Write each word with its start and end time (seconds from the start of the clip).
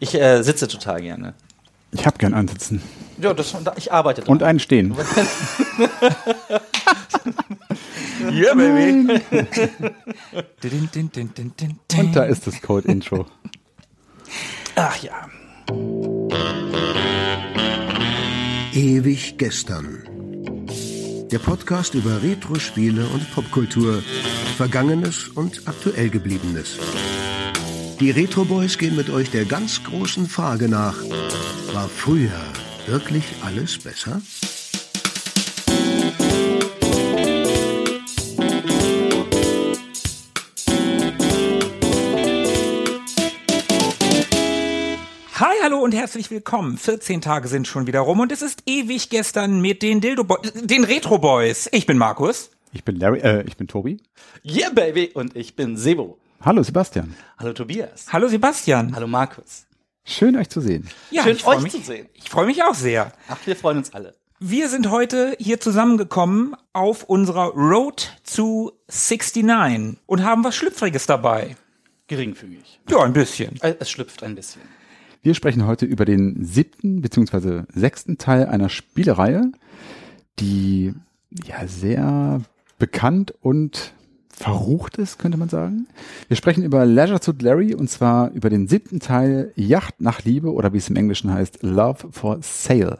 Ich 0.00 0.14
äh, 0.14 0.42
sitze 0.42 0.68
total 0.68 1.00
gerne. 1.02 1.34
Ich 1.90 2.06
habe 2.06 2.18
gern 2.18 2.34
ansitzen. 2.34 2.82
Ja, 3.20 3.32
das, 3.34 3.56
ich 3.76 3.92
arbeite 3.92 4.20
dran. 4.20 4.30
Und 4.30 4.42
einen 4.42 4.60
stehen. 4.60 4.94
yeah, 8.30 8.54
baby. 8.54 9.20
Und 11.98 12.14
da 12.14 12.24
ist 12.24 12.46
das 12.46 12.60
Code-Intro. 12.60 13.26
Ach 14.76 15.02
ja. 15.02 15.28
Ewig 18.72 19.38
gestern. 19.38 20.04
Der 21.32 21.38
Podcast 21.38 21.94
über 21.94 22.22
Retro-Spiele 22.22 23.04
und 23.06 23.30
Popkultur, 23.32 24.02
Vergangenes 24.56 25.28
und 25.28 25.62
aktuell 25.66 26.10
gebliebenes. 26.10 26.78
Die 28.00 28.12
Retro 28.12 28.44
Boys 28.44 28.78
gehen 28.78 28.94
mit 28.94 29.10
euch 29.10 29.28
der 29.32 29.44
ganz 29.44 29.82
großen 29.82 30.28
Frage 30.28 30.68
nach: 30.68 30.94
War 31.72 31.88
früher 31.88 32.30
wirklich 32.86 33.24
alles 33.44 33.76
besser? 33.76 34.22
Hi, 45.34 45.56
hallo 45.64 45.78
und 45.78 45.92
herzlich 45.92 46.30
willkommen. 46.30 46.78
14 46.78 47.20
Tage 47.20 47.48
sind 47.48 47.66
schon 47.66 47.88
wieder 47.88 48.00
rum 48.00 48.20
und 48.20 48.30
es 48.30 48.42
ist 48.42 48.62
ewig 48.66 49.10
gestern 49.10 49.60
mit 49.60 49.82
den 49.82 50.00
Dildo 50.00 50.22
Boys, 50.22 50.52
den 50.54 50.84
Retro 50.84 51.18
Boys. 51.18 51.68
Ich 51.72 51.84
bin 51.84 51.98
Markus. 51.98 52.52
Ich 52.72 52.84
bin 52.84 52.94
Larry, 53.00 53.18
äh, 53.18 53.42
ich 53.44 53.56
bin 53.56 53.66
Tobi. 53.66 54.00
Yeah, 54.44 54.70
baby. 54.70 55.10
Und 55.14 55.34
ich 55.34 55.56
bin 55.56 55.76
Sebo. 55.76 56.16
Hallo 56.40 56.62
Sebastian. 56.62 57.14
Hallo 57.38 57.52
Tobias. 57.52 58.06
Hallo 58.12 58.28
Sebastian. 58.28 58.94
Hallo 58.94 59.06
Markus. 59.08 59.66
Schön 60.04 60.36
euch 60.36 60.48
zu 60.48 60.60
sehen. 60.60 60.88
Ja, 61.10 61.22
Schön 61.24 61.36
euch 61.44 61.60
mich, 61.62 61.72
zu 61.72 61.80
sehen. 61.80 62.06
Ich 62.14 62.30
freue 62.30 62.46
mich 62.46 62.62
auch 62.62 62.74
sehr. 62.74 63.12
Ach, 63.28 63.38
wir 63.44 63.56
freuen 63.56 63.78
uns 63.78 63.92
alle. 63.92 64.14
Wir 64.40 64.68
sind 64.68 64.88
heute 64.90 65.34
hier 65.40 65.60
zusammengekommen 65.60 66.54
auf 66.72 67.02
unserer 67.04 67.48
Road 67.54 68.12
to 68.34 68.72
69 68.88 69.98
und 70.06 70.22
haben 70.24 70.44
was 70.44 70.54
Schlüpfriges 70.54 71.06
dabei. 71.06 71.56
Geringfügig. 72.06 72.80
Ja, 72.88 73.02
ein 73.02 73.12
bisschen. 73.12 73.60
Äh, 73.60 73.74
Es 73.80 73.90
schlüpft 73.90 74.22
ein 74.22 74.34
bisschen. 74.36 74.62
Wir 75.22 75.34
sprechen 75.34 75.66
heute 75.66 75.84
über 75.86 76.04
den 76.04 76.44
siebten 76.44 77.02
beziehungsweise 77.02 77.66
sechsten 77.74 78.16
Teil 78.16 78.46
einer 78.46 78.68
Spielereihe, 78.68 79.50
die 80.38 80.94
ja 81.44 81.66
sehr 81.66 82.40
bekannt 82.78 83.34
und 83.40 83.92
verrucht 84.38 84.96
ist, 84.98 85.18
könnte 85.18 85.36
man 85.38 85.48
sagen. 85.48 85.86
Wir 86.28 86.36
sprechen 86.36 86.62
über 86.64 86.84
Leisure 86.86 87.20
Suit 87.22 87.42
Larry 87.42 87.74
und 87.74 87.88
zwar 87.90 88.30
über 88.32 88.50
den 88.50 88.68
siebten 88.68 89.00
Teil 89.00 89.52
Yacht 89.56 90.00
nach 90.00 90.22
Liebe 90.24 90.52
oder 90.52 90.72
wie 90.72 90.78
es 90.78 90.88
im 90.88 90.96
Englischen 90.96 91.32
heißt, 91.32 91.58
Love 91.62 92.08
for 92.12 92.38
Sale. 92.42 92.98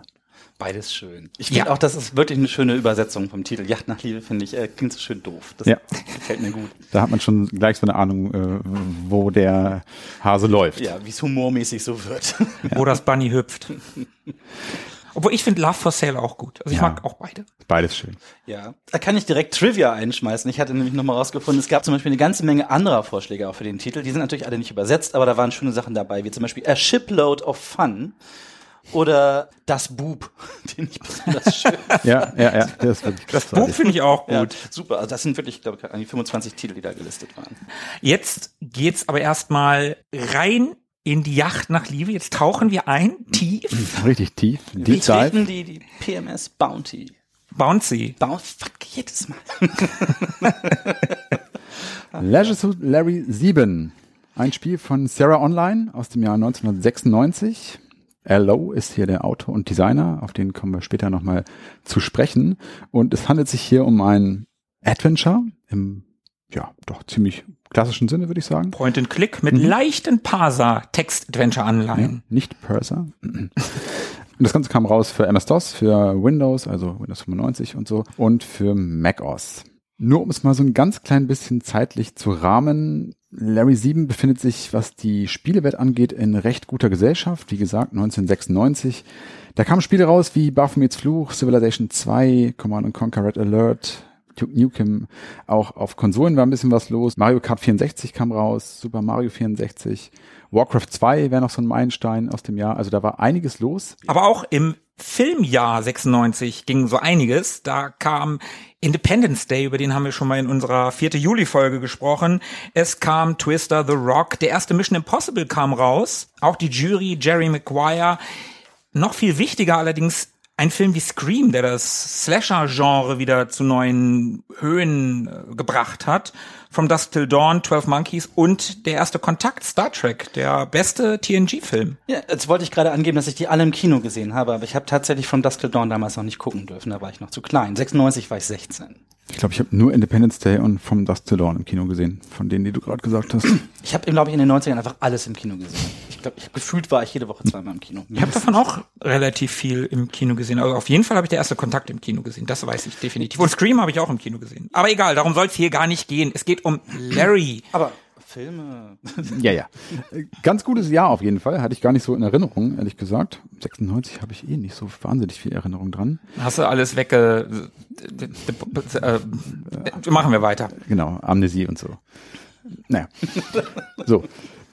Beides 0.59 0.93
schön. 0.93 1.31
Ich 1.39 1.49
finde 1.49 1.67
Ja. 1.67 1.71
auch, 1.71 1.79
das 1.79 1.95
ist 1.95 2.17
wirklich 2.17 2.37
eine 2.37 2.49
schöne 2.49 2.75
Übersetzung 2.75 3.31
vom 3.31 3.45
Titel. 3.45 3.63
Yacht 3.65 3.87
nach 3.87 4.03
Liebe, 4.03 4.21
finde 4.21 4.45
ich, 4.45 4.57
äh, 4.57 4.67
klingt 4.67 4.93
so 4.93 4.99
schön 4.99 5.23
doof. 5.23 5.55
Das 5.57 5.69
Ja. 5.69 5.77
gefällt 6.17 6.41
mir 6.43 6.51
gut. 6.51 6.69
Da 6.91 7.03
hat 7.03 7.11
man 7.11 7.21
schon 7.21 7.47
gleich 7.47 7.77
so 7.79 7.87
eine 7.87 7.95
Ahnung, 7.95 8.35
äh, 8.35 8.59
wo 9.09 9.31
der 9.31 9.83
Hase 10.21 10.49
läuft. 10.49 10.81
Ja, 10.81 10.99
wie 11.05 11.11
es 11.11 11.23
humormäßig 11.23 11.85
so 11.85 12.05
wird. 12.07 12.35
Wo 12.75 12.85
das 12.85 13.05
Bunny 13.05 13.31
hüpft. 13.31 13.69
Obwohl 15.19 15.35
ich 15.35 15.43
finde 15.43 15.61
Love 15.63 15.75
for 15.75 15.91
Sale 15.91 16.17
auch 16.23 16.39
gut. 16.39 16.61
Also 16.65 16.73
ich 16.73 16.81
Ja. 16.81 16.89
mag 16.91 17.05
auch 17.05 17.15
beide. 17.15 17.45
Beides 17.67 17.97
schön. 17.97 18.17
Ja, 18.47 18.75
da 18.93 19.01
kann 19.01 19.17
ich 19.17 19.27
direkt 19.27 19.53
Trivia 19.53 19.93
einschmeißen. 19.93 20.49
Ich 20.49 20.61
hatte 20.61 20.73
nämlich 20.75 20.95
nochmal 20.95 21.17
rausgefunden, 21.17 21.59
es 21.59 21.67
gab 21.69 21.85
zum 21.85 21.93
Beispiel 21.93 22.11
eine 22.11 22.19
ganze 22.19 22.45
Menge 22.45 22.71
anderer 22.71 23.03
Vorschläge 23.03 23.49
auch 23.49 23.57
für 23.57 23.65
den 23.65 23.81
Titel. 23.81 24.03
Die 24.05 24.13
sind 24.13 24.21
natürlich 24.21 24.47
alle 24.47 24.59
nicht 24.59 24.71
übersetzt, 24.71 25.17
aber 25.17 25.27
da 25.27 25.37
waren 25.37 25.51
schöne 25.51 25.73
Sachen 25.73 25.93
dabei, 25.93 26.23
wie 26.23 26.31
zum 26.31 26.43
Beispiel 26.43 26.65
A 26.71 26.77
Shipload 26.77 27.43
of 27.43 27.57
Fun 27.59 28.13
oder 28.93 29.51
Das 29.67 29.97
Bub, 29.97 30.31
den 30.79 30.89
ich 30.89 31.01
besonders 31.01 31.57
schön 31.63 31.73
Ja, 32.05 32.33
ja, 32.37 32.57
ja. 32.57 32.67
Der 32.67 32.91
ist 32.93 33.05
wirklich 33.05 33.27
Das 33.27 33.49
großartig. 33.49 33.67
Buch 33.67 33.75
finde 33.75 33.91
ich 33.91 34.01
auch 34.03 34.25
gut. 34.27 34.33
Ja, 34.33 34.47
super. 34.71 34.99
Also 34.99 35.09
das 35.11 35.23
sind 35.25 35.37
wirklich, 35.37 35.63
glaube 35.63 35.79
ich, 35.83 35.91
an 35.93 35.99
die 35.99 36.07
25 36.07 36.55
Titel, 36.55 36.75
die 36.75 36.81
da 36.81 36.93
gelistet 36.93 37.37
waren. 37.37 37.57
Jetzt 38.01 38.55
geht's 38.61 39.09
aber 39.09 39.21
erstmal 39.21 39.97
rein 40.15 40.77
in 41.05 41.23
die 41.23 41.35
Yacht 41.35 41.71
nach 41.71 41.89
Liebe. 41.89 42.13
Jetzt 42.13 42.33
tauchen 42.35 42.71
wir 42.71 42.89
ein, 42.89 43.17
tief, 43.33 44.05
Richtig 44.05 44.35
tief. 44.35 44.61
Wir 44.73 44.85
Deep 44.85 45.01
Dive. 45.03 45.31
treten 45.31 45.47
die, 45.47 45.65
die 45.65 45.81
PMS 46.01 46.49
Bounty. 46.51 47.13
bouncy. 47.57 48.15
Bounty, 48.19 48.43
fuck, 48.59 48.73
jedes 48.95 49.29
Mal. 49.29 49.39
Leisure 52.21 52.55
Suit 52.55 52.79
Larry 52.81 53.25
7. 53.27 53.93
Ein 54.35 54.53
Spiel 54.53 54.79
von 54.79 55.07
Sarah 55.07 55.43
Online 55.43 55.91
aus 55.95 56.09
dem 56.09 56.23
Jahr 56.23 56.35
1996. 56.35 57.81
L.O. 58.25 58.73
ist 58.73 58.93
hier 58.95 59.07
der 59.07 59.25
Autor 59.25 59.55
und 59.55 59.71
Designer, 59.71 60.19
auf 60.23 60.33
den 60.33 60.53
kommen 60.53 60.75
wir 60.75 60.83
später 60.83 61.09
nochmal 61.09 61.45
zu 61.85 61.99
sprechen. 61.99 62.59
Und 62.91 63.15
es 63.15 63.29
handelt 63.29 63.49
sich 63.49 63.63
hier 63.63 63.85
um 63.87 64.01
ein 64.03 64.47
Adventure 64.85 65.41
im, 65.69 66.05
ja, 66.53 66.73
doch 66.87 67.03
ziemlich 67.05 67.45
klassischen 67.71 68.09
Sinne, 68.09 68.29
würde 68.29 68.41
ich 68.41 68.47
sagen. 68.47 68.71
Point 68.71 68.99
and 68.99 69.11
Click 69.11 69.43
mit 69.43 69.57
leichten 69.57 70.21
Parser-Text-Adventure-Anleihen. 70.21 72.23
Nicht 72.29 72.61
Purser. 72.61 73.07
Und 73.23 73.51
das 74.39 74.53
Ganze 74.53 74.71
kam 74.71 74.87
raus 74.87 75.11
für 75.11 75.27
MS-DOS, 75.27 75.73
für 75.73 76.23
Windows, 76.23 76.69
also 76.69 77.01
Windows 77.01 77.23
95 77.23 77.77
und 77.77 77.89
so, 77.89 78.05
und 78.17 78.45
für 78.45 78.75
macOS. 78.75 79.65
Nur 79.99 80.23
um 80.23 80.31
es 80.31 80.45
mal 80.45 80.55
so 80.55 80.63
ein 80.63 80.75
ganz 80.75 81.03
klein 81.03 81.27
bisschen 81.27 81.61
zeitlich 81.61 82.15
zu 82.15 82.31
rahmen, 82.31 83.15
Larry 83.31 83.75
7 83.75 84.07
befindet 84.07 84.41
sich, 84.41 84.73
was 84.73 84.95
die 84.95 85.29
Spielewelt 85.29 85.75
angeht, 85.75 86.13
in 86.13 86.35
recht 86.35 86.67
guter 86.67 86.89
Gesellschaft. 86.89 87.51
Wie 87.51 87.59
gesagt, 87.59 87.93
1996. 87.93 89.05
Da 89.55 89.65
kamen 89.65 89.83
Spiele 89.83 90.05
raus 90.05 90.31
wie 90.35 90.51
Baphomets 90.51 90.97
Fluch, 90.97 91.33
Civilization 91.33 91.91
2, 91.91 92.55
Command 92.57 92.95
Conquer 92.95 93.25
Red 93.25 93.37
Alert, 93.37 94.03
Duke 94.41 94.59
Nukem. 94.59 95.07
Auch 95.47 95.77
auf 95.77 95.97
Konsolen 95.97 96.37
war 96.37 96.47
ein 96.47 96.51
bisschen 96.51 96.71
was 96.71 96.91
los. 96.91 97.17
Mario 97.17 97.41
Kart 97.41 97.61
64 97.61 98.13
kam 98.13 98.33
raus, 98.33 98.81
Super 98.81 99.03
Mario 99.03 99.31
64. 99.31 100.11
Warcraft 100.51 100.87
2 100.91 101.31
wäre 101.31 101.41
noch 101.41 101.51
so 101.51 101.61
ein 101.61 101.67
Meilenstein 101.67 102.31
aus 102.31 102.43
dem 102.43 102.57
Jahr. 102.57 102.77
Also 102.77 102.91
da 102.91 103.03
war 103.03 103.21
einiges 103.21 103.61
los. 103.61 103.97
Aber 104.07 104.27
auch 104.27 104.45
im 104.51 104.77
Filmjahr 104.97 105.83
96 105.83 106.67
ging 106.67 106.89
so 106.89 106.97
einiges. 106.97 107.63
Da 107.63 107.91
kam 107.91 108.41
Independence 108.81 109.47
Day, 109.47 109.65
über 109.65 109.79
den 109.79 109.95
haben 109.95 110.05
wir 110.05 110.13
schon 110.13 110.29
mal 110.29 110.39
in 110.39 110.49
unserer 110.49 110.91
4. 110.91 111.11
Juli-Folge 111.11 111.81
gesprochen. 111.81 112.41
Es 112.75 112.99
kam 112.99 113.39
Twister, 113.39 113.85
The 113.87 113.95
Rock, 113.95 114.39
der 114.41 114.49
erste 114.49 114.75
Mission 114.75 114.97
Impossible 114.97 115.47
kam 115.47 115.73
raus. 115.73 116.31
Auch 116.41 116.57
die 116.57 116.69
Jury, 116.69 117.19
Jerry 117.21 117.49
Maguire. 117.49 118.19
Noch 118.93 119.15
viel 119.15 119.39
wichtiger 119.39 119.77
allerdings 119.77 120.33
ein 120.59 120.71
Film 120.73 120.95
wie 120.95 121.01
Scream, 121.01 121.53
der 121.53 121.63
das 121.63 122.25
Slasher-Genre 122.25 123.19
wieder 123.19 123.49
zu 123.49 123.63
neuen 123.63 124.43
Höhen 124.59 125.29
äh, 125.29 125.55
gebracht 125.55 126.07
hat. 126.07 126.33
From 126.71 126.89
Dusk 126.89 127.13
Till 127.13 127.29
Dawn, 127.29 127.63
12 127.63 127.87
Monkeys 127.87 128.29
und 128.35 128.85
der 128.85 128.95
erste 128.95 129.19
Kontakt, 129.21 129.65
Star 129.65 129.91
Trek, 129.91 130.33
der 130.35 130.67
beste 130.67 131.21
TNG-Film. 131.21 131.97
Ja, 132.09 132.21
jetzt 132.29 132.49
wollte 132.49 132.65
ich 132.65 132.73
gerade 132.73 132.91
angeben, 132.91 133.15
dass 133.15 133.29
ich 133.29 133.37
die 133.37 133.47
alle 133.47 133.63
im 133.63 133.71
Kino 133.71 134.01
gesehen 134.01 134.35
habe, 134.35 134.53
aber 134.53 134.65
ich 134.65 134.75
habe 134.75 134.85
tatsächlich 134.85 135.29
von 135.29 135.43
Dusk 135.43 135.61
Till 135.61 135.71
Dawn 135.71 135.89
damals 135.89 136.17
noch 136.17 136.25
nicht 136.25 136.39
gucken 136.39 136.67
dürfen, 136.67 136.91
da 136.91 137.01
war 137.01 137.11
ich 137.11 137.21
noch 137.21 137.31
zu 137.31 137.41
klein. 137.41 137.77
96 137.77 138.29
war 138.29 138.37
ich 138.37 138.45
16. 138.45 138.97
Ich 139.31 139.37
glaube, 139.37 139.53
ich 139.53 139.61
habe 139.61 139.69
nur 139.77 139.93
Independence 139.93 140.39
Day 140.39 140.59
und 140.59 140.81
From 140.81 141.05
Dusk 141.05 141.27
Till 141.27 141.37
Dawn 141.37 141.57
im 141.57 141.65
Kino 141.65 141.87
gesehen, 141.87 142.21
von 142.31 142.49
denen, 142.49 142.65
die 142.65 142.73
du 142.73 142.81
gerade 142.81 143.03
gesagt 143.03 143.35
hast. 143.35 143.47
Ich 143.85 143.95
habe, 143.95 144.11
glaube 144.11 144.31
ich, 144.31 144.35
in 144.35 144.41
den 144.41 144.51
90ern 144.51 144.77
einfach 144.77 144.97
alles 145.01 145.27
im 145.27 145.35
Kino 145.35 145.57
gesehen. 145.57 145.91
Ich 146.09 146.23
glaube, 146.23 146.37
ich, 146.39 146.53
gefühlt 146.53 146.91
war 146.91 147.03
ich 147.03 147.15
jede 147.15 147.29
Woche 147.29 147.45
zweimal 147.45 147.75
im 147.75 147.81
Kino. 147.81 148.05
Ich 148.09 148.21
habe 148.21 148.33
davon 148.33 148.55
auch 148.55 148.79
relativ 149.01 149.53
viel 149.53 149.85
im 149.85 150.09
Kino 150.09 150.35
gesehen. 150.35 150.59
Also 150.59 150.75
auf 150.75 150.89
jeden 150.89 151.05
Fall 151.05 151.17
habe 151.17 151.27
ich 151.27 151.31
der 151.31 151.39
erste 151.39 151.55
Kontakt 151.55 151.91
im 151.91 152.01
Kino 152.01 152.23
gesehen. 152.23 152.47
Das 152.47 152.67
weiß 152.67 152.87
ich 152.87 152.97
definitiv. 152.97 153.39
Und 153.39 153.51
Scream 153.51 153.81
habe 153.81 153.91
ich 153.91 154.01
auch 154.01 154.11
im 154.11 154.19
Kino 154.19 154.39
gesehen. 154.39 154.69
Aber 154.73 154.91
egal, 154.91 155.15
darum 155.15 155.35
soll 155.35 155.47
es 155.47 155.55
hier 155.55 155.71
gar 155.71 155.87
nicht 155.87 156.09
gehen. 156.09 156.33
Es 156.35 156.45
geht 156.45 156.65
um 156.65 156.81
Larry. 156.99 157.63
Aber 157.73 157.93
Filme. 158.29 158.99
ja, 159.41 159.53
ja. 159.53 159.69
Ganz 160.43 160.63
gutes 160.63 160.91
Jahr 160.91 161.09
auf 161.09 161.23
jeden 161.23 161.41
Fall. 161.41 161.63
Hatte 161.63 161.73
ich 161.73 161.81
gar 161.81 161.93
nicht 161.93 162.03
so 162.03 162.15
in 162.15 162.23
Erinnerung, 162.23 162.77
ehrlich 162.77 162.99
gesagt. 162.99 163.41
96 163.63 164.21
habe 164.21 164.33
ich 164.33 164.47
eh 164.47 164.59
nicht 164.59 164.75
so 164.75 164.87
wahnsinnig 165.01 165.41
viel 165.41 165.53
Erinnerung 165.53 165.91
dran. 165.91 166.19
Hast 166.39 166.59
du 166.59 166.69
alles 166.69 166.95
wegge... 166.95 167.71
Äh, 169.01 170.11
machen 170.11 170.31
wir 170.31 170.43
weiter. 170.43 170.69
Genau, 170.91 171.19
Amnesie 171.23 171.67
und 171.67 171.79
so. 171.79 171.97
Naja. 172.89 173.09
So. 174.05 174.25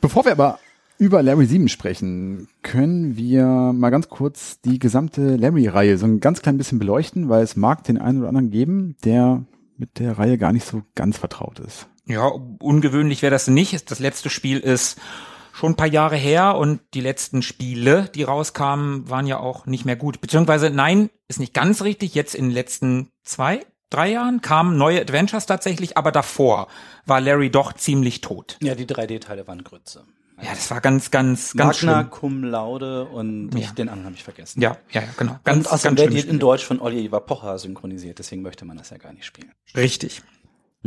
Bevor 0.02 0.26
wir 0.26 0.34
aber 0.34 0.60
über 0.98 1.24
Larry 1.24 1.46
7 1.46 1.70
sprechen, 1.70 2.50
können 2.62 3.16
wir 3.16 3.46
mal 3.46 3.90
ganz 3.90 4.10
kurz 4.10 4.60
die 4.62 4.80
gesamte 4.80 5.38
Larry-Reihe 5.38 5.98
so 5.98 6.06
ein 6.06 6.20
ganz 6.20 6.42
klein 6.42 6.58
bisschen 6.58 6.78
beleuchten, 6.78 7.30
weil 7.30 7.44
es 7.44 7.56
mag 7.56 7.86
den 7.86 8.00
einen 8.00 8.20
oder 8.20 8.28
anderen 8.28 8.52
geben, 8.52 8.98
der 9.06 9.46
mit 9.78 10.00
der 10.00 10.18
Reihe 10.18 10.38
gar 10.38 10.52
nicht 10.52 10.66
so 10.66 10.84
ganz 10.94 11.18
vertraut 11.18 11.60
ist. 11.60 11.88
Ja, 12.08 12.28
ungewöhnlich 12.60 13.22
wäre 13.22 13.32
das 13.32 13.48
nicht. 13.48 13.90
Das 13.92 14.00
letzte 14.00 14.30
Spiel 14.30 14.60
ist 14.60 14.98
schon 15.54 15.72
ein 15.72 15.76
paar 15.76 15.88
Jahre 15.88 16.16
her 16.18 16.56
und 16.58 16.82
die 16.94 17.02
letzten 17.02 17.42
Spiele, 17.42 18.10
die 18.14 18.24
rauskamen, 18.24 19.10
waren 19.10 19.26
ja 19.26 19.40
auch 19.40 19.66
nicht 19.66 19.86
mehr 19.86 19.96
gut. 19.96 20.22
Beziehungsweise, 20.22 20.70
nein, 20.70 21.10
ist 21.28 21.40
nicht 21.40 21.54
ganz 21.54 21.82
richtig. 21.82 22.14
Jetzt 22.14 22.36
in 22.36 22.46
den 22.46 22.54
letzten 22.54 23.10
zwei, 23.24 23.66
drei 23.90 24.12
Jahren 24.12 24.42
kamen 24.42 24.78
neue 24.78 25.00
Adventures 25.02 25.46
tatsächlich, 25.46 25.98
aber 25.98 26.12
davor 26.12 26.68
war 27.06 27.22
Larry 27.22 27.50
doch 27.50 27.74
ziemlich 27.74 28.22
tot. 28.22 28.58
Ja, 28.62 28.76
die 28.76 28.86
3D-Teile 28.86 29.48
waren 29.48 29.64
Grütze. 29.64 30.04
Ja, 30.42 30.50
das 30.50 30.70
war 30.70 30.82
ganz, 30.82 31.12
ganz, 31.12 31.54
ganz 31.54 31.82
Magna 31.82 32.00
schlimm. 32.02 32.10
cum 32.12 32.44
laude 32.44 33.06
und 33.06 33.58
Ja. 33.58 33.72
den 33.72 33.88
anderen 33.88 34.04
habe 34.08 34.16
ich 34.16 34.24
vergessen. 34.26 34.62
Ja, 34.62 34.76
ja, 34.92 35.02
ja, 35.02 35.08
genau. 35.16 35.40
Ganz, 35.46 35.66
und 35.68 35.72
außerdem 35.74 35.96
ganz 35.96 36.20
schlimm. 36.20 36.30
in 36.30 36.40
Deutsch 36.40 36.66
von 36.66 36.82
Oliver 36.82 37.22
Pocher 37.22 37.58
synchronisiert, 37.58 38.20
deswegen 38.20 38.42
möchte 38.42 38.66
man 38.66 38.76
das 38.78 38.90
ja 38.90 38.98
gar 38.98 39.14
nicht 39.14 39.24
spielen. 39.26 39.54
Richtig. 39.78 40.22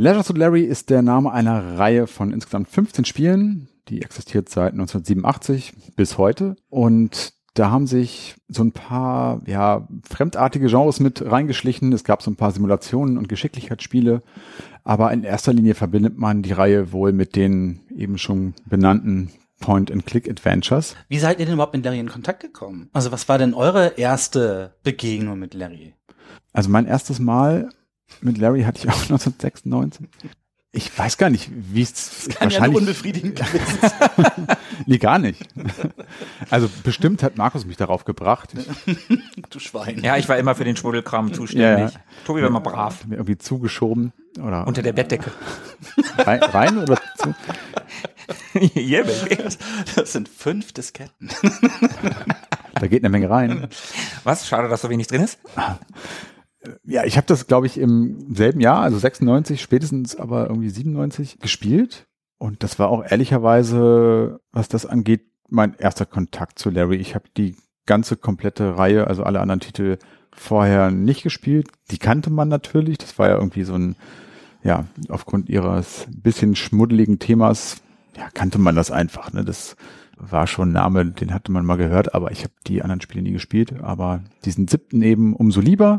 Leisure 0.01 0.23
Suit 0.23 0.37
Larry 0.37 0.63
ist 0.63 0.89
der 0.89 1.01
Name 1.01 1.33
einer 1.33 1.77
Reihe 1.77 2.07
von 2.07 2.31
insgesamt 2.31 2.69
15 2.69 3.03
Spielen. 3.03 3.67
Die 3.89 4.01
existiert 4.01 4.47
seit 4.47 4.71
1987 4.71 5.73
bis 5.97 6.17
heute. 6.17 6.55
Und 6.69 7.33
da 7.53 7.69
haben 7.69 7.85
sich 7.85 8.37
so 8.47 8.63
ein 8.63 8.71
paar, 8.71 9.41
ja, 9.45 9.89
fremdartige 10.09 10.67
Genres 10.67 11.01
mit 11.01 11.29
reingeschlichen. 11.29 11.91
Es 11.91 12.05
gab 12.05 12.21
so 12.21 12.31
ein 12.31 12.37
paar 12.37 12.51
Simulationen 12.51 13.17
und 13.17 13.27
Geschicklichkeitsspiele. 13.27 14.23
Aber 14.85 15.11
in 15.11 15.25
erster 15.25 15.51
Linie 15.51 15.75
verbindet 15.75 16.17
man 16.17 16.43
die 16.43 16.53
Reihe 16.53 16.93
wohl 16.93 17.11
mit 17.11 17.35
den 17.35 17.81
eben 17.93 18.17
schon 18.17 18.53
benannten 18.65 19.31
Point-and-Click-Adventures. 19.59 20.95
Wie 21.09 21.19
seid 21.19 21.41
ihr 21.41 21.45
denn 21.45 21.55
überhaupt 21.55 21.73
mit 21.73 21.83
Larry 21.83 21.99
in 21.99 22.07
Kontakt 22.07 22.39
gekommen? 22.39 22.89
Also 22.93 23.11
was 23.11 23.27
war 23.27 23.37
denn 23.37 23.53
eure 23.53 23.97
erste 23.97 24.75
Begegnung 24.81 25.39
mit 25.39 25.53
Larry? 25.53 25.93
Also 26.53 26.69
mein 26.69 26.85
erstes 26.85 27.19
Mal 27.19 27.69
mit 28.21 28.37
Larry 28.37 28.63
hatte 28.63 28.79
ich 28.79 28.89
auch 28.89 29.01
1996. 29.01 30.07
Ich 30.71 30.95
weiß 30.99 31.17
gar 31.17 31.31
nicht, 31.31 31.49
wie 31.51 31.81
es 31.81 32.29
Kann 32.35 32.51
ja 32.51 32.63
unbefriedigend 32.67 33.35
gewesen 33.35 33.79
sein. 33.81 34.47
nee, 34.85 34.99
gar 34.99 35.17
nicht. 35.17 35.47
Also 36.51 36.69
bestimmt 36.83 37.23
hat 37.23 37.37
Markus 37.37 37.65
mich 37.65 37.75
darauf 37.75 38.05
gebracht. 38.05 38.51
Ich 38.85 39.43
du 39.49 39.57
Schwein. 39.57 39.99
Ja, 40.03 40.17
ich 40.17 40.29
war 40.29 40.37
immer 40.37 40.53
für 40.53 40.65
den 40.65 40.75
Schmuddelkram 40.75 41.33
zuständig. 41.33 41.95
Ja, 41.95 41.99
Tobi 42.23 42.41
war 42.41 42.49
immer 42.49 42.61
brav. 42.61 43.03
mir 43.07 43.15
irgendwie 43.15 43.39
zugeschoben 43.39 44.13
oder 44.39 44.67
Unter 44.67 44.83
der 44.83 44.93
Bettdecke. 44.93 45.31
rein, 46.19 46.43
rein 46.43 46.77
oder 46.77 46.99
zu. 47.17 47.33
yeah, 48.75 49.03
baby. 49.03 49.37
Das 49.95 50.11
sind 50.13 50.29
fünf 50.29 50.71
Disketten. 50.71 51.31
Da 52.75 52.85
geht 52.85 53.01
eine 53.03 53.09
Menge 53.09 53.27
rein. 53.27 53.69
Was? 54.23 54.47
Schade, 54.47 54.69
dass 54.69 54.83
so 54.83 54.89
wenig 54.91 55.07
drin 55.07 55.23
ist. 55.23 55.39
Ja, 56.83 57.05
ich 57.05 57.15
habe 57.17 57.27
das, 57.27 57.47
glaube 57.47 57.67
ich, 57.67 57.77
im 57.77 58.35
selben 58.35 58.59
Jahr, 58.59 58.81
also 58.81 58.97
96, 58.97 59.61
spätestens 59.61 60.15
aber 60.15 60.47
irgendwie 60.49 60.69
97 60.69 61.39
gespielt. 61.39 62.07
Und 62.37 62.63
das 62.63 62.79
war 62.79 62.89
auch 62.89 63.03
ehrlicherweise, 63.09 64.39
was 64.51 64.67
das 64.67 64.85
angeht, 64.85 65.25
mein 65.49 65.73
erster 65.75 66.05
Kontakt 66.05 66.59
zu 66.59 66.69
Larry. 66.69 66.95
Ich 66.97 67.15
habe 67.15 67.25
die 67.35 67.55
ganze 67.85 68.17
komplette 68.17 68.77
Reihe, 68.77 69.07
also 69.07 69.23
alle 69.23 69.39
anderen 69.39 69.61
Titel 69.61 69.97
vorher 70.31 70.91
nicht 70.91 71.23
gespielt. 71.23 71.67
Die 71.91 71.97
kannte 71.97 72.29
man 72.29 72.47
natürlich. 72.47 72.97
Das 72.97 73.17
war 73.17 73.29
ja 73.29 73.35
irgendwie 73.35 73.63
so 73.63 73.75
ein, 73.75 73.95
ja, 74.63 74.85
aufgrund 75.09 75.49
ihres 75.49 76.07
bisschen 76.09 76.55
schmuddeligen 76.55 77.19
Themas, 77.19 77.81
ja, 78.15 78.29
kannte 78.33 78.59
man 78.59 78.75
das 78.75 78.91
einfach. 78.91 79.33
Ne? 79.33 79.43
Das 79.43 79.75
war 80.17 80.47
schon 80.47 80.69
ein 80.69 80.73
Name, 80.73 81.05
den 81.05 81.33
hatte 81.33 81.51
man 81.51 81.65
mal 81.65 81.77
gehört, 81.77 82.13
aber 82.13 82.31
ich 82.31 82.43
habe 82.43 82.53
die 82.67 82.81
anderen 82.81 83.01
Spiele 83.01 83.23
nie 83.23 83.31
gespielt. 83.31 83.73
Aber 83.81 84.21
diesen 84.45 84.67
siebten 84.67 85.01
eben 85.01 85.35
umso 85.35 85.61
lieber. 85.61 85.97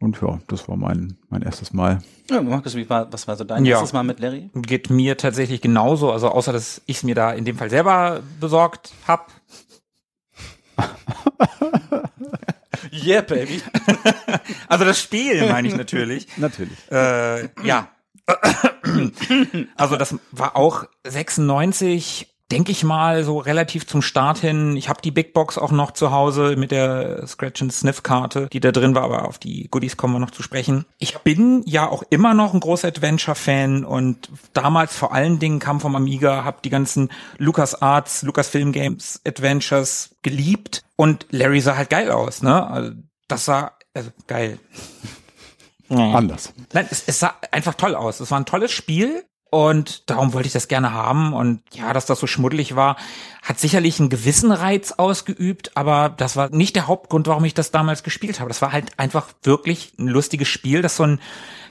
Und 0.00 0.20
ja, 0.22 0.38
das 0.46 0.68
war 0.68 0.76
mein, 0.76 1.16
mein 1.28 1.42
erstes 1.42 1.72
Mal. 1.72 1.98
Ja, 2.30 2.40
Markus, 2.40 2.76
wie 2.76 2.88
war, 2.88 3.12
was 3.12 3.26
war 3.26 3.36
so 3.36 3.42
dein 3.44 3.64
Ja. 3.64 3.72
erstes 3.76 3.92
Mal 3.92 4.04
mit 4.04 4.20
Larry? 4.20 4.48
Geht 4.54 4.90
mir 4.90 5.16
tatsächlich 5.16 5.60
genauso. 5.60 6.12
Also 6.12 6.28
außer, 6.28 6.52
dass 6.52 6.80
ich 6.86 6.98
es 6.98 7.02
mir 7.02 7.16
da 7.16 7.32
in 7.32 7.44
dem 7.44 7.56
Fall 7.56 7.68
selber 7.70 8.22
besorgt 8.40 8.92
hab. 9.06 9.30
Yeah, 12.92 13.22
baby. 13.22 13.60
Also 14.68 14.84
das 14.84 15.00
Spiel 15.00 15.48
meine 15.48 15.66
ich 15.68 15.74
natürlich. 15.74 16.28
Natürlich. 16.36 16.78
Äh, 16.90 17.48
ja. 17.66 17.88
Also 19.76 19.96
das 19.96 20.14
war 20.32 20.56
auch 20.56 20.84
96, 21.06 22.34
denke 22.50 22.72
ich 22.72 22.82
mal, 22.82 23.24
so 23.24 23.38
relativ 23.38 23.86
zum 23.86 24.00
Start 24.00 24.38
hin. 24.38 24.76
Ich 24.76 24.88
habe 24.88 25.02
die 25.02 25.10
Big 25.10 25.34
Box 25.34 25.58
auch 25.58 25.70
noch 25.70 25.90
zu 25.90 26.10
Hause 26.10 26.56
mit 26.56 26.70
der 26.70 27.26
Scratch 27.26 27.60
and 27.60 27.72
Sniff 27.72 28.02
Karte, 28.02 28.48
die 28.52 28.60
da 28.60 28.72
drin 28.72 28.94
war, 28.94 29.04
aber 29.04 29.28
auf 29.28 29.38
die 29.38 29.68
Goodies 29.70 29.96
kommen 29.96 30.14
wir 30.14 30.18
noch 30.18 30.30
zu 30.30 30.42
sprechen. 30.42 30.86
Ich 30.98 31.18
bin 31.18 31.62
ja 31.66 31.88
auch 31.88 32.02
immer 32.08 32.32
noch 32.34 32.54
ein 32.54 32.60
großer 32.60 32.88
Adventure 32.88 33.34
Fan 33.34 33.84
und 33.84 34.30
damals 34.54 34.96
vor 34.96 35.12
allen 35.12 35.38
Dingen 35.38 35.58
kam 35.58 35.80
vom 35.80 35.94
Amiga, 35.94 36.44
habe 36.44 36.58
die 36.64 36.70
ganzen 36.70 37.10
Lucas 37.36 37.82
Arts, 37.82 38.22
Lucasfilm 38.22 38.72
Games 38.72 39.20
Adventures 39.26 40.16
geliebt 40.22 40.84
und 40.96 41.26
Larry 41.30 41.60
sah 41.60 41.76
halt 41.76 41.90
geil 41.90 42.10
aus, 42.10 42.42
ne? 42.42 42.66
Also 42.66 42.92
das 43.28 43.44
sah 43.44 43.72
also 43.92 44.10
geil. 44.26 44.58
Anders. 45.90 46.52
Nein, 46.72 46.86
es, 46.90 47.04
es 47.06 47.18
sah 47.18 47.34
einfach 47.50 47.74
toll 47.74 47.94
aus. 47.94 48.20
Es 48.20 48.30
war 48.30 48.38
ein 48.38 48.44
tolles 48.44 48.72
Spiel 48.72 49.24
und 49.50 50.10
darum 50.10 50.32
wollte 50.32 50.46
ich 50.46 50.52
das 50.52 50.68
gerne 50.68 50.92
haben. 50.92 51.32
Und 51.32 51.62
ja, 51.72 51.92
dass 51.92 52.06
das 52.06 52.20
so 52.20 52.26
schmuddelig 52.26 52.76
war, 52.76 52.96
hat 53.42 53.58
sicherlich 53.58 53.98
einen 53.98 54.10
gewissen 54.10 54.52
Reiz 54.52 54.92
ausgeübt, 54.92 55.76
aber 55.76 56.10
das 56.10 56.36
war 56.36 56.50
nicht 56.50 56.76
der 56.76 56.86
Hauptgrund, 56.86 57.26
warum 57.26 57.44
ich 57.44 57.54
das 57.54 57.70
damals 57.70 58.02
gespielt 58.02 58.40
habe. 58.40 58.48
Das 58.48 58.62
war 58.62 58.72
halt 58.72 58.98
einfach 58.98 59.28
wirklich 59.42 59.92
ein 59.98 60.08
lustiges 60.08 60.48
Spiel, 60.48 60.82
das 60.82 60.96
so 60.96 61.04
einen 61.04 61.20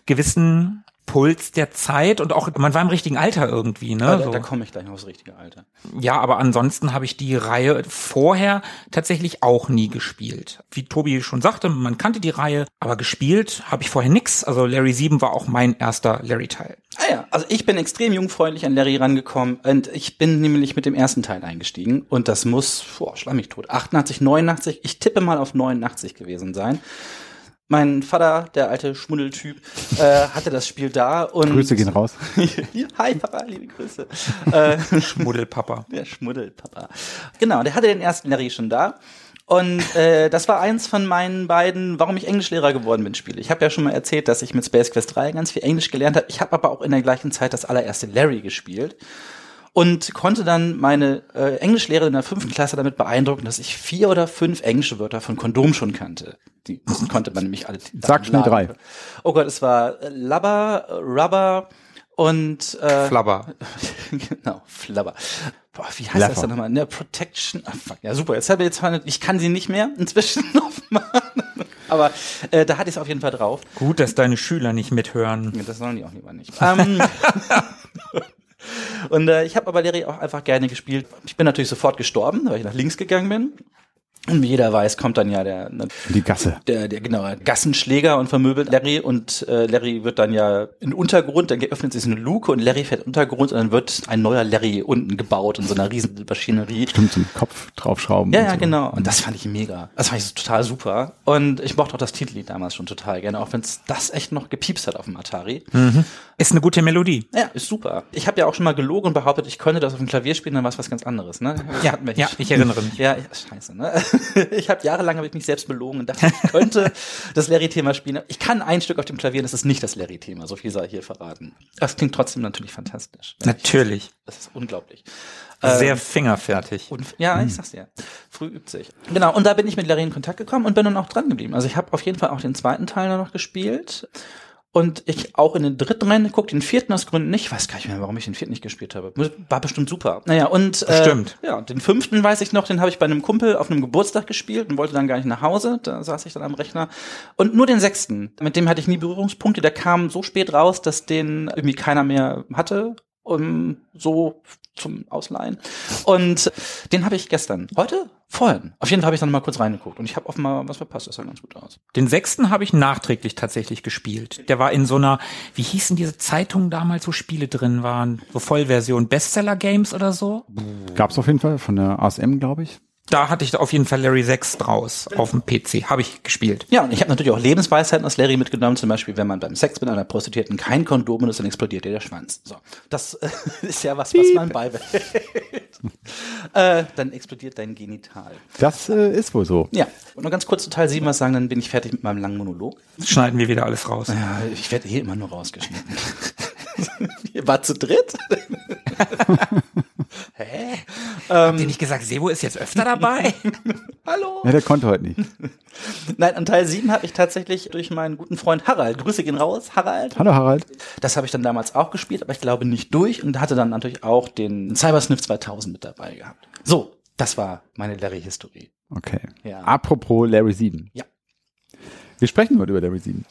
gewissen 0.06 0.84
Puls 1.08 1.54
der 1.54 1.72
Zeit 1.72 2.22
und 2.22 2.34
auch, 2.34 2.50
man 2.58 2.74
war 2.74 2.82
im 2.82 2.90
richtigen 2.90 3.18
Alter 3.18 3.48
irgendwie, 3.48 3.96
ne? 3.96 4.06
da, 4.06 4.24
so. 4.24 4.30
da 4.30 4.40
komme 4.40 4.66
ich 4.66 4.72
gleich 4.72 4.84
noch 4.84 4.92
aufs 4.92 5.08
richtige 5.08 5.36
Alter. 5.36 5.66
Ja, 6.00 6.20
aber 6.20 6.38
ansonsten 6.38 6.94
habe 6.94 7.06
ich 7.06 7.18
die 7.18 7.36
Reihe 7.36 7.82
vorher 7.88 8.62
tatsächlich 8.92 9.42
auch 9.42 9.70
nie 9.70 9.88
gespielt. 9.88 10.64
Wie 10.70 10.84
Tobi 10.84 11.22
schon 11.22 11.42
sagte, 11.42 11.70
man 11.70 11.98
kannte 11.98 12.20
die 12.20 12.30
Reihe, 12.30 12.66
aber 12.82 12.98
gespielt 12.98 13.64
habe 13.72 13.84
ich 13.84 13.90
vorher 13.90 14.12
nix. 14.12 14.44
Also 14.44 14.66
Larry 14.66 14.94
7 14.94 15.22
war 15.22 15.32
auch 15.32 15.48
mein 15.48 15.78
erster 15.78 16.20
Larry-Teil. 16.24 16.78
Ah 16.98 17.12
ja, 17.12 17.28
also 17.32 17.46
ich 17.50 17.66
bin 17.66 17.78
extrem 17.78 18.12
jungfräulich 18.12 18.66
an 18.66 18.76
Larry 18.76 18.98
rangekommen 18.98 19.60
und 19.64 19.88
ich 19.88 20.18
bin 20.18 20.42
nämlich 20.42 20.76
mit 20.76 20.86
dem 20.86 20.94
ersten 20.94 21.24
Teil 21.24 21.44
eingestiegen 21.44 22.06
und 22.10 22.28
das 22.28 22.44
muss, 22.44 22.84
boah, 22.98 23.16
schlag 23.16 23.36
mich 23.36 23.48
tot, 23.48 23.70
88, 23.70 24.20
89, 24.20 24.82
ich 24.84 25.00
tippe 25.00 25.22
mal 25.22 25.38
auf 25.38 25.54
89 25.54 26.16
gewesen 26.16 26.54
sein. 26.54 26.80
Mein 27.70 28.02
Vater, 28.02 28.46
der 28.56 28.70
alte 28.70 28.96
Schmuddeltyp, 28.96 29.58
äh, 30.00 30.28
hatte 30.30 30.50
das 30.50 30.66
Spiel 30.66 30.90
da 30.90 31.24
und 31.24 31.52
Grüße 31.52 31.76
gehen 31.76 31.90
raus. 31.90 32.14
Hi 32.98 33.14
Papa, 33.16 33.44
liebe 33.46 33.68
Grüße. 33.68 34.08
äh, 34.54 35.02
Schmuddelpapa. 35.02 35.86
der 35.92 36.06
Schmuddelpapa. 36.06 36.88
Genau, 37.40 37.64
der 37.64 37.76
hatte 37.76 37.88
den 37.88 38.00
ersten 38.00 38.30
Larry 38.30 38.50
schon 38.52 38.70
da. 38.70 39.00
Und 39.46 39.82
äh, 39.98 40.30
das 40.30 40.48
war 40.48 40.62
eins 40.62 40.88
von 40.88 41.06
meinen 41.06 41.48
beiden, 41.48 42.00
warum 42.00 42.16
ich 42.16 42.28
Englischlehrer 42.28 42.72
geworden 42.72 43.04
bin, 43.04 43.16
Spiele. 43.16 43.42
Ich 43.42 43.52
habe 43.52 43.64
ja 43.66 43.70
schon 43.70 43.84
mal 43.84 43.94
erzählt, 43.94 44.30
dass 44.30 44.42
ich 44.42 44.54
mit 44.54 44.64
Space 44.66 44.92
Quest 44.92 45.14
3 45.16 45.34
ganz 45.34 45.52
viel 45.52 45.64
Englisch 45.64 45.92
gelernt 45.92 46.16
habe. 46.16 46.28
Ich 46.30 46.40
habe 46.40 46.54
aber 46.54 46.72
auch 46.72 46.82
in 46.82 46.92
der 46.92 47.02
gleichen 47.02 47.34
Zeit 47.34 47.52
das 47.52 47.66
allererste 47.66 48.08
Larry 48.08 48.40
gespielt 48.40 48.96
und 49.78 50.12
konnte 50.16 50.44
dann 50.44 50.76
meine 50.78 51.22
äh, 51.36 51.58
Englischlehrerin 51.58 52.08
in 52.08 52.14
der 52.14 52.24
fünften 52.24 52.50
Klasse 52.50 52.76
damit 52.76 52.98
beeindrucken, 52.98 53.46
dass 53.46 53.60
ich 53.60 53.78
vier 53.78 54.10
oder 54.10 54.28
fünf 54.28 54.64
englische 54.64 54.98
Wörter 54.98 55.22
von 55.22 55.36
Kondom 55.36 55.76
schon 55.76 55.94
kannte. 55.94 56.40
Die 56.66 56.82
konnte 57.10 57.30
man 57.30 57.44
nämlich 57.44 57.70
alle. 57.70 57.78
Sag 58.02 58.26
schnell 58.26 58.42
drei. 58.42 58.70
Oh 59.22 59.34
Gott, 59.34 59.46
es 59.46 59.62
war 59.62 60.02
äh, 60.02 60.10
Lubber, 60.10 60.86
äh, 60.90 60.94
Rubber 60.94 61.70
und 62.16 62.74
äh, 62.82 63.08
Flabber. 63.08 63.54
genau, 64.12 64.64
Flubber. 64.66 65.14
Boah, 65.74 65.86
wie 65.96 66.06
heißt 66.06 66.10
Fluffer. 66.10 66.28
das 66.30 66.42
denn 66.42 66.50
nochmal? 66.50 66.72
Ne, 66.72 66.88
Protection. 66.88 67.62
Ah, 67.66 67.74
fuck. 67.74 68.00
Ja, 68.02 68.16
super. 68.16 68.34
Jetzt 68.34 68.50
habe 68.50 68.64
ich 68.64 68.70
jetzt, 68.70 68.82
ich 69.06 69.22
kann 69.22 69.38
sie 69.38 69.50
nicht 69.50 69.70
mehr 69.70 69.92
inzwischen 69.96 70.44
aufmachen. 70.60 71.44
Aber 71.88 72.10
äh, 72.50 72.66
da 72.66 72.80
hatte 72.80 72.90
ich 72.90 72.96
es 72.96 73.00
auf 73.00 73.08
jeden 73.08 73.22
Fall 73.22 73.30
drauf. 73.30 73.62
Gut, 73.76 74.00
dass 74.00 74.16
deine 74.16 74.38
Schüler 74.38 74.74
nicht 74.74 74.92
mithören. 74.92 75.54
Ja, 75.56 75.62
Das 75.62 75.78
sollen 75.78 75.98
die 75.98 76.04
auch 76.04 76.14
lieber 76.14 76.34
nicht. 76.34 76.52
Ähm, 76.62 77.00
und 79.10 79.28
äh, 79.28 79.46
ich 79.46 79.56
habe 79.56 79.68
aber 79.68 79.82
Larry 79.82 80.06
auch 80.06 80.20
einfach 80.20 80.44
gerne 80.44 80.68
gespielt. 80.68 81.08
Ich 81.26 81.36
bin 81.36 81.46
natürlich 81.46 81.70
sofort 81.70 81.98
gestorben, 81.98 82.42
weil 82.46 82.60
ich 82.60 82.64
nach 82.64 82.74
links 82.74 82.98
gegangen 82.98 83.30
bin. 83.30 83.54
Und 84.30 84.42
wie 84.42 84.48
jeder 84.48 84.74
weiß, 84.74 84.98
kommt 84.98 85.18
dann 85.18 85.30
ja 85.32 85.44
der, 85.44 85.70
ne, 85.70 85.88
Die 86.10 86.22
Gasse. 86.22 86.58
der, 86.68 86.88
der 86.88 87.00
genau, 87.00 87.26
Gassenschläger 87.44 88.18
und 88.18 88.28
vermöbelt 88.28 88.72
Larry 88.72 89.00
und 89.00 89.46
äh, 89.48 89.68
Larry 89.68 90.04
wird 90.04 90.20
dann 90.20 90.34
ja 90.34 90.64
in 90.80 90.90
den 90.90 90.94
Untergrund, 90.94 91.50
dann 91.52 91.62
öffnet 91.64 91.94
sich 91.94 92.04
so 92.04 92.12
eine 92.12 92.20
Luke 92.20 92.52
und 92.52 92.60
Larry 92.60 92.84
fährt 92.84 93.06
Untergrund 93.06 93.52
und 93.54 93.58
dann 93.58 93.72
wird 93.72 94.02
ein 94.08 94.22
neuer 94.22 94.44
Larry 94.44 94.82
unten 94.82 95.16
gebaut 95.16 95.60
in 95.60 95.66
so 95.68 95.76
einer 95.76 95.90
riesen 95.92 96.26
Maschinerie. 96.28 96.88
Stimmt, 96.90 97.14
zum 97.14 97.26
Kopf 97.36 97.72
draufschrauben. 97.78 98.34
Ja, 98.34 98.40
und 98.42 98.46
ja, 98.48 98.52
so. 98.54 98.58
genau. 98.58 98.90
Und 98.92 99.08
das 99.08 99.22
fand 99.22 99.36
ich 99.38 99.46
mega. 99.46 99.90
Das 99.96 100.10
fand 100.10 100.20
ich 100.22 100.28
so 100.28 100.34
total 100.34 100.64
super. 100.64 101.14
Und 101.24 101.62
ich 101.62 101.78
mochte 101.78 101.94
auch 101.94 101.98
das 101.98 102.12
Titellied 102.12 102.50
damals 102.50 102.76
schon 102.76 102.86
total 102.86 103.22
gerne, 103.22 103.40
auch 103.40 103.54
wenn 103.54 103.62
es 103.62 103.82
das 103.88 104.10
echt 104.14 104.32
noch 104.34 104.50
gepiepst 104.50 104.88
hat 104.88 104.96
auf 104.98 105.06
dem 105.06 105.16
Atari. 105.16 105.64
Ist 106.38 106.52
eine 106.52 106.62
gute 106.62 106.82
Melodie. 106.82 107.28
Ja, 107.34 107.44
ist 107.54 107.68
super. 107.68 108.04
Ich 108.12 108.28
habe 108.28 108.40
ja 108.40 108.46
auch 108.46 108.54
schon 108.54 108.64
mal 108.66 108.76
gelogen 108.76 109.08
und 109.08 109.14
behauptet, 109.14 109.48
ich 109.48 109.58
könnte 109.58 109.80
das 109.80 109.94
auf 109.94 110.00
dem 110.00 110.08
Klavier 110.08 110.36
spielen, 110.36 110.56
dann 110.56 110.64
war 110.64 110.70
es 110.70 110.78
was 110.78 110.90
ganz 110.90 111.04
anderes, 111.04 111.40
ne? 111.42 111.56
Ja, 111.82 111.94
Hatten 111.94 112.06
wir 112.08 112.14
ja, 112.16 112.30
ich 112.38 112.52
erinnere 112.52 112.82
mich. 112.82 112.98
Ja, 112.98 113.16
ja, 113.16 113.24
scheiße, 113.50 113.76
ne? 113.76 113.94
Ich 114.52 114.70
habe 114.70 114.84
jahrelang 114.84 115.18
hab 115.18 115.26
ich 115.26 115.34
mich 115.34 115.46
selbst 115.46 115.68
belogen 115.68 116.00
und 116.00 116.10
dachte, 116.10 116.28
ich 116.28 116.52
könnte 116.52 116.92
das 117.34 117.48
Larry-Thema 117.48 117.94
spielen. 117.94 118.22
Ich 118.28 118.40
kann 118.40 118.62
ein 118.62 118.82
Stück 118.82 119.00
auf 119.00 119.06
dem 119.06 119.18
Klavier, 119.18 119.42
das 119.42 119.54
ist 119.54 119.66
nicht 119.66 119.82
das 119.82 119.96
Larry-Thema, 119.96 120.48
so 120.48 120.56
viel 120.56 120.72
sei 120.72 120.88
hier 120.88 121.02
verraten. 121.04 121.56
Das 121.80 121.96
klingt 121.96 122.14
trotzdem 122.14 122.44
natürlich 122.44 122.72
fantastisch. 122.72 123.36
Natürlich. 123.46 124.12
Das 124.26 124.38
ist 124.38 124.52
unglaublich. 124.54 125.04
Sehr 125.62 125.94
Ähm, 125.94 125.98
fingerfertig. 125.98 126.92
und, 126.92 127.16
ja, 127.18 127.42
ich 127.42 127.56
sag's 127.56 127.72
dir. 127.72 127.88
Früh 128.30 128.46
übt 128.46 128.70
sich. 128.70 128.90
Genau, 129.12 129.34
und 129.36 129.44
da 129.46 129.54
bin 129.56 129.68
ich 129.68 129.76
mit 129.76 129.88
Larry 129.88 130.04
in 130.04 130.12
Kontakt 130.14 130.38
gekommen 130.38 130.66
und 130.66 130.76
bin 130.76 130.86
dann 130.86 130.98
auch 130.98 131.10
dran 131.10 131.30
geblieben. 131.30 131.56
Also 131.56 131.66
ich 131.68 131.76
habe 131.76 131.94
auf 131.94 132.02
jeden 132.02 132.20
Fall 132.20 132.30
auch 132.30 132.42
den 132.42 132.54
zweiten 132.54 132.86
Teil 132.86 133.10
noch 133.18 133.32
gespielt. 133.32 134.08
Und 134.72 135.04
ich 135.06 135.36
auch 135.38 135.56
in 135.56 135.64
den 135.64 135.78
dritten 135.78 136.10
reingeguckt, 136.12 136.52
den 136.52 136.62
vierten 136.62 136.94
aus 136.94 137.08
Gründen 137.08 137.30
nicht. 137.30 137.46
Ich 137.46 137.52
weiß 137.52 137.68
gar 137.68 137.76
nicht 137.76 137.88
mehr, 137.88 138.00
warum 138.00 138.16
ich 138.18 138.26
den 138.26 138.36
vierten 138.36 138.52
nicht 138.52 138.62
gespielt 138.62 138.96
habe. 138.96 139.14
War 139.50 139.62
bestimmt 139.62 139.90
super. 139.90 140.22
Naja, 140.26 140.48
und 140.48 140.84
äh, 140.84 140.86
Bestimmt. 140.86 141.38
ja, 141.42 141.62
den 141.62 141.80
fünften 141.80 142.24
weiß 142.24 142.42
ich 142.42 142.54
noch, 142.54 142.68
den 142.68 142.80
habe 142.80 142.90
ich 142.90 143.00
bei 143.00 143.06
einem 143.06 143.22
Kumpel 143.22 143.56
auf 143.56 143.72
einem 143.72 143.82
Geburtstag 143.82 144.28
gespielt 144.28 144.70
und 144.70 144.78
wollte 144.78 144.94
dann 144.94 145.08
gar 145.08 145.18
nicht 145.18 145.26
nach 145.26 145.42
Hause. 145.42 145.80
Da 145.82 146.04
saß 146.04 146.26
ich 146.26 146.34
dann 146.34 146.44
am 146.44 146.54
Rechner. 146.54 146.90
Und 147.38 147.56
nur 147.56 147.66
den 147.66 147.80
sechsten, 147.80 148.34
mit 148.40 148.56
dem 148.56 148.70
hatte 148.70 148.80
ich 148.80 148.88
nie 148.88 148.98
Berührungspunkte. 148.98 149.62
Der 149.62 149.72
kam 149.72 150.10
so 150.10 150.22
spät 150.22 150.54
raus, 150.54 150.82
dass 150.82 151.06
den 151.06 151.48
irgendwie 151.48 151.76
keiner 151.76 152.04
mehr 152.04 152.46
hatte. 152.54 152.96
Um, 153.24 153.82
so 153.94 154.42
zum 154.78 155.06
Ausleihen. 155.10 155.58
Und 156.06 156.50
den 156.94 157.04
habe 157.04 157.18
ich 157.18 157.28
gestern, 157.28 157.68
heute, 157.76 158.10
vorhin. 158.28 158.74
Auf 158.80 158.90
jeden 158.90 159.02
Fall 159.02 159.08
habe 159.08 159.16
ich 159.16 159.20
dann 159.20 159.32
mal 159.32 159.42
kurz 159.42 159.60
reingeguckt 159.60 160.00
und 160.00 160.06
ich 160.06 160.16
habe 160.16 160.28
offenbar 160.28 160.68
was 160.68 160.78
verpasst. 160.78 161.08
Das 161.08 161.16
sah 161.16 161.24
ganz 161.24 161.42
gut 161.42 161.56
aus. 161.56 161.80
Den 161.96 162.08
sechsten 162.08 162.50
habe 162.50 162.64
ich 162.64 162.74
nachträglich 162.74 163.36
tatsächlich 163.36 163.84
gespielt. 163.84 164.48
Der 164.50 164.60
war 164.60 164.72
in 164.72 164.86
so 164.86 164.96
einer, 164.96 165.20
wie 165.56 165.64
hießen 165.64 165.96
diese 165.96 166.18
Zeitungen 166.18 166.70
damals, 166.70 167.08
wo 167.08 167.12
Spiele 167.12 167.48
drin 167.48 167.84
waren? 167.84 168.22
So 168.34 168.40
Vollversion, 168.40 169.08
Bestseller-Games 169.08 169.94
oder 169.94 170.12
so? 170.12 170.46
Gab's 170.96 171.18
auf 171.18 171.28
jeden 171.28 171.40
Fall 171.40 171.58
von 171.58 171.76
der 171.76 172.02
ASM, 172.02 172.40
glaube 172.40 172.64
ich. 172.64 172.80
Da 173.10 173.30
hatte 173.30 173.46
ich 173.46 173.56
auf 173.56 173.72
jeden 173.72 173.86
Fall 173.86 174.02
Larry 174.02 174.22
6 174.22 174.58
draus 174.58 175.08
auf 175.16 175.32
dem 175.32 175.46
PC. 175.46 175.90
Habe 175.90 176.02
ich 176.02 176.24
gespielt. 176.24 176.66
Ja, 176.70 176.84
und 176.84 176.92
ich 176.92 177.00
habe 177.00 177.10
natürlich 177.10 177.32
auch 177.32 177.40
Lebensweisheiten 177.40 178.06
aus 178.06 178.18
Larry 178.18 178.36
mitgenommen. 178.36 178.76
Zum 178.76 178.90
Beispiel, 178.90 179.16
wenn 179.16 179.28
man 179.28 179.40
beim 179.40 179.56
Sex 179.56 179.80
mit 179.80 179.90
einer 179.90 180.04
Prostituierten 180.04 180.58
kein 180.58 180.84
Kondom 180.84 181.20
benutzt, 181.20 181.40
dann 181.40 181.46
explodiert 181.46 181.86
dir 181.86 181.94
der 181.94 182.02
Schwanz. 182.02 182.42
So, 182.44 182.56
das 182.90 183.14
ist 183.62 183.84
ja 183.84 183.96
was, 183.96 184.14
was 184.14 184.34
man 184.34 184.50
beibehält. 184.50 185.06
Äh, 186.54 186.84
dann 186.96 187.12
explodiert 187.12 187.58
dein 187.58 187.76
Genital. 187.76 188.32
Das 188.60 188.90
äh, 188.90 189.12
ist 189.12 189.34
wohl 189.34 189.46
so. 189.46 189.68
Ja, 189.72 189.88
und 190.16 190.24
nur 190.24 190.32
ganz 190.32 190.46
kurz 190.46 190.64
zu 190.64 190.70
Teil 190.70 190.90
7 190.90 191.06
was 191.06 191.18
sagen, 191.18 191.34
dann 191.34 191.50
bin 191.50 191.60
ich 191.60 191.70
fertig 191.70 191.92
mit 191.92 192.04
meinem 192.04 192.20
langen 192.20 192.38
Monolog. 192.38 192.78
Schneiden 193.04 193.40
wir 193.40 193.48
wieder 193.48 193.66
alles 193.66 193.90
raus. 193.90 194.08
Ja, 194.08 194.42
ich 194.52 194.72
werde 194.72 194.88
hier 194.88 195.02
immer 195.02 195.16
nur 195.16 195.30
rausgeschnitten. 195.30 195.86
Ihr 197.34 197.48
wart 197.48 197.66
zu 197.66 197.74
dritt? 197.74 198.14
Hä? 200.34 200.78
Habt 201.30 201.60
ihr 201.60 201.68
nicht 201.68 201.80
gesagt, 201.80 202.04
Sebo 202.04 202.30
ist 202.30 202.42
jetzt 202.42 202.58
öfter 202.58 202.86
dabei? 202.86 203.34
Hallo? 204.06 204.42
Ja, 204.44 204.52
der 204.52 204.62
konnte 204.62 204.88
heute 204.88 205.04
nicht. 205.04 205.20
Nein, 206.18 206.36
an 206.36 206.46
Teil 206.46 206.66
7 206.66 206.92
habe 206.92 207.06
ich 207.06 207.14
tatsächlich 207.14 207.70
durch 207.72 207.92
meinen 207.92 208.18
guten 208.18 208.38
Freund 208.38 208.68
Harald, 208.68 208.98
Grüße 208.98 209.24
gehen 209.24 209.38
raus, 209.38 209.76
Harald. 209.76 210.18
Hallo 210.18 210.34
Harald. 210.34 210.66
Das 211.02 211.18
habe 211.18 211.26
ich 211.26 211.32
dann 211.32 211.44
damals 211.44 211.76
auch 211.76 211.92
gespielt, 211.92 212.24
aber 212.24 212.32
ich 212.32 212.40
glaube 212.40 212.66
nicht 212.66 212.94
durch 212.94 213.24
und 213.24 213.40
hatte 213.40 213.56
dann 213.56 213.70
natürlich 213.70 214.04
auch 214.04 214.30
den 214.30 214.76
Cybersniff 214.76 215.22
2000 215.22 215.74
mit 215.74 215.84
dabei 215.84 216.16
gehabt. 216.16 216.48
So, 216.64 216.96
das 217.18 217.38
war 217.38 217.64
meine 217.76 217.96
Larry-Historie. 217.96 218.72
Okay. 218.90 219.20
Ja. 219.44 219.62
Apropos 219.62 220.30
Larry 220.30 220.54
7. 220.54 220.90
Ja. 220.94 221.04
Wir 222.20 222.28
sprechen 222.28 222.58
heute 222.60 222.72
über 222.72 222.82
Larry 222.82 223.00
7. 223.00 223.26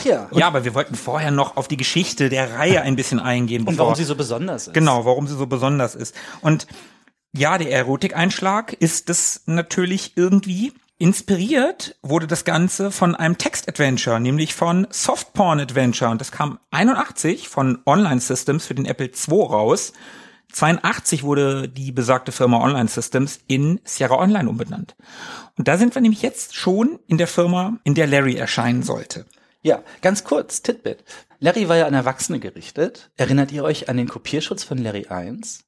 Ach 0.00 0.04
ja. 0.04 0.28
ja, 0.32 0.46
aber 0.46 0.64
wir 0.64 0.74
wollten 0.74 0.94
vorher 0.94 1.30
noch 1.30 1.56
auf 1.56 1.68
die 1.68 1.76
Geschichte 1.76 2.28
der 2.28 2.54
Reihe 2.54 2.82
ein 2.82 2.96
bisschen 2.96 3.20
eingehen. 3.20 3.60
Und 3.62 3.66
bevor- 3.74 3.78
warum 3.86 3.94
sie 3.94 4.04
so 4.04 4.14
besonders 4.14 4.66
ist. 4.68 4.74
Genau, 4.74 5.04
warum 5.04 5.26
sie 5.26 5.34
so 5.36 5.46
besonders 5.46 5.94
ist. 5.94 6.14
Und 6.40 6.66
ja, 7.32 7.58
der 7.58 7.70
Erotikeinschlag 7.72 8.72
ist 8.74 9.10
es 9.10 9.42
natürlich 9.46 10.12
irgendwie. 10.16 10.72
Inspiriert 10.98 11.94
wurde 12.02 12.26
das 12.26 12.44
Ganze 12.46 12.90
von 12.90 13.14
einem 13.14 13.36
Text-Adventure, 13.36 14.18
nämlich 14.18 14.54
von 14.54 14.86
Softporn-Adventure. 14.90 16.10
Und 16.10 16.22
das 16.22 16.32
kam 16.32 16.58
81 16.70 17.48
von 17.50 17.78
Online 17.84 18.20
Systems 18.20 18.64
für 18.64 18.74
den 18.74 18.86
Apple 18.86 19.06
II 19.08 19.40
raus. 19.42 19.92
82 20.52 21.22
wurde 21.22 21.68
die 21.68 21.92
besagte 21.92 22.32
Firma 22.32 22.62
Online 22.62 22.88
Systems 22.88 23.40
in 23.46 23.78
Sierra 23.84 24.14
Online 24.18 24.48
umbenannt. 24.48 24.96
Und 25.58 25.68
da 25.68 25.76
sind 25.76 25.94
wir 25.94 26.00
nämlich 26.00 26.22
jetzt 26.22 26.54
schon 26.56 26.98
in 27.08 27.18
der 27.18 27.26
Firma, 27.26 27.74
in 27.84 27.94
der 27.94 28.06
Larry 28.06 28.36
erscheinen 28.36 28.82
sollte. 28.82 29.26
Ja, 29.66 29.82
ganz 30.00 30.22
kurz, 30.22 30.62
Titbit. 30.62 31.02
Larry 31.40 31.68
war 31.68 31.76
ja 31.76 31.88
an 31.88 31.94
Erwachsene 31.94 32.38
gerichtet. 32.38 33.10
Erinnert 33.16 33.50
ihr 33.50 33.64
euch 33.64 33.88
an 33.88 33.96
den 33.96 34.06
Kopierschutz 34.06 34.62
von 34.62 34.78
Larry 34.78 35.08
1? 35.08 35.64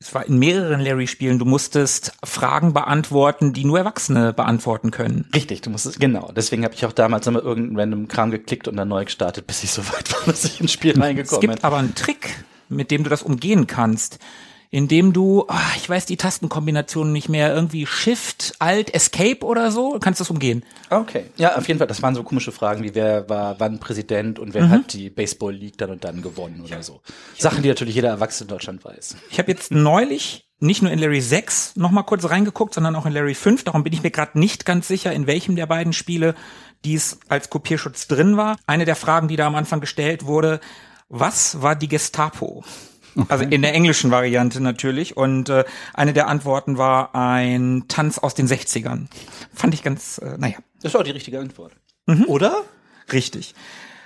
Es 0.00 0.12
war 0.12 0.26
in 0.26 0.40
mehreren 0.40 0.80
Larry-Spielen, 0.80 1.38
du 1.38 1.44
musstest 1.44 2.14
Fragen 2.24 2.72
beantworten, 2.72 3.52
die 3.52 3.64
nur 3.64 3.78
Erwachsene 3.78 4.32
beantworten 4.32 4.90
können. 4.90 5.28
Richtig, 5.32 5.60
du 5.60 5.70
musst 5.70 5.86
es, 5.86 6.00
genau. 6.00 6.32
Deswegen 6.34 6.64
habe 6.64 6.74
ich 6.74 6.84
auch 6.84 6.90
damals 6.92 7.28
immer 7.28 7.40
irgendeinen 7.40 7.78
random 7.78 8.08
Kram 8.08 8.32
geklickt 8.32 8.66
und 8.66 8.76
dann 8.76 8.88
neu 8.88 9.04
gestartet, 9.04 9.46
bis 9.46 9.62
ich 9.62 9.70
so 9.70 9.86
weit 9.86 10.12
war, 10.12 10.20
dass 10.26 10.44
ich 10.44 10.60
ins 10.60 10.72
Spiel 10.72 10.94
Es 10.94 11.00
reingekommen 11.00 11.40
gibt 11.40 11.54
bin. 11.54 11.64
aber 11.64 11.76
einen 11.76 11.94
Trick, 11.94 12.44
mit 12.68 12.90
dem 12.90 13.04
du 13.04 13.10
das 13.10 13.22
umgehen 13.22 13.68
kannst. 13.68 14.18
Indem 14.70 15.14
du, 15.14 15.46
ah, 15.48 15.60
ich 15.76 15.88
weiß 15.88 16.04
die 16.04 16.18
Tastenkombinationen 16.18 17.10
nicht 17.12 17.28
mehr, 17.30 17.54
irgendwie 17.54 17.86
Shift, 17.86 18.54
Alt, 18.58 18.94
Escape 18.94 19.42
oder 19.44 19.70
so, 19.70 19.94
du 19.94 19.98
kannst 19.98 20.20
das 20.20 20.28
umgehen. 20.28 20.62
Okay. 20.90 21.24
Ja, 21.36 21.56
auf 21.56 21.66
jeden 21.68 21.78
Fall, 21.78 21.86
das 21.86 22.02
waren 22.02 22.14
so 22.14 22.22
komische 22.22 22.52
Fragen 22.52 22.82
wie 22.82 22.94
wer 22.94 23.28
war 23.30 23.58
wann 23.60 23.80
Präsident 23.80 24.38
und 24.38 24.52
wer 24.52 24.64
Mhm. 24.66 24.70
hat 24.70 24.92
die 24.92 25.08
Baseball 25.08 25.54
League 25.54 25.78
dann 25.78 25.90
und 25.90 26.04
dann 26.04 26.20
gewonnen 26.20 26.60
oder 26.62 26.82
so. 26.82 27.00
Sachen, 27.38 27.62
die 27.62 27.68
natürlich 27.68 27.94
jeder 27.94 28.10
Erwachsene 28.10 28.46
in 28.48 28.54
Deutschland 28.56 28.84
weiß. 28.84 29.16
Ich 29.30 29.38
habe 29.38 29.50
jetzt 29.50 29.70
neulich 29.70 30.44
nicht 30.60 30.82
nur 30.82 30.90
in 30.90 30.98
Larry 30.98 31.20
6 31.22 31.76
noch 31.76 31.90
mal 31.92 32.02
kurz 32.02 32.28
reingeguckt, 32.28 32.74
sondern 32.74 32.94
auch 32.96 33.06
in 33.06 33.12
Larry 33.12 33.34
5. 33.34 33.64
Darum 33.64 33.84
bin 33.84 33.92
ich 33.92 34.02
mir 34.02 34.10
gerade 34.10 34.38
nicht 34.38 34.66
ganz 34.66 34.86
sicher, 34.88 35.12
in 35.12 35.26
welchem 35.26 35.56
der 35.56 35.66
beiden 35.66 35.92
Spiele 35.94 36.34
dies 36.84 37.20
als 37.28 37.48
Kopierschutz 37.48 38.06
drin 38.06 38.36
war. 38.36 38.56
Eine 38.66 38.84
der 38.84 38.96
Fragen, 38.96 39.28
die 39.28 39.36
da 39.36 39.46
am 39.46 39.54
Anfang 39.54 39.80
gestellt 39.80 40.26
wurde, 40.26 40.60
was 41.08 41.62
war 41.62 41.74
die 41.74 41.88
Gestapo? 41.88 42.64
Also 43.28 43.44
in 43.44 43.62
der 43.62 43.74
englischen 43.74 44.10
Variante 44.10 44.60
natürlich. 44.62 45.16
Und 45.16 45.48
äh, 45.48 45.64
eine 45.94 46.12
der 46.12 46.28
Antworten 46.28 46.78
war 46.78 47.14
ein 47.14 47.84
Tanz 47.88 48.18
aus 48.18 48.34
den 48.34 48.46
60ern. 48.46 49.06
Fand 49.54 49.74
ich 49.74 49.82
ganz, 49.82 50.18
äh, 50.18 50.36
naja, 50.38 50.56
Das 50.82 50.94
war 50.94 51.04
die 51.04 51.10
richtige 51.10 51.40
Antwort. 51.40 51.72
Mhm. 52.06 52.24
Oder? 52.26 52.62
Richtig. 53.12 53.54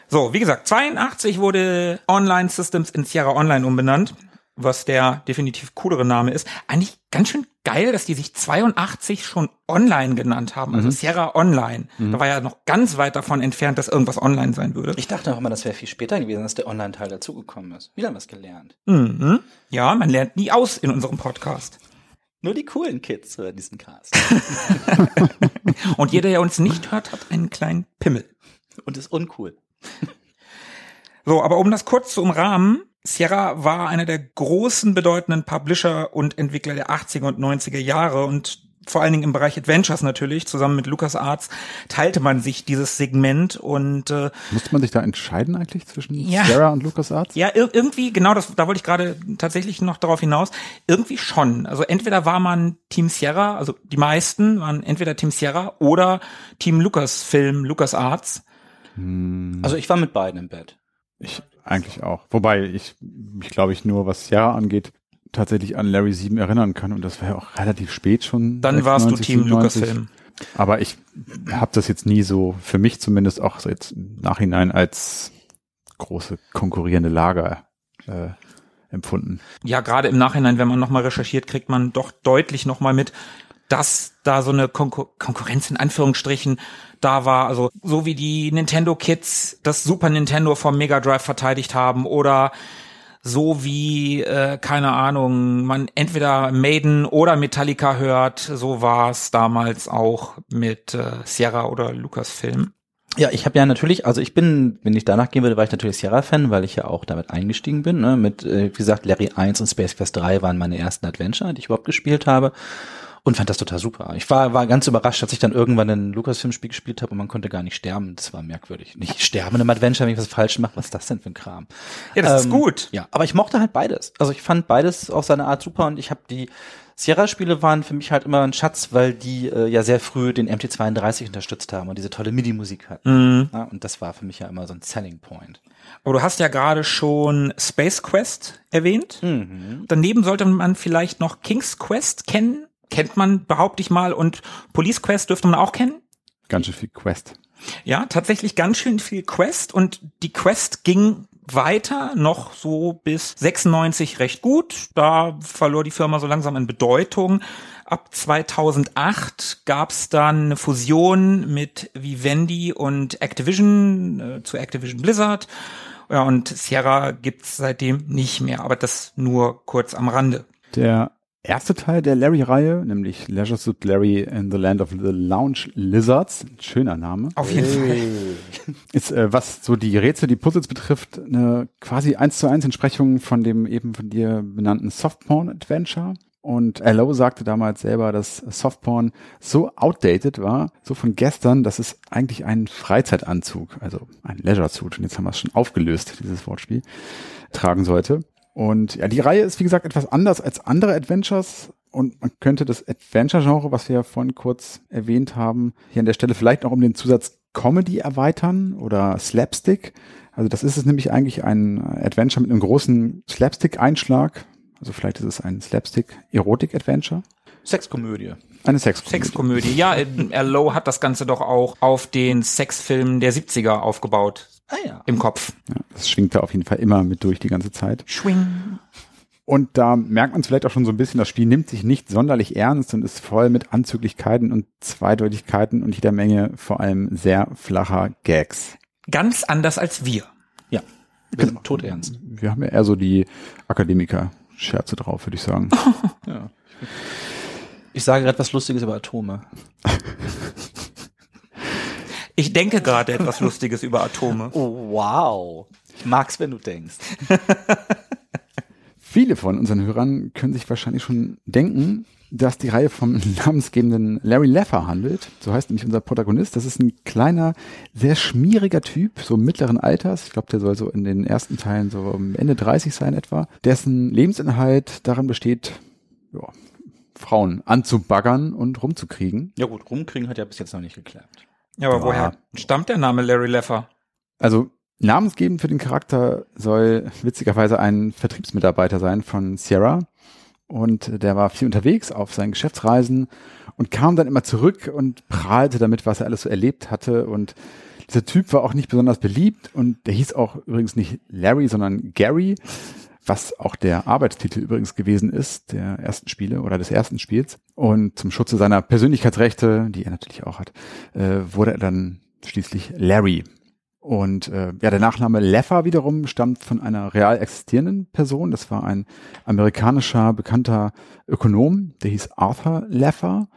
So, 0.09 0.33
wie 0.33 0.41
gesagt, 0.41 0.67
82 0.69 1.39
wurde 1.39 2.01
Online 2.07 2.49
Systems 2.49 2.91
in 2.91 3.05
Sierra 3.05 3.31
Online 3.35 3.67
umbenannt, 3.67 4.15
was 4.57 4.85
der 4.85 5.23
definitiv 5.29 5.75
coolere 5.75 6.05
Name 6.05 6.31
ist. 6.31 6.47
Eigentlich 6.67 6.99
ganz 7.11 7.29
schön 7.31 7.47
geil, 7.65 7.93
dass 7.93 8.05
die 8.05 8.15
sich 8.15 8.35
82 8.35 9.25
schon 9.25 9.49
Online 9.69 10.15
genannt 10.15 10.57
haben, 10.57 10.75
also 10.75 10.91
Sierra 10.91 11.35
Online. 11.35 11.87
Da 11.99 12.19
war 12.19 12.27
ja 12.27 12.41
noch 12.41 12.65
ganz 12.67 12.97
weit 12.97 13.17
davon 13.17 13.41
entfernt, 13.41 13.79
dass 13.79 13.89
irgendwas 13.89 14.21
online 14.21 14.53
sein 14.53 14.75
würde. 14.75 14.95
Ich 14.97 15.07
dachte 15.09 15.33
auch 15.33 15.39
immer, 15.39 15.49
das 15.49 15.65
wäre 15.65 15.75
viel 15.75 15.89
später 15.89 16.19
gewesen, 16.21 16.43
dass 16.43 16.55
der 16.55 16.67
Online-Teil 16.67 17.09
dazugekommen 17.09 17.73
ist. 17.73 17.97
Wieder 17.97 18.15
was 18.15 18.27
gelernt. 18.29 18.77
Mhm. 18.87 19.41
Ja, 19.71 19.95
man 19.95 20.11
lernt 20.11 20.37
nie 20.37 20.51
aus 20.51 20.77
in 20.77 20.91
unserem 20.91 21.17
Podcast. 21.19 21.79
Nur 22.43 22.55
die 22.55 22.65
coolen 22.65 23.01
Kids 23.01 23.39
hören 23.39 23.55
diesen 23.55 23.79
Cast. 23.79 24.17
Und 25.97 26.13
jeder, 26.13 26.29
der 26.29 26.41
uns 26.41 26.59
nicht 26.59 26.91
hört, 26.91 27.13
hat 27.13 27.21
einen 27.31 27.51
kleinen 27.51 27.87
Pimmel. 28.01 28.29
und 28.85 28.97
ist 28.97 29.13
uncool. 29.13 29.57
So, 31.25 31.43
aber 31.43 31.59
um 31.59 31.71
das 31.71 31.85
kurz 31.85 32.13
zu 32.15 32.23
umrahmen, 32.23 32.83
Sierra 33.05 33.65
war 33.65 33.89
einer 33.89 34.05
der 34.05 34.19
großen 34.19 34.95
bedeutenden 34.95 35.45
Publisher 35.45 36.15
und 36.15 36.39
Entwickler 36.39 36.75
der 36.75 36.91
80er 36.91 37.25
und 37.27 37.39
90er 37.39 37.79
Jahre 37.79 38.25
und 38.25 38.63
vor 38.89 39.01
allen 39.01 39.13
Dingen 39.13 39.23
im 39.23 39.33
Bereich 39.33 39.57
Adventures 39.57 40.03
natürlich, 40.03 40.47
zusammen 40.49 40.75
mit 40.75 40.89
LucasArts, 40.89 41.51
teilte 41.89 42.19
man 42.19 42.41
sich 42.41 42.65
dieses 42.65 42.97
Segment 42.97 43.57
und 43.57 44.11
äh, 44.11 44.31
Musste 44.51 44.71
man 44.73 44.83
sich 44.83 44.91
da 44.91 45.01
entscheiden 45.01 45.55
eigentlich 45.55 45.87
zwischen 45.87 46.15
Ja. 46.15 46.45
Sierra 46.45 46.71
und 46.71 46.83
LucasArts? 46.83 47.37
ja, 47.37 47.49
ir 47.55 47.71
irgendwie, 47.73 48.13
genau, 48.13 48.35
das, 48.35 48.53
da 48.57 48.67
wollte 48.67 48.79
ich 48.79 48.83
gerade 48.83 49.17
tatsächlich 49.39 49.81
noch 49.83 49.99
darauf 49.99 50.19
hinaus, 50.19 50.51
irgendwie 50.89 51.17
schon. 51.17 51.67
Also 51.67 51.85
entweder 51.85 52.25
war 52.25 52.41
man 52.41 52.77
Team 52.89 53.09
Sierra, 53.09 53.57
also 53.57 53.77
die 53.85 53.99
meisten 53.99 54.61
waren 54.61 54.83
entweder 54.83 55.15
Team 55.15 55.31
Sierra 55.31 55.75
oder 55.79 56.19
Team 56.59 56.81
Lucasfilm, 56.81 57.65
LucasArts. 57.65 58.43
Also 59.63 59.77
ich 59.77 59.89
war 59.89 59.97
mit 59.97 60.13
beiden 60.13 60.41
im 60.41 60.49
Bett. 60.49 60.77
Ich 61.21 61.41
eigentlich 61.65 62.03
auch. 62.03 62.27
Wobei 62.31 62.63
ich 62.63 62.95
mich, 63.01 63.51
glaube 63.51 63.73
ich, 63.73 63.85
nur 63.85 64.07
was 64.07 64.27
Sierra 64.29 64.55
angeht, 64.55 64.93
tatsächlich 65.33 65.77
an 65.77 65.87
Larry 65.87 66.13
7 66.13 66.37
erinnern 66.39 66.75
kann. 66.75 66.93
Und 66.93 67.03
das 67.03 67.21
war 67.21 67.29
ja 67.29 67.35
auch 67.37 67.57
relativ 67.57 67.91
spät 67.91 68.25
schon. 68.25 68.61
Dann 68.61 68.85
warst 68.85 69.07
du 69.07 69.17
96, 69.17 69.27
Team 69.27 69.43
97. 69.45 69.81
Lucasfilm. 69.81 70.09
Aber 70.55 70.81
ich 70.81 70.97
habe 71.51 71.71
das 71.73 71.89
jetzt 71.89 72.07
nie 72.07 72.23
so, 72.23 72.55
für 72.61 72.79
mich 72.79 73.01
zumindest 73.01 73.41
auch 73.41 73.61
so 73.61 73.69
jetzt 73.69 73.93
im 73.93 74.17
Nachhinein 74.21 74.73
als 74.73 75.33
große 75.99 76.39
konkurrierende 76.53 77.09
Lager 77.09 77.65
äh, 78.07 78.31
empfunden. 78.91 79.41
ja, 79.65 79.81
gerade 79.81 80.09
im 80.09 80.19
Nachhinein, 80.19 80.59
wenn 80.59 80.69
man 80.69 80.79
nochmal 80.79 81.03
recherchiert, 81.03 81.47
kriegt 81.47 81.69
man 81.69 81.93
doch 81.93 82.11
deutlich 82.11 82.67
nochmal 82.67 82.93
mit, 82.93 83.13
dass 83.73 84.13
da 84.23 84.43
so 84.43 84.51
eine 84.51 84.69
Konkur 84.69 85.17
Konkurrenz 85.19 85.71
in 85.71 85.79
Anführungsstrichen 85.79 86.61
da 87.01 87.25
war. 87.25 87.47
Also 87.47 87.71
so 87.83 88.05
wie 88.05 88.15
die 88.15 88.53
Nintendo 88.53 88.95
Kids 88.95 89.59
das 89.63 89.83
Super 89.83 90.11
Nintendo 90.11 90.55
vom 90.55 90.77
Mega 90.77 91.01
Drive 91.01 91.23
verteidigt 91.23 91.75
haben 91.75 92.05
oder 92.05 92.53
so 93.23 93.65
wie, 93.65 94.23
äh, 94.23 94.59
keine 94.59 94.93
Ahnung, 94.93 95.65
man 95.65 95.89
entweder 95.95 96.51
Maiden 96.53 97.07
oder 97.07 97.37
Metallica 97.37 97.97
hört, 97.97 98.41
so 98.41 98.83
war 98.83 99.11
es 99.11 99.31
damals 99.31 99.89
auch 99.89 100.35
mit 100.51 100.93
äh, 100.93 101.05
Sierra 101.25 101.67
oder 101.67 101.93
Lucasfilm. 101.93 102.73
Ja, 103.17 103.31
ich 103.31 103.47
habe 103.47 103.59
ja 103.59 103.65
natürlich, 103.65 104.07
also 104.07 104.21
ich 104.21 104.35
bin, 104.35 104.81
wenn 104.83 104.97
ich 104.97 105.05
danach 105.05 105.31
gehen 105.31 105.43
würde, 105.43 105.57
war 105.57 105.65
ich 105.65 105.71
natürlich 105.71 105.99
Sierra-Fan, 105.99 106.51
weil 106.51 106.65
ich 106.65 106.77
ja 106.77 106.87
auch 106.87 107.05
damit 107.05 107.31
eingestiegen 107.31 107.83
bin. 107.83 108.01
Ne? 108.01 108.17
Mit, 108.17 108.43
äh, 108.43 108.71
wie 108.73 108.77
gesagt, 108.77 109.07
Larry 109.07 109.31
1 109.35 109.61
und 109.61 109.67
Space 109.67 109.97
Quest 109.97 110.17
3 110.17 110.43
waren 110.43 110.59
meine 110.59 110.79
ersten 110.79 111.07
Adventure, 111.07 111.55
die 111.55 111.61
ich 111.61 111.67
überhaupt 111.67 111.85
gespielt 111.85 112.27
habe. 112.27 112.53
Und 113.25 113.37
fand 113.37 113.49
das 113.49 113.57
total 113.57 113.79
super. 113.79 114.15
Ich 114.17 114.29
war, 114.31 114.53
war 114.53 114.67
ganz 114.67 114.89
überrascht, 114.89 115.23
als 115.23 115.33
ich 115.33 115.39
dann 115.39 115.53
irgendwann 115.53 115.89
ein 115.89 116.13
Lucasfilm-Spiel 116.13 116.71
gespielt 116.71 117.03
habe 117.03 117.13
und 117.13 117.19
man 117.19 117.29
konnte 117.29 117.49
gar 117.49 117.63
nicht 117.63 117.77
sterben. 117.77 118.17
Das 118.17 118.33
war 118.33 118.43
merkwürdig. 118.43 118.97
Nicht 118.97 119.23
sterben 119.23 119.61
im 119.61 119.71
Adventure, 119.71 120.07
wenn 120.07 120.13
ich 120.15 120.19
was 120.19 120.27
falsch 120.27 120.59
mache. 120.59 120.73
Was 120.75 120.87
ist 120.87 120.95
das 120.95 121.07
denn 121.07 121.21
für 121.21 121.31
ein 121.31 121.35
Kram? 121.35 121.69
Ja, 122.15 122.23
das 122.23 122.43
ist 122.45 122.51
gut. 122.51 122.89
Ja, 122.91 123.07
aber 123.13 123.23
ich 123.23 123.35
mochte 123.35 123.61
halt 123.61 123.73
beides. 123.73 124.13
Also 124.19 124.33
ich 124.33 124.43
fand 124.43 124.67
beides 124.67 125.09
auf 125.09 125.25
seine 125.25 125.45
Art 125.45 125.63
super 125.63 125.87
und 125.87 125.99
ich 125.99 126.11
habe 126.11 126.21
die 126.29 126.49
Sierra-Spiele 126.97 127.63
waren 127.63 127.85
für 127.85 127.95
mich 127.95 128.13
halt 128.13 128.25
immer 128.25 128.43
ein 128.43 128.53
Schatz, 128.53 128.89
weil 128.91 129.15
die 129.15 129.49
äh, 129.49 129.67
ja 129.67 129.83
sehr 129.83 129.99
früh 130.01 130.33
den 130.33 130.49
MT32 130.49 131.27
unterstützt 131.27 131.73
haben 131.73 131.89
und 131.89 131.97
diese 131.99 132.11
tolle 132.11 132.33
MIDI-Musik 132.33 132.91
hatten. 132.91 133.51
Ja, 133.53 133.65
und 133.65 133.85
das 133.85 134.01
war 134.01 134.13
für 134.13 134.25
mich 134.25 134.41
ja 134.41 134.49
immer 134.49 134.67
so 134.67 134.75
ein 134.75 134.83
Selling 134.83 135.21
Point. 135.21 135.61
Aber 136.05 136.15
du 136.15 136.23
hast 136.23 136.41
ja 136.41 136.49
gerade 136.49 136.85
schon 136.85 137.55
Space 137.57 138.03
Quest 138.03 138.61
erwähnt. 138.71 139.21
Daneben 139.89 140.25
sollte 140.25 140.45
man 140.45 140.75
vielleicht 140.75 141.21
noch 141.21 141.41
King's 141.41 141.79
Quest 141.79 142.27
kennen. 142.27 142.67
Kennt 142.93 143.17
man, 143.17 143.47
behaupte 143.47 143.81
ich 143.81 143.89
mal. 143.89 144.13
Und 144.13 144.43
Police 144.75 145.01
Quest 145.01 145.31
dürfte 145.31 145.49
man 145.49 145.59
auch 145.59 145.73
kennen. 145.73 146.03
Ganz 146.49 146.67
schön 146.67 146.75
viel 146.75 146.91
Quest. 146.91 147.35
Ja, 147.85 148.05
tatsächlich 148.07 148.55
ganz 148.55 148.77
schön 148.77 148.99
viel 148.99 149.23
Quest. 149.23 149.73
Und 149.73 150.01
die 150.23 150.31
Quest 150.33 150.85
ging 150.85 151.27
weiter, 151.47 152.13
noch 152.15 152.53
so 152.53 153.01
bis 153.03 153.35
96 153.39 154.19
recht 154.19 154.43
gut. 154.43 154.89
Da 154.95 155.39
verlor 155.41 155.85
die 155.85 155.91
Firma 155.91 156.19
so 156.19 156.27
langsam 156.27 156.55
an 156.55 156.67
Bedeutung. 156.67 157.41
Ab 157.87 158.15
2008 158.15 159.63
gab's 159.65 160.11
dann 160.11 160.47
eine 160.47 160.57
Fusion 160.57 161.53
mit 161.53 161.91
Vivendi 161.95 162.75
und 162.75 163.23
Activision 163.23 164.21
äh, 164.21 164.43
zu 164.43 164.59
Activision 164.59 165.01
Blizzard. 165.01 165.49
Ja, 166.11 166.25
und 166.25 166.49
Sierra 166.49 167.13
gibt's 167.13 167.57
seitdem 167.57 168.05
nicht 168.07 168.43
mehr, 168.43 168.61
aber 168.61 168.77
das 168.77 169.15
nur 169.17 169.65
kurz 169.65 169.95
am 169.95 170.11
Rande. 170.11 170.45
Der 170.75 171.13
erste 171.45 171.75
Teil 171.75 172.03
der 172.03 172.15
Larry-Reihe, 172.15 172.85
nämlich 172.85 173.29
Leisure 173.29 173.59
Suit 173.59 173.85
Larry 173.85 174.21
in 174.21 174.51
the 174.51 174.57
Land 174.57 174.81
of 174.81 174.91
the 174.91 175.11
Lounge 175.11 175.71
Lizards, 175.75 176.45
ein 176.45 176.61
schöner 176.61 176.97
Name, 176.97 177.31
Auf 177.35 177.51
jeden 177.51 177.67
Fall. 177.67 177.97
ist, 178.93 179.11
äh, 179.11 179.33
was 179.33 179.65
so 179.65 179.77
die 179.77 179.97
Rätsel, 179.99 180.29
die 180.29 180.37
Puzzles 180.37 180.69
betrifft, 180.69 181.19
eine 181.19 181.69
quasi 181.81 182.15
eins 182.15 182.39
zu 182.39 182.47
eins 182.47 182.65
Entsprechung 182.65 183.19
von 183.19 183.43
dem 183.43 183.67
eben 183.67 183.95
von 183.95 184.09
dir 184.09 184.43
benannten 184.45 184.91
Softporn-Adventure. 184.91 186.15
Und 186.43 186.81
LO 186.85 187.13
sagte 187.13 187.45
damals 187.45 187.83
selber, 187.83 188.11
dass 188.11 188.39
Softporn 188.39 189.13
so 189.39 189.71
outdated 189.77 190.41
war, 190.41 190.73
so 190.83 190.95
von 190.95 191.15
gestern, 191.15 191.63
dass 191.63 191.79
es 191.79 191.99
eigentlich 192.11 192.45
einen 192.45 192.67
Freizeitanzug, 192.67 193.77
also 193.79 194.09
ein 194.25 194.39
Leisure 194.39 194.69
Suit, 194.69 194.99
und 194.99 195.05
jetzt 195.05 195.17
haben 195.19 195.25
wir 195.25 195.31
es 195.31 195.39
schon 195.39 195.55
aufgelöst, 195.55 196.19
dieses 196.21 196.45
Wortspiel, 196.49 196.83
tragen 197.53 197.85
sollte. 197.85 198.25
Und 198.55 198.97
ja, 198.97 199.09
die 199.09 199.21
Reihe 199.21 199.43
ist 199.43 199.61
wie 199.61 199.65
gesagt 199.65 199.87
etwas 199.87 200.11
anders 200.11 200.41
als 200.41 200.61
andere 200.61 200.95
Adventures 200.95 201.73
und 201.93 202.21
man 202.21 202.31
könnte 202.41 202.65
das 202.65 202.87
Adventure-Genre, 202.89 203.71
was 203.71 203.89
wir 203.89 203.97
ja 203.97 204.03
vorhin 204.03 204.35
kurz 204.35 204.81
erwähnt 204.89 205.37
haben, 205.37 205.75
hier 205.91 206.01
an 206.01 206.07
der 206.07 206.15
Stelle 206.15 206.35
vielleicht 206.35 206.65
noch 206.65 206.73
um 206.73 206.81
den 206.81 206.95
Zusatz 206.95 207.39
Comedy 207.53 207.99
erweitern 207.99 208.75
oder 208.75 209.19
Slapstick. 209.19 209.93
Also 210.33 210.49
das 210.49 210.65
ist 210.65 210.79
es 210.79 210.87
nämlich 210.87 211.13
eigentlich 211.13 211.45
ein 211.45 211.83
Adventure 211.83 212.41
mit 212.41 212.51
einem 212.51 212.61
großen 212.61 213.23
Slapstick-Einschlag. 213.29 214.47
Also 214.81 214.93
vielleicht 214.93 215.21
ist 215.21 215.27
es 215.27 215.41
ein 215.43 215.61
Slapstick-Erotik-Adventure. 215.61 217.23
Sexkomödie. 217.65 218.33
Eine 218.65 218.79
Sexkomödie. 218.79 219.11
Sexkomödie. 219.11 219.75
Ja, 219.75 219.95
äh, 219.95 220.43
LO 220.43 220.75
hat 220.75 220.89
das 220.89 221.01
Ganze 221.01 221.27
doch 221.27 221.41
auch 221.41 221.77
auf 221.81 222.07
den 222.07 222.43
Sexfilmen 222.43 223.21
der 223.21 223.33
70er 223.33 223.81
aufgebaut. 223.81 224.49
Ah 224.73 224.77
ja. 224.87 225.03
Im 225.05 225.19
Kopf. 225.19 225.53
Ja, 225.69 225.77
das 225.93 226.09
schwingt 226.09 226.35
da 226.35 226.41
auf 226.41 226.53
jeden 226.53 226.65
Fall 226.65 226.79
immer 226.79 227.05
mit 227.05 227.23
durch 227.25 227.39
die 227.39 227.49
ganze 227.49 227.71
Zeit. 227.71 228.05
Schwing. 228.07 228.79
Und 229.45 229.77
da 229.77 229.97
merkt 229.97 230.33
man 230.33 230.41
es 230.41 230.47
vielleicht 230.47 230.65
auch 230.65 230.71
schon 230.71 230.87
so 230.87 230.93
ein 230.93 230.97
bisschen, 230.97 231.19
das 231.19 231.29
Spiel 231.29 231.45
nimmt 231.45 231.69
sich 231.69 231.85
nicht 231.85 232.09
sonderlich 232.09 232.57
ernst 232.57 232.95
und 232.95 233.05
ist 233.05 233.21
voll 233.21 233.51
mit 233.51 233.75
Anzüglichkeiten 233.75 234.51
und 234.51 234.65
Zweideutigkeiten 234.81 235.83
und 235.83 235.95
jeder 235.95 236.11
Menge 236.11 236.53
vor 236.57 236.81
allem 236.81 237.15
sehr 237.15 237.49
flacher 237.55 238.13
Gags. 238.25 238.79
Ganz 239.11 239.45
anders 239.45 239.77
als 239.77 240.07
wir. 240.07 240.25
Ja. 240.71 240.81
Wir 241.37 241.47
sind 241.47 241.65
todernst. 241.65 242.19
Wir 242.23 242.51
haben 242.51 242.63
ja 242.63 242.69
eher 242.69 242.85
so 242.85 242.97
die 242.97 243.27
Akademiker-Scherze 243.69 244.97
drauf, 244.97 245.27
würde 245.27 245.37
ich 245.37 245.43
sagen. 245.43 245.69
Ja. 246.27 246.51
Ich 247.93 248.05
sage 248.05 248.25
gerade 248.25 248.39
was 248.39 248.53
Lustiges 248.53 248.83
über 248.83 248.95
Atome. 248.95 249.43
Ich 252.37 252.53
denke 252.53 252.81
gerade 252.81 253.13
etwas 253.13 253.41
Lustiges 253.41 253.83
über 253.83 254.03
Atome. 254.03 254.51
Oh, 254.53 254.91
wow. 254.91 255.67
Ich 255.97 256.07
mag's, 256.07 256.41
wenn 256.41 256.51
du 256.51 256.59
denkst. 256.59 256.97
Viele 258.99 259.37
von 259.37 259.59
unseren 259.59 259.85
Hörern 259.85 260.33
können 260.33 260.55
sich 260.55 260.69
wahrscheinlich 260.71 261.03
schon 261.03 261.37
denken, 261.45 262.07
dass 262.31 262.57
die 262.57 262.71
Reihe 262.71 262.89
vom 262.89 263.21
namensgebenden 263.45 264.21
Larry 264.23 264.47
Leffer 264.47 264.87
handelt. 264.87 265.29
So 265.41 265.53
heißt 265.53 265.69
nämlich 265.69 265.85
unser 265.85 266.01
Protagonist. 266.01 266.57
Das 266.57 266.65
ist 266.65 266.81
ein 266.81 266.95
kleiner, 267.05 267.53
sehr 267.93 268.15
schmieriger 268.15 268.81
Typ, 268.81 269.21
so 269.21 269.37
mittleren 269.37 269.79
Alters. 269.79 270.27
Ich 270.27 270.33
glaube, 270.33 270.49
der 270.51 270.61
soll 270.61 270.77
so 270.77 270.89
in 270.89 271.05
den 271.05 271.27
ersten 271.27 271.59
Teilen 271.59 271.91
so 271.91 272.19
Ende 272.35 272.57
30 272.57 272.95
sein 272.95 273.13
etwa. 273.13 273.49
Dessen 273.65 274.15
Lebensinhalt 274.15 275.07
darin 275.07 275.27
besteht, 275.27 275.73
ja, 276.33 276.49
Frauen 277.15 277.63
anzubaggern 277.67 278.55
und 278.55 278.83
rumzukriegen. 278.83 279.53
Ja 279.59 279.67
gut, 279.67 279.91
rumkriegen 279.91 280.29
hat 280.29 280.39
ja 280.39 280.47
bis 280.47 280.59
jetzt 280.59 280.73
noch 280.73 280.81
nicht 280.81 280.95
geklappt. 280.95 281.47
Ja, 281.79 281.89
aber 281.89 281.99
Ja. 281.99 282.05
woher 282.05 282.33
stammt 282.55 282.89
der 282.89 282.99
Name 282.99 283.23
Larry 283.23 283.49
Leffer? 283.49 283.89
Also 284.39 284.71
namensgebend 284.99 285.61
für 285.61 285.69
den 285.69 285.79
Charakter 285.79 286.47
soll 286.55 287.11
witzigerweise 287.23 287.79
ein 287.79 288.13
Vertriebsmitarbeiter 288.13 288.99
sein 289.01 289.23
von 289.23 289.57
Sierra. 289.57 290.01
Und 290.69 291.23
der 291.23 291.37
war 291.37 291.51
viel 291.51 291.67
unterwegs 291.67 292.13
auf 292.13 292.33
seinen 292.33 292.53
Geschäftsreisen 292.53 293.29
und 293.77 293.91
kam 293.91 294.17
dann 294.17 294.27
immer 294.27 294.43
zurück 294.43 294.91
und 294.95 295.27
prahlte 295.29 295.79
damit, 295.79 296.07
was 296.07 296.21
er 296.21 296.27
alles 296.27 296.43
so 296.43 296.49
erlebt 296.49 296.91
hatte. 296.91 297.27
Und 297.27 297.55
dieser 298.09 298.25
Typ 298.25 298.53
war 298.53 298.63
auch 298.63 298.73
nicht 298.75 298.89
besonders 298.89 299.19
beliebt 299.19 299.71
und 299.75 300.07
der 300.07 300.15
hieß 300.15 300.33
auch 300.35 300.57
übrigens 300.67 300.97
nicht 300.97 301.21
Larry, 301.29 301.69
sondern 301.69 302.13
Gary, 302.15 302.55
was 303.25 303.59
auch 303.59 303.77
der 303.77 304.07
Arbeitstitel 304.07 304.61
übrigens 304.61 304.95
gewesen 304.95 305.33
ist, 305.33 305.73
der 305.73 305.99
ersten 305.99 306.29
Spiele 306.29 306.63
oder 306.63 306.79
des 306.79 306.91
ersten 306.91 307.19
Spiels. 307.19 307.59
Und 307.75 308.19
zum 308.19 308.31
Schutze 308.31 308.57
seiner 308.57 308.83
Persönlichkeitsrechte, 308.83 309.89
die 309.91 310.05
er 310.05 310.11
natürlich 310.11 310.45
auch 310.45 310.59
hat, 310.59 310.73
äh, 311.15 311.41
wurde 311.53 311.73
er 311.73 311.79
dann 311.79 312.21
schließlich 312.45 312.93
Larry. 312.97 313.45
Und 314.01 314.49
äh, 314.49 314.73
ja, 314.83 314.91
der 314.91 314.99
Nachname 314.99 315.39
Leffer 315.39 315.85
wiederum 315.85 316.27
stammt 316.27 316.65
von 316.65 316.81
einer 316.81 317.15
real 317.15 317.39
existierenden 317.39 318.07
Person. 318.07 318.51
Das 318.51 318.69
war 318.69 318.83
ein 318.83 319.07
amerikanischer 319.45 320.33
bekannter 320.33 320.93
Ökonom, 321.29 321.95
der 322.03 322.11
hieß 322.11 322.33
Arthur 322.33 322.85
Leffer. 322.89 323.49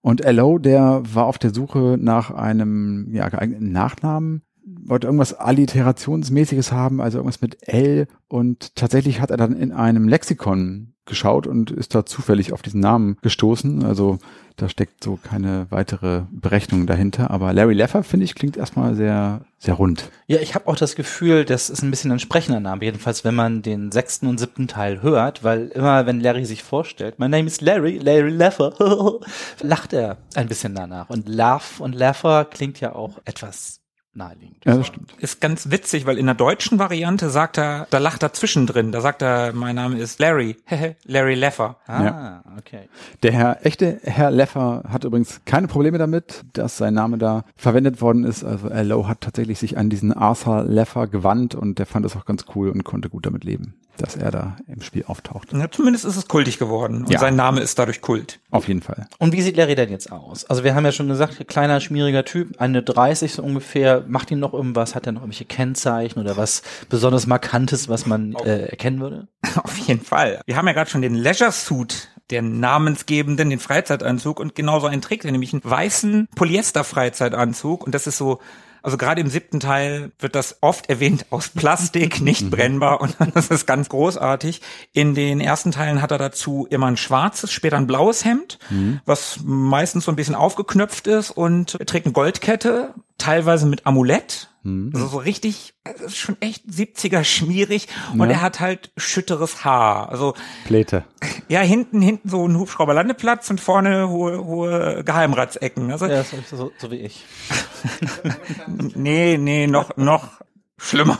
Und 0.00 0.24
LO, 0.24 0.58
der 0.58 1.02
war 1.04 1.26
auf 1.26 1.36
der 1.36 1.52
Suche 1.52 1.98
nach 2.00 2.30
einem 2.30 3.12
ja, 3.12 3.28
geeigneten 3.28 3.72
Nachnamen, 3.72 4.40
wollte 4.84 5.06
irgendwas 5.06 5.34
Alliterationsmäßiges 5.34 6.72
haben, 6.72 7.00
also 7.00 7.18
irgendwas 7.18 7.40
mit 7.40 7.68
L. 7.68 8.06
Und 8.28 8.76
tatsächlich 8.76 9.20
hat 9.20 9.30
er 9.30 9.36
dann 9.36 9.56
in 9.56 9.72
einem 9.72 10.08
Lexikon 10.08 10.94
geschaut 11.06 11.46
und 11.46 11.70
ist 11.70 11.94
da 11.94 12.06
zufällig 12.06 12.52
auf 12.52 12.62
diesen 12.62 12.80
Namen 12.80 13.16
gestoßen. 13.20 13.84
Also 13.84 14.18
da 14.56 14.68
steckt 14.68 15.02
so 15.02 15.18
keine 15.22 15.66
weitere 15.70 16.22
Berechnung 16.30 16.86
dahinter. 16.86 17.30
Aber 17.30 17.52
Larry 17.52 17.74
Leffer, 17.74 18.02
finde 18.02 18.24
ich, 18.24 18.34
klingt 18.34 18.56
erstmal 18.56 18.94
sehr, 18.94 19.42
sehr 19.58 19.74
rund. 19.74 20.10
Ja, 20.26 20.38
ich 20.38 20.54
habe 20.54 20.68
auch 20.68 20.76
das 20.76 20.94
Gefühl, 20.94 21.44
das 21.44 21.70
ist 21.70 21.82
ein 21.82 21.90
bisschen 21.90 22.12
ein 22.12 22.20
sprechender 22.20 22.60
Name, 22.60 22.84
jedenfalls 22.84 23.24
wenn 23.24 23.34
man 23.34 23.62
den 23.62 23.90
sechsten 23.90 24.26
und 24.26 24.38
siebten 24.38 24.68
Teil 24.68 25.02
hört, 25.02 25.42
weil 25.42 25.68
immer, 25.68 26.06
wenn 26.06 26.20
Larry 26.20 26.44
sich 26.44 26.62
vorstellt, 26.62 27.18
my 27.18 27.28
name 27.28 27.46
is 27.46 27.60
Larry, 27.60 27.98
Larry 27.98 28.30
Leffer, 28.30 28.74
lacht 29.62 29.92
er 29.92 30.18
ein 30.34 30.48
bisschen 30.48 30.74
danach. 30.74 31.10
Und 31.10 31.28
Laugh 31.28 31.80
und 31.80 31.94
Leffer 31.94 32.44
klingt 32.44 32.80
ja 32.80 32.94
auch 32.94 33.18
etwas 33.24 33.79
naheliegend. 34.14 34.64
Ja, 34.64 34.76
das 34.76 34.88
stimmt. 34.88 35.12
Ist 35.18 35.40
ganz 35.40 35.70
witzig, 35.70 36.04
weil 36.06 36.18
in 36.18 36.26
der 36.26 36.34
deutschen 36.34 36.78
Variante 36.78 37.30
sagt 37.30 37.58
er, 37.58 37.86
da 37.90 37.98
lacht 37.98 38.22
er 38.22 38.32
zwischendrin. 38.32 38.90
Da 38.92 39.00
sagt 39.00 39.22
er, 39.22 39.52
mein 39.52 39.76
Name 39.76 39.98
ist 39.98 40.18
Larry. 40.18 40.56
Larry 41.04 41.34
Leffer. 41.34 41.76
Ah, 41.86 42.40
okay. 42.58 42.88
Der 43.22 43.32
Herr, 43.32 43.64
echte 43.64 44.00
Herr 44.02 44.30
Leffer 44.30 44.82
hat 44.88 45.04
übrigens 45.04 45.40
keine 45.44 45.68
Probleme 45.68 45.98
damit, 45.98 46.44
dass 46.54 46.76
sein 46.76 46.94
Name 46.94 47.18
da 47.18 47.44
verwendet 47.56 48.00
worden 48.00 48.24
ist. 48.24 48.44
Also 48.44 48.68
LO 48.68 49.06
hat 49.06 49.20
tatsächlich 49.20 49.58
sich 49.58 49.78
an 49.78 49.90
diesen 49.90 50.12
Arthur 50.12 50.64
Leffer 50.64 51.06
gewandt 51.06 51.54
und 51.54 51.78
der 51.78 51.86
fand 51.86 52.04
es 52.04 52.16
auch 52.16 52.24
ganz 52.24 52.44
cool 52.54 52.70
und 52.70 52.84
konnte 52.84 53.08
gut 53.08 53.26
damit 53.26 53.44
leben, 53.44 53.74
dass 53.96 54.16
er 54.16 54.30
da 54.30 54.56
im 54.66 54.82
Spiel 54.82 55.04
auftaucht. 55.06 55.52
Ja, 55.52 55.70
zumindest 55.70 56.04
ist 56.04 56.16
es 56.16 56.26
kultig 56.28 56.58
geworden. 56.58 57.04
Und 57.04 57.10
Ja. 57.10 57.18
sein 57.20 57.36
Name 57.36 57.60
ist 57.60 57.78
dadurch 57.78 58.00
Kult. 58.00 58.40
Auf 58.50 58.66
jeden 58.66 58.82
Fall. 58.82 59.06
Und 59.18 59.32
wie 59.32 59.42
sieht 59.42 59.56
Larry 59.56 59.74
denn 59.76 59.90
jetzt 59.90 60.10
aus? 60.10 60.44
Also 60.46 60.64
wir 60.64 60.74
haben 60.74 60.84
ja 60.84 60.92
schon 60.92 61.08
gesagt, 61.08 61.46
kleiner, 61.48 61.80
schmieriger 61.80 62.24
Typ, 62.24 62.60
eine 62.60 62.82
30 62.82 63.32
so 63.34 63.42
ungefähr. 63.42 63.99
Macht 64.08 64.30
ihn 64.30 64.38
noch 64.40 64.52
irgendwas? 64.54 64.94
Hat 64.94 65.06
er 65.06 65.12
noch 65.12 65.20
irgendwelche 65.22 65.44
Kennzeichen 65.44 66.18
oder 66.20 66.36
was 66.36 66.62
besonders 66.88 67.26
Markantes, 67.26 67.88
was 67.88 68.06
man 68.06 68.34
äh, 68.44 68.66
erkennen 68.68 69.00
würde? 69.00 69.28
Auf 69.62 69.76
jeden 69.78 70.04
Fall. 70.04 70.40
Wir 70.46 70.56
haben 70.56 70.66
ja 70.66 70.72
gerade 70.72 70.90
schon 70.90 71.02
den 71.02 71.14
Leisure 71.14 71.52
Suit, 71.52 72.08
den 72.30 72.60
namensgebenden, 72.60 73.50
den 73.50 73.58
Freizeitanzug 73.58 74.38
und 74.38 74.54
genauso 74.54 74.86
einen 74.86 75.02
trägt 75.02 75.24
er, 75.24 75.32
nämlich 75.32 75.52
einen 75.52 75.62
weißen 75.64 76.28
Polyester-Freizeitanzug 76.36 77.84
und 77.84 77.94
das 77.94 78.06
ist 78.06 78.18
so 78.18 78.40
Also 78.82 78.96
gerade 78.96 79.20
im 79.20 79.28
siebten 79.28 79.60
Teil 79.60 80.10
wird 80.20 80.34
das 80.34 80.56
oft 80.62 80.88
erwähnt 80.88 81.26
aus 81.28 81.48
Plastik, 81.50 82.20
nicht 82.22 82.42
Mhm. 82.46 82.50
brennbar 82.50 83.00
und 83.02 83.14
das 83.34 83.48
ist 83.48 83.66
ganz 83.66 83.90
großartig. 83.90 84.62
In 84.94 85.14
den 85.14 85.40
ersten 85.40 85.70
Teilen 85.70 86.00
hat 86.00 86.12
er 86.12 86.16
dazu 86.18 86.66
immer 86.70 86.86
ein 86.86 86.96
schwarzes, 86.96 87.52
später 87.52 87.76
ein 87.76 87.86
blaues 87.86 88.24
Hemd, 88.24 88.58
Mhm. 88.70 89.00
was 89.04 89.40
meistens 89.44 90.06
so 90.06 90.12
ein 90.12 90.16
bisschen 90.16 90.34
aufgeknöpft 90.34 91.08
ist 91.08 91.30
und 91.30 91.74
er 91.78 91.84
trägt 91.84 92.06
eine 92.06 92.14
Goldkette, 92.14 92.94
teilweise 93.20 93.66
mit 93.66 93.86
Amulett. 93.86 94.48
Mhm. 94.62 94.90
Also 94.94 95.06
so 95.06 95.16
richtig, 95.18 95.72
das 95.84 96.00
ist 96.02 96.16
schon 96.18 96.36
echt 96.40 96.64
70er 96.66 97.24
schmierig 97.24 97.88
und 98.12 98.20
Ja. 98.28 98.36
er 98.36 98.42
hat 98.42 98.60
halt 98.60 98.90
schütteres 98.96 99.64
Haar. 99.64 100.10
Also 100.10 100.34
Pläte. 100.66 101.04
ja, 101.48 101.60
hinten, 101.60 102.02
hinten 102.02 102.28
so 102.28 102.46
ein 102.46 102.58
Hubschrauberlandeplatz 102.58 103.48
und 103.50 103.60
vorne 103.60 104.08
hohe, 104.10 104.44
hohe 104.44 105.02
Geheimratsecken. 105.04 105.90
Also 105.90 106.06
Ja, 106.06 106.24
so, 106.24 106.36
so, 106.54 106.72
so 106.76 106.90
wie 106.90 106.96
ich. 106.96 107.24
nee, 108.94 109.38
nee, 109.38 109.66
noch, 109.66 109.96
noch 109.96 110.40
schlimmer. 110.80 111.18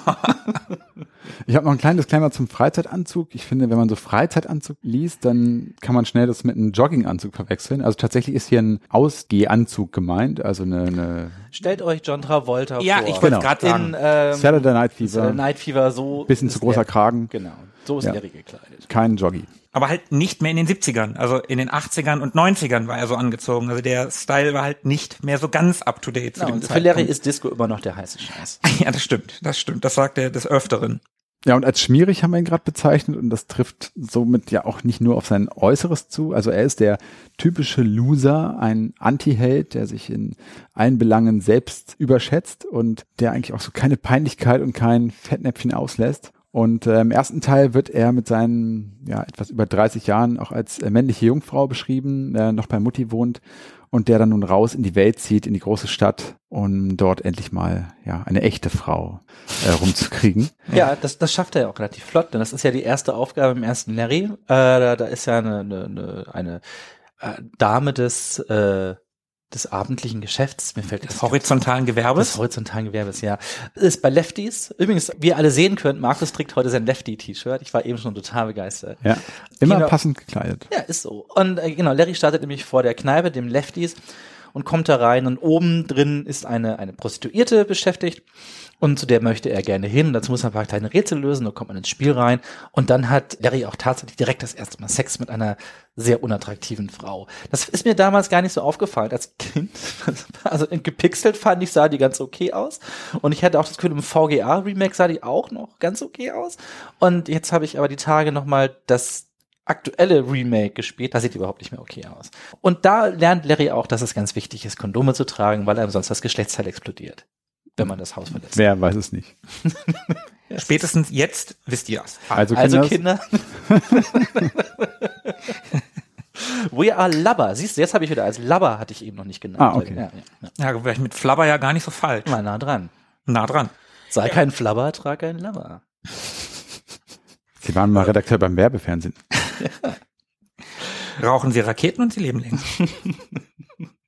Ich 1.46 1.56
habe 1.56 1.64
noch 1.64 1.72
ein 1.72 1.78
kleines 1.78 2.04
Disclaimer 2.06 2.30
zum 2.30 2.48
Freizeitanzug. 2.48 3.34
Ich 3.34 3.44
finde, 3.44 3.70
wenn 3.70 3.78
man 3.78 3.88
so 3.88 3.96
Freizeitanzug 3.96 4.76
liest, 4.82 5.24
dann 5.24 5.74
kann 5.80 5.94
man 5.94 6.04
schnell 6.04 6.26
das 6.26 6.44
mit 6.44 6.56
einem 6.56 6.72
Jogginganzug 6.72 7.34
verwechseln. 7.34 7.82
Also 7.82 7.96
tatsächlich 7.96 8.36
ist 8.36 8.48
hier 8.48 8.60
ein 8.60 8.80
Ausgehanzug 8.88 9.92
gemeint, 9.92 10.44
also 10.44 10.62
eine, 10.64 10.82
eine 10.82 11.30
Stellt 11.50 11.82
euch 11.82 12.00
John 12.04 12.22
Travolta 12.22 12.80
Ja, 12.80 12.98
vor. 12.98 13.08
ich 13.08 13.14
wollte 13.14 13.26
Genau. 13.36 13.40
gerade 13.40 13.66
sagen. 13.66 13.84
in 13.88 13.96
ähm, 14.00 14.34
Saturday 14.34 14.72
Night 14.74 14.92
Fever, 14.92 15.08
Saturday 15.08 15.36
Night 15.36 15.58
Fever 15.58 15.90
so 15.92 16.24
bisschen 16.24 16.48
ist 16.48 16.54
zu 16.54 16.60
großer 16.60 16.80
er- 16.82 16.84
Kragen, 16.84 17.28
Genau, 17.30 17.52
so 17.84 17.98
ist 17.98 18.04
Ja. 18.04 18.12
Larry 18.12 18.28
gekleidet. 18.30 18.88
kein 18.88 19.16
Joggi. 19.16 19.44
Aber 19.72 19.88
halt 19.88 20.10
nicht 20.10 20.42
mehr 20.42 20.50
in 20.50 20.56
den 20.56 20.66
70ern. 20.66 21.14
Also 21.16 21.38
in 21.38 21.58
den 21.58 21.70
80ern 21.70 22.20
und 22.20 22.34
90ern 22.34 22.88
war 22.88 22.98
er 22.98 23.06
so 23.06 23.14
angezogen. 23.14 23.70
Also 23.70 23.82
der 23.82 24.10
Style 24.10 24.52
war 24.52 24.62
halt 24.64 24.84
nicht 24.84 25.22
mehr 25.22 25.38
so 25.38 25.48
ganz 25.48 25.82
up 25.82 26.02
to 26.02 26.10
date 26.10 26.34
zu 26.34 26.40
Genau, 26.40 26.46
dem 26.46 26.54
und 26.56 26.60
für 26.62 26.68
Zeitpunkt. 26.68 26.96
Larry 26.96 27.02
ist 27.04 27.24
Disco 27.24 27.48
immer 27.48 27.68
noch 27.68 27.80
der 27.80 27.94
heiße 27.96 28.18
Scheiß. 28.18 28.60
ja, 28.80 28.90
das 28.90 29.02
stimmt, 29.02 29.38
das 29.42 29.58
stimmt. 29.58 29.84
Das 29.84 29.94
sagt 29.94 30.18
er 30.18 30.30
des 30.30 30.46
Öfteren. 30.46 31.00
Ja, 31.46 31.54
und 31.56 31.64
als 31.64 31.80
schmierig 31.80 32.22
haben 32.22 32.32
wir 32.32 32.38
ihn 32.38 32.44
gerade 32.44 32.64
bezeichnet 32.64 33.16
und 33.16 33.30
das 33.30 33.46
trifft 33.46 33.92
somit 33.96 34.50
ja 34.50 34.66
auch 34.66 34.84
nicht 34.84 35.00
nur 35.00 35.16
auf 35.16 35.26
sein 35.26 35.48
Äußeres 35.48 36.10
zu. 36.10 36.34
Also 36.34 36.50
er 36.50 36.64
ist 36.64 36.80
der 36.80 36.98
typische 37.38 37.80
Loser, 37.80 38.58
ein 38.60 38.92
Anti-Held, 38.98 39.72
der 39.72 39.86
sich 39.86 40.10
in 40.10 40.36
allen 40.74 40.98
Belangen 40.98 41.40
selbst 41.40 41.94
überschätzt 41.96 42.66
und 42.66 43.06
der 43.20 43.32
eigentlich 43.32 43.54
auch 43.54 43.60
so 43.60 43.70
keine 43.72 43.96
Peinlichkeit 43.96 44.60
und 44.60 44.74
kein 44.74 45.10
Fettnäpfchen 45.10 45.72
auslässt. 45.72 46.32
Und 46.52 46.86
äh, 46.86 47.00
im 47.00 47.12
ersten 47.12 47.40
Teil 47.40 47.74
wird 47.74 47.90
er 47.90 48.12
mit 48.12 48.26
seinen 48.26 49.04
ja 49.06 49.22
etwas 49.22 49.50
über 49.50 49.66
30 49.66 50.06
Jahren 50.06 50.38
auch 50.38 50.50
als 50.50 50.80
äh, 50.80 50.90
männliche 50.90 51.26
Jungfrau 51.26 51.68
beschrieben, 51.68 52.32
der 52.32 52.52
noch 52.52 52.66
bei 52.66 52.80
Mutti 52.80 53.12
wohnt 53.12 53.40
und 53.90 54.08
der 54.08 54.18
dann 54.18 54.30
nun 54.30 54.42
raus 54.42 54.74
in 54.74 54.82
die 54.82 54.94
Welt 54.94 55.20
zieht, 55.20 55.46
in 55.46 55.54
die 55.54 55.60
große 55.60 55.86
Stadt, 55.86 56.36
um 56.48 56.96
dort 56.96 57.24
endlich 57.24 57.52
mal 57.52 57.92
ja 58.04 58.22
eine 58.24 58.42
echte 58.42 58.70
Frau 58.70 59.20
äh, 59.66 59.70
rumzukriegen. 59.70 60.50
Ja, 60.72 60.96
das, 61.00 61.18
das 61.18 61.32
schafft 61.32 61.56
er 61.56 61.62
ja 61.62 61.68
auch 61.68 61.78
relativ 61.78 62.04
flott, 62.04 62.32
denn 62.32 62.38
das 62.38 62.52
ist 62.52 62.62
ja 62.62 62.70
die 62.70 62.82
erste 62.82 63.14
Aufgabe 63.14 63.56
im 63.56 63.64
ersten 63.64 63.94
Larry. 63.94 64.24
Äh, 64.24 64.38
da, 64.46 64.96
da 64.96 65.04
ist 65.06 65.26
ja 65.26 65.38
eine, 65.38 65.60
eine, 65.60 65.84
eine, 65.84 66.24
eine 66.32 66.60
äh, 67.20 67.42
Dame 67.58 67.92
des, 67.92 68.38
äh, 68.38 68.94
des 69.52 69.70
abendlichen 69.72 70.20
Geschäfts, 70.20 70.76
mir 70.76 70.82
fällt 70.82 71.02
Des 71.02 71.14
das 71.14 71.22
horizontalen 71.22 71.84
Gewerbes. 71.84 72.28
des 72.28 72.38
horizontalen 72.38 72.86
Gewerbes, 72.86 73.20
ja. 73.20 73.38
Ist 73.74 74.00
bei 74.00 74.08
Lefties. 74.08 74.72
Übrigens, 74.78 75.10
wie 75.18 75.28
ihr 75.28 75.36
alle 75.36 75.50
sehen 75.50 75.74
könnt, 75.74 76.00
Markus 76.00 76.32
trägt 76.32 76.54
heute 76.54 76.70
sein 76.70 76.86
Lefty-T-Shirt. 76.86 77.60
Ich 77.62 77.74
war 77.74 77.84
eben 77.84 77.98
schon 77.98 78.14
total 78.14 78.46
begeistert. 78.46 78.98
Ja, 79.02 79.16
immer 79.58 79.76
Genau. 79.76 79.88
passend 79.88 80.16
gekleidet. 80.18 80.68
Ja, 80.72 80.80
ist 80.82 81.02
so. 81.02 81.26
Und 81.34 81.58
äh, 81.58 81.72
genau, 81.74 81.92
Larry 81.92 82.14
startet 82.14 82.42
nämlich 82.42 82.64
vor 82.64 82.82
der 82.84 82.94
Kneipe, 82.94 83.30
dem 83.32 83.48
Lefties, 83.48 83.96
und 84.52 84.64
kommt 84.64 84.88
da 84.88 84.96
rein 84.96 85.26
und 85.28 85.38
oben 85.38 85.86
drin 85.86 86.26
ist 86.26 86.44
eine, 86.44 86.80
eine 86.80 86.92
Prostituierte 86.92 87.64
beschäftigt 87.64 88.22
und 88.80 88.98
zu 88.98 89.06
der 89.06 89.22
möchte 89.22 89.50
er 89.50 89.62
gerne 89.62 89.86
hin. 89.86 90.12
Dazu 90.12 90.32
muss 90.32 90.42
er 90.42 90.50
ein 90.50 90.52
paar 90.52 90.66
kleine 90.66 90.92
Rätsel 90.92 91.18
lösen, 91.18 91.44
da 91.44 91.52
kommt 91.52 91.68
man 91.68 91.76
ins 91.76 91.88
Spiel 91.88 92.12
rein 92.12 92.40
und 92.72 92.90
dann 92.90 93.08
hat 93.08 93.36
Larry 93.40 93.66
auch 93.66 93.76
tatsächlich 93.76 94.16
direkt 94.16 94.42
das 94.42 94.54
erste 94.54 94.80
Mal 94.80 94.88
Sex 94.88 95.18
mit 95.20 95.30
einer 95.30 95.56
sehr 95.96 96.22
unattraktiven 96.22 96.90
Frau. 96.90 97.28
Das 97.50 97.68
ist 97.68 97.84
mir 97.84 97.94
damals 97.94 98.30
gar 98.30 98.42
nicht 98.42 98.52
so 98.52 98.62
aufgefallen 98.62 99.12
als 99.12 99.36
Kind. 99.38 99.70
Also 100.42 100.66
gepixelt 100.70 101.36
fand 101.36 101.62
ich, 101.62 101.70
sah 101.70 101.88
die 101.88 101.98
ganz 101.98 102.20
okay 102.20 102.52
aus. 102.52 102.80
Und 103.20 103.32
ich 103.32 103.44
hatte 103.44 103.60
auch 103.60 103.66
das 103.66 103.76
Gefühl, 103.76 103.92
im 103.92 104.02
VGA-Remake 104.02 104.94
sah 104.94 105.06
die 105.06 105.22
auch 105.22 105.50
noch 105.50 105.78
ganz 105.78 106.00
okay 106.00 106.30
aus. 106.30 106.56
Und 106.98 107.28
jetzt 107.28 107.52
habe 107.52 107.66
ich 107.66 107.78
aber 107.78 107.88
die 107.88 107.96
Tage 107.96 108.32
nochmal 108.32 108.76
das 108.86 109.30
aktuelle 109.70 110.28
Remake 110.28 110.74
gespielt, 110.74 111.14
da 111.14 111.20
sieht 111.20 111.34
die 111.34 111.38
überhaupt 111.38 111.60
nicht 111.60 111.70
mehr 111.70 111.80
okay 111.80 112.04
aus. 112.06 112.30
Und 112.60 112.84
da 112.84 113.06
lernt 113.06 113.44
Larry 113.44 113.70
auch, 113.70 113.86
dass 113.86 114.02
es 114.02 114.14
ganz 114.14 114.34
wichtig 114.34 114.64
ist, 114.64 114.78
Kondome 114.78 115.14
zu 115.14 115.24
tragen, 115.24 115.66
weil 115.66 115.78
einem 115.78 115.90
sonst 115.90 116.10
das 116.10 116.22
Geschlechtsteil 116.22 116.66
explodiert, 116.66 117.26
wenn 117.80 117.88
man 117.88 117.98
das 117.98 118.16
Haus 118.16 118.30
verlässt. 118.30 118.56
Wer 118.56 118.80
weiß 118.80 118.96
es 118.96 119.12
nicht. 119.12 119.36
Spätestens 120.56 121.10
jetzt 121.10 121.56
wisst 121.66 121.88
ihr 121.88 122.02
es. 122.04 122.18
Also, 122.28 122.54
Also 122.56 122.80
Kinder. 122.82 123.20
We 126.70 126.96
are 126.96 127.10
Lubber. 127.10 127.54
Siehst 127.54 127.76
du, 127.76 127.80
jetzt 127.80 127.94
habe 127.94 128.04
ich 128.04 128.10
wieder 128.10 128.24
als 128.24 128.38
Lubber 128.38 128.78
hatte 128.78 128.92
ich 128.92 129.04
eben 129.04 129.16
noch 129.16 129.24
nicht 129.24 129.40
genannt. 129.40 129.60
Ah, 129.60 129.74
okay. 129.76 129.94
Ja, 129.94 130.10
ja, 130.62 130.72
ja. 130.72 130.72
Ja, 130.72 130.98
mit 130.98 131.14
Flabber 131.14 131.46
ja 131.46 131.56
gar 131.56 131.72
nicht 131.72 131.84
so 131.84 131.90
falsch. 131.90 132.26
Mal 132.26 132.42
nah 132.42 132.58
dran. 132.58 132.90
Nah 133.26 133.46
dran. 133.46 133.70
Sei 134.08 134.28
kein 134.28 134.50
Flabber, 134.50 134.90
trag 134.92 135.22
ein 135.22 135.38
Lubber. 135.38 135.82
Sie 137.60 137.74
waren 137.74 137.92
mal 137.92 138.04
Redakteur 138.04 138.38
beim 138.38 138.56
Werbefernsehen. 138.56 139.14
Rauchen 141.22 141.52
sie 141.52 141.60
Raketen 141.60 142.02
und 142.02 142.12
sie 142.12 142.20
leben 142.20 142.40
länger. 142.40 142.58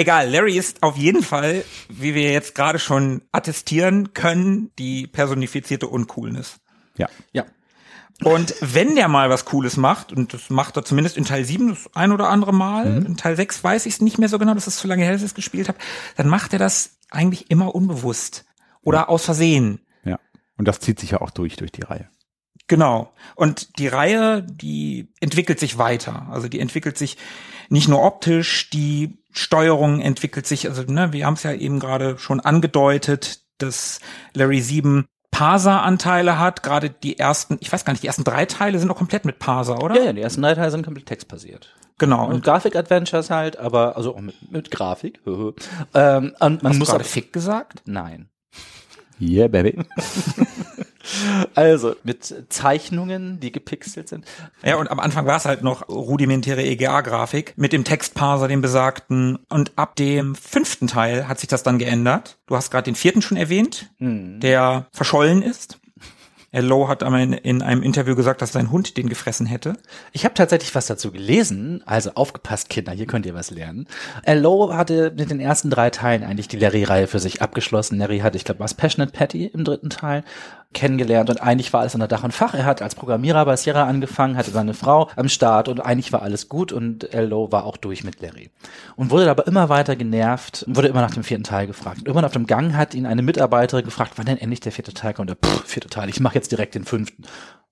Egal, 0.00 0.30
Larry 0.30 0.56
ist 0.56 0.82
auf 0.82 0.96
jeden 0.96 1.22
Fall, 1.22 1.62
wie 1.90 2.14
wir 2.14 2.32
jetzt 2.32 2.54
gerade 2.54 2.78
schon 2.78 3.20
attestieren 3.32 4.14
können, 4.14 4.70
die 4.78 5.06
personifizierte 5.06 5.88
Uncoolness. 5.88 6.58
Ja. 6.96 7.10
Ja. 7.32 7.44
Und 8.24 8.54
wenn 8.62 8.96
der 8.96 9.08
mal 9.08 9.28
was 9.28 9.44
Cooles 9.44 9.76
macht, 9.76 10.10
und 10.10 10.32
das 10.32 10.48
macht 10.48 10.78
er 10.78 10.86
zumindest 10.86 11.18
in 11.18 11.26
Teil 11.26 11.44
7 11.44 11.68
das 11.68 11.94
ein 11.94 12.12
oder 12.12 12.30
andere 12.30 12.54
Mal, 12.54 13.04
in 13.04 13.18
Teil 13.18 13.36
6 13.36 13.62
weiß 13.62 13.84
ich 13.84 13.92
es 13.92 14.00
nicht 14.00 14.16
mehr 14.16 14.30
so 14.30 14.38
genau, 14.38 14.54
das 14.54 14.66
ist 14.66 14.78
zu 14.78 14.88
lange 14.88 15.02
her, 15.02 15.12
dass 15.12 15.20
ich 15.20 15.26
es 15.26 15.34
gespielt 15.34 15.68
habe, 15.68 15.78
dann 16.16 16.28
macht 16.28 16.54
er 16.54 16.58
das 16.58 16.96
eigentlich 17.10 17.50
immer 17.50 17.74
unbewusst 17.74 18.46
oder 18.80 19.10
aus 19.10 19.26
Versehen. 19.26 19.80
Ja. 20.02 20.18
Und 20.56 20.66
das 20.66 20.80
zieht 20.80 20.98
sich 20.98 21.10
ja 21.10 21.20
auch 21.20 21.30
durch, 21.30 21.56
durch 21.56 21.72
die 21.72 21.82
Reihe. 21.82 22.08
Genau. 22.68 23.12
Und 23.34 23.78
die 23.78 23.88
Reihe, 23.88 24.42
die 24.42 25.12
entwickelt 25.20 25.60
sich 25.60 25.76
weiter. 25.76 26.28
Also 26.30 26.48
die 26.48 26.60
entwickelt 26.60 26.96
sich 26.96 27.18
nicht 27.68 27.88
nur 27.88 28.02
optisch, 28.02 28.70
die 28.70 29.19
Steuerung 29.32 30.00
entwickelt 30.00 30.46
sich, 30.46 30.68
also 30.68 30.82
ne, 30.82 31.12
wir 31.12 31.26
haben 31.26 31.34
es 31.34 31.42
ja 31.42 31.52
eben 31.52 31.80
gerade 31.80 32.18
schon 32.18 32.40
angedeutet, 32.40 33.40
dass 33.58 34.00
Larry 34.34 34.60
7 34.60 35.06
Parser-Anteile 35.30 36.38
hat. 36.38 36.62
Gerade 36.62 36.90
die 36.90 37.18
ersten, 37.18 37.56
ich 37.60 37.72
weiß 37.72 37.84
gar 37.84 37.92
nicht, 37.92 38.02
die 38.02 38.08
ersten 38.08 38.24
drei 38.24 38.46
Teile 38.46 38.78
sind 38.78 38.88
noch 38.88 38.96
komplett 38.96 39.24
mit 39.24 39.38
Parser, 39.38 39.82
oder? 39.82 39.96
Ja, 39.96 40.04
ja, 40.06 40.12
die 40.12 40.20
ersten 40.20 40.42
drei 40.42 40.54
Teile 40.54 40.70
sind 40.70 40.84
komplett 40.84 41.06
textbasiert. 41.06 41.74
Genau. 41.98 42.26
Und 42.26 42.34
Und 42.34 42.44
Grafik-Adventures 42.44 43.30
halt, 43.30 43.58
aber, 43.58 43.96
also 43.96 44.14
auch 44.16 44.20
mit, 44.20 44.50
mit 44.50 44.70
Grafik. 44.70 45.20
ähm, 45.26 45.54
und 45.94 46.40
man 46.40 46.40
hast 46.40 46.62
du 46.62 46.78
muss 46.78 46.88
gerade 46.88 46.90
aber, 46.90 47.04
Fick 47.04 47.32
gesagt? 47.32 47.82
nein. 47.84 48.28
Yeah, 49.20 49.48
baby. 49.48 49.76
Also 51.54 51.96
mit 52.04 52.46
Zeichnungen, 52.48 53.40
die 53.40 53.52
gepixelt 53.52 54.08
sind. 54.08 54.24
Ja, 54.64 54.76
und 54.76 54.90
am 54.90 55.00
Anfang 55.00 55.26
war 55.26 55.36
es 55.36 55.44
halt 55.44 55.62
noch 55.62 55.88
rudimentäre 55.88 56.62
EGA-Grafik 56.62 57.54
mit 57.56 57.72
dem 57.72 57.84
Textparser, 57.84 58.48
dem 58.48 58.60
besagten. 58.60 59.38
Und 59.48 59.72
ab 59.76 59.96
dem 59.96 60.34
fünften 60.34 60.86
Teil 60.86 61.28
hat 61.28 61.40
sich 61.40 61.48
das 61.48 61.62
dann 61.62 61.78
geändert. 61.78 62.38
Du 62.46 62.56
hast 62.56 62.70
gerade 62.70 62.84
den 62.84 62.94
vierten 62.94 63.22
schon 63.22 63.36
erwähnt, 63.36 63.90
der 63.98 64.86
verschollen 64.92 65.42
ist. 65.42 65.78
Lowe 66.52 66.88
hat 66.88 67.04
einmal 67.04 67.22
in, 67.22 67.32
in 67.32 67.62
einem 67.62 67.82
Interview 67.82 68.16
gesagt, 68.16 68.42
dass 68.42 68.52
sein 68.52 68.72
Hund 68.72 68.96
den 68.96 69.08
gefressen 69.08 69.46
hätte. 69.46 69.74
Ich 70.12 70.24
habe 70.24 70.34
tatsächlich 70.34 70.74
was 70.74 70.86
dazu 70.86 71.12
gelesen, 71.12 71.82
also 71.86 72.10
aufgepasst, 72.14 72.68
Kinder, 72.68 72.92
hier 72.92 73.06
könnt 73.06 73.24
ihr 73.24 73.34
was 73.34 73.52
lernen. 73.52 73.86
Lowe 74.26 74.76
hatte 74.76 75.12
mit 75.16 75.30
den 75.30 75.38
ersten 75.38 75.70
drei 75.70 75.90
Teilen 75.90 76.24
eigentlich 76.24 76.48
die 76.48 76.58
Larry-Reihe 76.58 77.06
für 77.06 77.20
sich 77.20 77.40
abgeschlossen. 77.40 77.98
Larry 77.98 78.18
hatte, 78.18 78.36
ich 78.36 78.44
glaube, 78.44 78.60
was 78.60 78.74
Passionate 78.74 79.12
Patty 79.12 79.46
im 79.46 79.62
dritten 79.62 79.90
Teil 79.90 80.24
kennengelernt 80.72 81.30
und 81.30 81.42
eigentlich 81.42 81.72
war 81.72 81.80
alles 81.80 81.94
unter 81.94 82.06
Dach 82.06 82.22
und 82.22 82.32
Fach. 82.32 82.54
Er 82.54 82.64
hat 82.64 82.80
als 82.80 82.94
Programmierer 82.94 83.44
bei 83.44 83.56
Sierra 83.56 83.84
angefangen, 83.84 84.36
hatte 84.36 84.50
seine 84.50 84.74
Frau 84.74 85.10
am 85.16 85.28
Start 85.28 85.68
und 85.68 85.80
eigentlich 85.80 86.12
war 86.12 86.22
alles 86.22 86.48
gut 86.48 86.72
und 86.72 87.08
Lowe 87.12 87.50
war 87.50 87.64
auch 87.64 87.76
durch 87.76 88.04
mit 88.04 88.20
Larry. 88.20 88.50
Und 88.96 89.10
wurde 89.10 89.30
aber 89.30 89.46
immer 89.46 89.68
weiter 89.68 89.96
genervt 89.96 90.64
und 90.66 90.76
wurde 90.76 90.88
immer 90.88 91.00
nach 91.00 91.14
dem 91.14 91.24
vierten 91.24 91.44
Teil 91.44 91.66
gefragt. 91.66 91.98
Und 91.98 92.06
irgendwann 92.06 92.24
auf 92.24 92.32
dem 92.32 92.46
Gang 92.46 92.74
hat 92.74 92.94
ihn 92.94 93.06
eine 93.06 93.22
Mitarbeiterin 93.22 93.84
gefragt, 93.84 94.12
wann 94.16 94.26
denn 94.26 94.38
endlich 94.38 94.60
der 94.60 94.72
vierte 94.72 94.94
Teil 94.94 95.14
kommt. 95.14 95.30
Und 95.30 95.38
er, 95.42 95.48
pff, 95.48 95.64
vierte 95.66 95.88
Teil, 95.88 96.08
ich 96.08 96.20
mache 96.20 96.36
jetzt 96.36 96.52
direkt 96.52 96.74
den 96.74 96.84
fünften. 96.84 97.24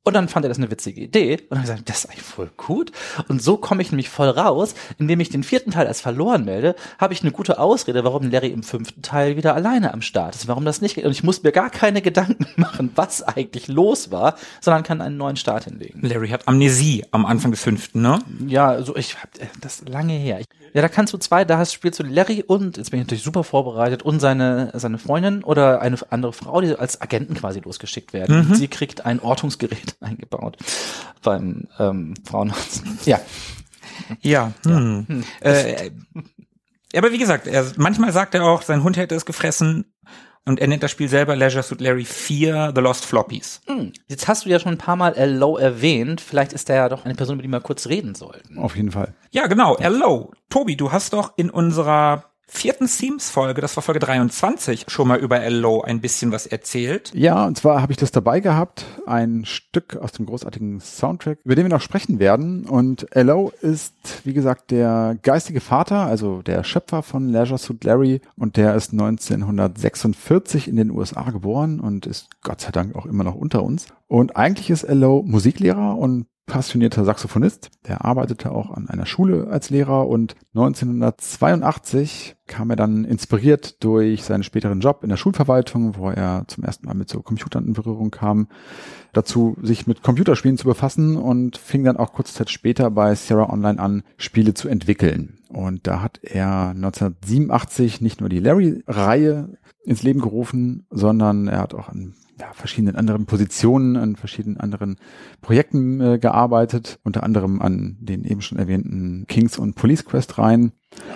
Und 0.04 0.14
dann 0.14 0.28
fand 0.28 0.46
er 0.46 0.48
das 0.48 0.56
eine 0.56 0.70
witzige 0.70 1.02
Idee 1.02 1.34
und 1.34 1.50
dann 1.50 1.60
gesagt, 1.62 1.88
das 1.88 1.98
ist 1.98 2.10
eigentlich 2.10 2.22
voll 2.22 2.50
gut. 2.56 2.92
Und 3.28 3.42
so 3.42 3.58
komme 3.58 3.82
ich 3.82 3.90
nämlich 3.90 4.08
voll 4.08 4.30
raus, 4.30 4.74
indem 4.96 5.20
ich 5.20 5.28
den 5.28 5.42
vierten 5.42 5.70
Teil 5.70 5.86
als 5.86 6.00
verloren 6.00 6.46
melde, 6.46 6.76
habe 6.98 7.12
ich 7.12 7.20
eine 7.20 7.30
gute 7.30 7.58
Ausrede, 7.58 8.04
warum 8.04 8.30
Larry 8.30 8.48
im 8.48 8.62
fünften 8.62 9.02
Teil 9.02 9.36
wieder 9.36 9.54
alleine 9.54 9.92
am 9.92 10.00
Start 10.00 10.34
ist, 10.34 10.48
warum 10.48 10.64
das 10.64 10.80
nicht 10.80 10.94
geht. 10.94 11.04
Und 11.04 11.10
ich 11.10 11.24
muss 11.24 11.42
mir 11.42 11.52
gar 11.52 11.68
keine 11.68 12.00
Gedanken 12.00 12.46
machen, 12.56 12.90
was 12.94 13.22
eigentlich 13.22 13.68
los 13.68 14.10
war, 14.10 14.36
sondern 14.62 14.82
kann 14.82 15.02
einen 15.02 15.18
neuen 15.18 15.36
Start 15.36 15.64
hinlegen. 15.64 16.00
Larry 16.00 16.28
hat 16.30 16.48
Amnesie 16.48 17.04
am 17.10 17.26
Anfang 17.26 17.50
des 17.50 17.60
fünften, 17.60 18.00
ne? 18.00 18.18
Ja, 18.46 18.80
so 18.82 18.96
ich 18.96 19.14
hab 19.16 19.36
äh, 19.38 19.46
das 19.60 19.82
lange 19.86 20.14
her. 20.14 20.40
Ja, 20.72 20.82
da 20.82 20.88
kannst 20.88 21.12
du 21.12 21.18
zwei, 21.18 21.44
da 21.44 21.58
hast, 21.58 21.72
spielst 21.72 21.98
du 21.98 22.04
Larry 22.04 22.44
und 22.46 22.76
jetzt 22.76 22.90
bin 22.90 23.00
ich 23.00 23.06
natürlich 23.06 23.24
super 23.24 23.44
vorbereitet 23.44 24.02
und 24.02 24.20
seine 24.20 24.70
seine 24.74 24.98
Freundin 24.98 25.44
oder 25.44 25.80
eine 25.80 25.96
andere 26.10 26.32
Frau, 26.32 26.60
die 26.60 26.74
als 26.74 27.00
Agenten 27.00 27.34
quasi 27.34 27.60
losgeschickt 27.60 28.12
werden. 28.12 28.38
Und 28.38 28.54
sie 28.56 28.68
kriegt 28.68 29.04
ein 29.04 29.20
Ortungsgerät 29.20 29.87
eingebaut 30.00 30.56
beim 31.22 31.68
ähm, 31.78 32.14
Frauenarzt. 32.24 32.82
Ja, 33.04 33.20
Ja. 34.22 34.52
Hm. 34.64 35.24
Äh, 35.40 35.90
aber 36.96 37.12
wie 37.12 37.18
gesagt, 37.18 37.46
er, 37.46 37.66
manchmal 37.76 38.12
sagt 38.12 38.34
er 38.34 38.44
auch, 38.44 38.62
sein 38.62 38.82
Hund 38.82 38.96
hätte 38.96 39.14
es 39.14 39.26
gefressen 39.26 39.92
und 40.46 40.60
er 40.60 40.66
nennt 40.66 40.82
das 40.82 40.90
Spiel 40.90 41.08
selber 41.08 41.36
Leisure 41.36 41.62
Suit 41.62 41.80
Larry 41.80 42.06
4 42.06 42.72
The 42.74 42.80
Lost 42.80 43.04
Floppies. 43.04 43.60
Jetzt 44.06 44.28
hast 44.28 44.46
du 44.46 44.48
ja 44.48 44.58
schon 44.58 44.72
ein 44.72 44.78
paar 44.78 44.96
Mal 44.96 45.14
L.O. 45.14 45.58
erwähnt. 45.58 46.22
Vielleicht 46.22 46.54
ist 46.54 46.70
er 46.70 46.76
ja 46.76 46.88
doch 46.88 47.04
eine 47.04 47.14
Person, 47.14 47.34
über 47.34 47.42
die 47.42 47.48
wir 47.48 47.60
kurz 47.60 47.86
reden 47.86 48.14
sollten. 48.14 48.56
Auf 48.58 48.74
jeden 48.74 48.90
Fall. 48.90 49.14
Ja, 49.30 49.46
genau. 49.46 49.76
Hello. 49.78 50.32
Tobi, 50.48 50.76
du 50.76 50.90
hast 50.90 51.12
doch 51.12 51.34
in 51.36 51.50
unserer 51.50 52.24
vierten 52.48 52.86
Themes-Folge, 52.86 53.60
das 53.60 53.76
war 53.76 53.82
Folge 53.82 54.00
23, 54.00 54.86
schon 54.88 55.06
mal 55.06 55.18
über 55.18 55.38
Hello 55.38 55.82
ein 55.82 56.00
bisschen 56.00 56.32
was 56.32 56.46
erzählt. 56.46 57.12
Ja, 57.14 57.46
und 57.46 57.56
zwar 57.56 57.82
habe 57.82 57.92
ich 57.92 57.98
das 57.98 58.10
dabei 58.10 58.40
gehabt, 58.40 58.86
ein 59.06 59.44
Stück 59.44 59.96
aus 59.96 60.12
dem 60.12 60.26
großartigigen 60.26 60.80
Soundtrack, 60.80 61.38
über 61.44 61.54
den 61.54 61.66
wir 61.66 61.70
noch 61.70 61.82
sprechen 61.82 62.18
werden. 62.18 62.66
Und 62.66 63.14
L.O. 63.14 63.52
ist, 63.60 63.94
wie 64.24 64.32
gesagt, 64.32 64.70
der 64.70 65.18
geistige 65.22 65.60
Vater, 65.60 66.06
also 66.06 66.42
der 66.42 66.64
Schöpfer 66.64 67.02
von 67.02 67.28
Leisure 67.28 67.58
Suit 67.58 67.84
Larry. 67.84 68.20
Und 68.36 68.56
der 68.56 68.74
ist 68.74 68.92
1946 68.92 70.68
in 70.68 70.76
den 70.76 70.90
USA 70.90 71.30
geboren 71.30 71.80
und 71.80 72.06
ist 72.06 72.28
Gott 72.42 72.60
sei 72.60 72.70
Dank 72.70 72.96
auch 72.96 73.06
immer 73.06 73.24
noch 73.24 73.34
unter 73.34 73.62
uns. 73.62 73.86
Und 74.08 74.36
eigentlich 74.36 74.70
ist 74.70 74.84
L.O. 74.84 75.22
Musiklehrer 75.22 75.96
und 75.96 76.26
passionierter 76.48 77.04
Saxophonist. 77.04 77.70
Der 77.86 78.04
arbeitete 78.04 78.50
auch 78.50 78.70
an 78.70 78.88
einer 78.88 79.06
Schule 79.06 79.46
als 79.48 79.70
Lehrer 79.70 80.08
und 80.08 80.34
1982 80.54 82.36
kam 82.46 82.70
er 82.70 82.76
dann 82.76 83.04
inspiriert 83.04 83.84
durch 83.84 84.24
seinen 84.24 84.42
späteren 84.42 84.80
Job 84.80 85.04
in 85.04 85.10
der 85.10 85.18
Schulverwaltung, 85.18 85.96
wo 85.96 86.10
er 86.10 86.44
zum 86.48 86.64
ersten 86.64 86.86
Mal 86.86 86.94
mit 86.94 87.10
so 87.10 87.20
Computern 87.20 87.66
in 87.66 87.74
Berührung 87.74 88.10
kam, 88.10 88.48
dazu 89.12 89.56
sich 89.62 89.86
mit 89.86 90.02
Computerspielen 90.02 90.58
zu 90.58 90.66
befassen 90.66 91.16
und 91.16 91.58
fing 91.58 91.84
dann 91.84 91.98
auch 91.98 92.12
kurze 92.12 92.34
Zeit 92.34 92.50
später 92.50 92.90
bei 92.90 93.14
Sierra 93.14 93.50
Online 93.50 93.78
an, 93.78 94.02
Spiele 94.16 94.54
zu 94.54 94.68
entwickeln. 94.68 95.38
Und 95.50 95.86
da 95.86 96.02
hat 96.02 96.18
er 96.22 96.70
1987 96.70 98.00
nicht 98.00 98.20
nur 98.20 98.30
die 98.30 98.40
Larry-Reihe 98.40 99.58
ins 99.84 100.02
Leben 100.02 100.20
gerufen, 100.20 100.86
sondern 100.90 101.46
er 101.46 101.60
hat 101.60 101.74
auch 101.74 101.88
an 101.88 102.14
ja, 102.38 102.52
verschiedenen 102.52 102.96
anderen 102.96 103.26
Positionen, 103.26 103.96
an 103.96 104.16
verschiedenen 104.16 104.58
anderen 104.58 104.96
Projekten 105.40 106.00
äh, 106.00 106.18
gearbeitet, 106.18 106.98
unter 107.02 107.22
anderem 107.22 107.60
an 107.60 107.96
den 108.00 108.24
eben 108.24 108.40
schon 108.40 108.58
erwähnten 108.58 109.26
Kings 109.26 109.58
und 109.58 109.74
Police 109.74 110.04
Quest 110.04 110.38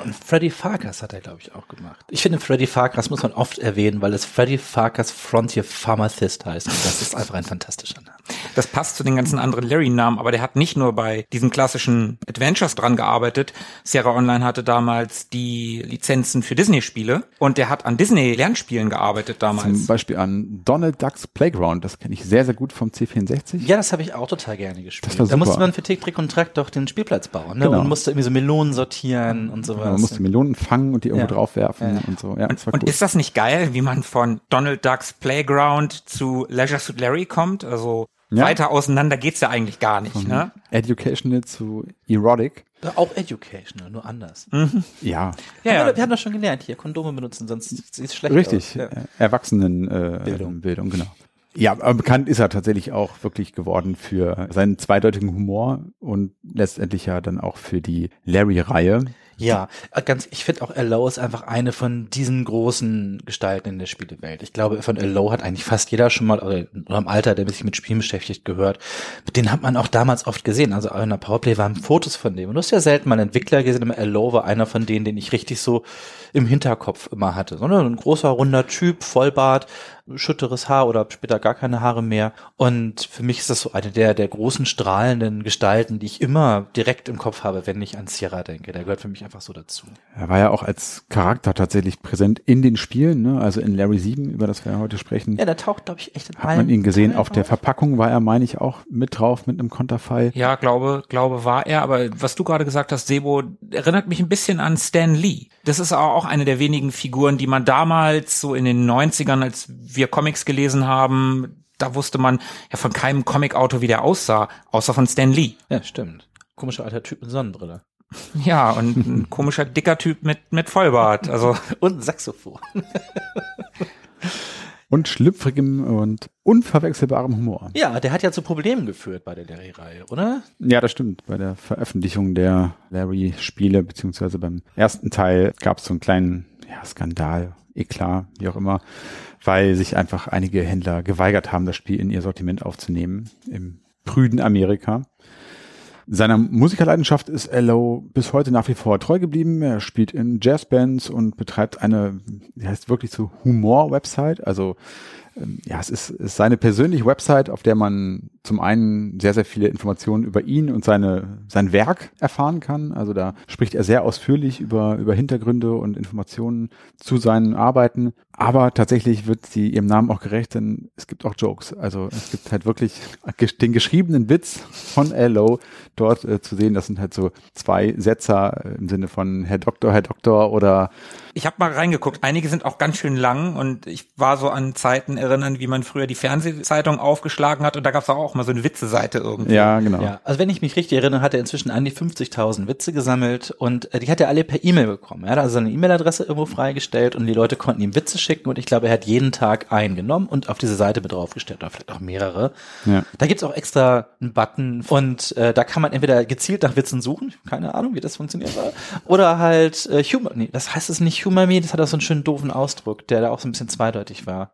Und 0.05 0.15
Freddy 0.15 0.51
Farkas 0.51 1.03
hat 1.03 1.13
er, 1.13 1.21
glaube 1.21 1.39
ich, 1.41 1.55
auch 1.55 1.69
gemacht. 1.69 2.05
Ich 2.11 2.23
finde, 2.23 2.39
Freddy 2.39 2.67
Farkas 2.67 3.09
muss 3.09 3.23
man 3.23 3.33
oft 3.33 3.59
erwähnen, 3.59 4.03
weil 4.03 4.13
es 4.13 4.25
Freddy 4.25 4.59
Farkas 4.59 5.11
Frontier 5.11 5.65
Pharmacist 5.65 6.45
heißt. 6.45 6.67
Und 6.67 6.85
das 6.85 7.03
ist 7.03 7.15
einfach 7.15 7.35
ein 7.35 7.45
fantastischer 7.45 8.01
Name. 8.03 8.17
Das 8.55 8.67
passt 8.67 8.97
zu 8.97 9.05
den 9.05 9.17
ganzen 9.17 9.39
anderen 9.39 9.69
Larry-Namen, 9.69 10.19
aber 10.19 10.31
der 10.31 10.43
hat 10.43 10.57
nicht 10.57 10.77
nur 10.77 10.93
bei 10.93 11.27
diesen 11.33 11.51
klassischen 11.51 12.19
Adventures 12.29 12.75
dran 12.75 12.97
gearbeitet. 12.97 13.53
Sierra 13.85 14.15
Online 14.15 14.45
hatte 14.45 14.63
damals 14.63 15.29
die 15.29 15.83
Lizenzen 15.85 16.43
für 16.43 16.55
Disney-Spiele 16.55 17.25
und 17.39 17.59
der 17.59 17.69
hat 17.69 17.87
an 17.87 17.97
Disney-Lernspielen 17.97 18.91
gearbeitet 18.91 19.37
Zum 19.41 19.57
damals. 19.57 19.87
Beispiel 19.87 20.17
an 20.17 20.61
Donald 20.65 21.03
Ducks 21.03 21.27
Playground, 21.27 21.85
das 21.85 21.99
kenne 21.99 22.15
ich 22.15 22.25
sehr, 22.25 22.45
sehr 22.45 22.55
gut 22.55 22.73
vom 22.73 22.91
C64. 22.91 23.59
Ja, 23.65 23.77
das 23.77 23.93
habe 23.93 24.03
ich 24.03 24.15
auch 24.15 24.29
total 24.29 24.57
gerne 24.57 24.83
gespielt. 24.83 25.13
Das 25.13 25.19
war 25.19 25.27
Da 25.27 25.37
musste 25.37 25.59
man 25.59 25.73
für 25.73 25.83
Tick, 25.83 26.01
Trick 26.01 26.19
und 26.19 26.31
Track 26.31 26.55
doch 26.55 26.71
den 26.71 26.89
Spielplatz 26.89 27.29
bauen 27.29 27.59
ne? 27.59 27.67
Genau. 27.67 27.81
und 27.81 27.89
musste 27.89 28.11
irgendwie 28.11 28.25
so 28.25 28.31
Melonen 28.31 28.73
sortieren 28.73 29.49
und 29.51 29.62
sowas. 29.65 29.85
Man 29.85 30.01
musste 30.01 30.23
Melonen 30.23 30.55
fangen 30.55 30.95
und 30.95 31.05
die 31.05 31.09
irgendwo 31.09 31.29
Ja. 31.29 31.35
draufwerfen 31.35 31.97
Ja. 31.97 32.03
und 32.07 32.19
so. 32.19 32.37
Ja, 32.39 32.49
Und 32.49 32.61
cool. 32.67 32.81
ist 32.89 33.03
das 33.03 33.15
nicht 33.15 33.35
geil, 33.35 33.71
wie 33.73 33.83
man 33.83 34.03
von 34.03 34.41
Donald 34.49 34.85
Ducks 34.85 35.13
Playground 35.13 35.93
zu 36.09 36.47
Leisure 36.49 36.79
Suit 36.81 37.01
Larry 37.01 37.27
kommt? 37.27 37.65
Also 37.65 38.07
Ja. 38.31 38.45
weiter 38.45 38.71
auseinander 38.71 39.17
geht's 39.17 39.41
ja 39.41 39.49
eigentlich 39.51 39.79
gar 39.79 40.01
nicht, 40.01 40.27
ne? 40.27 40.53
Educational 40.71 41.43
zu 41.43 41.85
Erotic. 42.09 42.65
Ja, 42.83 42.93
auch 42.97 43.15
Educational, 43.15 43.91
nur 43.91 44.05
anders. 44.05 44.49
Ja, 44.51 44.69
Ja, 45.03 45.33
wir, 45.63 45.73
ja. 45.73 45.97
wir 45.97 46.03
haben 46.03 46.11
das 46.11 46.21
schon 46.21 46.33
gelernt, 46.33 46.63
hier 46.65 46.75
Kondome 46.75 47.13
benutzen, 47.13 47.47
sonst 47.47 47.69
sieht 47.95 48.05
es 48.07 48.15
schlecht 48.15 48.35
richtig. 48.35 48.75
Ja. 48.75 48.87
Äh, 48.87 49.05
Erwachsenenbildung, 49.19 50.15
äh, 50.17 50.25
Bildung. 50.25 50.61
Bildung, 50.61 50.91
genau. 50.91 51.07
Ja, 51.55 51.73
aber 51.73 51.93
bekannt 51.95 52.29
ist 52.31 52.39
er 52.39 52.49
tatsächlich 52.49 52.93
auch 52.93 53.11
wirklich 53.23 53.53
geworden 53.53 53.95
für 53.95 54.49
seinen 54.51 54.79
zweideutigen 54.79 55.29
Humor 55.35 55.85
und 56.01 56.33
letztendlich 56.43 57.05
ja 57.07 57.21
dann 57.21 57.39
auch 57.39 57.59
für 57.59 57.83
die 57.83 58.09
Larry-Reihe. 58.25 59.05
Ja, 59.37 59.69
äh, 59.93 60.03
ganz, 60.03 60.29
ich 60.31 60.45
finde 60.45 60.63
auch 60.63 60.71
Allo 60.71 61.07
ist 61.09 61.19
einfach 61.19 61.43
eine 61.43 61.73
von 61.73 62.09
diesen 62.11 62.45
großen 62.45 63.23
Gestalten 63.25 63.71
in 63.71 63.79
der 63.79 63.87
Spielewelt. 63.87 64.43
Ich 64.43 64.53
glaube, 64.53 64.83
von 64.83 64.99
Allo 64.99 65.33
hat 65.33 65.43
eigentlich 65.43 65.65
fast 65.65 65.91
jeder 65.91 66.11
schon 66.11 66.27
mal, 66.27 66.39
oder, 66.39 66.67
im 66.73 67.09
Alter, 67.09 67.35
der 67.35 67.49
sich 67.49 67.65
mit 67.65 67.77
Spielen 67.77 67.99
beschäftigt, 67.99 68.45
gehört. 68.45 68.79
Den 69.35 69.51
hat 69.51 69.63
man 69.63 69.77
auch 69.77 69.89
damals 69.89 70.27
oft 70.27 70.45
gesehen. 70.45 70.73
Also 70.73 70.91
in 70.91 71.11
der 71.11 71.17
Powerplay 71.17 71.57
waren 71.59 71.77
Fotos 71.77 72.17
von 72.17 72.37
dem. 72.37 72.49
Und 72.49 72.55
du 72.55 72.59
hast 72.59 72.71
ja 72.71 72.81
selten 72.81 73.09
mal 73.09 73.17
einen 73.17 73.29
Entwickler 73.29 73.63
gesehen, 73.63 73.83
aber 73.83 73.99
Allo 73.99 74.33
war 74.33 74.45
einer 74.45 74.67
von 74.67 74.87
denen, 74.87 75.05
den 75.05 75.17
ich 75.17 75.33
richtig 75.33 75.61
so 75.61 75.85
im 76.33 76.47
Hinterkopf 76.47 77.09
immer 77.13 77.35
hatte. 77.35 77.59
Sondern 77.59 77.87
ein 77.87 77.97
großer, 77.97 78.29
runder 78.29 78.67
Typ, 78.67 79.03
Vollbart, 79.03 79.67
schütteres 80.17 80.69
Haar 80.69 80.89
oder 80.89 81.07
später 81.09 81.39
gar 81.39 81.55
keine 81.55 81.81
Haare 81.81 82.03
mehr. 82.03 82.33
Und 82.57 83.03
für 83.11 83.23
mich 83.23 83.39
ist 83.39 83.51
das 83.51 83.61
so 83.61 83.73
eine 83.73 83.91
der, 83.91 84.15
der 84.15 84.29
großen 84.29 84.67
strahlenden 84.67 85.43
Gestalten, 85.43 85.99
die 85.99 86.07
ich 86.07 86.21
immer 86.21 86.67
direkt 86.77 87.09
im 87.09 87.19
Kopf 87.19 87.45
habe, 87.45 87.67
wenn 87.67 87.81
ich 87.81 87.99
an 87.99 88.07
Sierra 88.07 88.43
denke. 88.43 88.73
Der 88.73 88.85
gehört 88.85 89.01
für 89.01 89.09
mich 89.09 89.25
einfach 89.25 89.41
so 89.41 89.53
dazu. 89.53 89.87
Er 90.17 90.29
war 90.29 90.39
ja 90.39 90.51
auch 90.51 90.63
als 90.63 91.05
Charakter 91.09 91.55
tatsächlich 91.55 92.03
präsent 92.03 92.41
in 92.45 92.63
den 92.63 92.77
Spielen, 92.77 93.23
ne? 93.23 93.41
also 93.41 93.61
in 93.61 93.77
Larry 93.77 93.99
7, 93.99 94.31
über 94.31 94.47
das 94.47 94.65
wir 94.65 94.73
ja 94.73 94.79
heute 94.79 94.99
sprechen. 94.99 95.37
Ja, 95.37 95.45
der 95.45 95.57
taucht, 95.57 95.87
glaube 95.87 96.01
ich, 96.01 96.17
echt 96.17 96.31
in 96.31 96.37
Hat 96.37 96.57
man 96.57 96.69
ihn 96.69 96.83
gesehen. 96.83 97.15
Auf 97.15 97.31
der 97.31 97.45
Verpackung 97.45 97.99
war 97.99 98.11
er, 98.11 98.21
meine 98.21 98.45
ich, 98.45 98.59
auch 98.59 98.79
mit 98.91 99.19
drauf 99.19 99.47
mit 99.47 99.59
einem 99.59 99.71
Konterfei. 99.71 100.33
Ja, 100.35 100.57
glaube, 100.57 101.05
glaube 101.09 101.45
war 101.45 101.67
er, 101.67 101.83
aber 101.83 102.09
was 102.21 102.35
du 102.35 102.45
gerade 102.45 102.65
gesagt 102.65 102.93
hast, 102.93 103.07
Sebo, 103.07 103.43
erinnert 103.71 104.09
mich 104.09 104.21
ein 104.21 104.29
bisschen 104.29 104.61
an 104.61 104.77
Stan 104.77 105.15
Lee. 105.15 105.47
Das 105.65 105.79
ist 105.79 105.93
auch 105.93 106.22
eine 106.25 106.45
der 106.45 106.59
wenigen 106.59 106.93
Figuren, 106.93 107.39
die 107.39 107.47
man 107.47 107.65
damals 107.65 108.41
so 108.41 108.55
in 108.55 108.65
den 108.65 108.89
90ern, 108.91 109.43
als 109.43 109.67
wir 109.69 110.09
Comics 110.09 110.45
gelesen 110.45 110.87
haben, 110.87 111.65
da 111.79 111.95
wusste 111.95 112.19
man 112.19 112.41
ja 112.71 112.77
von 112.79 112.93
keinem 112.93 113.25
Comicautor, 113.25 113.81
wie 113.81 113.87
der 113.89 114.03
aussah, 114.03 114.49
außer 114.71 114.95
von 114.95 115.07
Stan 115.07 115.33
Lee. 115.33 115.55
Ja, 115.69 115.83
stimmt. 115.83 116.29
Komischer 116.55 116.85
alter 116.85 117.03
Typ 117.03 117.23
mit 117.23 117.31
Sonnenbrille. 117.31 117.83
Ja, 118.45 118.73
und 118.73 118.97
ein 118.97 119.31
komischer 119.31 119.65
dicker 119.65 119.97
Typ 119.97 120.23
mit 120.23 120.39
mit 120.51 120.69
Vollbart. 120.69 121.31
Also 121.31 121.57
Und 121.81 121.99
ein 121.99 122.03
Saxophon. 122.03 122.59
Und 124.93 125.09
schlüpfrigem 125.09 125.85
und 125.85 126.29
unverwechselbarem 126.43 127.35
Humor. 127.35 127.71
Ja, 127.75 127.99
der 127.99 128.13
hat 128.13 128.23
ja 128.23 128.31
zu 128.31 128.43
Problemen 128.43 128.85
geführt 128.85 129.25
bei 129.25 129.35
der 129.35 129.47
Larry-Reihe, 129.47 130.05
oder? 130.11 130.43
Ja, 130.59 130.83
das 130.83 130.91
stimmt. 130.91 131.25
Bei 131.27 131.39
der 131.39 131.57
Veröffentlichung 131.57 132.35
der 132.35 132.75
Larry-Spiele, 132.91 133.83
beziehungsweise 133.85 134.39
beim 134.39 134.61
ersten 134.77 135.09
Teil, 135.09 135.55
gab 135.61 135.79
es 135.79 135.87
so 135.87 135.95
einen 135.95 136.01
kleinen 136.01 136.45
ja, 136.69 136.85
Skandal, 136.85 137.55
Eklat, 137.75 138.27
wie 138.39 138.49
auch 138.49 138.57
immer, 138.57 138.83
weil 139.43 139.77
sich 139.77 139.97
einfach 139.97 140.29
einige 140.29 140.63
Händler 140.63 141.03
geweigert 141.03 141.53
haben, 141.53 141.65
das 141.65 141.77
Spiel 141.77 141.99
in 141.99 142.11
ihr 142.11 142.21
Sortiment 142.21 142.63
aufzunehmen 142.63 143.31
im 143.51 143.81
prüden 144.05 144.41
Amerika. 144.41 145.07
Seiner 146.07 146.37
Musikerleidenschaft 146.37 147.29
ist 147.29 147.47
Ello 147.47 148.05
bis 148.13 148.33
heute 148.33 148.51
nach 148.51 148.69
wie 148.69 148.75
vor 148.75 148.99
treu 148.99 149.19
geblieben. 149.19 149.63
Er 149.63 149.81
spielt 149.81 150.13
in 150.13 150.41
Jazzbands 150.43 151.09
und 151.09 151.37
betreibt 151.37 151.81
eine, 151.81 152.21
die 152.55 152.67
heißt 152.67 152.89
wirklich 152.89 153.11
so 153.13 153.31
Humor-Website. 153.45 154.47
Also 154.47 154.77
ähm, 155.37 155.59
ja, 155.65 155.79
es 155.81 155.91
ist, 155.91 156.11
ist 156.11 156.37
seine 156.37 156.57
persönliche 156.57 157.07
Website, 157.07 157.51
auf 157.51 157.63
der 157.63 157.75
man 157.75 158.31
zum 158.43 158.59
einen 158.59 159.21
sehr, 159.21 159.35
sehr 159.35 159.45
viele 159.45 159.69
Informationen 159.69 160.25
über 160.25 160.43
ihn 160.43 160.71
und 160.71 160.85
seine, 160.85 161.39
sein 161.49 161.73
Werk 161.73 162.11
erfahren 162.19 162.59
kann. 162.59 162.93
Also 162.93 163.13
da 163.13 163.35
spricht 163.47 163.75
er 163.75 163.85
sehr 163.85 164.03
ausführlich 164.03 164.61
über, 164.61 164.97
über 164.97 165.15
Hintergründe 165.15 165.75
und 165.75 165.97
Informationen 165.97 166.71
zu 166.97 167.19
seinen 167.19 167.55
Arbeiten. 167.55 168.15
Aber 168.33 168.73
tatsächlich 168.73 169.27
wird 169.27 169.47
sie 169.47 169.69
ihrem 169.69 169.87
Namen 169.87 170.11
auch 170.11 170.21
gerecht, 170.21 170.55
denn 170.55 170.91
es 170.97 171.07
gibt 171.07 171.25
auch 171.25 171.35
Jokes. 171.37 171.73
Also 171.75 172.09
es 172.11 172.31
gibt 172.31 172.51
halt 172.51 172.65
wirklich 172.65 172.95
den 173.61 173.73
geschriebenen 173.73 174.29
Witz 174.29 174.59
von 174.73 175.13
L.O. 175.13 175.61
dort 175.97 176.25
äh, 176.25 176.41
zu 176.41 176.57
sehen. 176.57 176.75
Das 176.75 176.87
sind 176.87 176.99
halt 176.99 177.15
so 177.15 177.31
zwei 177.55 177.95
Setzer 177.97 178.65
äh, 178.65 178.75
im 178.79 178.89
Sinne 178.89 179.07
von 179.07 179.45
Herr 179.45 179.59
Doktor, 179.59 179.93
Herr 179.93 180.03
Doktor 180.03 180.51
oder 180.51 180.91
ich 181.35 181.47
habe 181.47 181.57
mal 181.59 181.73
reingeguckt. 181.73 182.23
Einige 182.23 182.49
sind 182.49 182.65
auch 182.65 182.77
ganz 182.77 182.99
schön 182.99 183.17
lang 183.17 183.57
und 183.57 183.87
ich 183.87 184.09
war 184.17 184.37
so 184.37 184.51
an 184.51 184.75
Zeiten 184.75 185.17
erinnern, 185.17 185.61
wie 185.61 185.67
man 185.67 185.83
früher 185.83 186.07
die 186.07 186.15
Fernsehzeitung 186.15 186.99
aufgeschlagen 186.99 187.65
hat 187.65 187.77
und 187.77 187.85
da 187.85 187.91
gab 187.91 188.03
es 188.03 188.11
auch 188.11 188.32
mal 188.35 188.45
so 188.45 188.51
eine 188.51 188.65
Witze-Seite 188.65 189.19
irgendwie. 189.19 189.55
Ja, 189.55 189.81
genau. 189.81 190.03
Ja, 190.03 190.21
also 190.25 190.39
wenn 190.39 190.51
ich 190.51 190.63
mich 190.63 190.77
richtig 190.77 190.99
erinnere, 190.99 191.21
hat 191.21 191.35
er 191.35 191.41
inzwischen 191.41 191.71
an 191.71 191.85
die 191.85 191.93
50.000 191.93 192.67
Witze 192.69 192.93
gesammelt 192.93 193.51
und 193.51 193.93
äh, 193.95 194.01
die 194.01 194.11
hat 194.11 194.21
er 194.21 194.29
alle 194.29 194.45
per 194.45 194.63
E-Mail 194.63 194.87
bekommen. 194.87 195.25
Er 195.25 195.33
hat 195.33 195.39
also 195.39 195.55
seine 195.55 195.71
E-Mail-Adresse 195.71 196.25
irgendwo 196.25 196.47
freigestellt 196.47 197.17
und 197.17 197.27
die 197.27 197.35
Leute 197.35 197.57
konnten 197.57 197.83
ihm 197.83 197.95
Witze 197.95 198.19
schicken 198.19 198.49
und 198.49 198.59
ich 198.59 198.67
glaube, 198.67 198.87
er 198.87 198.95
hat 198.95 199.05
jeden 199.05 199.33
Tag 199.33 199.73
einen 199.73 199.97
genommen 199.97 200.27
und 200.27 200.49
auf 200.49 200.59
diese 200.59 200.77
Seite 200.77 201.01
mit 201.01 201.13
draufgestellt 201.13 201.63
oder 201.63 201.71
vielleicht 201.71 201.93
auch 201.93 202.01
mehrere. 202.01 202.53
Ja. 202.85 203.05
Da 203.19 203.27
gibt's 203.27 203.43
auch 203.43 203.55
extra 203.55 204.07
einen 204.21 204.33
Button 204.33 204.85
und 204.89 205.37
äh, 205.37 205.53
da 205.53 205.65
kann 205.65 205.83
man 205.83 205.93
entweder 205.93 206.25
gezielt 206.25 206.63
nach 206.63 206.77
Witzen 206.77 207.03
suchen, 207.03 207.35
keine 207.49 207.75
Ahnung, 207.75 207.95
wie 207.95 208.01
das 208.01 208.17
funktioniert, 208.17 208.53
oder 209.07 209.39
halt 209.39 209.87
äh, 209.87 210.03
Humor, 210.03 210.33
nee, 210.35 210.49
das 210.53 210.75
heißt 210.75 210.91
es 210.91 211.01
nicht 211.01 211.25
Humor 211.25 211.47
Me, 211.47 211.61
das 211.61 211.73
hat 211.73 211.81
auch 211.81 211.87
so 211.87 211.97
einen 211.97 212.03
schönen 212.03 212.25
doofen 212.25 212.51
Ausdruck, 212.51 213.07
der 213.09 213.21
da 213.21 213.31
auch 213.31 213.41
so 213.41 213.49
ein 213.49 213.53
bisschen 213.53 213.69
zweideutig 213.69 214.27
war. 214.27 214.53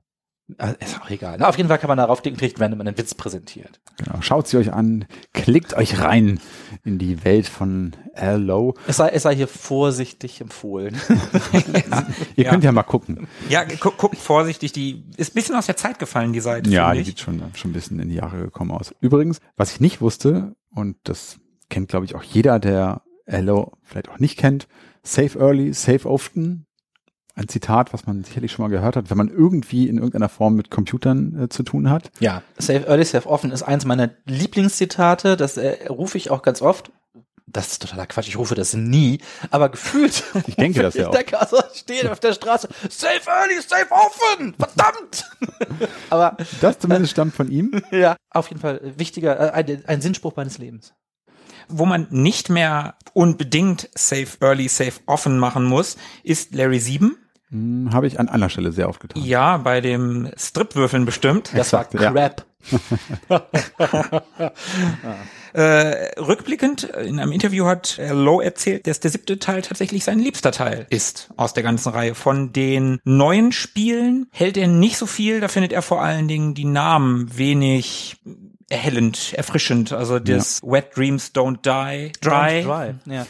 Ah, 0.56 0.70
Ist 0.80 0.98
auch 1.00 1.10
egal. 1.10 1.36
Na, 1.38 1.48
auf 1.48 1.58
jeden 1.58 1.68
Fall 1.68 1.76
kann 1.78 1.88
man 1.88 1.98
darauf 1.98 2.22
klicken, 2.22 2.38
kriegt, 2.38 2.58
wenn 2.58 2.70
man 2.76 2.88
einen 2.88 2.96
Witz 2.96 3.12
präsentiert. 3.14 3.80
genau. 3.98 4.22
Schaut 4.22 4.48
sie 4.48 4.56
euch 4.56 4.72
an, 4.72 5.04
klickt 5.34 5.74
euch 5.74 6.00
rein 6.00 6.40
in 6.84 6.98
die 6.98 7.22
Welt 7.24 7.46
von 7.46 7.94
Lowe. 8.18 8.72
Es 8.86 8.96
sei, 8.96 9.10
es 9.10 9.24
sei 9.24 9.36
hier 9.36 9.46
vorsichtig 9.48 10.40
empfohlen. 10.40 10.96
Ihr 12.36 12.44
Ja. 12.44 12.50
könnt 12.50 12.64
ja 12.64 12.72
mal 12.72 12.82
gucken. 12.82 13.26
Ja, 13.48 13.64
guck, 13.78 13.96
guck 13.98 14.16
vorsichtig, 14.16 14.72
die 14.72 15.04
ist 15.16 15.32
ein 15.32 15.34
bisschen 15.34 15.54
aus 15.54 15.66
der 15.66 15.76
Zeit 15.76 15.98
gefallen, 15.98 16.32
die 16.32 16.40
Seite. 16.40 16.70
Ja, 16.70 16.92
die 16.94 17.00
ich. 17.00 17.06
sieht 17.08 17.20
schon, 17.20 17.42
schon 17.54 17.70
ein 17.70 17.74
bisschen 17.74 18.00
in 18.00 18.08
die 18.08 18.16
Jahre 18.16 18.38
gekommen 18.38 18.70
aus. 18.70 18.94
Übrigens, 19.00 19.40
was 19.56 19.72
ich 19.72 19.80
nicht 19.80 20.00
wusste, 20.00 20.56
und 20.70 20.96
das 21.04 21.38
kennt, 21.68 21.88
glaube 21.88 22.06
ich, 22.06 22.14
auch 22.14 22.22
jeder, 22.22 22.58
der 22.58 23.02
Hello 23.26 23.72
vielleicht 23.82 24.08
auch 24.08 24.18
nicht 24.18 24.38
kennt, 24.38 24.66
Save 25.02 25.38
Early, 25.38 25.72
Save 25.74 26.08
Often. 26.08 26.64
Ein 27.38 27.46
Zitat, 27.46 27.92
was 27.92 28.04
man 28.04 28.24
sicherlich 28.24 28.50
schon 28.50 28.64
mal 28.64 28.68
gehört 28.68 28.96
hat, 28.96 29.10
wenn 29.10 29.16
man 29.16 29.28
irgendwie 29.28 29.88
in 29.88 29.98
irgendeiner 29.98 30.28
Form 30.28 30.54
mit 30.54 30.72
Computern 30.72 31.44
äh, 31.44 31.48
zu 31.48 31.62
tun 31.62 31.88
hat. 31.88 32.10
Ja, 32.18 32.42
Save 32.58 32.88
Early, 32.88 33.04
Save 33.04 33.28
Often 33.28 33.52
ist 33.52 33.62
eins 33.62 33.84
meiner 33.84 34.10
Lieblingszitate. 34.24 35.36
Das 35.36 35.56
äh, 35.56 35.86
rufe 35.88 36.18
ich 36.18 36.32
auch 36.32 36.42
ganz 36.42 36.62
oft. 36.62 36.90
Das 37.46 37.68
ist 37.68 37.82
totaler 37.82 38.06
Quatsch. 38.06 38.26
Ich 38.26 38.36
rufe 38.36 38.56
das 38.56 38.74
nie, 38.74 39.20
aber 39.52 39.68
gefühlt. 39.68 40.24
Ich 40.48 40.56
denke 40.56 40.82
das 40.82 40.94
ja 40.94 41.06
auch. 41.06 41.12
Ich 41.12 41.16
denke, 41.16 41.40
also 41.40 41.58
steht 41.74 42.08
auf 42.08 42.18
der 42.18 42.32
Straße. 42.32 42.68
Save 42.90 43.20
Early, 43.26 43.62
Save 43.62 43.86
Often. 43.90 44.54
Verdammt. 44.54 45.30
aber 46.10 46.36
Das 46.60 46.80
zumindest 46.80 47.12
stammt 47.12 47.36
von 47.36 47.48
ihm. 47.50 47.80
ja, 47.92 48.16
auf 48.30 48.48
jeden 48.48 48.60
Fall 48.60 48.80
wichtiger, 48.96 49.38
äh, 49.38 49.50
ein, 49.52 49.84
ein 49.86 50.00
Sinnspruch 50.00 50.34
meines 50.34 50.58
Lebens. 50.58 50.92
Wo 51.68 51.86
man 51.86 52.08
nicht 52.10 52.48
mehr 52.48 52.96
unbedingt 53.12 53.90
Save 53.94 54.28
Early, 54.40 54.66
Save 54.66 54.94
Often 55.06 55.38
machen 55.38 55.64
muss, 55.64 55.96
ist 56.24 56.52
Larry 56.52 56.80
7. 56.80 57.16
Hm, 57.50 57.90
Habe 57.92 58.06
ich 58.06 58.20
an 58.20 58.28
anderer 58.28 58.50
Stelle 58.50 58.72
sehr 58.72 58.88
oft 58.88 59.00
getan. 59.00 59.22
Ja, 59.24 59.56
bei 59.56 59.80
dem 59.80 60.30
Stripwürfeln 60.36 61.04
bestimmt. 61.04 61.50
Das 61.54 61.72
war 61.72 61.82
Exakt, 61.82 61.94
ja. 61.94 62.12
Crap. 62.12 62.44
Äh, 65.54 66.20
rückblickend, 66.20 66.84
in 66.84 67.18
einem 67.18 67.32
Interview 67.32 67.64
hat 67.64 67.98
Lowe 68.10 68.44
erzählt, 68.44 68.86
dass 68.86 69.00
der 69.00 69.10
siebte 69.10 69.38
Teil 69.38 69.62
tatsächlich 69.62 70.04
sein 70.04 70.18
liebster 70.18 70.52
Teil 70.52 70.86
ist 70.90 71.30
aus 71.36 71.54
der 71.54 71.62
ganzen 71.62 71.90
Reihe. 71.90 72.14
Von 72.14 72.52
den 72.52 73.00
neuen 73.04 73.50
Spielen 73.52 74.26
hält 74.30 74.58
er 74.58 74.68
nicht 74.68 74.98
so 74.98 75.06
viel, 75.06 75.40
da 75.40 75.48
findet 75.48 75.72
er 75.72 75.80
vor 75.80 76.02
allen 76.02 76.28
Dingen 76.28 76.54
die 76.54 76.66
Namen 76.66 77.36
wenig 77.36 78.18
erhellend, 78.70 79.32
erfrischend. 79.34 79.92
Also 79.92 80.18
das 80.18 80.60
Wet 80.62 80.96
Dreams 80.96 81.32
Don't 81.34 81.58
Die, 81.64 82.12
Dry. 82.20 82.62
Dry. 82.62 82.94
Ja. 83.06 83.26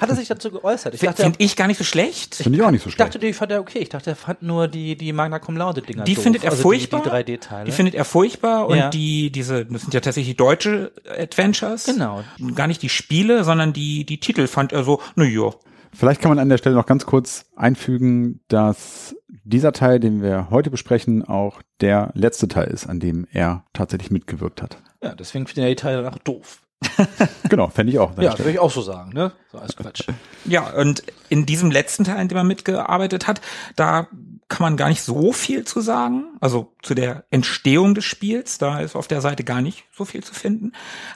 Hat 0.00 0.08
er 0.10 0.14
sich 0.16 0.28
dazu 0.28 0.50
geäußert? 0.50 0.94
Ich 0.94 1.00
Finde 1.00 1.16
dachte, 1.16 1.32
ich 1.38 1.56
gar 1.56 1.66
nicht 1.66 1.78
so 1.78 1.84
schlecht. 1.84 2.34
Finde 2.34 2.58
ich 2.58 2.64
auch 2.64 2.70
nicht 2.70 2.82
so 2.82 2.90
ich 2.90 2.96
dachte, 2.96 3.18
schlecht. 3.18 3.34
die 3.34 3.38
fand 3.38 3.52
er 3.52 3.60
okay. 3.60 3.78
Ich 3.78 3.88
dachte, 3.88 4.10
er 4.10 4.16
fand 4.16 4.42
nur 4.42 4.68
die, 4.68 4.96
die 4.96 5.12
Magna 5.12 5.38
Cum 5.38 5.56
Laude 5.56 5.80
Dinger 5.82 6.04
Die 6.04 6.14
doof. 6.14 6.22
findet 6.24 6.44
er 6.44 6.50
also 6.50 6.62
furchtbar. 6.62 7.02
Die, 7.02 7.24
die 7.24 7.38
3D-Teile. 7.38 7.64
Die 7.64 7.72
findet 7.72 7.94
er 7.94 8.04
furchtbar 8.04 8.66
und 8.68 8.76
Ja. 8.76 8.90
die, 8.90 9.30
diese, 9.32 9.64
das 9.64 9.82
sind 9.82 9.94
ja 9.94 10.00
tatsächlich 10.00 10.36
deutsche 10.36 10.92
Adventures. 11.18 11.84
Genau. 11.84 12.22
Gar 12.54 12.66
nicht 12.66 12.82
die 12.82 12.88
Spiele, 12.90 13.44
sondern 13.44 13.72
die, 13.72 14.04
die 14.04 14.20
Titel 14.20 14.46
fand 14.46 14.72
er 14.72 14.84
so, 14.84 15.00
na 15.16 15.24
ja. 15.24 15.50
Vielleicht 15.94 16.22
kann 16.22 16.30
man 16.30 16.38
an 16.38 16.48
der 16.48 16.56
Stelle 16.58 16.74
noch 16.74 16.86
ganz 16.86 17.04
kurz 17.04 17.44
einfügen, 17.54 18.40
dass 18.48 19.14
dieser 19.44 19.72
Teil, 19.72 20.00
den 20.00 20.22
wir 20.22 20.48
heute 20.50 20.70
besprechen, 20.70 21.24
auch 21.24 21.62
der 21.80 22.10
letzte 22.14 22.48
Teil 22.48 22.68
ist, 22.68 22.86
an 22.86 23.00
dem 23.00 23.26
er 23.32 23.64
tatsächlich 23.72 24.10
mitgewirkt 24.10 24.62
hat. 24.62 24.78
ja, 25.02 25.14
deswegen 25.14 25.46
findet 25.46 25.64
er 25.64 25.70
die 25.70 25.76
Teile 25.76 26.02
danach 26.02 26.18
doof. 26.18 26.62
Genau, 27.48 27.68
fände 27.68 27.92
ich 27.92 27.98
auch. 27.98 28.16
an 28.16 28.22
Ja, 28.22 28.38
würde 28.38 28.50
ich 28.50 28.58
auch 28.58 28.70
so 28.70 28.80
sagen, 28.80 29.12
ne? 29.12 29.32
So 29.50 29.58
als 29.58 29.76
Quatsch. 29.76 30.08
Ja, 30.46 30.70
und 30.72 31.02
in 31.28 31.44
diesem 31.44 31.70
letzten 31.70 32.04
Teil, 32.04 32.20
in 32.22 32.28
dem 32.28 32.38
er 32.38 32.44
mitgearbeitet 32.44 33.26
hat, 33.26 33.40
da 33.76 34.08
kann 34.48 34.62
man 34.62 34.76
gar 34.76 34.88
nicht 34.88 35.02
so 35.02 35.32
viel 35.32 35.64
zu 35.64 35.80
sagen. 35.80 36.24
Also 36.40 36.72
zu 36.82 36.94
der 36.94 37.24
Entstehung 37.30 37.94
des 37.94 38.04
Spiels, 38.04 38.58
da 38.58 38.80
ist 38.80 38.96
auf 38.96 39.08
der 39.08 39.20
Seite 39.20 39.44
gar 39.44 39.62
nicht 39.62 39.84
so 39.96 40.04
viel 40.04 40.22
zu 40.22 40.34
finden. 40.34 40.72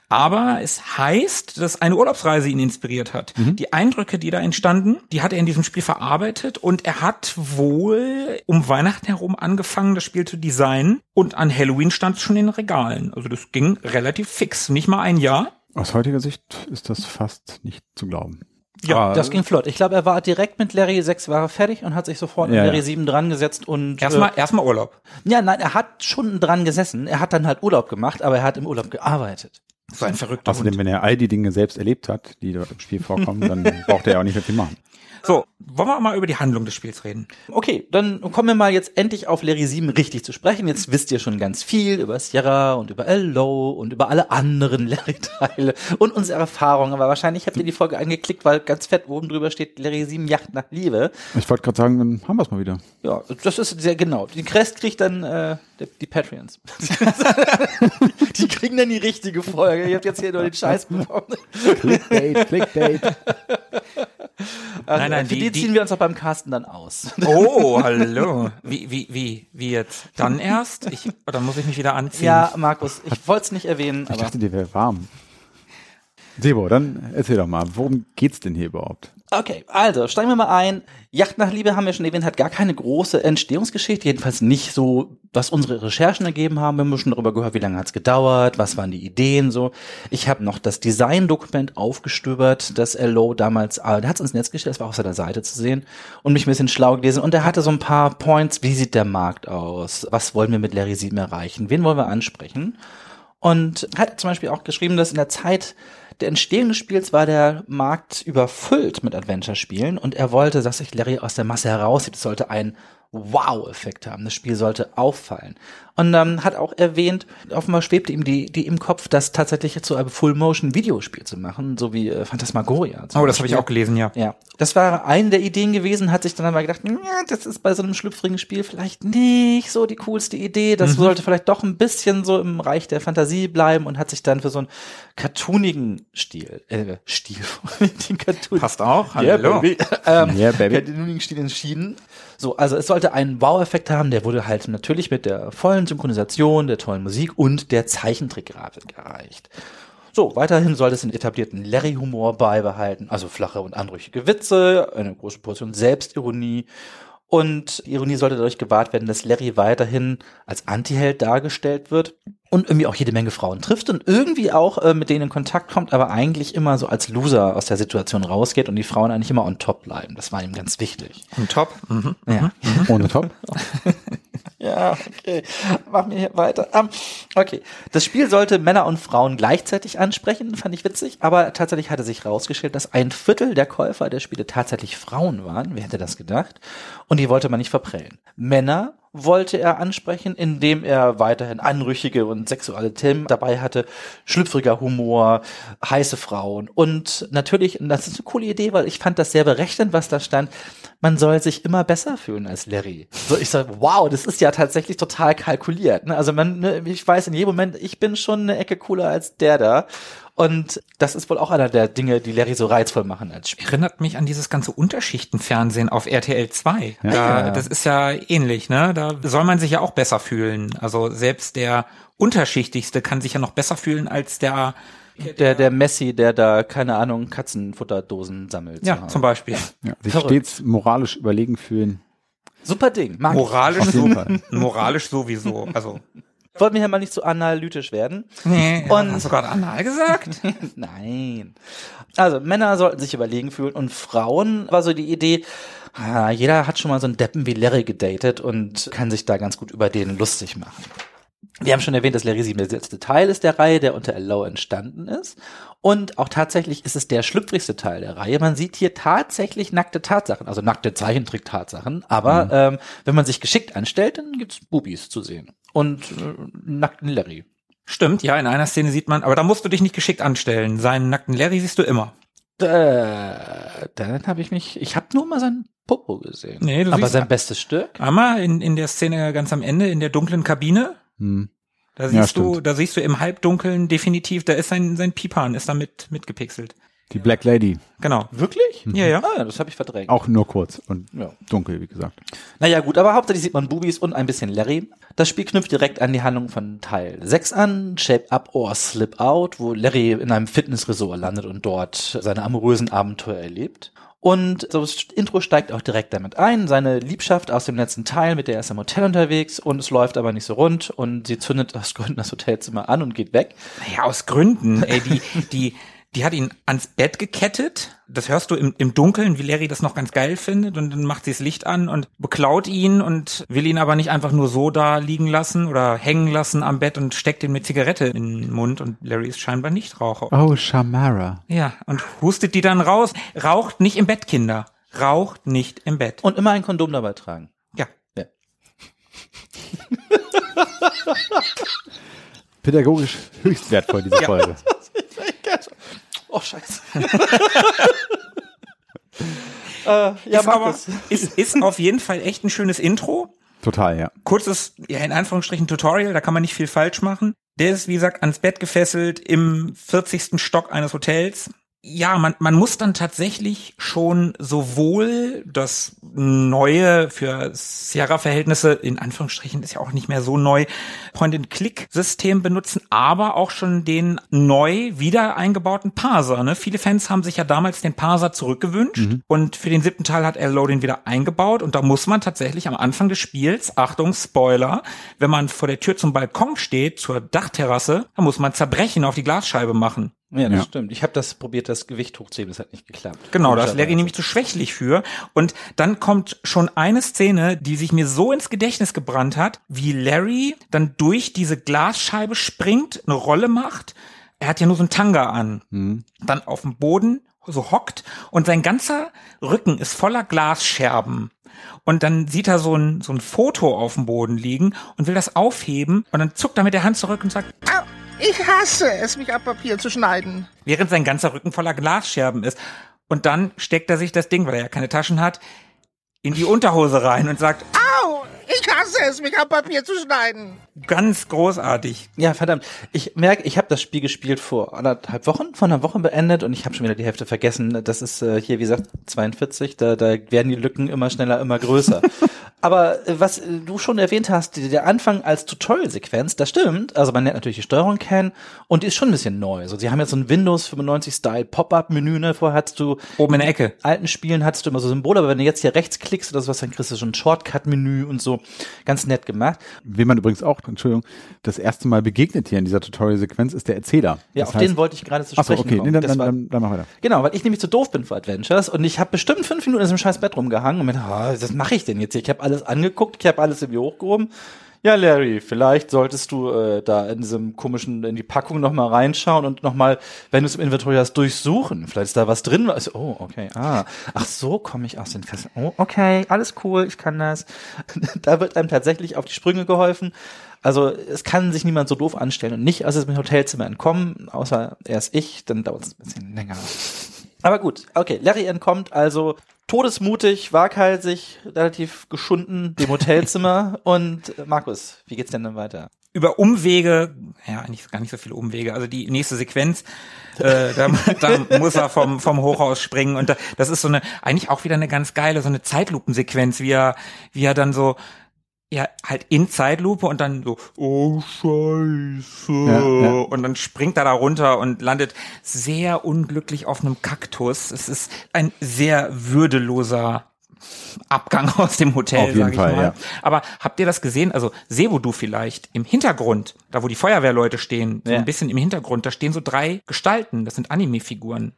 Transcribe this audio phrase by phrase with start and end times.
[0.08, 3.34] Aber es heißt, dass eine Urlaubsreise ihn inspiriert hat.
[3.36, 7.34] Die Eindrücke, die da entstanden, die hat er in diesem Spiel verarbeitet und er hat
[7.36, 12.36] wohl um Weihnachten herum angefangen, das Spiel zu designen und an Halloween stand es schon
[12.36, 13.12] in den Regalen.
[13.14, 15.52] Also das ging relativ fix, nicht mal ein Jahr.
[15.74, 18.40] Aus heutiger Sicht ist das fast nicht zu glauben.
[18.86, 19.66] Ja, Das ging flott.
[19.66, 22.48] Ich glaube, er war direkt mit Larry 6 war er fertig und hat sich sofort
[22.50, 22.82] Ja, mit Larry ja.
[22.82, 25.00] 7 dran gesetzt und Erstmal, erstmal Urlaub.
[25.26, 27.06] äh, ja, nein, er hat schon dran gesessen.
[27.06, 29.60] Er hat dann halt Urlaub gemacht, aber er hat im Urlaub gearbeitet.
[29.92, 30.78] So ein verrückter Außerdem, Hund.
[30.80, 34.06] wenn er all die Dinge selbst erlebt hat, die dort im Spiel vorkommen, dann braucht
[34.08, 34.76] er ja auch nicht mehr viel machen.
[35.26, 37.26] So, wollen wir mal über die Handlung des Spiels reden?
[37.48, 40.68] Okay, dann kommen wir mal jetzt endlich auf Larry 7 richtig zu sprechen.
[40.68, 44.86] Jetzt wisst ihr schon ganz viel über Sierra und über Hello und über alle anderen
[44.86, 46.92] Larry-Teile und unsere Erfahrungen.
[46.92, 50.28] Aber wahrscheinlich habt ihr die Folge angeklickt, weil ganz fett oben drüber steht Larry 7
[50.28, 51.10] Jacht nach Liebe.
[51.36, 52.78] Ich wollte gerade sagen, dann haben wir es mal wieder.
[53.02, 54.28] Ja, das ist sehr genau.
[54.32, 56.60] Die Crest kriegt dann äh, die, die Patreons.
[58.36, 59.88] die kriegen dann die richtige Folge.
[59.88, 61.34] Ihr habt jetzt hier nur den Scheiß bekommen.
[61.80, 63.00] Clickbait, Clickbait.
[64.84, 67.08] Also, Nein, nein, für die- die, die- ziehen wir uns auch beim Casten dann aus.
[67.26, 68.50] Oh, hallo.
[68.62, 70.08] Wie, wie, wie, wie jetzt?
[70.16, 70.90] Dann erst?
[70.92, 72.26] Ich, dann muss ich mich wieder anziehen.
[72.26, 75.08] Ja, Markus, ich wollte es nicht erwähnen, Ich aber dachte, dir wäre warm.
[76.38, 79.12] Sebo, dann erzähl doch mal, worum geht's denn hier überhaupt?
[79.32, 80.82] Okay, also steigen wir mal ein.
[81.10, 85.18] Yacht nach Liebe haben wir schon erwähnt, hat gar keine große Entstehungsgeschichte, jedenfalls nicht so,
[85.32, 86.76] was unsere Recherchen ergeben haben.
[86.76, 89.72] Wir haben schon darüber gehört, wie lange hat's gedauert, was waren die Ideen so.
[90.10, 94.76] Ich habe noch das Designdokument aufgestöbert, das LO damals, äh, der hat's ins Netz gestellt,
[94.76, 95.84] das war auf seiner Seite zu sehen
[96.22, 98.94] und mich ein bisschen schlau gelesen und er hatte so ein paar Points, wie sieht
[98.94, 102.78] der Markt aus, was wollen wir mit Larry 7 erreichen, wen wollen wir ansprechen
[103.40, 105.74] und hat zum Beispiel auch geschrieben, dass in der Zeit
[106.20, 110.94] der Entstehung des Spiels war der Markt überfüllt mit Adventure-Spielen und er wollte, dass sich
[110.94, 112.14] Larry aus der Masse herauszieht.
[112.14, 112.76] Es sollte einen
[113.16, 114.24] Wow-Effekt haben.
[114.24, 115.56] Das Spiel sollte auffallen.
[115.98, 119.96] Und ähm, hat auch erwähnt, offenbar schwebte ihm die, die im Kopf, das tatsächlich zu
[119.96, 123.08] einem Full-Motion-Videospiel zu machen, so wie äh, Phantasmagoria.
[123.14, 124.12] Oh, das habe ich auch gelesen, ja.
[124.14, 126.94] Ja, das war eine der Ideen gewesen, hat sich dann aber gedacht, ja,
[127.28, 130.76] das ist bei so einem schlüpfrigen Spiel vielleicht nicht so die coolste Idee.
[130.76, 134.22] Das sollte vielleicht doch ein bisschen so im Reich der Fantasie bleiben und hat sich
[134.22, 134.68] dann für so einen
[135.16, 137.38] cartoonigen Stil, äh, Stil,
[138.08, 138.60] den Cartoon.
[138.60, 139.14] Passt auch.
[139.14, 139.60] Yeah, Hallo.
[139.60, 139.78] baby.
[140.06, 140.74] ähm, Yeah, baby.
[140.74, 141.96] Cartoonigen Stil entschieden.
[142.38, 146.66] So, also es sollte einen Wow-Effekt haben, der wurde halt natürlich mit der vollen Synchronisation,
[146.66, 149.48] der tollen Musik und der Zeichentrickgrafik erreicht.
[150.12, 155.40] So, weiterhin soll es den etablierten Larry-Humor beibehalten, also flache und anrüchige Witze, eine große
[155.40, 156.64] Portion Selbstironie
[157.28, 162.14] und Ironie sollte dadurch gewahrt werden, dass Larry weiterhin als Antiheld dargestellt wird
[162.50, 165.72] und irgendwie auch jede Menge Frauen trifft und irgendwie auch äh, mit denen in Kontakt
[165.72, 169.30] kommt, aber eigentlich immer so als Loser aus der Situation rausgeht und die Frauen eigentlich
[169.30, 170.14] immer on top bleiben.
[170.14, 171.24] Das war ihm ganz wichtig.
[171.36, 171.72] Und top.
[171.88, 172.14] Mhm.
[172.28, 172.52] Ja.
[172.88, 173.30] Ohne Top.
[174.58, 175.42] Ja, okay.
[175.90, 176.68] Mach mir hier weiter.
[176.72, 176.88] Um,
[177.34, 177.60] okay.
[177.92, 182.24] Das Spiel sollte Männer und Frauen gleichzeitig ansprechen, fand ich witzig, aber tatsächlich hatte sich
[182.24, 185.72] herausgestellt, dass ein Viertel der Käufer der Spiele tatsächlich Frauen waren.
[185.74, 186.60] Wer hätte das gedacht?
[187.08, 188.18] Und die wollte man nicht verprellen.
[188.34, 188.94] Männer
[189.24, 193.86] wollte er ansprechen, indem er weiterhin anrüchige und sexuelle Themen dabei hatte,
[194.24, 195.42] schlüpfriger Humor,
[195.84, 199.44] heiße Frauen und natürlich, und das ist eine coole Idee, weil ich fand das sehr
[199.44, 200.50] berechnend, was da stand,
[201.00, 203.08] man soll sich immer besser fühlen als Larry.
[203.28, 206.06] So, ich sag, wow, das ist ja tatsächlich total kalkuliert.
[206.06, 206.16] Ne?
[206.16, 209.36] Also man, ne, ich weiß in jedem Moment, ich bin schon eine Ecke cooler als
[209.36, 209.86] der da.
[210.36, 213.66] Und das ist wohl auch einer der Dinge, die Larry so reizvoll machen als Spiel.
[213.66, 216.98] Erinnert mich an dieses ganze Unterschichtenfernsehen auf RTL 2.
[217.02, 217.50] Ja, da.
[217.50, 218.92] Das ist ja ähnlich, ne?
[218.92, 220.76] Da soll man sich ja auch besser fühlen.
[220.78, 221.86] Also selbst der
[222.18, 224.74] Unterschichtigste kann sich ja noch besser fühlen als der,
[225.38, 228.84] Der, der Messi, der da, keine Ahnung, Katzenfutterdosen sammelt.
[228.86, 229.56] ja, zum Beispiel.
[229.82, 230.30] Ja, sich Verrückt.
[230.30, 232.02] stets moralisch überlegen fühlen.
[232.62, 233.16] Super Ding.
[233.18, 233.38] Mag ich.
[233.38, 234.06] Moralisch, so,
[234.50, 235.66] moralisch sowieso.
[235.72, 236.00] Also,
[236.58, 238.24] Wollten wir hier mal nicht so analytisch werden.
[238.44, 240.40] nee, Und- hast du gerade anal gesagt?
[240.76, 241.54] Nein.
[242.16, 245.44] Also Männer sollten sich überlegen fühlen und Frauen war so die Idee,
[245.94, 249.36] ah, jeder hat schon mal so einen Deppen wie Larry gedatet und kann sich da
[249.36, 250.84] ganz gut über den lustig machen.
[251.60, 254.14] Wir haben schon erwähnt, dass Larry sieben der letzte Teil ist der Reihe, der unter
[254.14, 255.38] Allow entstanden ist.
[255.80, 258.38] Und auch tatsächlich ist es der schlüpfrigste Teil der Reihe.
[258.40, 262.04] Man sieht hier tatsächlich nackte Tatsachen, also nackte Zeichentrick-Tatsachen.
[262.08, 265.52] Aber ähm, wenn man sich geschickt anstellt, dann gibt's Bubis zu sehen.
[265.76, 267.44] Und äh, nackten Larry.
[267.84, 270.78] Stimmt, ja, in einer Szene sieht man, aber da musst du dich nicht geschickt anstellen.
[270.78, 272.14] Seinen nackten Larry siehst du immer.
[272.58, 276.58] Äh, dann habe ich mich, ich habe nur mal sein Popo gesehen.
[276.62, 278.00] Nee, du Aber sein bestes Stück?
[278.00, 280.96] Einmal in, in der Szene ganz am Ende, in der dunklen Kabine.
[281.18, 281.50] Hm.
[281.94, 282.66] Da Ja, siehst du, stimmt.
[282.66, 286.74] da siehst du im Halbdunkeln definitiv, da ist sein, sein Pipan, ist da mit, mitgepixelt.
[287.12, 287.78] Die Black Lady.
[288.00, 288.28] Genau.
[288.32, 288.84] Wirklich?
[288.92, 289.18] Ja, ja.
[289.20, 290.08] Ah, ja, das habe ich verdrängt.
[290.08, 291.30] Auch nur kurz und Ja.
[291.48, 292.18] dunkel, wie gesagt.
[292.58, 294.90] Naja gut, aber hauptsächlich sieht man Bubis und ein bisschen Larry.
[295.14, 299.20] Das Spiel knüpft direkt an die Handlung von Teil 6 an, Shape Up or Slip
[299.20, 303.92] Out, wo Larry in einem Fitnessresort landet und dort seine amorösen Abenteuer erlebt.
[304.18, 308.34] Und so das Intro steigt auch direkt damit ein, seine Liebschaft aus dem letzten Teil,
[308.34, 311.28] mit der er ist im Hotel unterwegs und es läuft aber nicht so rund und
[311.28, 313.54] sie zündet aus Gründen das Hotelzimmer an und geht weg.
[313.86, 314.82] Naja, aus Gründen.
[314.82, 315.20] Ey, die,
[315.52, 315.74] die,
[316.16, 318.00] die hat ihn ans Bett gekettet.
[318.08, 320.78] Das hörst du im, im Dunkeln, wie Larry das noch ganz geil findet.
[320.78, 324.10] Und dann macht sie das Licht an und beklaut ihn und will ihn aber nicht
[324.10, 327.66] einfach nur so da liegen lassen oder hängen lassen am Bett und steckt ihn mit
[327.66, 328.80] Zigarette in den Mund.
[328.80, 330.28] Und Larry ist scheinbar nicht Raucher.
[330.32, 331.44] Oh, Shamara.
[331.48, 333.12] Ja, und hustet die dann raus.
[333.42, 334.64] Raucht nicht im Bett, Kinder.
[334.98, 336.24] Raucht nicht im Bett.
[336.24, 337.50] Und immer ein Kondom dabei tragen.
[337.76, 337.86] ja.
[338.16, 338.24] Ja.
[342.62, 344.56] Pädagogisch höchst wertvoll, diese Folge.
[346.28, 346.80] Oh, scheiße.
[349.84, 350.74] äh, ja, ist, aber,
[351.08, 353.34] ist, ist auf jeden Fall echt ein schönes Intro.
[353.62, 354.12] Total, ja.
[354.24, 357.34] kurzes, ja, in Anführungsstrichen Tutorial, da kann man nicht viel falsch machen.
[357.58, 360.40] Der ist, wie gesagt, ans Bett gefesselt im 40.
[360.40, 361.50] Stock eines Hotels.
[361.88, 369.74] Ja, man, man muss dann tatsächlich schon sowohl das neue für Sierra-Verhältnisse, in Anführungsstrichen ist
[369.74, 370.64] ja auch nicht mehr so neu,
[371.12, 376.42] Point-and-Click-System benutzen, aber auch schon den neu wieder eingebauten Parser.
[376.42, 376.56] Ne?
[376.56, 380.36] Viele Fans haben sich ja damals den Parser zurückgewünscht und für den siebten Teil hat
[380.36, 380.66] L.O.
[380.66, 384.82] den wieder eingebaut und da muss man tatsächlich am Anfang des Spiels, Achtung, Spoiler,
[385.20, 389.14] wenn man vor der Tür zum Balkon steht, zur Dachterrasse, da muss man Zerbrechen auf
[389.14, 390.15] die Glasscheibe machen.
[390.30, 390.64] Ja, das Ja.
[390.64, 390.90] stimmt.
[390.92, 393.18] Ich habe das probiert, das Gewicht hochzuheben, das hat nicht geklappt.
[393.30, 393.76] Genau, da ist.
[393.76, 395.02] Larry nämlich zu schwächlich für.
[395.34, 399.92] Und dann kommt schon eine Szene, die sich mir so ins Gedächtnis gebrannt hat, wie
[399.92, 403.94] Larry dann durch diese Glasscheibe springt, eine Rolle macht.
[404.40, 405.62] Er hat ja nur so einen Tanga an.
[406.20, 408.02] Dann auf dem Boden so hockt
[408.32, 411.30] und sein ganzer Rücken ist voller Glasscherben.
[411.84, 415.14] Und dann sieht er so ein, so ein Foto auf dem Boden liegen und will
[415.14, 417.82] das aufheben und dann zuckt er mit der Hand zurück und sagt, Au,
[418.18, 420.48] ich hasse es, mich ab Papier zu schneiden.
[420.64, 422.58] während sein ganzer Rücken voller Glasscherben ist.
[423.08, 425.38] Und dann steckt er sich das Ding, weil er ja keine Taschen hat,
[426.22, 427.64] in die Unterhose rein und sagt,
[428.02, 430.56] Au, Ich hasse es, mich am Papier zu schneiden.
[430.86, 432.08] Ganz großartig.
[432.16, 432.64] Ja, verdammt.
[432.92, 436.52] Ich merke, ich habe das Spiel gespielt vor anderthalb Wochen, vor einer Woche beendet und
[436.52, 437.84] ich habe schon wieder die Hälfte vergessen.
[437.84, 439.76] Das ist äh, hier, wie gesagt, 42.
[439.76, 442.02] Da, da werden die Lücken immer schneller, immer größer.
[442.66, 446.96] Aber äh, was äh, du schon erwähnt hast, der Anfang als Tutorial-Sequenz, das stimmt.
[446.96, 448.32] Also man lernt natürlich die Steuerung kennen
[448.66, 449.60] und die ist schon ein bisschen neu.
[449.60, 452.18] Also sie haben jetzt so ein Windows 95-Style Pop-Up-Menü.
[452.18, 452.34] Ne?
[452.34, 453.74] Vorher hattest du Oben in der Ecke.
[453.82, 456.40] alten Spielen hattest du immer so Symbole, aber wenn du jetzt hier rechts klickst oder
[456.42, 458.40] sowas, dann kriegst du schon ein Shortcut-Menü und so.
[458.84, 459.60] Ganz nett gemacht.
[459.84, 461.04] Wem man übrigens auch, Entschuldigung,
[461.44, 464.18] das erste Mal begegnet hier in dieser Tutorial-Sequenz ist der Erzähler.
[464.34, 465.92] Ja, das auf den wollte ich gerade zu Achso, sprechen okay, kommen.
[465.92, 466.86] nee, dann, Das dann, war- dann, dann mach weiter.
[467.00, 469.82] Genau, weil ich nämlich zu doof bin für Adventures und ich habe bestimmt fünf Minuten
[469.82, 472.22] in diesem scheiß Bett rumgehangen und mir ah, was mache ich denn jetzt hier?
[472.22, 474.30] Ich habe alles angeguckt, ich habe alles irgendwie hochgehoben.
[474.86, 479.44] Ja, Larry, vielleicht solltest du äh, da in diesem komischen, in die Packung nochmal reinschauen
[479.44, 479.98] und nochmal,
[480.30, 481.88] wenn du es im Inventory hast, durchsuchen.
[481.88, 482.70] Vielleicht ist da was drin.
[482.70, 483.48] Also, oh, okay.
[483.54, 483.84] Ah,
[484.14, 485.50] ach so komme ich aus den Fesseln.
[485.56, 487.46] Oh, okay, alles cool, ich kann das.
[488.22, 490.12] da wird einem tatsächlich auf die Sprünge geholfen.
[490.62, 494.76] Also es kann sich niemand so doof anstellen und nicht aus dem Hotelzimmer entkommen, außer
[494.86, 496.56] erst ich, dann dauert es ein bisschen länger.
[497.42, 499.36] Aber gut, okay, Larry entkommt also
[499.66, 503.80] todesmutig, waghalsig, relativ geschunden dem Hotelzimmer.
[503.84, 505.90] und äh, Markus, wie geht's denn dann weiter?
[506.16, 507.14] über Umwege,
[507.46, 509.84] ja, eigentlich gar nicht so viele Umwege, also die nächste Sequenz,
[510.38, 510.88] äh, da,
[511.20, 514.64] da muss er vom, vom Hochhaus springen und da, das ist so eine, eigentlich auch
[514.64, 516.96] wieder eine ganz geile, so eine Zeitlupensequenz, wie er,
[517.32, 517.96] wie er dann so,
[518.72, 523.20] ja, halt in Zeitlupe und dann so, oh Scheiße, Ja, ja.
[523.22, 527.70] und dann springt er da runter und landet sehr unglücklich auf einem Kaktus.
[527.70, 530.24] Es ist ein sehr würdeloser
[531.08, 532.82] Abgang aus dem Hotel, Auf jeden sag ich Fall, mal.
[532.82, 532.94] ja.
[533.22, 534.32] Aber habt ihr das gesehen?
[534.32, 538.56] Also Sebo du vielleicht im Hintergrund, da wo die Feuerwehrleute stehen, so ein bisschen im
[538.56, 540.44] Hintergrund, da stehen so drei Gestalten.
[540.44, 541.52] Das sind Anime-Figuren.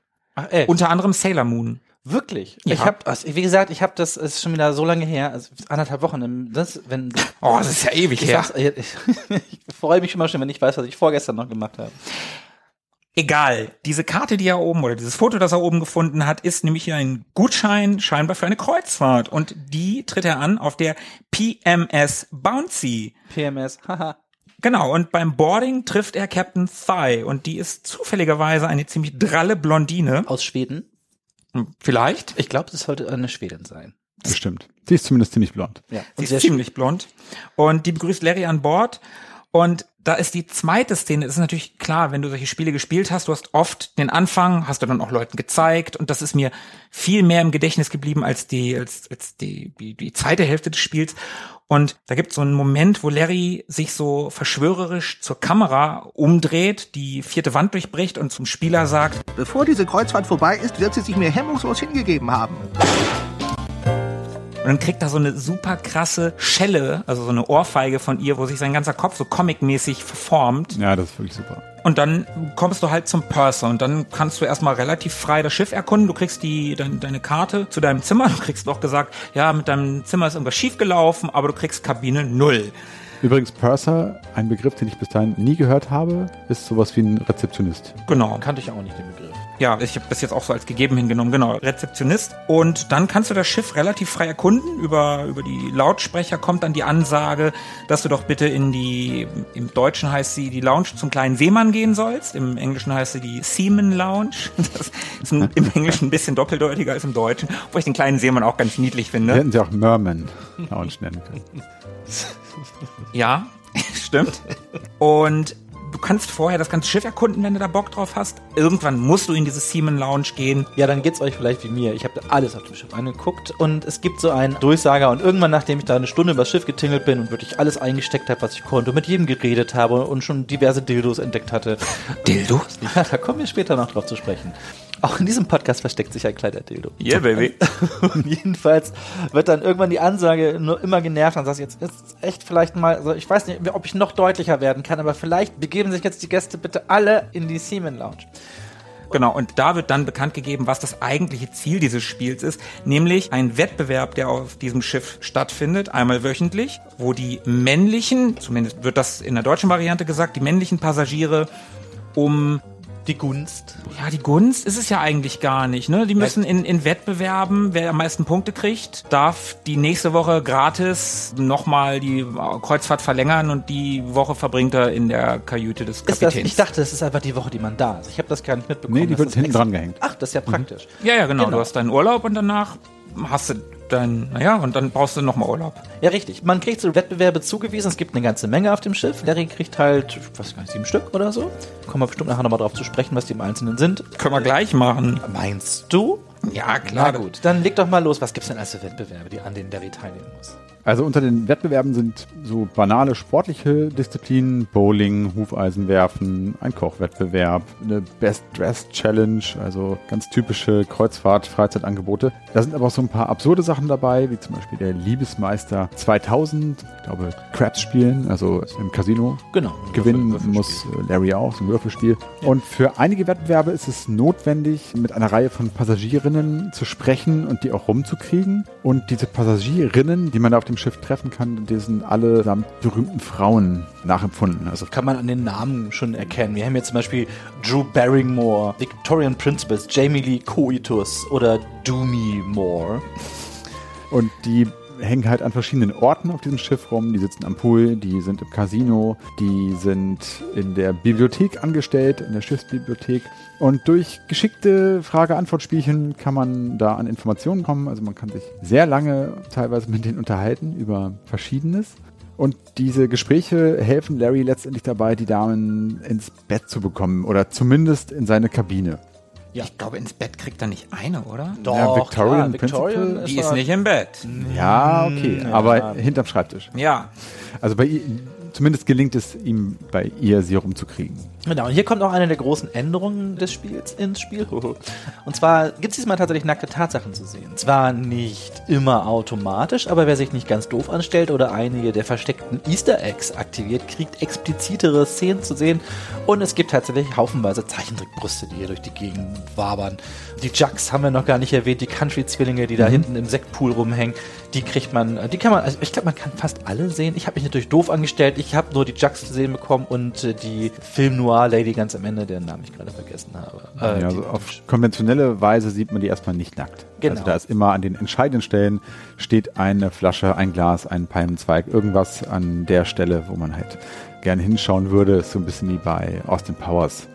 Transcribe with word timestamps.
Unter 0.66 0.90
anderem 0.90 1.12
Sailor 1.12 1.44
Moon. 1.44 1.80
Wirklich? 2.11 2.59
Ja. 2.64 2.74
Ich 2.74 2.84
hab, 2.84 3.06
also, 3.09 3.34
wie 3.34 3.42
gesagt, 3.42 3.70
ich 3.70 3.82
habe 3.82 3.92
das 3.96 4.16
es 4.16 4.34
ist 4.36 4.42
schon 4.42 4.52
wieder 4.52 4.72
so 4.72 4.84
lange 4.84 5.04
her, 5.06 5.32
also 5.32 5.48
anderthalb 5.68 6.02
Wochen. 6.02 6.52
Das, 6.52 6.80
wenn, 6.88 7.12
Oh, 7.40 7.56
das 7.59 7.70
ist 7.70 7.84
ja 7.84 7.92
ewig 7.92 8.22
ich, 8.22 8.28
her. 8.28 8.42
sag's, 8.42 8.59
ich, 8.59 8.76
ich 8.76 9.74
freue 9.78 10.00
mich 10.00 10.14
immer 10.14 10.28
schon, 10.28 10.40
wenn 10.40 10.48
ich 10.48 10.61
weiß, 10.61 10.76
was 10.78 10.86
ich 10.86 10.96
vorgestern 10.96 11.36
noch 11.36 11.48
gemacht 11.48 11.78
habe. 11.78 11.90
Egal. 13.14 13.72
Diese 13.84 14.04
Karte, 14.04 14.36
die 14.36 14.46
er 14.46 14.61
oben 14.61 14.84
oder 14.84 14.94
dieses 14.94 15.16
Foto, 15.16 15.38
das 15.38 15.50
er 15.50 15.61
oben 15.61 15.80
gefunden 15.80 16.24
hat, 16.24 16.42
ist 16.42 16.62
nämlich 16.62 16.92
ein 16.92 17.24
Gutschein 17.34 17.98
scheinbar 17.98 18.36
für 18.36 18.46
eine 18.46 18.54
Kreuzfahrt. 18.54 19.28
Und 19.28 19.56
die 19.56 20.06
tritt 20.06 20.24
er 20.24 20.38
an 20.38 20.59
auf 20.59 20.76
der 20.76 20.94
PMS 21.32 22.28
Bouncy. 22.30 23.16
PMS, 23.34 23.80
haha. 23.88 24.18
Genau, 24.61 24.92
und 24.92 25.11
beim 25.11 25.36
Boarding 25.36 25.84
trifft 25.84 26.16
er 26.16 26.26
Captain 26.28 26.68
Thigh 26.68 27.24
und 27.24 27.46
die 27.46 27.59
ist 27.59 27.86
zufälligerweise 27.86 28.66
eine 28.66 28.86
ziemlich 28.86 29.18
dralle 29.18 29.54
Blondine. 29.56 30.24
Aus 30.26 30.42
Schweden. 30.44 30.90
Vielleicht. 31.80 32.34
Ich 32.36 32.48
glaube, 32.48 32.70
es 32.72 32.80
sollte 32.80 33.09
eine 33.09 33.28
Schwedin 33.28 33.64
sein. 33.64 33.94
Bestimmt. 34.22 34.68
Die 34.88 34.94
ist 34.94 35.04
zumindest 35.04 35.32
ziemlich 35.32 35.52
blond. 35.52 35.82
Ja. 35.90 36.02
Sie 36.16 36.24
ist 36.24 36.40
ziemlich 36.42 36.74
blond. 36.74 37.09
Und 37.56 37.86
die 37.86 37.92
begrüßt 37.92 38.22
Larry 38.22 38.46
an 38.46 38.62
Bord. 38.62 39.00
Und 39.50 39.86
da 39.98 40.14
ist 40.14 40.34
die 40.34 40.46
zweite 40.46 40.96
Szene, 40.96 41.26
das 41.26 41.34
ist 41.34 41.40
natürlich 41.40 41.78
klar, 41.78 42.12
wenn 42.12 42.22
du 42.22 42.28
solche 42.28 42.46
Spiele 42.46 42.72
gespielt 42.72 43.11
hast, 43.11 43.28
du 43.28 43.32
hast 43.32 43.52
oft 43.52 43.98
den 43.98 44.09
Anfang, 44.09 44.66
hast 44.66 44.80
du 44.80 44.86
dann 44.86 45.00
auch 45.00 45.11
Leuten 45.11 45.36
gezeigt 45.36 45.96
und 45.96 46.09
das 46.09 46.22
ist 46.22 46.34
mir 46.34 46.50
viel 46.90 47.22
mehr 47.22 47.42
im 47.42 47.50
Gedächtnis 47.50 47.90
geblieben 47.90 48.24
als 48.24 48.46
die, 48.46 48.76
als, 48.76 49.11
als 49.11 49.36
die, 49.36 49.74
die, 49.78 49.94
die 49.94 50.12
zweite 50.12 50.44
Hälfte 50.44 50.70
des 50.70 50.80
Spiels. 50.80 51.14
Und 51.70 51.96
da 52.06 52.14
gibt 52.14 52.30
es 52.30 52.36
so 52.36 52.40
einen 52.40 52.54
Moment, 52.54 53.02
wo 53.02 53.10
Larry 53.10 53.66
sich 53.68 53.92
so 53.92 54.30
verschwörerisch 54.30 55.20
zur 55.20 55.38
Kamera 55.38 56.08
umdreht, 56.14 56.94
die 56.94 57.20
vierte 57.22 57.52
Wand 57.52 57.74
durchbricht 57.74 58.16
und 58.16 58.32
zum 58.32 58.46
Spieler 58.46 58.86
sagt, 58.86 59.20
Bevor 59.36 59.66
diese 59.66 59.84
Kreuzfahrt 59.84 60.26
vorbei 60.26 60.56
ist, 60.56 60.80
wird 60.80 60.94
sie 60.94 61.02
sich 61.02 61.16
mir 61.16 61.30
hemmungslos 61.30 61.80
hingegeben 61.80 62.30
haben. 62.30 62.56
Und 64.56 64.64
dann 64.64 64.78
kriegt 64.78 65.02
er 65.02 65.10
so 65.10 65.18
eine 65.18 65.36
super 65.36 65.76
krasse 65.76 66.32
Schelle, 66.38 67.04
also 67.06 67.22
so 67.22 67.30
eine 67.30 67.46
Ohrfeige 67.46 67.98
von 67.98 68.18
ihr, 68.18 68.38
wo 68.38 68.46
sich 68.46 68.58
sein 68.58 68.72
ganzer 68.72 68.94
Kopf 68.94 69.16
so 69.16 69.26
comicmäßig 69.26 70.02
verformt. 70.02 70.78
Ja, 70.78 70.96
das 70.96 71.10
ist 71.10 71.18
wirklich 71.18 71.36
super. 71.36 71.62
Und 71.85 71.99
dann 71.99 72.26
kommst 72.57 72.83
du 72.83 72.91
halt 72.91 73.09
zum 73.09 73.22
Purser 73.22 73.68
und 73.68 73.81
dann 73.81 74.07
kannst 74.11 74.41
du 74.41 74.45
erstmal 74.45 74.74
relativ 74.74 75.14
frei 75.14 75.43
das 75.43 75.53
Schiff 75.53 75.72
erkunden. 75.72 76.07
Du 76.09 76.14
kriegst 76.14 76.43
die, 76.43 76.74
dein, 76.74 77.01
deine 77.01 77.20
Karte 77.20 77.68
zu 77.68 77.81
deinem 77.81 78.03
Zimmer. 78.03 78.29
Du 78.29 78.39
kriegst 78.39 78.68
auch 78.68 78.81
gesagt, 78.81 79.14
ja, 79.35 79.53
mit 79.53 79.68
deinem 79.68 80.05
Zimmer 80.05 80.26
ist 80.26 80.35
irgendwas 80.35 80.55
schiefgelaufen, 80.55 81.31
aber 81.31 81.49
du 81.49 81.55
kriegst 81.55 81.85
Kabine 81.85 82.24
null. 82.24 82.72
Übrigens, 83.20 83.51
Purser, 83.51 84.20
ein 84.35 84.49
Begriff, 84.49 84.76
den 84.76 84.89
ich 84.89 84.97
bis 84.97 85.09
dahin 85.09 85.35
nie 85.37 85.57
gehört 85.57 85.91
habe, 85.91 86.26
ist 86.49 86.66
sowas 86.66 86.97
wie 86.97 87.01
ein 87.01 87.18
Rezeptionist. 87.18 87.95
Genau. 88.07 88.39
Kannte 88.41 88.61
ich 88.61 88.70
auch 88.70 88.83
nicht 88.83 88.97
den 88.97 89.07
Begriff. 89.09 89.28
Ja, 89.59 89.78
ich 89.80 89.96
habe 89.96 90.06
das 90.09 90.20
jetzt 90.20 90.32
auch 90.32 90.44
so 90.44 90.52
als 90.52 90.66
gegeben 90.66 90.96
hingenommen, 90.96 91.32
genau, 91.32 91.56
Rezeptionist. 91.56 92.36
Und 92.46 92.92
dann 92.92 93.09
kannst 93.09 93.30
du 93.30 93.34
das 93.34 93.46
Schiff 93.46 93.74
relativ 93.74 94.09
frei 94.09 94.26
erkunden. 94.26 94.78
Über, 94.80 95.24
über 95.24 95.42
die 95.42 95.70
Lautsprecher 95.72 96.38
kommt 96.38 96.62
dann 96.62 96.72
die 96.72 96.84
Ansage, 96.84 97.52
dass 97.88 98.02
du 98.02 98.09
doch 98.09 98.22
bitte 98.22 98.46
in 98.46 98.70
die, 98.70 99.26
im 99.54 99.72
Deutschen 99.74 100.12
heißt 100.12 100.36
sie 100.36 100.50
die 100.50 100.61
Lounge 100.61 100.88
zum 100.94 101.11
kleinen 101.11 101.36
Seemann 101.36 101.72
gehen 101.72 101.94
sollst. 101.94 102.36
Im 102.36 102.56
Englischen 102.56 102.92
heißt 102.92 103.14
sie 103.14 103.20
die 103.20 103.42
Seaman 103.42 103.92
Lounge. 103.92 104.30
Das 104.78 104.90
ist 105.22 105.32
im, 105.32 105.48
im 105.54 105.70
Englischen 105.74 106.06
ein 106.06 106.11
bisschen 106.11 106.34
doppeldeutiger 106.34 106.92
als 106.92 107.02
im 107.02 107.14
Deutschen, 107.14 107.48
wo 107.72 107.78
ich 107.78 107.84
den 107.84 107.94
kleinen 107.94 108.18
Seemann 108.18 108.42
auch 108.42 108.56
ganz 108.56 108.78
niedlich 108.78 109.11
finde. 109.11 109.34
hätten 109.34 109.50
sie 109.50 109.59
auch 109.59 109.70
Merman 109.70 110.28
Lounge 110.70 110.92
nennen 111.00 111.22
können. 111.24 111.62
Ja, 113.12 113.46
stimmt. 113.94 114.40
Und 114.98 115.56
du 115.93 115.99
kannst 115.99 116.30
vorher 116.30 116.59
das 116.59 116.70
ganze 116.70 116.89
Schiff 116.89 117.05
erkunden, 117.05 117.43
wenn 117.43 117.55
du 117.55 117.61
da 117.61 117.66
Bock 117.66 117.91
drauf 117.91 118.16
hast. 118.16 118.43
Irgendwann 118.57 118.99
musst 118.99 119.28
du 119.28 119.32
in 119.32 119.45
diese 119.45 119.61
Seaman 119.61 119.99
Lounge 119.99 120.28
gehen. 120.36 120.66
Ja, 120.76 120.86
dann 120.86 121.03
geht's 121.03 121.20
euch 121.20 121.34
vielleicht 121.34 121.64
wie 121.64 121.68
mir. 121.68 121.95
Ich 121.95 122.05
habe 122.05 122.20
alles 122.28 122.57
auf 122.57 122.64
dem 122.64 122.74
Schiff 122.74 122.93
angeguckt 122.95 123.53
und 123.59 123.84
es 123.84 124.01
gibt 124.01 124.20
so 124.20 124.30
einen 124.30 124.59
Durchsager 124.61 125.11
und 125.11 125.20
irgendwann, 125.20 125.51
nachdem 125.51 125.78
ich 125.78 125.84
da 125.84 125.97
eine 125.97 126.07
Stunde 126.07 126.32
übers 126.32 126.49
Schiff 126.49 126.66
getingelt 126.66 127.05
bin 127.05 127.20
und 127.20 127.30
wirklich 127.30 127.59
alles 127.59 127.78
eingesteckt 127.78 128.28
habe, 128.30 128.43
was 128.43 128.55
ich 128.55 128.64
konnte, 128.64 128.91
und 128.91 128.95
mit 128.95 129.07
jedem 129.07 129.26
geredet 129.26 129.74
habe 129.74 130.07
und 130.07 130.22
schon 130.22 130.47
diverse 130.47 130.82
Dildos 130.82 131.18
entdeckt 131.18 131.53
hatte. 131.53 131.78
Dildos? 132.26 132.78
Ja, 132.95 133.05
da 133.05 133.18
kommen 133.18 133.41
wir 133.41 133.47
später 133.47 133.76
noch 133.76 133.91
drauf 133.91 134.07
zu 134.07 134.16
sprechen. 134.16 134.53
Auch 135.01 135.20
in 135.20 135.26
diesem 135.26 135.46
Podcast 135.46 135.80
versteckt 135.80 136.12
sich 136.12 136.26
ein 136.26 136.34
kleiner 136.34 136.61
Dildo. 136.61 136.90
Yeah, 137.01 137.20
baby. 137.20 137.55
Und 138.01 138.26
jedenfalls 138.26 138.92
wird 139.32 139.49
dann 139.49 139.62
irgendwann 139.62 139.90
die 139.90 140.01
Ansage 140.01 140.59
nur 140.61 140.82
immer 140.82 141.01
genervt 141.01 141.36
und 141.36 141.44
sagt 141.44 141.59
jetzt 141.59 141.80
ist 141.80 142.16
echt 142.20 142.42
vielleicht 142.42 142.76
mal, 142.76 142.96
also 142.96 143.14
ich 143.14 143.28
weiß 143.28 143.46
nicht, 143.46 143.61
ob 143.72 143.86
ich 143.86 143.94
noch 143.94 144.12
deutlicher 144.12 144.61
werden 144.61 144.82
kann, 144.82 144.99
aber 144.99 145.14
vielleicht 145.14 145.61
begeben 145.61 145.92
sich 145.92 146.03
jetzt 146.03 146.22
die 146.22 146.28
Gäste 146.28 146.59
bitte 146.59 146.88
alle 146.88 147.28
in 147.32 147.49
die 147.49 147.59
Seaman 147.59 147.96
Lounge. 147.99 148.26
Genau, 149.11 149.32
und 149.32 149.59
da 149.59 149.74
wird 149.74 149.90
dann 149.90 150.05
bekannt 150.05 150.34
gegeben, 150.34 150.66
was 150.66 150.80
das 150.80 151.01
eigentliche 151.01 151.51
Ziel 151.51 151.80
dieses 151.80 152.03
Spiels 152.03 152.42
ist, 152.42 152.61
nämlich 152.84 153.32
ein 153.32 153.57
Wettbewerb, 153.57 154.14
der 154.14 154.28
auf 154.28 154.57
diesem 154.57 154.82
Schiff 154.82 155.16
stattfindet, 155.20 155.94
einmal 155.94 156.22
wöchentlich, 156.22 156.80
wo 156.99 157.14
die 157.14 157.40
männlichen, 157.46 158.38
zumindest 158.38 158.84
wird 158.84 158.99
das 158.99 159.22
in 159.22 159.34
der 159.34 159.42
deutschen 159.42 159.70
Variante 159.70 160.05
gesagt, 160.05 160.36
die 160.36 160.40
männlichen 160.40 160.78
Passagiere 160.78 161.49
um 162.14 162.61
Die 163.09 163.16
Gunst. 163.16 163.74
ja, 163.98 164.11
die 164.11 164.18
Gunst 164.18 164.66
ist 164.66 164.76
es 164.78 164.90
ja 164.90 165.00
eigentlich 165.00 165.40
gar 165.40 165.66
nicht. 165.66 165.88
Ne? 165.88 166.06
Die 166.06 166.14
müssen 166.14 166.44
in, 166.44 166.64
in 166.64 166.84
Wettbewerben, 166.84 167.72
wer 167.72 167.88
am 167.90 167.96
meisten 167.96 168.26
Punkte 168.26 168.52
kriegt, 168.52 169.11
darf 169.11 169.56
die 169.66 169.76
nächste 169.78 170.12
Woche 170.12 170.42
gratis 170.42 171.34
nochmal 171.38 172.00
die 172.00 172.24
Kreuzfahrt 172.61 173.00
verlängern 173.00 173.48
und 173.48 173.70
die 173.70 174.02
Woche 174.06 174.34
verbringt 174.34 174.74
er 174.74 174.92
in 174.92 175.09
der 175.09 175.38
Kajüte 175.38 175.86
des 175.86 176.02
Ist 176.02 176.09
das, 176.09 176.20
Kapitäns. 176.20 176.48
ich 176.48 176.56
dachte, 176.56 176.82
das 176.82 176.92
ist 176.92 177.02
einfach 177.02 177.20
die 177.20 177.34
Woche, 177.34 177.48
die 177.48 177.59
man 177.59 177.78
da 177.78 177.98
ist. 177.98 178.11
Ich 178.11 178.18
habe 178.18 178.28
das 178.28 178.42
gar 178.42 178.56
nicht 178.56 178.68
mitbekommen. 178.68 179.00
Nee, 179.00 179.06
die 179.06 179.18
wird 179.18 179.32
hinten 179.32 179.52
dran 179.52 179.72
gehängt. 179.72 179.96
Ach, 180.00 180.14
das 180.14 180.28
ist 180.30 180.34
ja 180.34 180.40
praktisch. 180.42 180.86
Ja, 181.02 181.14
ja, 181.14 181.26
genau. 181.26 181.46
Genau. 181.46 181.56
Du 181.56 181.61
hast 181.62 181.74
deinen 181.76 181.88
Urlaub 181.88 182.24
und 182.24 182.34
danach 182.34 182.76
hast 183.30 183.48
du 183.50 183.54
dann, 183.93 184.30
naja, 184.32 184.57
und 184.57 184.76
dann 184.76 184.91
brauchst 184.91 185.16
du 185.16 185.22
nochmal 185.22 185.49
Urlaub. 185.49 185.74
Ja, 186.01 186.11
richtig. 186.11 186.43
Man 186.43 186.61
kriegt 186.61 186.80
so 186.80 186.95
Wettbewerbe 186.95 187.41
zugewiesen. 187.41 187.89
Es 187.89 187.97
gibt 187.97 188.14
eine 188.14 188.22
ganze 188.22 188.49
Menge 188.49 188.72
auf 188.72 188.80
dem 188.80 188.95
Schiff. 188.95 189.24
Larry 189.24 189.47
kriegt 189.47 189.78
halt, 189.78 190.16
ich 190.16 190.39
weiß 190.39 190.55
gar 190.55 190.62
nicht, 190.62 190.72
sieben 190.72 190.86
Stück 190.86 191.14
oder 191.14 191.32
so. 191.32 191.51
Kommen 191.86 192.03
wir 192.03 192.07
bestimmt 192.07 192.30
nachher 192.30 192.43
nochmal 192.43 192.59
drauf 192.59 192.74
zu 192.74 192.84
sprechen, 192.84 193.16
was 193.16 193.26
die 193.26 193.32
im 193.32 193.41
Einzelnen 193.41 193.78
sind. 193.78 194.18
Können 194.18 194.34
wir 194.34 194.41
gleich 194.41 194.72
machen. 194.74 195.20
Meinst 195.32 195.86
du? 195.89 196.18
Ja, 196.53 196.78
klar. 196.78 197.12
Na 197.12 197.18
gut, 197.18 197.41
dann 197.43 197.62
leg 197.62 197.76
doch 197.76 197.89
mal 197.89 198.03
los. 198.03 198.20
Was 198.20 198.32
gibt's 198.32 198.49
denn 198.49 198.59
als 198.59 198.72
für 198.72 198.82
Wettbewerbe, 198.82 199.28
die 199.28 199.41
an 199.41 199.55
denen 199.55 199.70
Larry 199.70 199.91
teilnehmen 199.91 200.26
muss? 200.36 200.57
Also 200.89 201.05
unter 201.05 201.20
den 201.20 201.49
Wettbewerben 201.49 201.93
sind 201.93 202.26
so 202.45 202.66
banale 202.74 203.14
sportliche 203.14 203.89
Disziplinen, 203.89 204.66
Bowling, 204.72 205.34
Hufeisenwerfen, 205.36 206.55
ein 206.62 206.74
Kochwettbewerb, 206.74 207.62
eine 207.84 208.03
Best 208.20 208.43
Dress 208.55 208.89
Challenge, 208.89 209.43
also 209.62 209.99
ganz 210.09 210.30
typische 210.30 210.86
Kreuzfahrt-Freizeitangebote. 210.86 212.32
Da 212.55 212.62
sind 212.62 212.74
aber 212.74 212.86
auch 212.86 212.91
so 212.91 213.03
ein 213.03 213.11
paar 213.11 213.28
absurde 213.28 213.62
Sachen 213.62 213.86
dabei, 213.86 214.30
wie 214.30 214.41
zum 214.41 214.55
Beispiel 214.55 214.78
der 214.78 214.95
Liebesmeister 214.95 215.91
2000, 215.95 216.82
ich 216.82 217.05
glaube 217.05 217.34
Craps 217.53 217.82
spielen, 217.82 218.26
also 218.30 218.62
im 218.80 218.91
Casino. 218.91 219.36
Genau. 219.53 219.74
Gewinnen 219.93 220.39
muss 220.47 220.86
äh, 220.86 221.12
Larry 221.12 221.34
auch, 221.34 221.55
so 221.55 221.64
ein 221.64 221.68
Würfelspiel. 221.68 222.16
Und 222.41 222.64
für 222.64 222.99
einige 222.99 223.26
Wettbewerbe 223.26 223.72
ist 223.72 223.89
es 223.89 224.09
notwendig, 224.09 224.95
mit 224.97 225.12
einer 225.12 225.30
Reihe 225.30 225.51
von 225.51 225.68
Passagierinnen 225.68 226.72
zu 226.72 226.86
sprechen 226.86 227.47
und 227.47 227.62
die 227.62 227.72
auch 227.72 227.89
rumzukriegen. 227.89 228.64
Und 228.82 229.11
diese 229.11 229.26
Passagierinnen, 229.26 230.30
die 230.30 230.39
man 230.39 230.53
da 230.53 230.57
auf 230.57 230.64
dem 230.64 230.78
Schiff 230.79 230.97
treffen 230.99 231.31
kann, 231.31 231.66
die 231.66 231.76
sind 231.76 232.03
allesamt 232.03 232.66
berühmten 232.81 233.20
Frauen 233.20 233.87
nachempfunden. 234.05 234.68
Also 234.68 234.87
Kann 234.87 235.05
man 235.05 235.16
an 235.16 235.26
den 235.26 235.45
Namen 235.45 235.93
schon 235.93 236.14
erkennen. 236.14 236.55
Wir 236.55 236.64
haben 236.64 236.76
jetzt 236.76 236.89
zum 236.89 236.95
Beispiel 236.95 237.26
Drew 237.62 237.85
Barrymore, 237.85 238.74
Victorian 238.79 239.35
Principles, 239.35 239.87
Jamie 239.91 240.20
Lee 240.20 240.39
Coitus 240.39 241.26
oder 241.31 241.59
Doomy 241.85 242.43
Moore. 242.47 243.03
Und 244.11 244.31
die 244.45 244.66
hängen 245.01 245.28
halt 245.28 245.42
an 245.42 245.53
verschiedenen 245.53 245.92
Orten 245.92 246.30
auf 246.30 246.40
diesem 246.40 246.59
Schiff 246.59 246.90
rum. 246.90 247.12
Die 247.12 247.18
sitzen 247.18 247.44
am 247.44 247.55
Pool, 247.55 247.96
die 247.96 248.20
sind 248.20 248.42
im 248.42 248.51
Casino, 248.51 249.16
die 249.38 249.74
sind 249.74 250.18
in 250.55 250.74
der 250.74 250.92
Bibliothek 250.92 251.62
angestellt, 251.62 252.20
in 252.20 252.32
der 252.32 252.40
Schiffsbibliothek. 252.40 253.22
Und 253.59 253.86
durch 253.86 254.20
geschickte 254.28 255.03
Frage-Antwort-Spielchen 255.03 256.16
kann 256.16 256.34
man 256.34 256.78
da 256.78 256.94
an 256.94 257.07
Informationen 257.07 257.62
kommen. 257.62 257.88
Also 257.88 258.03
man 258.03 258.14
kann 258.14 258.28
sich 258.28 258.42
sehr 258.62 258.86
lange 258.86 259.34
teilweise 259.53 259.90
mit 259.90 260.05
denen 260.05 260.18
unterhalten 260.18 260.76
über 260.76 261.14
Verschiedenes. 261.24 261.94
Und 262.36 262.57
diese 262.78 263.09
Gespräche 263.09 263.82
helfen 263.82 264.18
Larry 264.18 264.42
letztendlich 264.42 264.84
dabei, 264.84 265.16
die 265.16 265.26
Damen 265.26 266.01
ins 266.09 266.30
Bett 266.30 266.68
zu 266.68 266.80
bekommen 266.80 267.24
oder 267.24 267.51
zumindest 267.51 268.12
in 268.12 268.26
seine 268.26 268.49
Kabine. 268.49 269.01
Ja. 269.55 269.64
Ich 269.64 269.78
glaube, 269.78 269.96
ins 269.96 270.12
Bett 270.12 270.36
kriegt 270.38 270.61
er 270.62 270.68
nicht 270.68 270.88
eine, 270.90 271.22
oder? 271.22 271.57
Doch, 271.62 271.74
Ja, 271.74 271.96
Victorian 271.96 272.53
klar, 272.53 272.53
Victorian 272.53 272.99
Principle. 272.99 273.24
Die 273.26 273.38
ist 273.38 273.53
nicht 273.53 273.68
im 273.70 273.84
Bett. 273.84 274.09
Ja, 274.55 275.07
okay, 275.07 275.42
aber 275.51 275.94
hinterm 275.94 276.26
Schreibtisch. 276.26 276.70
Ja. 276.74 277.11
Also 277.61 277.74
bei 277.74 277.86
ihr, 277.86 278.01
zumindest 278.53 278.86
gelingt 278.86 279.14
es 279.14 279.34
ihm 279.34 279.76
bei 279.90 280.11
ihr, 280.20 280.42
sie 280.42 280.55
rumzukriegen. 280.57 281.16
Genau, 281.45 281.66
und 281.66 281.72
hier 281.72 281.84
kommt 281.84 282.03
auch 282.03 282.12
eine 282.12 282.26
der 282.26 282.36
großen 282.36 282.74
Änderungen 282.74 283.36
des 283.36 283.53
Spiels 283.53 283.93
ins 283.93 284.20
Spiel. 284.20 284.45
Und 285.24 285.36
zwar 285.36 285.70
gibt 285.70 285.93
es 285.93 285.97
diesmal 285.97 286.16
tatsächlich 286.16 286.45
nackte 286.45 286.66
Tatsachen 286.66 287.14
zu 287.14 287.24
sehen. 287.24 287.57
Zwar 287.57 287.93
nicht 287.93 288.62
immer 288.66 289.07
automatisch, 289.07 289.86
aber 289.86 290.07
wer 290.07 290.16
sich 290.16 290.32
nicht 290.32 290.49
ganz 290.49 290.68
doof 290.68 290.91
anstellt 290.91 291.30
oder 291.30 291.53
einige 291.53 291.93
der 291.93 292.05
versteckten 292.05 292.61
Easter 292.68 293.03
Eggs 293.03 293.32
aktiviert, 293.32 293.86
kriegt 293.86 294.20
explizitere 294.20 295.07
Szenen 295.07 295.43
zu 295.43 295.55
sehen. 295.55 295.80
Und 296.26 296.43
es 296.43 296.57
gibt 296.57 296.72
tatsächlich 296.72 297.16
haufenweise 297.16 297.64
Zeichentrickbrüste, 297.64 298.49
die 298.49 298.57
hier 298.57 298.66
durch 298.66 298.82
die 298.82 298.91
Gegend 298.91 299.39
wabern. 299.55 299.97
Die 300.43 300.51
Jugs 300.53 300.93
haben 300.93 301.05
wir 301.05 301.11
noch 301.11 301.24
gar 301.24 301.39
nicht 301.39 301.53
erwähnt, 301.53 301.80
die 301.80 301.86
Country-Zwillinge, 301.86 302.66
die 302.66 302.76
da 302.76 302.86
hinten 302.86 303.14
im 303.14 303.26
Sektpool 303.26 303.72
rumhängen, 303.72 304.14
die 304.55 304.62
kriegt 304.62 304.93
man, 304.93 305.30
die 305.30 305.39
kann 305.39 305.53
man, 305.53 305.62
also 305.62 305.78
ich 305.80 305.93
glaube, 305.93 306.07
man 306.07 306.14
kann 306.14 306.32
fast 306.32 306.66
alle 306.66 306.89
sehen. 306.91 307.14
Ich 307.16 307.26
habe 307.26 307.34
mich 307.36 307.45
natürlich 307.45 307.68
doof 307.68 307.91
angestellt, 307.91 308.39
ich 308.39 308.55
habe 308.55 308.72
nur 308.72 308.84
die 308.84 308.95
Jugs 308.95 309.26
zu 309.26 309.32
sehen 309.32 309.53
bekommen 309.53 309.86
und 309.89 310.24
äh, 310.24 310.34
die 310.34 310.72
Film 310.80 311.16
Noir 311.29 311.49
Lady 311.49 311.72
ganz 311.72 311.95
am 311.95 312.05
Ende, 312.05 312.24
deren 312.24 312.47
Namen 312.47 312.64
ich 312.64 312.72
gerade 312.72 312.91
vergessen 312.91 313.33
habe. 313.35 313.62
Äh, 313.81 314.01
Ja, 314.01 314.07
also 314.09 314.24
auf 314.24 314.47
konventionelle 314.66 315.41
Weise 315.41 315.70
sieht 315.70 315.93
man 315.93 316.01
die 316.01 316.07
erstmal 316.07 316.35
nicht 316.35 316.57
nackt. 316.57 316.87
Genau. 317.01 317.14
Also 317.14 317.24
da 317.24 317.35
ist 317.37 317.51
immer 317.51 317.72
an 317.72 317.83
den 317.83 317.95
entscheidenden 317.95 318.43
Stellen 318.43 318.81
steht 319.18 319.57
eine 319.59 319.91
Flasche, 319.91 320.37
ein 320.37 320.53
Glas, 320.53 320.87
ein 320.87 321.07
Palmenzweig, 321.07 321.68
irgendwas 321.68 322.26
an 322.26 322.64
der 322.66 322.85
Stelle, 322.85 323.24
wo 323.29 323.37
man 323.37 323.55
halt 323.55 323.79
gerne 324.22 324.43
hinschauen 324.43 324.91
würde. 324.91 325.16
Ist 325.16 325.33
so 325.33 325.39
ein 325.39 325.45
bisschen 325.45 325.68
wie 325.68 325.79
bei 325.79 326.22
Austin 326.26 326.55
Powers. 326.55 327.07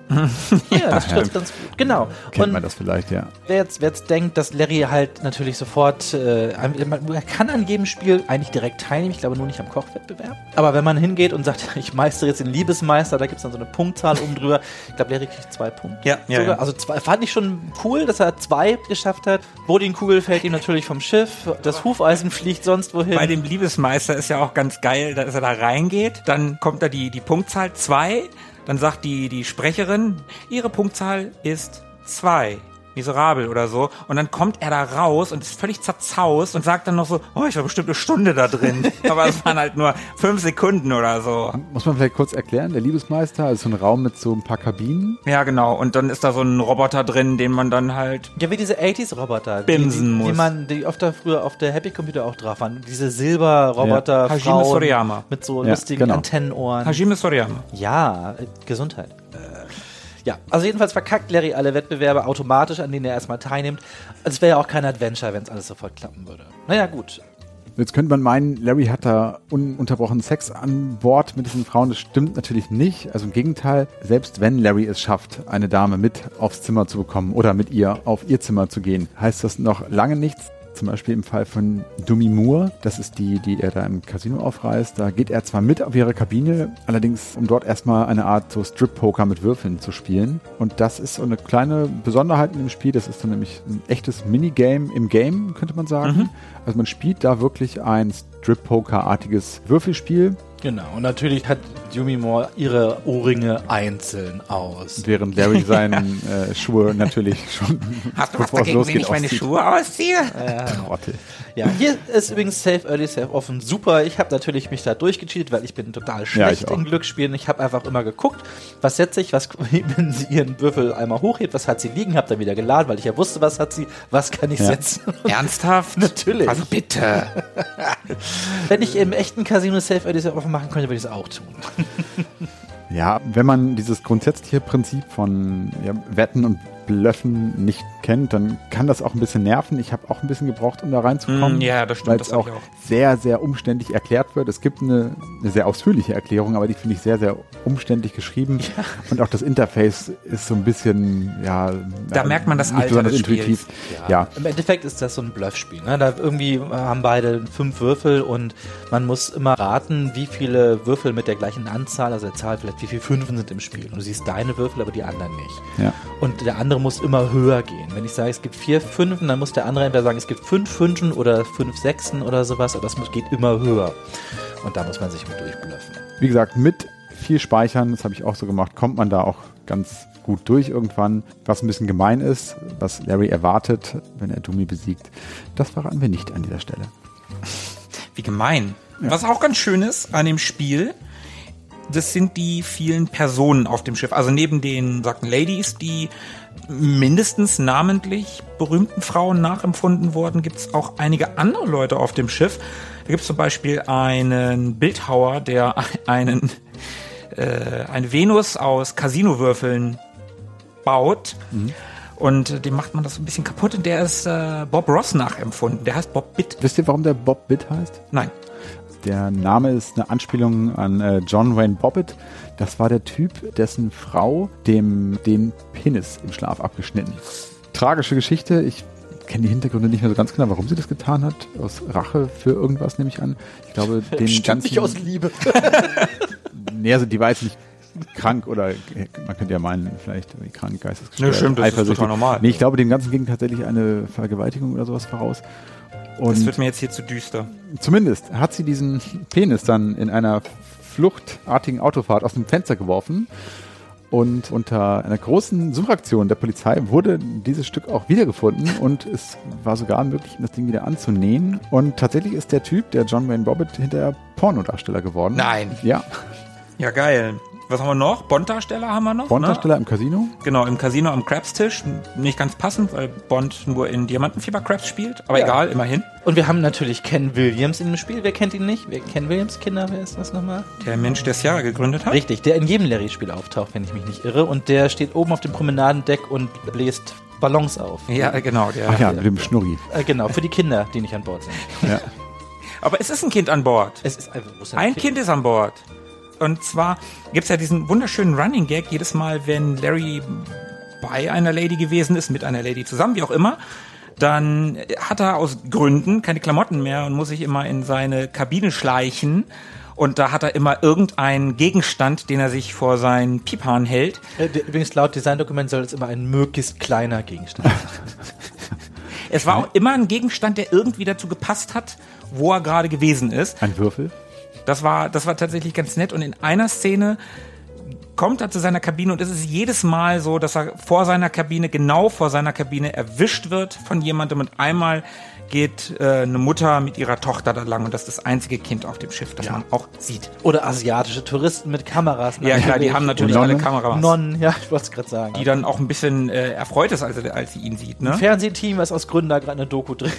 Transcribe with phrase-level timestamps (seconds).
[0.69, 1.77] Ja, das trifft ganz gut.
[1.77, 2.07] Genau.
[2.31, 3.27] Kennt und man das vielleicht, ja.
[3.47, 6.53] wer jetzt, wer jetzt denkt, dass Larry halt natürlich sofort, äh,
[6.85, 10.35] man, man kann an jedem Spiel eigentlich direkt teilnehmen, ich glaube nur nicht am Kochwettbewerb.
[10.55, 13.51] Aber wenn man hingeht und sagt, ich meistere jetzt den Liebesmeister, da gibt es dann
[13.51, 14.61] so eine Punktzahl oben drüber.
[14.89, 16.07] Ich glaube, Larry kriegt zwei Punkte.
[16.07, 16.53] Ja, ja, ja.
[16.55, 19.41] Also zwei, fand ich schon cool, dass er zwei geschafft hat.
[19.67, 23.15] Bodin-Kugel fällt ihm natürlich vom Schiff, das Hufeisen fliegt sonst wohin.
[23.15, 26.89] Bei dem Liebesmeister ist ja auch ganz geil, dass er da reingeht, dann kommt da
[26.89, 28.23] die, die Punktzahl 2,
[28.65, 30.17] dann sagt die, die Sprecherin,
[30.49, 32.59] ihre Punktzahl ist 2.
[32.95, 33.89] Miserabel oder so.
[34.07, 37.19] Und dann kommt er da raus und ist völlig zerzaust und sagt dann noch so,
[37.35, 38.91] oh, ich war bestimmt eine Stunde da drin.
[39.09, 41.53] Aber es waren halt nur fünf Sekunden oder so.
[41.73, 44.57] Muss man vielleicht kurz erklären, der Liebesmeister ist so ein Raum mit so ein paar
[44.57, 45.17] Kabinen.
[45.25, 45.73] Ja, genau.
[45.75, 48.79] Und dann ist da so ein Roboter drin, den man dann halt Ja, wie diese
[48.79, 49.63] 80s-Roboter.
[49.63, 50.37] Bimsen die, die, Die muss.
[50.37, 52.81] man, die oft da früher auf der Happy Computer auch drauf waren.
[52.87, 54.29] Diese Silber-Roboter, Ja.
[54.29, 55.23] Hajime Soriyama.
[55.29, 56.15] mit so Ja, lustigen genau.
[56.15, 56.85] Antennenohren.
[56.85, 57.63] Hajime Soriyama.
[57.73, 59.09] ja, äh, Gesundheit.
[60.25, 63.81] Ja, also jedenfalls verkackt Larry alle Wettbewerbe automatisch, an denen er erstmal teilnimmt.
[64.23, 66.45] Es wäre ja auch kein Adventure, wenn es alles sofort klappen würde.
[66.67, 67.21] Naja, gut.
[67.75, 71.89] Jetzt könnte man meinen, Larry hat da ununterbrochen Sex an Bord mit diesen Frauen.
[71.89, 73.11] Das stimmt natürlich nicht.
[73.13, 77.33] Also im Gegenteil, selbst wenn Larry es schafft, eine Dame mit aufs Zimmer zu bekommen
[77.33, 80.52] oder mit ihr auf ihr Zimmer zu gehen, heißt das noch lange nichts.
[80.73, 84.39] Zum Beispiel im Fall von Dumi Moore, das ist die, die er da im Casino
[84.39, 84.97] aufreißt.
[84.97, 88.63] Da geht er zwar mit auf ihre Kabine, allerdings um dort erstmal eine Art so
[88.63, 90.41] Strip-Poker mit Würfeln zu spielen.
[90.59, 92.91] Und das ist so eine kleine Besonderheit in dem Spiel.
[92.91, 96.29] Das ist dann nämlich ein echtes Minigame im Game, könnte man sagen.
[96.65, 100.85] Also man spielt da wirklich ein Strip-Poker-artiges Würfelspiel, Genau.
[100.95, 101.59] Und natürlich hat
[101.91, 105.03] Yumi Moore ihre Ohrringe einzeln aus.
[105.05, 107.79] während Larry seine äh, Schuhe natürlich schon
[108.15, 109.39] Hast du was dagegen, wenn losgeht, ich meine auszieht.
[109.39, 110.17] Schuhe ausziehe?
[110.87, 111.13] Trottel.
[111.55, 114.03] Ja, hier ist übrigens Safe Early, Safe Offen super.
[114.05, 116.77] Ich habe natürlich mich da durchgecheatet, weil ich bin total schlecht auch.
[116.77, 117.33] in Glücksspielen.
[117.35, 118.41] Ich habe einfach immer geguckt,
[118.81, 119.49] was setze ich, was,
[119.97, 122.97] wenn sie ihren Würfel einmal hochhebt, was hat sie liegen, habe dann wieder geladen, weil
[122.97, 124.67] ich ja wusste, was hat sie, was kann ich Ja.
[124.67, 125.03] setzen.
[125.27, 125.97] Ernsthaft?
[125.97, 126.47] Natürlich.
[126.49, 127.27] Also bitte.
[128.69, 131.27] Wenn ich im echten Casino Safe Early, Safe Offen machen könnte, würde ich es auch
[131.27, 131.47] tun.
[132.89, 138.87] Ja, wenn man dieses grundsätzliche Prinzip von ja, Wetten und Blöffen nicht kennt, dann kann
[138.87, 139.79] das auch ein bisschen nerven.
[139.79, 141.59] Ich habe auch ein bisschen gebraucht, um da reinzukommen.
[141.59, 142.61] Mm, ja, das stimmt, Weil das es auch, auch.
[142.85, 144.49] sehr, sehr umständlich erklärt wird.
[144.49, 148.59] Es gibt eine, eine sehr ausführliche Erklärung, aber die finde ich sehr, sehr umständlich geschrieben.
[149.09, 151.71] Und auch das Interface ist so ein bisschen, ja.
[152.09, 153.61] Da ja, merkt man das nicht Alter besonders des intuitiv.
[153.61, 153.67] Spiels.
[154.07, 154.27] Ja.
[154.35, 155.81] Im Endeffekt ist das so ein Bluffspiel.
[155.81, 155.97] Ne?
[155.97, 158.53] Da irgendwie haben beide fünf Würfel und
[158.91, 162.81] man muss immer raten, wie viele Würfel mit der gleichen Anzahl, also der Zahl vielleicht,
[162.81, 163.85] wie viele Fünfen sind im Spiel.
[163.85, 165.61] Und du siehst deine Würfel, aber die anderen nicht.
[165.77, 165.93] Ja.
[166.19, 167.89] Und der andere muss immer höher gehen.
[167.93, 170.41] Wenn ich sage, es gibt vier Fünfen, dann muss der andere entweder sagen, es gibt
[170.41, 173.93] fünf Fünfen oder fünf Sechsen oder sowas, aber das geht immer höher.
[174.63, 175.95] Und da muss man sich mit durchbluffen.
[176.19, 179.37] Wie gesagt, mit viel Speichern, das habe ich auch so gemacht, kommt man da auch
[179.65, 181.23] ganz gut durch irgendwann.
[181.45, 185.11] Was ein bisschen gemein ist, was Larry erwartet, wenn er Dumi besiegt,
[185.55, 186.83] das verraten wir nicht an dieser Stelle.
[188.15, 188.75] Wie gemein.
[188.99, 190.93] Was auch ganz schön ist an dem Spiel,
[191.91, 194.13] das sind die vielen Personen auf dem Schiff.
[194.13, 196.09] Also neben den sagten Ladies, die
[196.67, 202.59] mindestens namentlich berühmten Frauen nachempfunden wurden, gibt es auch einige andere Leute auf dem Schiff.
[203.03, 205.75] Da gibt es zum Beispiel einen Bildhauer, der
[206.07, 206.51] einen
[207.35, 209.97] äh, eine Venus aus Casinowürfeln
[210.83, 211.35] baut.
[212.15, 215.13] Und dem macht man das so ein bisschen kaputt und der ist äh, Bob Ross
[215.13, 215.83] nachempfunden.
[215.83, 216.57] Der heißt Bob Bitt.
[216.61, 218.01] Wisst ihr, warum der Bob Bitt heißt?
[218.11, 218.31] Nein.
[219.05, 222.15] Der Name ist eine Anspielung an äh, John Wayne Bobbitt.
[222.57, 227.13] Das war der Typ, dessen Frau dem den Penis im Schlaf abgeschnitten.
[227.73, 228.61] Tragische Geschichte.
[228.61, 228.85] Ich
[229.27, 231.35] kenne die Hintergründe nicht mehr so ganz genau, warum sie das getan hat.
[231.61, 233.35] Aus Rache für irgendwas nehme ich an.
[233.67, 235.05] Ich glaube, den ganzen.
[235.05, 235.31] Liebe.
[236.75, 237.57] Nee, also die war jetzt nicht
[238.15, 238.71] krank oder
[239.25, 241.95] man könnte ja meinen, vielleicht krank, geistesgestört, Nee, stimmt, das ist eifersüchtig.
[241.95, 242.39] total normal.
[242.41, 245.41] Nee, ich glaube, dem Ganzen ging tatsächlich eine Vergewaltigung oder sowas voraus.
[246.19, 247.45] Das Und wird mir jetzt hier zu düster.
[247.79, 250.41] zumindest hat sie diesen Penis dann in einer
[250.93, 253.27] fluchtartigen Autofahrt aus dem Fenster geworfen.
[254.11, 259.75] Und unter einer großen Suchaktion der Polizei wurde dieses Stück auch wiedergefunden und es war
[259.75, 261.59] sogar möglich, das Ding wieder anzunähen.
[261.71, 265.33] Und tatsächlich ist der Typ, der John Wayne Bobbitt, hinterher Pornodarsteller geworden.
[265.35, 265.71] Nein.
[265.81, 266.03] Ja,
[266.77, 267.33] Ja, geil.
[267.73, 268.21] Was haben wir noch?
[268.25, 269.29] Bond-Darsteller haben wir noch.
[269.29, 270.17] Bond-Darsteller im Casino.
[270.19, 270.29] Ne?
[270.43, 271.83] Genau, im Casino am Crabstisch.
[272.15, 275.27] Nicht ganz passend, weil Bond nur in Diamantenfieber Crabs spielt.
[275.27, 275.45] Aber Ja.
[275.45, 276.03] egal, immerhin.
[276.23, 278.19] Und wir haben natürlich Ken Williams in dem Spiel.
[278.23, 278.85] Wer kennt ihn nicht?
[278.89, 279.87] Wer Ken Williams Kinder?
[279.89, 280.63] Wer ist das nochmal?
[280.85, 282.13] Der Mensch, der das Jahr gegründet hat.
[282.13, 284.45] Richtig, der in jedem Larry-Spiel auftaucht, wenn ich mich nicht irre.
[284.45, 288.01] Und der steht oben auf dem Promenadendeck und bläst Ballons auf.
[288.07, 288.69] Ja, genau.
[288.71, 289.79] Der, Ach ja, mit dem Schnurri.
[289.95, 291.89] Äh, genau, für die Kinder, die nicht an Bord sind.
[291.91, 291.99] Ja.
[292.81, 293.93] Aber es ist ein Kind an Bord.
[294.03, 294.29] Es ist
[294.61, 295.73] ist Ein Kind ist an Bord.
[296.43, 296.97] Und zwar
[297.33, 300.21] gibt's ja diesen wunderschönen Running Gag jedes Mal, wenn Larry
[301.01, 303.57] bei einer Lady gewesen ist, mit einer Lady zusammen, wie auch immer,
[304.19, 308.71] dann hat er aus Gründen keine Klamotten mehr und muss sich immer in seine Kabine
[308.71, 309.45] schleichen.
[309.95, 314.19] Und da hat er immer irgendeinen Gegenstand, den er sich vor seinen Piephahn hält.
[314.39, 317.77] Äh, Übrigens, laut Designdokument soll es immer ein möglichst kleiner Gegenstand sein.
[319.29, 321.97] Es war auch immer ein Gegenstand, der irgendwie dazu gepasst hat,
[322.31, 323.63] wo er gerade gewesen ist.
[323.63, 324.11] Ein Würfel.
[324.65, 326.13] Das war, das war tatsächlich ganz nett.
[326.13, 327.17] Und in einer Szene
[328.15, 331.29] kommt er zu seiner Kabine und es ist jedes Mal so, dass er vor seiner
[331.29, 335.03] Kabine, genau vor seiner Kabine erwischt wird von jemandem und einmal
[335.49, 338.85] geht äh, eine Mutter mit ihrer Tochter da lang und das ist das einzige Kind
[338.85, 340.31] auf dem Schiff, das man auch sieht.
[340.41, 342.39] Oder asiatische Touristen mit Kameras.
[342.41, 343.63] Ja klar, die haben natürlich alle Nonnen?
[343.63, 344.01] Kameras.
[344.01, 345.33] Nonnen, ja, ich wollte es gerade sagen.
[345.33, 348.01] Die dann auch ein bisschen äh, erfreut ist, als, als sie ihn sieht.
[348.01, 348.13] Ne?
[348.13, 350.11] Fernsehteam ist aus Gründen da gerade eine Doku drin.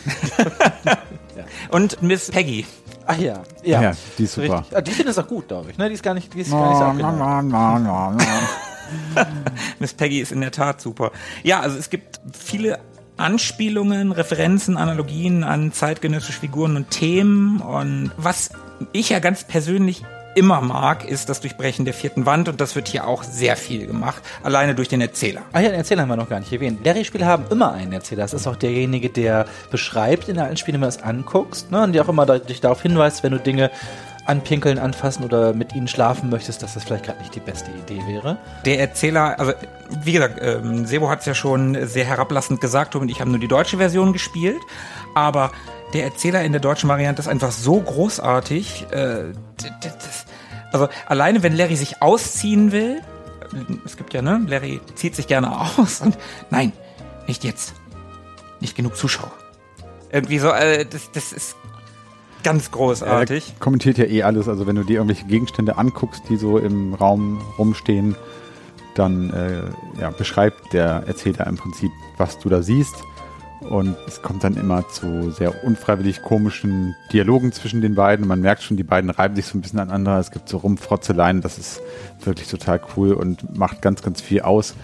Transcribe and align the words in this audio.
Und 1.70 2.00
Miss 2.00 2.30
Peggy. 2.30 2.64
Ach 3.06 3.18
ja, 3.18 3.42
ja. 3.62 3.82
Ja, 3.82 3.92
die 4.18 4.24
ist 4.24 4.34
super. 4.34 4.58
Richtig. 4.60 4.76
Ah, 4.76 4.80
die 4.80 4.90
findet 4.92 5.16
es 5.16 5.22
auch 5.22 5.28
gut, 5.28 5.48
glaube 5.48 5.70
ich. 5.70 5.78
Ne? 5.78 5.88
Die 5.88 5.94
ist 5.94 6.02
gar 6.02 6.14
nicht, 6.14 6.32
die 6.32 6.40
ist 6.40 6.50
gar 6.50 6.68
nicht 6.68 6.78
so 6.78 6.84
abgeneigt. 6.84 7.18
Miss 9.78 9.92
Peggy 9.94 10.20
ist 10.20 10.32
in 10.32 10.40
der 10.40 10.52
Tat 10.52 10.80
super. 10.80 11.10
Ja, 11.42 11.60
also 11.60 11.76
es 11.78 11.90
gibt 11.90 12.20
viele 12.32 12.78
Anspielungen, 13.16 14.12
Referenzen, 14.12 14.76
Analogien 14.76 15.44
an 15.44 15.72
zeitgenössische 15.72 16.40
Figuren 16.40 16.76
und 16.76 16.90
Themen. 16.90 17.60
Und 17.60 18.10
was 18.16 18.50
ich 18.92 19.10
ja 19.10 19.18
ganz 19.20 19.44
persönlich 19.44 20.04
immer 20.34 20.60
mag, 20.60 21.08
ist 21.08 21.28
das 21.28 21.40
Durchbrechen 21.40 21.84
der 21.84 21.94
vierten 21.94 22.26
Wand. 22.26 22.48
Und 22.48 22.60
das 22.60 22.74
wird 22.74 22.88
hier 22.88 23.06
auch 23.06 23.22
sehr 23.22 23.56
viel 23.56 23.86
gemacht, 23.86 24.22
alleine 24.42 24.74
durch 24.74 24.88
den 24.88 25.00
Erzähler. 25.00 25.42
Ah 25.52 25.60
ja, 25.60 25.68
den 25.68 25.78
Erzähler 25.78 26.02
haben 26.02 26.08
wir 26.08 26.16
noch 26.16 26.28
gar 26.28 26.40
nicht 26.40 26.52
erwähnt. 26.52 26.84
Larry-Spiele 26.84 27.26
haben 27.26 27.44
immer 27.50 27.72
einen 27.72 27.92
Erzähler. 27.92 28.22
Das 28.22 28.34
ist 28.34 28.46
auch 28.46 28.56
derjenige, 28.56 29.10
der 29.10 29.46
beschreibt 29.70 30.28
in 30.28 30.38
allen 30.38 30.56
Spielen, 30.56 30.74
wenn 30.76 30.88
du 30.88 30.96
das 30.96 31.02
anguckst, 31.02 31.70
ne? 31.70 31.82
und 31.82 31.92
der 31.92 32.04
auch 32.04 32.08
immer 32.08 32.26
da, 32.26 32.38
dich 32.38 32.60
darauf 32.60 32.82
hinweist, 32.82 33.22
wenn 33.22 33.32
du 33.32 33.38
Dinge 33.38 33.70
anpinkeln, 34.26 34.78
anfassen 34.78 35.24
oder 35.24 35.52
mit 35.52 35.74
ihnen 35.74 35.88
schlafen 35.88 36.30
möchtest, 36.30 36.62
dass 36.62 36.74
das 36.74 36.84
vielleicht 36.84 37.04
gerade 37.04 37.18
nicht 37.18 37.34
die 37.34 37.40
beste 37.40 37.70
Idee 37.70 38.00
wäre. 38.06 38.38
Der 38.64 38.80
Erzähler, 38.80 39.38
also 39.38 39.52
wie 40.02 40.12
gesagt, 40.12 40.40
ähm, 40.40 40.86
Sebo 40.86 41.10
hat 41.10 41.20
es 41.20 41.26
ja 41.26 41.34
schon 41.34 41.86
sehr 41.86 42.04
herablassend 42.04 42.60
gesagt 42.60 42.96
und 42.96 43.10
ich 43.10 43.20
habe 43.20 43.30
nur 43.30 43.38
die 43.38 43.48
deutsche 43.48 43.76
Version 43.76 44.12
gespielt, 44.12 44.60
aber 45.14 45.50
der 45.94 46.04
Erzähler 46.04 46.42
in 46.42 46.52
der 46.52 46.60
deutschen 46.60 46.88
Variante 46.88 47.22
ist 47.22 47.28
einfach 47.28 47.52
so 47.52 47.80
großartig. 47.80 48.86
Äh, 48.90 49.32
also 50.72 50.88
alleine 51.06 51.42
wenn 51.42 51.56
Larry 51.56 51.76
sich 51.76 52.02
ausziehen 52.02 52.72
will, 52.72 53.00
es 53.84 53.96
gibt 53.96 54.12
ja, 54.12 54.20
ne, 54.20 54.44
Larry 54.46 54.80
zieht 54.96 55.14
sich 55.14 55.28
gerne 55.28 55.60
aus 55.60 56.00
und 56.00 56.18
nein, 56.50 56.72
nicht 57.26 57.44
jetzt. 57.44 57.74
Nicht 58.60 58.76
genug 58.76 58.96
Zuschauer. 58.96 59.32
Irgendwie 60.10 60.38
so, 60.38 60.50
äh, 60.50 60.84
das, 60.84 61.10
das 61.12 61.32
ist 61.32 61.56
ganz 62.42 62.70
großartig. 62.70 63.54
Er 63.56 63.60
kommentiert 63.60 63.98
ja 63.98 64.04
eh 64.04 64.22
alles. 64.22 64.48
Also 64.48 64.66
wenn 64.66 64.76
du 64.76 64.84
dir 64.84 64.96
irgendwelche 64.96 65.26
Gegenstände 65.26 65.76
anguckst, 65.76 66.22
die 66.28 66.36
so 66.36 66.58
im 66.58 66.94
Raum 66.94 67.40
rumstehen, 67.58 68.16
dann 68.94 69.30
äh, 69.30 70.00
ja, 70.00 70.10
beschreibt 70.10 70.72
der 70.72 71.04
Erzähler 71.06 71.46
im 71.46 71.56
Prinzip, 71.56 71.90
was 72.16 72.38
du 72.38 72.48
da 72.48 72.62
siehst. 72.62 72.94
Und 73.60 73.96
es 74.06 74.20
kommt 74.20 74.44
dann 74.44 74.56
immer 74.56 74.86
zu 74.88 75.30
sehr 75.30 75.64
unfreiwillig 75.64 76.22
komischen 76.22 76.94
Dialogen 77.12 77.50
zwischen 77.52 77.80
den 77.80 77.94
beiden. 77.94 78.28
Man 78.28 78.40
merkt 78.40 78.62
schon, 78.62 78.76
die 78.76 78.84
beiden 78.84 79.08
reiben 79.10 79.36
sich 79.36 79.46
so 79.46 79.56
ein 79.56 79.62
bisschen 79.62 79.78
aneinander. 79.78 80.18
Es 80.18 80.30
gibt 80.30 80.48
so 80.48 80.58
Rumfrotzeleien. 80.58 81.40
Das 81.40 81.58
ist 81.58 81.80
wirklich 82.22 82.48
total 82.48 82.80
cool 82.96 83.14
und 83.14 83.56
macht 83.56 83.80
ganz, 83.80 84.02
ganz 84.02 84.20
viel 84.20 84.42
aus. 84.42 84.74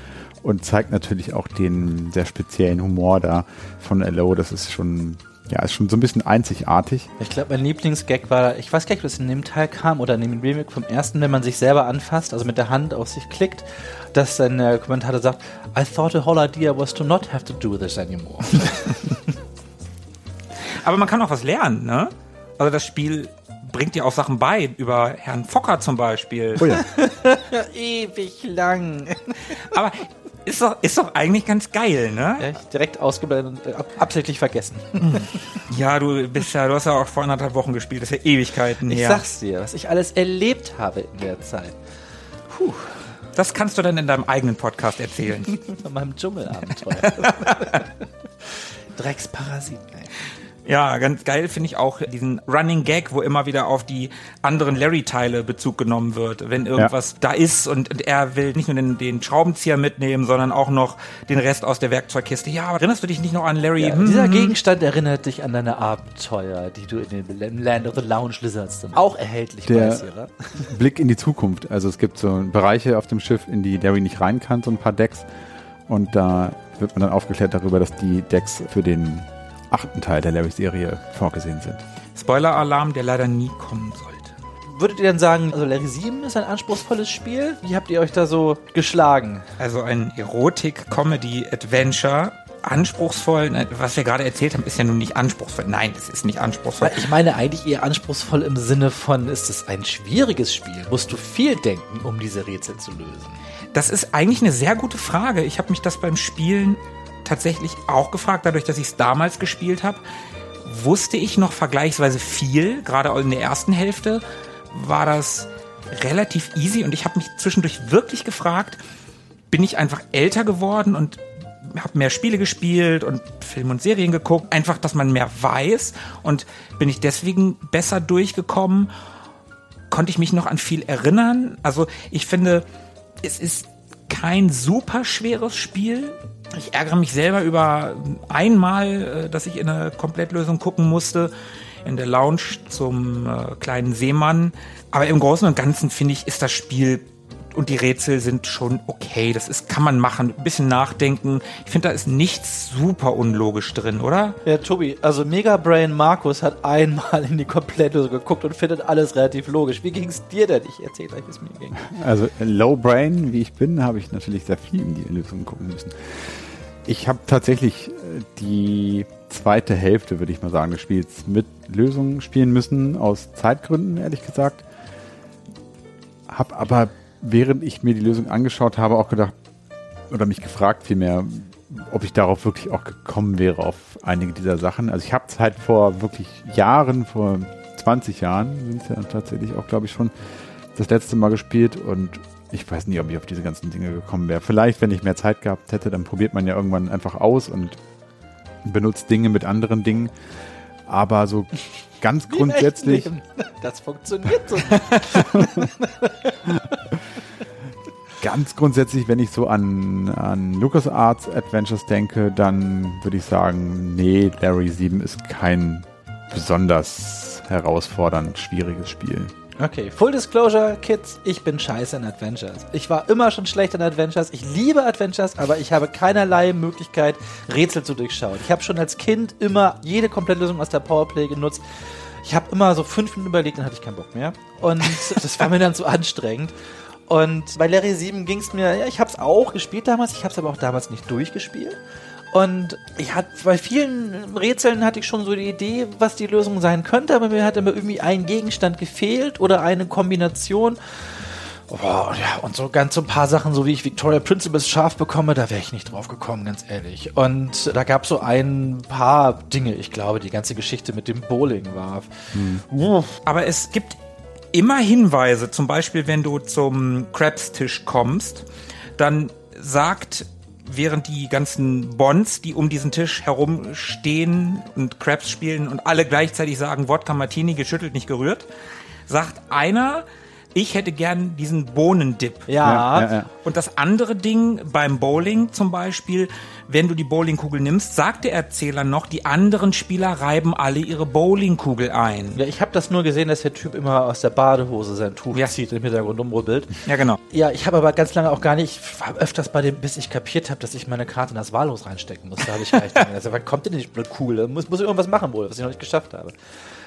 und 0.43 0.64
zeigt 0.64 0.91
natürlich 0.91 1.35
auch 1.35 1.49
den 1.49 2.12
sehr 2.12 2.25
speziellen 2.25 2.81
Humor 2.83 3.21
da 3.21 3.45
von 3.79 4.03
L.O. 4.03 4.35
Das 4.35 4.53
ist 4.53 4.73
schon, 4.73 5.16
ja, 5.51 5.62
ist 5.62 5.72
schon 5.72 5.88
so 5.88 5.96
ein 5.96 6.01
bisschen 6.01 6.24
einzigartig. 6.26 7.09
Ich 7.20 7.28
glaube, 7.28 7.55
mein 7.55 7.64
Lieblingsgag 7.64 8.30
war, 8.30 8.57
ich 8.57 8.72
weiß 8.72 8.86
gar 8.86 8.94
nicht, 8.94 9.05
ob 9.05 9.11
das 9.11 9.18
in 9.18 9.28
dem 9.28 9.44
Teil 9.44 9.68
kam 9.68 10.01
oder 10.01 10.14
in 10.14 10.20
dem 10.20 10.40
Remake 10.40 10.70
vom 10.70 10.84
ersten, 10.84 11.20
wenn 11.20 11.30
man 11.30 11.42
sich 11.42 11.59
selber 11.59 11.86
anfasst, 11.86 12.32
also 12.32 12.44
mit 12.44 12.59
der 12.59 12.70
Hand 12.70 12.94
auf 12.94 13.09
sich 13.09 13.28
klickt, 13.28 13.64
dass 14.12 14.36
dann 14.36 14.59
der 14.59 14.78
Kommentator 14.78 15.20
sagt, 15.20 15.42
I 15.78 15.84
thought 15.84 16.12
the 16.12 16.24
whole 16.24 16.42
idea 16.42 16.76
was 16.76 16.94
to 16.94 17.05
not 17.05 17.32
have 17.32 17.44
to 17.44 17.53
do 17.53 17.76
this 17.76 17.98
anymore. 17.98 18.38
Aber 20.84 20.96
man 20.96 21.09
kann 21.09 21.20
auch 21.22 21.30
was 21.30 21.42
lernen, 21.42 21.84
ne? 21.84 22.09
Also 22.59 22.70
das 22.70 22.84
Spiel 22.84 23.28
bringt 23.72 23.94
dir 23.94 24.05
auch 24.05 24.12
Sachen 24.12 24.38
bei, 24.38 24.70
über 24.76 25.14
Herrn 25.16 25.44
Fokker 25.44 25.80
zum 25.80 25.96
Beispiel. 25.96 26.57
Oh 26.61 26.66
ja. 26.66 26.80
Ewig 27.74 28.42
lang. 28.44 29.07
Aber 29.74 29.92
ist 30.45 30.61
doch, 30.62 30.76
ist 30.82 30.97
doch 30.99 31.14
eigentlich 31.14 31.45
ganz 31.47 31.70
geil, 31.70 32.11
ne? 32.12 32.36
Ja, 32.41 32.49
ich 32.51 32.57
direkt 32.72 32.99
ausgeblendet 33.01 33.66
und 33.66 33.72
äh, 33.72 33.76
ab- 33.76 33.86
absichtlich 33.99 34.38
vergessen. 34.38 34.76
Ja, 35.76 35.99
du 36.01 36.26
bist 36.28 36.53
ja, 36.53 36.66
du 36.66 36.74
hast 36.74 36.86
ja 36.86 36.93
auch 36.93 37.07
vor 37.07 37.22
anderthalb 37.22 37.55
Wochen 37.55 37.72
gespielt, 37.72 38.03
das 38.03 38.11
ist 38.11 38.24
ja 38.24 38.30
Ewigkeiten 38.32 38.91
Ich 38.91 38.99
her. 38.99 39.09
sag's 39.09 39.38
dir, 39.38 39.61
was 39.61 39.72
ich 39.72 39.88
alles 39.88 40.12
erlebt 40.12 40.74
habe 40.78 41.01
in 41.01 41.20
der 41.20 41.41
Zeit. 41.41 41.72
Das 43.36 43.55
kannst 43.55 43.78
du 43.78 43.82
dann 43.82 43.97
in 43.97 44.07
deinem 44.09 44.24
eigenen 44.24 44.57
Podcast 44.57 44.99
erzählen. 45.01 45.45
Von 45.82 45.93
meinem 45.93 46.16
Dschungelabenteuer. 46.16 46.97
Drecksparasiten, 48.97 49.78
ey. 49.97 50.05
Ja, 50.67 50.99
ganz 50.99 51.25
geil 51.25 51.49
finde 51.49 51.67
ich 51.67 51.77
auch 51.77 52.01
diesen 52.01 52.41
Running 52.47 52.85
Gag, 52.85 53.13
wo 53.13 53.23
immer 53.23 53.47
wieder 53.47 53.67
auf 53.67 53.85
die 53.85 54.11
anderen 54.43 54.77
Larry-Teile 54.77 55.43
Bezug 55.43 55.79
genommen 55.79 56.15
wird. 56.15 56.49
Wenn 56.49 56.67
irgendwas 56.67 57.17
da 57.19 57.33
ist 57.33 57.67
und, 57.67 57.91
und 57.91 58.07
er 58.07 58.37
will 58.37 58.53
nicht 58.53 58.69
nur 58.69 58.75
den, 58.77 58.99
den 58.99 59.23
Schraubenzieher 59.23 59.77
mitnehmen, 59.77 60.27
sondern 60.27 60.53
auch 60.53 60.71
noch 60.71 60.97
den 61.29 61.39
Rest 61.39 61.65
aus 61.65 61.79
der 61.79 61.91
Werkzeugkiste. 61.91 62.51
Ja, 62.51 62.73
erinnerst 62.73 63.03
du 63.03 63.07
dich 63.07 63.21
nicht 63.21 63.33
noch 63.33 63.45
an 63.45 63.57
Larry? 63.57 63.89
Ja, 63.89 63.95
Hm, 63.95 64.07
dieser 64.07 64.25
hm. 64.25 64.31
Gegenstand 64.31 64.83
erinnert 64.83 65.27
dich 65.27 65.43
an 65.43 65.53
deine 65.53 65.79
Abenteuer, 65.79 66.71
die 66.71 66.87
du 66.87 66.99
in 66.99 67.09
den 67.39 67.59
Land 67.59 67.87
of 67.89 67.95
the 67.97 68.03
Lounge 68.03 68.35
Lizards 68.41 68.81
dann 68.83 68.95
auch 68.95 69.17
erhältlich 69.17 69.67
Der- 69.67 69.89
weißt, 69.91 70.05
oder? 70.05 70.29
Blick 70.79 70.99
in 71.01 71.09
die 71.09 71.17
Zukunft. 71.17 71.71
Also 71.71 71.89
es 71.89 71.99
gibt 71.99 72.19
so 72.19 72.45
Bereiche 72.53 72.97
auf 72.99 73.07
dem 73.07 73.19
Schiff, 73.21 73.43
in 73.49 73.63
die 73.63 73.77
Larry 73.79 74.01
nicht 74.01 74.21
rein 74.21 74.41
kann, 74.41 74.63
so 74.63 74.71
ein 74.71 74.77
paar 74.77 74.93
Decks. 74.93 75.25
Und 75.89 76.15
da 76.15 76.53
wird 76.79 76.93
man 76.95 77.01
dann 77.01 77.11
aufgeklärt 77.11 77.53
darüber, 77.55 77.81
dass 77.81 77.95
die 77.97 78.23
Decks 78.23 78.63
für 78.69 78.83
den 78.83 79.21
achten 79.71 80.01
Teil 80.01 80.21
der 80.21 80.33
Larry-Serie 80.33 80.99
vorgesehen 81.14 81.61
sind. 81.61 81.77
Spoiler-Alarm, 82.16 82.93
der 82.93 83.03
leider 83.03 83.27
nie 83.29 83.51
kommen 83.59 83.93
sollte. 83.93 84.11
Würdet 84.79 84.99
ihr 84.99 85.07
dann 85.07 85.18
sagen, 85.18 85.53
also 85.53 85.66
Larry 85.66 85.87
7 85.87 86.25
ist 86.25 86.39
ein 86.39 86.45
anspruchsvolles 86.45 87.09
Spiel? 87.09 87.57
Wie 87.62 87.77
habt 87.77 87.91
ihr 87.91 88.01
euch 88.01 88.12
da 88.12 88.27
so 88.27 88.57
geschlagen? 88.73 89.43
Also 89.59 89.83
ein 89.83 90.12
Erotik-Comedy-Adventure. 90.16 92.33
Anspruchsvoll, 92.62 93.51
ne, 93.51 93.66
was 93.79 93.97
wir 93.97 94.05
gerade 94.05 94.25
erzählt 94.25 94.55
haben, 94.55 94.64
ist 94.64 94.79
ja 94.79 94.85
nun 94.85 94.99
nicht 94.99 95.16
anspruchsvoll. 95.16 95.64
Nein, 95.66 95.95
es 95.97 96.11
ist 96.11 96.27
nicht 96.27 96.41
anspruchsvoll. 96.41 96.91
Ich 96.97 97.09
meine 97.09 97.37
eigentlich 97.37 97.66
eher 97.66 97.83
anspruchsvoll 97.83 98.43
im 98.43 98.57
Sinne 98.57 98.91
von, 98.91 99.29
ist 99.29 99.49
es 99.49 99.66
ein 99.68 99.85
schwieriges 99.85 100.55
Spiel? 100.55 100.87
Musst 100.91 101.11
du 101.11 101.16
viel 101.16 101.57
denken, 101.57 102.01
um 102.05 102.18
diese 102.18 102.47
Rätsel 102.47 102.77
zu 102.77 102.91
lösen? 102.93 103.27
Das 103.73 103.89
ist 103.89 104.14
eigentlich 104.14 104.43
eine 104.43 104.53
sehr 104.53 104.77
gute 104.77 104.99
Frage. 104.99 105.43
Ich 105.43 105.59
habe 105.59 105.71
mich 105.71 105.81
das 105.81 106.01
beim 106.01 106.16
Spielen 106.16 106.77
tatsächlich 107.25 107.73
auch 107.87 108.11
gefragt, 108.11 108.47
dadurch, 108.47 108.64
dass 108.64 108.79
ich 108.79 108.89
es 108.89 108.97
damals 108.97 109.39
gespielt 109.39 109.83
habe. 109.83 109.99
Wusste 110.83 111.16
ich 111.16 111.37
noch 111.37 111.53
vergleichsweise 111.53 112.18
viel, 112.18 112.83
gerade 112.83 113.09
in 113.21 113.31
der 113.31 113.41
ersten 113.41 113.73
Hälfte 113.73 114.21
war 114.73 115.05
das 115.05 115.49
relativ 116.03 116.55
easy 116.55 116.85
und 116.85 116.95
ich 116.95 117.05
habe 117.05 117.18
mich 117.18 117.29
zwischendurch 117.39 117.91
wirklich 117.91 118.25
gefragt, 118.25 118.79
bin 119.51 119.64
ich 119.64 119.79
einfach 119.79 120.01
älter 120.12 120.45
geworden 120.45 120.95
und 120.95 121.18
habe 121.77 121.99
mehr 121.99 122.11
Spiele 122.11 122.39
gespielt 122.39 123.03
und 123.03 123.21
Filme 123.41 123.73
und 123.73 123.83
Serien 123.83 124.12
geguckt, 124.12 124.53
einfach, 124.53 124.79
dass 124.79 124.95
man 124.95 125.12
mehr 125.12 125.29
weiß 125.41 125.93
und 126.23 126.47
bin 126.79 126.89
ich 126.89 127.01
deswegen 127.01 127.57
besser 127.73 128.01
durchgekommen 128.01 128.91
konnte 129.91 130.11
ich 130.11 130.18
mich 130.18 130.33
noch 130.33 130.47
an 130.47 130.57
viel 130.57 130.83
erinnern. 130.83 131.59
Also 131.62 131.87
ich 132.11 132.27
finde, 132.27 132.64
es 133.23 133.39
ist 133.39 133.66
kein 134.09 134.49
super 134.49 135.05
schweres 135.05 135.57
Spiel. 135.57 136.12
Ich 136.57 136.74
ärgere 136.74 136.96
mich 136.96 137.12
selber 137.12 137.42
über 137.42 137.94
einmal, 138.28 139.03
äh, 139.03 139.28
dass 139.28 139.46
ich 139.46 139.59
in 139.59 139.68
eine 139.68 139.90
Komplettlösung 139.90 140.59
gucken 140.59 140.88
musste, 140.88 141.30
in 141.84 141.96
der 141.96 142.07
Lounge 142.07 142.42
zum 142.68 143.26
äh, 143.26 143.55
kleinen 143.61 143.94
Seemann. 143.94 144.53
Aber 144.90 145.07
im 145.07 145.18
Großen 145.18 145.46
und 145.46 145.57
Ganzen 145.57 145.90
finde 145.90 146.12
ich, 146.12 146.26
ist 146.26 146.42
das 146.42 146.53
Spiel 146.53 147.01
und 147.55 147.68
die 147.68 147.76
Rätsel 147.76 148.20
sind 148.20 148.46
schon 148.46 148.80
okay. 148.86 149.32
Das 149.32 149.48
ist, 149.48 149.68
kann 149.68 149.82
man 149.82 149.98
machen, 149.98 150.34
ein 150.36 150.44
bisschen 150.44 150.68
nachdenken. 150.68 151.40
Ich 151.64 151.72
finde, 151.72 151.88
da 151.88 151.94
ist 151.94 152.07
nichts 152.07 152.70
super 152.70 153.16
unlogisch 153.16 153.72
drin, 153.74 154.01
oder? 154.01 154.34
Ja, 154.44 154.59
Tobi, 154.59 154.96
also 155.03 155.24
Mega 155.24 155.57
Brain 155.57 155.92
Markus 155.92 156.42
hat 156.42 156.64
einmal 156.64 157.26
in 157.28 157.38
die 157.38 157.44
Komplettlösung 157.44 158.11
geguckt 158.11 158.44
und 158.44 158.55
findet 158.55 158.82
alles 158.82 159.16
relativ 159.16 159.48
logisch. 159.48 159.82
Wie 159.82 159.90
ging's 159.90 160.22
dir 160.28 160.46
denn? 160.46 160.62
Ich 160.62 160.84
erzähl 160.84 161.09
gleich, 161.09 161.26
wie 161.26 161.30
es 161.30 161.40
mir 161.40 161.51
ging. 161.59 161.76
Also 162.05 162.28
Low 162.40 162.76
Brain, 162.76 163.32
wie 163.32 163.42
ich 163.42 163.53
bin, 163.53 163.82
habe 163.82 163.98
ich 163.98 164.12
natürlich 164.12 164.44
sehr 164.44 164.59
viel 164.59 164.80
in 164.80 164.94
die 164.94 165.12
Lösungen 165.12 165.44
gucken 165.44 165.68
müssen. 165.68 165.90
Ich 166.91 167.07
habe 167.07 167.20
tatsächlich 167.24 167.86
äh, 167.86 167.93
die 168.41 169.07
zweite 169.28 169.76
Hälfte, 169.76 170.18
würde 170.18 170.32
ich 170.32 170.43
mal 170.43 170.51
sagen, 170.51 170.72
des 170.72 170.80
Spiels 170.80 171.24
mit 171.28 171.47
Lösungen 171.68 172.20
spielen 172.20 172.53
müssen, 172.53 172.97
aus 172.97 173.32
Zeitgründen, 173.32 173.97
ehrlich 173.97 174.26
gesagt. 174.26 174.64
Hab 176.26 176.61
aber, 176.61 176.88
während 177.22 177.62
ich 177.62 177.84
mir 177.84 177.95
die 177.95 178.01
Lösung 178.01 178.28
angeschaut 178.28 178.76
habe, 178.76 178.97
auch 178.97 179.09
gedacht, 179.09 179.34
oder 180.11 180.26
mich 180.26 180.41
gefragt 180.41 180.82
vielmehr, 180.82 181.24
ob 181.93 182.03
ich 182.03 182.12
darauf 182.12 182.45
wirklich 182.45 182.72
auch 182.72 182.82
gekommen 182.82 183.38
wäre, 183.38 183.64
auf 183.64 183.76
einige 184.03 184.32
dieser 184.32 184.59
Sachen. 184.59 184.91
Also 184.91 185.07
ich 185.07 185.12
habe 185.12 185.26
es 185.28 185.38
halt 185.38 185.55
vor 185.55 186.03
wirklich 186.03 186.26
Jahren, 186.57 187.07
vor 187.07 187.38
20 187.76 188.20
Jahren, 188.20 188.59
sind 188.68 188.82
es 188.82 188.88
ja 188.88 188.97
tatsächlich 189.05 189.55
auch, 189.55 189.68
glaube 189.68 189.86
ich, 189.86 189.93
schon, 189.93 190.11
das 190.76 190.91
letzte 190.91 191.14
Mal 191.14 191.30
gespielt 191.30 191.76
und 191.76 192.11
ich 192.53 192.70
weiß 192.70 192.86
nicht, 192.86 193.01
ob 193.01 193.11
ich 193.11 193.16
auf 193.16 193.26
diese 193.26 193.42
ganzen 193.42 193.70
Dinge 193.70 193.92
gekommen 193.92 194.28
wäre. 194.28 194.40
Vielleicht, 194.40 194.80
wenn 194.80 194.90
ich 194.90 195.03
mehr 195.03 195.16
Zeit 195.16 195.42
gehabt 195.42 195.72
hätte, 195.72 195.90
dann 195.90 196.05
probiert 196.05 196.34
man 196.34 196.46
ja 196.46 196.55
irgendwann 196.55 196.88
einfach 196.88 197.14
aus 197.14 197.48
und 197.48 197.70
benutzt 198.64 199.11
Dinge 199.11 199.28
mit 199.28 199.44
anderen 199.44 199.82
Dingen. 199.82 200.11
Aber 200.86 201.26
so 201.26 201.46
ganz 202.01 202.28
grundsätzlich, 202.28 203.07
echten 203.07 203.20
Leben. 203.36 203.51
Das 203.62 203.80
funktioniert 203.80 204.48
so. 204.48 204.57
ganz 208.22 208.57
grundsätzlich, 208.57 209.07
wenn 209.07 209.18
ich 209.18 209.30
so 209.30 209.46
an, 209.46 210.09
an 210.09 210.55
LucasArts 210.55 211.28
Adventures 211.28 211.84
denke, 211.86 212.32
dann 212.32 212.90
würde 213.03 213.18
ich 213.18 213.24
sagen, 213.24 213.94
nee, 213.94 214.30
Larry 214.40 214.70
7 214.70 215.03
ist 215.03 215.22
kein 215.28 215.84
besonders 216.32 217.42
herausfordernd 217.48 218.38
schwieriges 218.38 218.88
Spiel. 218.88 219.26
Okay, 219.63 219.91
Full 219.91 220.13
Disclosure, 220.13 220.79
Kids, 220.81 221.21
ich 221.25 221.43
bin 221.43 221.59
scheiße 221.59 221.97
in 221.97 222.05
Adventures. 222.05 222.65
Ich 222.73 222.89
war 222.89 223.11
immer 223.11 223.31
schon 223.31 223.45
schlecht 223.45 223.75
in 223.75 223.83
Adventures. 223.83 224.31
Ich 224.33 224.43
liebe 224.55 224.83
Adventures, 224.83 225.39
aber 225.39 225.59
ich 225.59 225.71
habe 225.71 225.87
keinerlei 225.87 226.55
Möglichkeit, 226.55 227.15
Rätsel 227.55 227.83
zu 227.83 227.93
durchschauen. 227.93 228.39
Ich 228.43 228.51
habe 228.51 228.63
schon 228.63 228.79
als 228.79 228.97
Kind 228.97 229.35
immer 229.39 229.79
jede 229.83 230.09
Komplettlösung 230.09 230.61
aus 230.63 230.71
der 230.71 230.81
Powerplay 230.81 231.29
genutzt. 231.29 231.61
Ich 232.25 232.35
habe 232.35 232.47
immer 232.53 232.75
so 232.75 232.85
fünf 232.85 233.11
Minuten 233.17 233.29
überlegt, 233.29 233.59
dann 233.59 233.67
hatte 233.67 233.75
ich 233.75 233.83
keinen 233.83 233.97
Bock 233.97 234.15
mehr. 234.15 234.33
Und 234.63 234.83
das 235.15 235.39
war 235.39 235.51
mir 235.51 235.59
dann 235.59 235.75
zu 235.75 235.85
anstrengend. 235.85 236.55
Und 237.07 237.59
bei 237.59 237.67
Larry 237.67 237.93
7 237.93 238.25
ging 238.25 238.39
es 238.39 238.55
mir, 238.55 238.77
ja, 238.77 238.87
ich 238.87 238.99
habe 238.99 239.11
es 239.11 239.19
auch 239.19 239.53
gespielt 239.53 239.89
damals, 239.89 240.13
ich 240.13 240.25
habe 240.25 240.33
es 240.33 240.39
aber 240.39 240.49
auch 240.49 240.57
damals 240.57 240.91
nicht 240.91 241.11
durchgespielt. 241.11 241.77
Und 242.33 242.78
ich 242.97 243.14
hatte 243.14 243.31
bei 243.45 243.59
vielen 243.59 244.37
Rätseln 244.37 244.85
hatte 244.85 245.01
ich 245.01 245.07
schon 245.07 245.24
so 245.24 245.35
die 245.35 245.49
Idee, 245.49 245.89
was 245.99 246.16
die 246.16 246.26
Lösung 246.26 246.61
sein 246.61 246.85
könnte, 246.85 247.16
aber 247.16 247.28
mir 247.28 247.45
hat 247.45 247.57
immer 247.57 247.74
irgendwie 247.74 248.01
ein 248.01 248.26
Gegenstand 248.26 248.78
gefehlt 248.78 249.41
oder 249.41 249.62
eine 249.62 249.87
Kombination. 249.87 250.78
Boah, 251.68 252.14
ja, 252.20 252.41
und 252.43 252.57
so 252.57 252.68
ganz 252.68 252.95
so 252.95 253.01
ein 253.01 253.07
paar 253.07 253.28
Sachen, 253.28 253.55
so 253.55 253.64
wie 253.64 253.72
ich 253.72 253.85
Victoria 253.85 254.18
Principles 254.18 254.68
scharf 254.68 254.97
bekomme, 254.97 255.35
da 255.35 255.51
wäre 255.51 255.61
ich 255.61 255.72
nicht 255.72 255.93
drauf 255.93 256.09
gekommen, 256.09 256.45
ganz 256.45 256.64
ehrlich. 256.68 257.16
Und 257.16 257.74
da 257.74 257.85
gab 257.85 258.03
es 258.03 258.09
so 258.09 258.20
ein 258.20 258.78
paar 258.89 259.41
Dinge, 259.45 259.74
ich 259.74 259.93
glaube, 259.93 260.18
die 260.18 260.31
ganze 260.31 260.57
Geschichte 260.57 260.93
mit 260.93 261.07
dem 261.07 261.20
Bowling 261.20 261.66
war. 261.74 262.03
Uff. 262.72 263.22
Aber 263.24 263.47
es 263.47 263.70
gibt 263.70 263.97
immer 264.51 264.78
Hinweise, 264.78 265.51
zum 265.53 265.68
Beispiel, 265.68 266.09
wenn 266.09 266.24
du 266.24 266.41
zum 266.41 267.07
Crabs-Tisch 267.12 267.85
kommst, 267.85 268.47
dann 268.97 269.31
sagt, 269.57 270.26
während 270.77 271.09
die 271.09 271.29
ganzen 271.29 271.97
Bonds, 271.97 272.41
die 272.41 272.55
um 272.55 272.68
diesen 272.68 272.91
Tisch 272.91 273.23
herum 273.23 273.75
stehen 273.75 274.62
und 274.77 275.01
Crabs 275.01 275.31
spielen 275.31 275.68
und 275.68 275.87
alle 275.87 276.05
gleichzeitig 276.05 276.59
sagen, 276.59 276.89
Wodka 276.89 277.14
Martini 277.14 277.55
geschüttelt, 277.55 277.95
nicht 277.95 278.07
gerührt, 278.07 278.47
sagt 279.07 279.41
einer, 279.51 280.05
ich 280.55 280.74
hätte 280.74 280.92
gern 280.92 281.36
diesen 281.36 281.64
Bohnendip. 281.66 282.34
Ja, 282.46 283.01
ja, 283.01 283.12
ja. 283.12 283.24
Und 283.44 283.57
das 283.57 283.78
andere 283.78 284.16
Ding 284.16 284.61
beim 284.72 284.98
Bowling 284.98 285.53
zum 285.53 285.70
Beispiel, 285.70 286.28
wenn 286.68 286.88
du 286.88 286.94
die 286.94 287.05
Bowlingkugel 287.05 287.61
nimmst, 287.61 287.94
sagt 287.96 288.24
der 288.24 288.32
Erzähler 288.32 288.84
noch, 288.84 289.07
die 289.07 289.24
anderen 289.24 289.72
Spieler 289.72 290.12
reiben 290.12 290.55
alle 290.55 290.80
ihre 290.80 291.07
Bowlingkugel 291.07 291.90
ein. 291.90 292.32
Ja, 292.36 292.46
ich 292.46 292.61
habe 292.61 292.70
das 292.72 292.90
nur 292.90 293.03
gesehen, 293.03 293.28
dass 293.28 293.42
der 293.42 293.55
Typ 293.55 293.74
immer 293.74 294.05
aus 294.07 294.20
der 294.20 294.30
Badehose 294.30 294.94
sein 294.96 295.14
Tuch 295.14 295.36
Ja. 295.36 295.46
zieht 295.46 295.72
im 295.72 295.82
Hintergrund 295.82 296.18
umrubbelt. 296.20 296.66
Ja, 296.86 296.96
genau. 296.96 297.18
Ja, 297.32 297.51
ich 297.51 297.66
habe 297.66 297.76
aber 297.78 297.92
ganz 297.92 298.14
lange 298.14 298.30
auch 298.30 298.40
gar 298.40 298.57
nicht, 298.57 298.80
ich 298.80 299.01
war 299.01 299.16
öfters 299.16 299.48
bei 299.51 299.62
dem, 299.62 299.76
bis 299.76 299.96
ich 299.96 300.11
kapiert 300.11 300.51
habe, 300.51 300.61
dass 300.61 300.74
ich 300.74 300.86
meine 300.88 301.07
Karte 301.07 301.30
in 301.30 301.36
das 301.36 301.53
Wahllos 301.53 301.86
reinstecken 301.86 302.28
muss. 302.28 302.40
Da 302.46 302.53
habe 302.53 302.62
ich 302.62 302.72
recht. 302.72 302.96
also, 302.96 303.32
wann 303.32 303.44
kommt 303.44 303.66
denn 303.66 303.72
die 303.78 303.88
Kugel? 304.09 304.46
Muss, 304.48 304.68
muss 304.68 304.80
ich 304.80 304.84
irgendwas 304.86 305.09
machen 305.09 305.32
wohl, 305.32 305.48
was 305.48 305.57
ich 305.57 305.62
noch 305.62 305.68
nicht 305.68 305.80
geschafft 305.80 306.12
habe. 306.14 306.32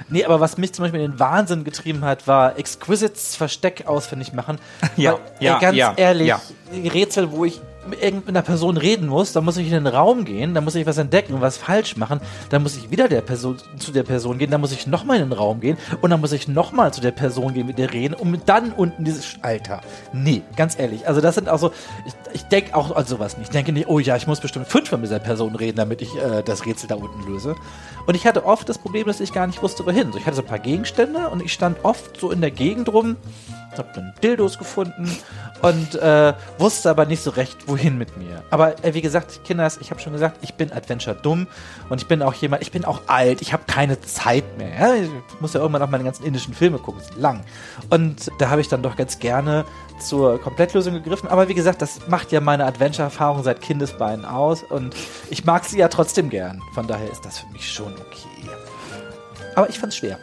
Nee, 0.09 0.25
aber 0.25 0.39
was 0.39 0.57
mich 0.57 0.73
zum 0.73 0.83
Beispiel 0.83 1.01
in 1.01 1.11
den 1.11 1.19
Wahnsinn 1.19 1.63
getrieben 1.63 2.03
hat, 2.03 2.27
war 2.27 2.57
Exquisites 2.57 3.35
Versteck 3.35 3.85
ausfindig 3.87 4.33
machen. 4.33 4.59
Ja, 4.95 5.13
Weil, 5.13 5.19
ja, 5.39 5.55
ey, 5.55 5.61
ganz 5.61 5.77
ja, 5.77 5.93
ehrlich, 5.95 6.27
ja. 6.27 6.41
Rätsel, 6.71 7.31
wo 7.31 7.45
ich 7.45 7.61
mit 7.87 8.01
irgendeiner 8.01 8.41
Person 8.41 8.77
reden 8.77 9.07
muss, 9.07 9.33
dann 9.33 9.45
muss 9.45 9.57
ich 9.57 9.67
in 9.67 9.73
den 9.73 9.87
Raum 9.87 10.25
gehen, 10.25 10.53
dann 10.53 10.63
muss 10.63 10.75
ich 10.75 10.85
was 10.85 10.97
entdecken 10.97 11.33
und 11.33 11.41
was 11.41 11.57
falsch 11.57 11.97
machen, 11.97 12.19
dann 12.49 12.63
muss 12.63 12.77
ich 12.77 12.91
wieder 12.91 13.07
der 13.07 13.21
Person, 13.21 13.57
zu 13.77 13.91
der 13.91 14.03
Person 14.03 14.37
gehen, 14.37 14.51
dann 14.51 14.61
muss 14.61 14.71
ich 14.71 14.87
nochmal 14.87 15.17
in 15.17 15.29
den 15.29 15.33
Raum 15.33 15.59
gehen 15.59 15.77
und 16.01 16.09
dann 16.09 16.21
muss 16.21 16.31
ich 16.31 16.47
nochmal 16.47 16.93
zu 16.93 17.01
der 17.01 17.11
Person 17.11 17.53
gehen, 17.53 17.67
mit 17.67 17.77
der 17.77 17.93
reden, 17.93 18.13
um 18.13 18.37
dann 18.45 18.71
unten 18.71 19.03
dieses, 19.03 19.37
Alter, 19.41 19.81
nee, 20.13 20.41
ganz 20.55 20.77
ehrlich, 20.77 21.07
also 21.07 21.21
das 21.21 21.35
sind 21.35 21.49
auch 21.49 21.59
so, 21.59 21.71
ich, 22.05 22.13
ich 22.33 22.43
denke 22.43 22.75
auch 22.75 22.95
an 22.95 23.05
sowas 23.05 23.37
nicht, 23.37 23.47
ich 23.47 23.53
denke 23.53 23.71
nicht, 23.71 23.87
oh 23.87 23.99
ja, 23.99 24.15
ich 24.15 24.27
muss 24.27 24.39
bestimmt 24.39 24.67
fünfmal 24.67 24.99
mit 24.99 25.09
dieser 25.09 25.19
Person 25.19 25.55
reden, 25.55 25.77
damit 25.77 26.01
ich 26.01 26.15
äh, 26.15 26.43
das 26.43 26.65
Rätsel 26.65 26.87
da 26.87 26.95
unten 26.95 27.25
löse. 27.25 27.55
Und 28.05 28.15
ich 28.15 28.25
hatte 28.25 28.45
oft 28.45 28.67
das 28.67 28.77
Problem, 28.77 29.07
dass 29.07 29.19
ich 29.19 29.31
gar 29.31 29.47
nicht 29.47 29.61
wusste, 29.61 29.85
wohin. 29.85 30.11
So, 30.11 30.17
ich 30.17 30.25
hatte 30.25 30.35
so 30.35 30.41
ein 30.41 30.47
paar 30.47 30.59
Gegenstände 30.59 31.29
und 31.29 31.41
ich 31.41 31.53
stand 31.53 31.83
oft 31.83 32.19
so 32.19 32.31
in 32.31 32.41
der 32.41 32.51
Gegend 32.51 32.91
rum, 32.91 33.15
hab 33.79 33.93
dann 33.93 34.13
Dildos 34.21 34.57
gefunden 34.57 35.09
und 35.61 35.95
äh, 35.95 36.33
wusste 36.57 36.89
aber 36.89 37.05
nicht 37.05 37.23
so 37.23 37.31
recht, 37.31 37.67
wohin 37.67 37.97
mit 37.97 38.17
mir. 38.17 38.43
Aber 38.51 38.83
äh, 38.83 38.93
wie 38.93 39.01
gesagt, 39.01 39.43
Kinders, 39.43 39.77
ich 39.81 39.91
habe 39.91 40.01
schon 40.01 40.13
gesagt, 40.13 40.37
ich 40.41 40.53
bin 40.55 40.71
Adventure 40.71 41.15
dumm 41.15 41.47
und 41.89 42.01
ich 42.01 42.07
bin 42.07 42.21
auch 42.21 42.33
jemand, 42.33 42.61
ich 42.61 42.71
bin 42.71 42.85
auch 42.85 43.01
alt, 43.07 43.41
ich 43.41 43.53
habe 43.53 43.63
keine 43.67 43.99
Zeit 44.01 44.57
mehr. 44.57 44.79
Ja? 44.79 44.95
Ich 44.95 45.09
muss 45.39 45.53
ja 45.53 45.61
irgendwann 45.61 45.81
auch 45.81 45.89
meine 45.89 46.03
ganzen 46.03 46.25
indischen 46.25 46.53
Filme 46.53 46.79
gucken, 46.79 47.01
ist 47.01 47.15
lang. 47.15 47.41
Und 47.89 48.31
da 48.39 48.49
habe 48.49 48.61
ich 48.61 48.67
dann 48.67 48.83
doch 48.83 48.95
ganz 48.95 49.19
gerne 49.19 49.65
zur 49.99 50.39
Komplettlösung 50.41 50.93
gegriffen. 50.93 51.29
Aber 51.29 51.47
wie 51.47 51.53
gesagt, 51.53 51.81
das 51.81 52.07
macht 52.07 52.31
ja 52.31 52.41
meine 52.41 52.65
Adventure-Erfahrung 52.65 53.43
seit 53.43 53.61
Kindesbeinen 53.61 54.25
aus 54.25 54.63
und 54.63 54.95
ich 55.29 55.45
mag 55.45 55.65
sie 55.65 55.77
ja 55.77 55.87
trotzdem 55.87 56.29
gern. 56.29 56.61
Von 56.73 56.87
daher 56.87 57.09
ist 57.11 57.25
das 57.25 57.39
für 57.39 57.47
mich 57.47 57.71
schon 57.71 57.93
okay. 57.93 58.49
Aber 59.55 59.69
ich 59.69 59.79
fand's 59.79 59.97
schwer. 59.97 60.19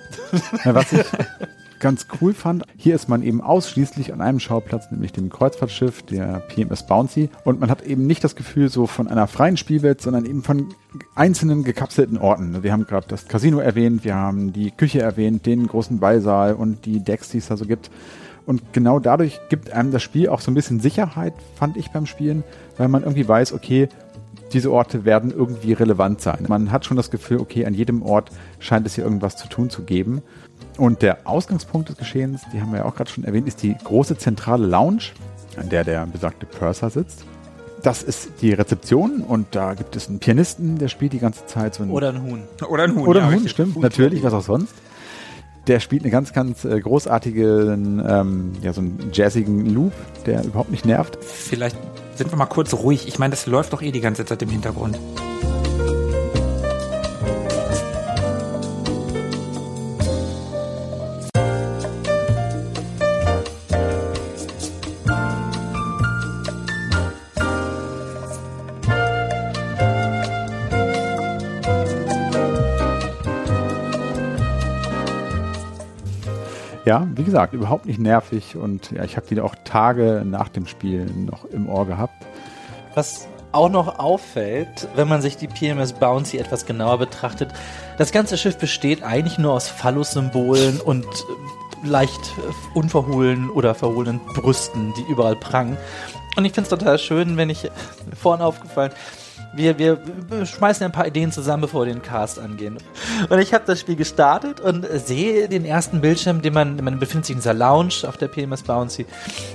Ja, 0.65 0.75
was 0.75 0.93
ich 0.93 1.05
ganz 1.81 2.07
cool 2.21 2.35
fand, 2.35 2.65
hier 2.77 2.95
ist 2.95 3.09
man 3.09 3.23
eben 3.23 3.41
ausschließlich 3.41 4.13
an 4.13 4.21
einem 4.21 4.39
Schauplatz, 4.39 4.91
nämlich 4.91 5.13
dem 5.13 5.31
Kreuzfahrtschiff, 5.31 6.03
der 6.03 6.41
PMS 6.49 6.87
Bouncy. 6.87 7.31
Und 7.45 7.61
man 7.61 7.71
hat 7.71 7.83
eben 7.83 8.07
nicht 8.07 8.23
das 8.23 8.37
Gefühl 8.37 8.69
so 8.69 8.87
von 8.87 9.09
einer 9.09 9.27
freien 9.27 9.57
Spielwelt, 9.57 10.01
sondern 10.01 10.27
eben 10.27 10.43
von 10.43 10.69
einzelnen 11.15 11.65
gekapselten 11.65 12.19
Orten. 12.19 12.63
Wir 12.63 12.73
haben 12.73 12.87
gerade 12.87 13.07
das 13.09 13.27
Casino 13.27 13.59
erwähnt, 13.59 14.05
wir 14.05 14.15
haben 14.15 14.53
die 14.53 14.71
Küche 14.71 15.01
erwähnt, 15.01 15.47
den 15.47 15.67
großen 15.67 15.99
Ballsaal 15.99 16.55
und 16.55 16.85
die 16.85 17.01
Decks, 17.01 17.31
die 17.31 17.39
es 17.39 17.49
da 17.49 17.57
so 17.57 17.65
gibt. 17.65 17.91
Und 18.47 18.73
genau 18.73 18.99
dadurch 18.99 19.41
gibt 19.49 19.73
einem 19.73 19.93
das 19.93 20.03
Spiel 20.03 20.29
auch 20.29 20.41
so 20.41 20.51
ein 20.51 20.55
bisschen 20.55 20.81
Sicherheit, 20.81 21.35
fand 21.57 21.77
ich 21.77 21.91
beim 21.91 22.07
Spielen, 22.07 22.45
weil 22.77 22.89
man 22.89 23.03
irgendwie 23.03 23.27
weiß, 23.27 23.53
okay, 23.53 23.89
diese 24.53 24.73
Orte 24.73 25.05
werden 25.05 25.31
irgendwie 25.31 25.73
relevant 25.73 26.21
sein. 26.21 26.47
Man 26.49 26.73
hat 26.73 26.85
schon 26.85 26.97
das 26.97 27.11
Gefühl, 27.11 27.39
okay, 27.39 27.67
an 27.67 27.75
jedem 27.75 28.03
Ort 28.03 28.31
scheint 28.59 28.87
es 28.87 28.95
hier 28.95 29.05
irgendwas 29.05 29.37
zu 29.37 29.49
tun 29.49 29.71
zu 29.71 29.83
geben. 29.83 30.23
Und 30.79 31.03
der 31.03 31.19
Ausgangspunkt 31.25 31.91
des 31.91 31.97
Geschehens, 31.97 32.43
die 32.53 32.61
haben 32.61 32.73
wir 32.73 32.79
ja 32.79 32.85
auch 32.87 32.95
gerade 32.95 33.11
schon 33.11 33.25
erwähnt, 33.25 33.47
ist 33.47 33.63
die 33.63 33.77
große 33.85 34.17
zentrale 34.17 34.67
Lounge, 34.67 35.03
an 35.57 35.69
der 35.69 35.85
der 35.85 36.07
besagte 36.07 36.47
Purser 36.47 36.91
sitzt. 36.91 37.25
Das 37.83 38.03
ist 38.03 38.31
die 38.43 38.53
Rezeption 38.53 39.23
und 39.23 39.49
da 39.53 39.75
gibt 39.75 39.97
es 39.97 40.09
einen 40.09 40.19
Pianisten, 40.19 40.79
der 40.79 40.89
spielt 40.89 41.13
die 41.13 41.19
ganze 41.19 41.47
Zeit 41.47 41.75
so 41.75 41.83
ein 41.83 41.91
Oder 41.91 42.11
ein 42.11 42.23
Huhn. 42.23 42.43
Oder 42.69 42.85
ein 42.85 42.95
Huhn. 42.95 43.07
oder 43.07 43.21
ja, 43.21 43.27
ein 43.27 43.33
richtig. 43.35 43.51
stimmt, 43.51 43.81
natürlich, 43.81 44.23
was 44.23 44.35
auch 44.35 44.43
sonst. 44.43 44.75
Der 45.67 45.81
spielt 45.81 46.03
eine 46.03 46.11
ganz, 46.11 46.33
ganz 46.33 46.65
äh, 46.65 46.81
großartigen, 46.81 48.03
ähm, 48.07 48.53
ja, 48.63 48.73
so 48.73 48.81
einen 48.81 49.11
jazzigen 49.13 49.67
Loop, 49.67 49.93
der 50.27 50.45
überhaupt 50.45 50.71
nicht 50.71 50.85
nervt. 50.85 51.19
Vielleicht 51.23 51.77
sind 52.17 52.31
wir 52.33 52.37
mal 52.37 52.47
kurz 52.47 52.75
ruhig. 52.75 53.07
Ich 53.07 53.19
meine, 53.19 53.31
das 53.31 53.47
läuft 53.47 53.73
doch 53.73 53.83
eh 53.83 53.93
die 53.93 54.01
ganze 54.01 54.25
Zeit 54.25 54.43
im 54.43 54.49
Hintergrund. 54.49 54.99
Ja, 76.91 77.07
wie 77.15 77.23
gesagt, 77.23 77.55
überhaupt 77.55 77.87
nicht 77.87 78.01
nervig 78.01 78.57
und 78.57 78.91
ja, 78.91 79.05
ich 79.05 79.17
habe 79.17 79.25
die 79.29 79.41
auch 79.41 79.55
Tage 79.63 80.25
nach 80.27 80.49
dem 80.49 80.67
Spiel 80.67 81.05
noch 81.05 81.45
im 81.45 81.69
Ohr 81.69 81.87
gehabt. 81.87 82.27
Was 82.97 83.29
auch 83.53 83.69
noch 83.69 84.01
auffällt, 84.01 84.89
wenn 84.97 85.07
man 85.07 85.23
sich 85.23 85.37
die 85.37 85.47
PMS 85.47 85.93
Bouncy 85.93 86.39
etwas 86.39 86.67
genauer 86.67 86.99
betrachtet, 86.99 87.53
das 87.97 88.11
ganze 88.11 88.37
Schiff 88.37 88.59
besteht 88.59 89.05
eigentlich 89.05 89.39
nur 89.39 89.53
aus 89.53 89.69
Phallus-Symbolen 89.69 90.81
und 90.81 91.05
äh, 91.05 91.87
leicht 91.87 92.35
äh, 92.39 92.77
unverhohlenen 92.77 93.51
oder 93.51 93.77
verhohlenen 93.77 94.21
Brüsten, 94.35 94.93
die 94.95 95.09
überall 95.09 95.37
prangen. 95.37 95.77
Und 96.37 96.45
ich 96.45 96.53
finde 96.55 96.69
es 96.73 96.77
total 96.77 96.99
schön, 96.99 97.37
wenn 97.37 97.51
ich 97.51 97.71
vorhin 98.21 98.45
aufgefallen, 98.45 98.91
wir, 99.53 99.79
wir 99.79 99.99
schmeißen 100.47 100.85
ein 100.85 100.93
paar 100.93 101.07
Ideen 101.07 101.33
zusammen, 101.33 101.63
bevor 101.63 101.85
wir 101.85 101.93
den 101.93 102.03
Cast 102.03 102.39
angehen. 102.39 102.79
Und 103.29 103.39
ich 103.39 103.53
habe 103.53 103.65
das 103.67 103.81
Spiel 103.81 103.97
gestartet 103.97 104.61
und 104.61 104.87
sehe 104.95 105.49
den 105.49 105.65
ersten 105.65 106.01
Bildschirm, 106.01 106.43
den 106.43 106.55
man, 106.55 106.77
man 106.77 106.99
befindet 106.99 107.27
sich 107.27 107.35
in 107.35 107.41
dieser 107.41 107.55
Lounge 107.55 108.07
auf 108.07 108.17
der 108.17 108.29
PMS 108.29 108.63
Bouncy. 108.63 109.07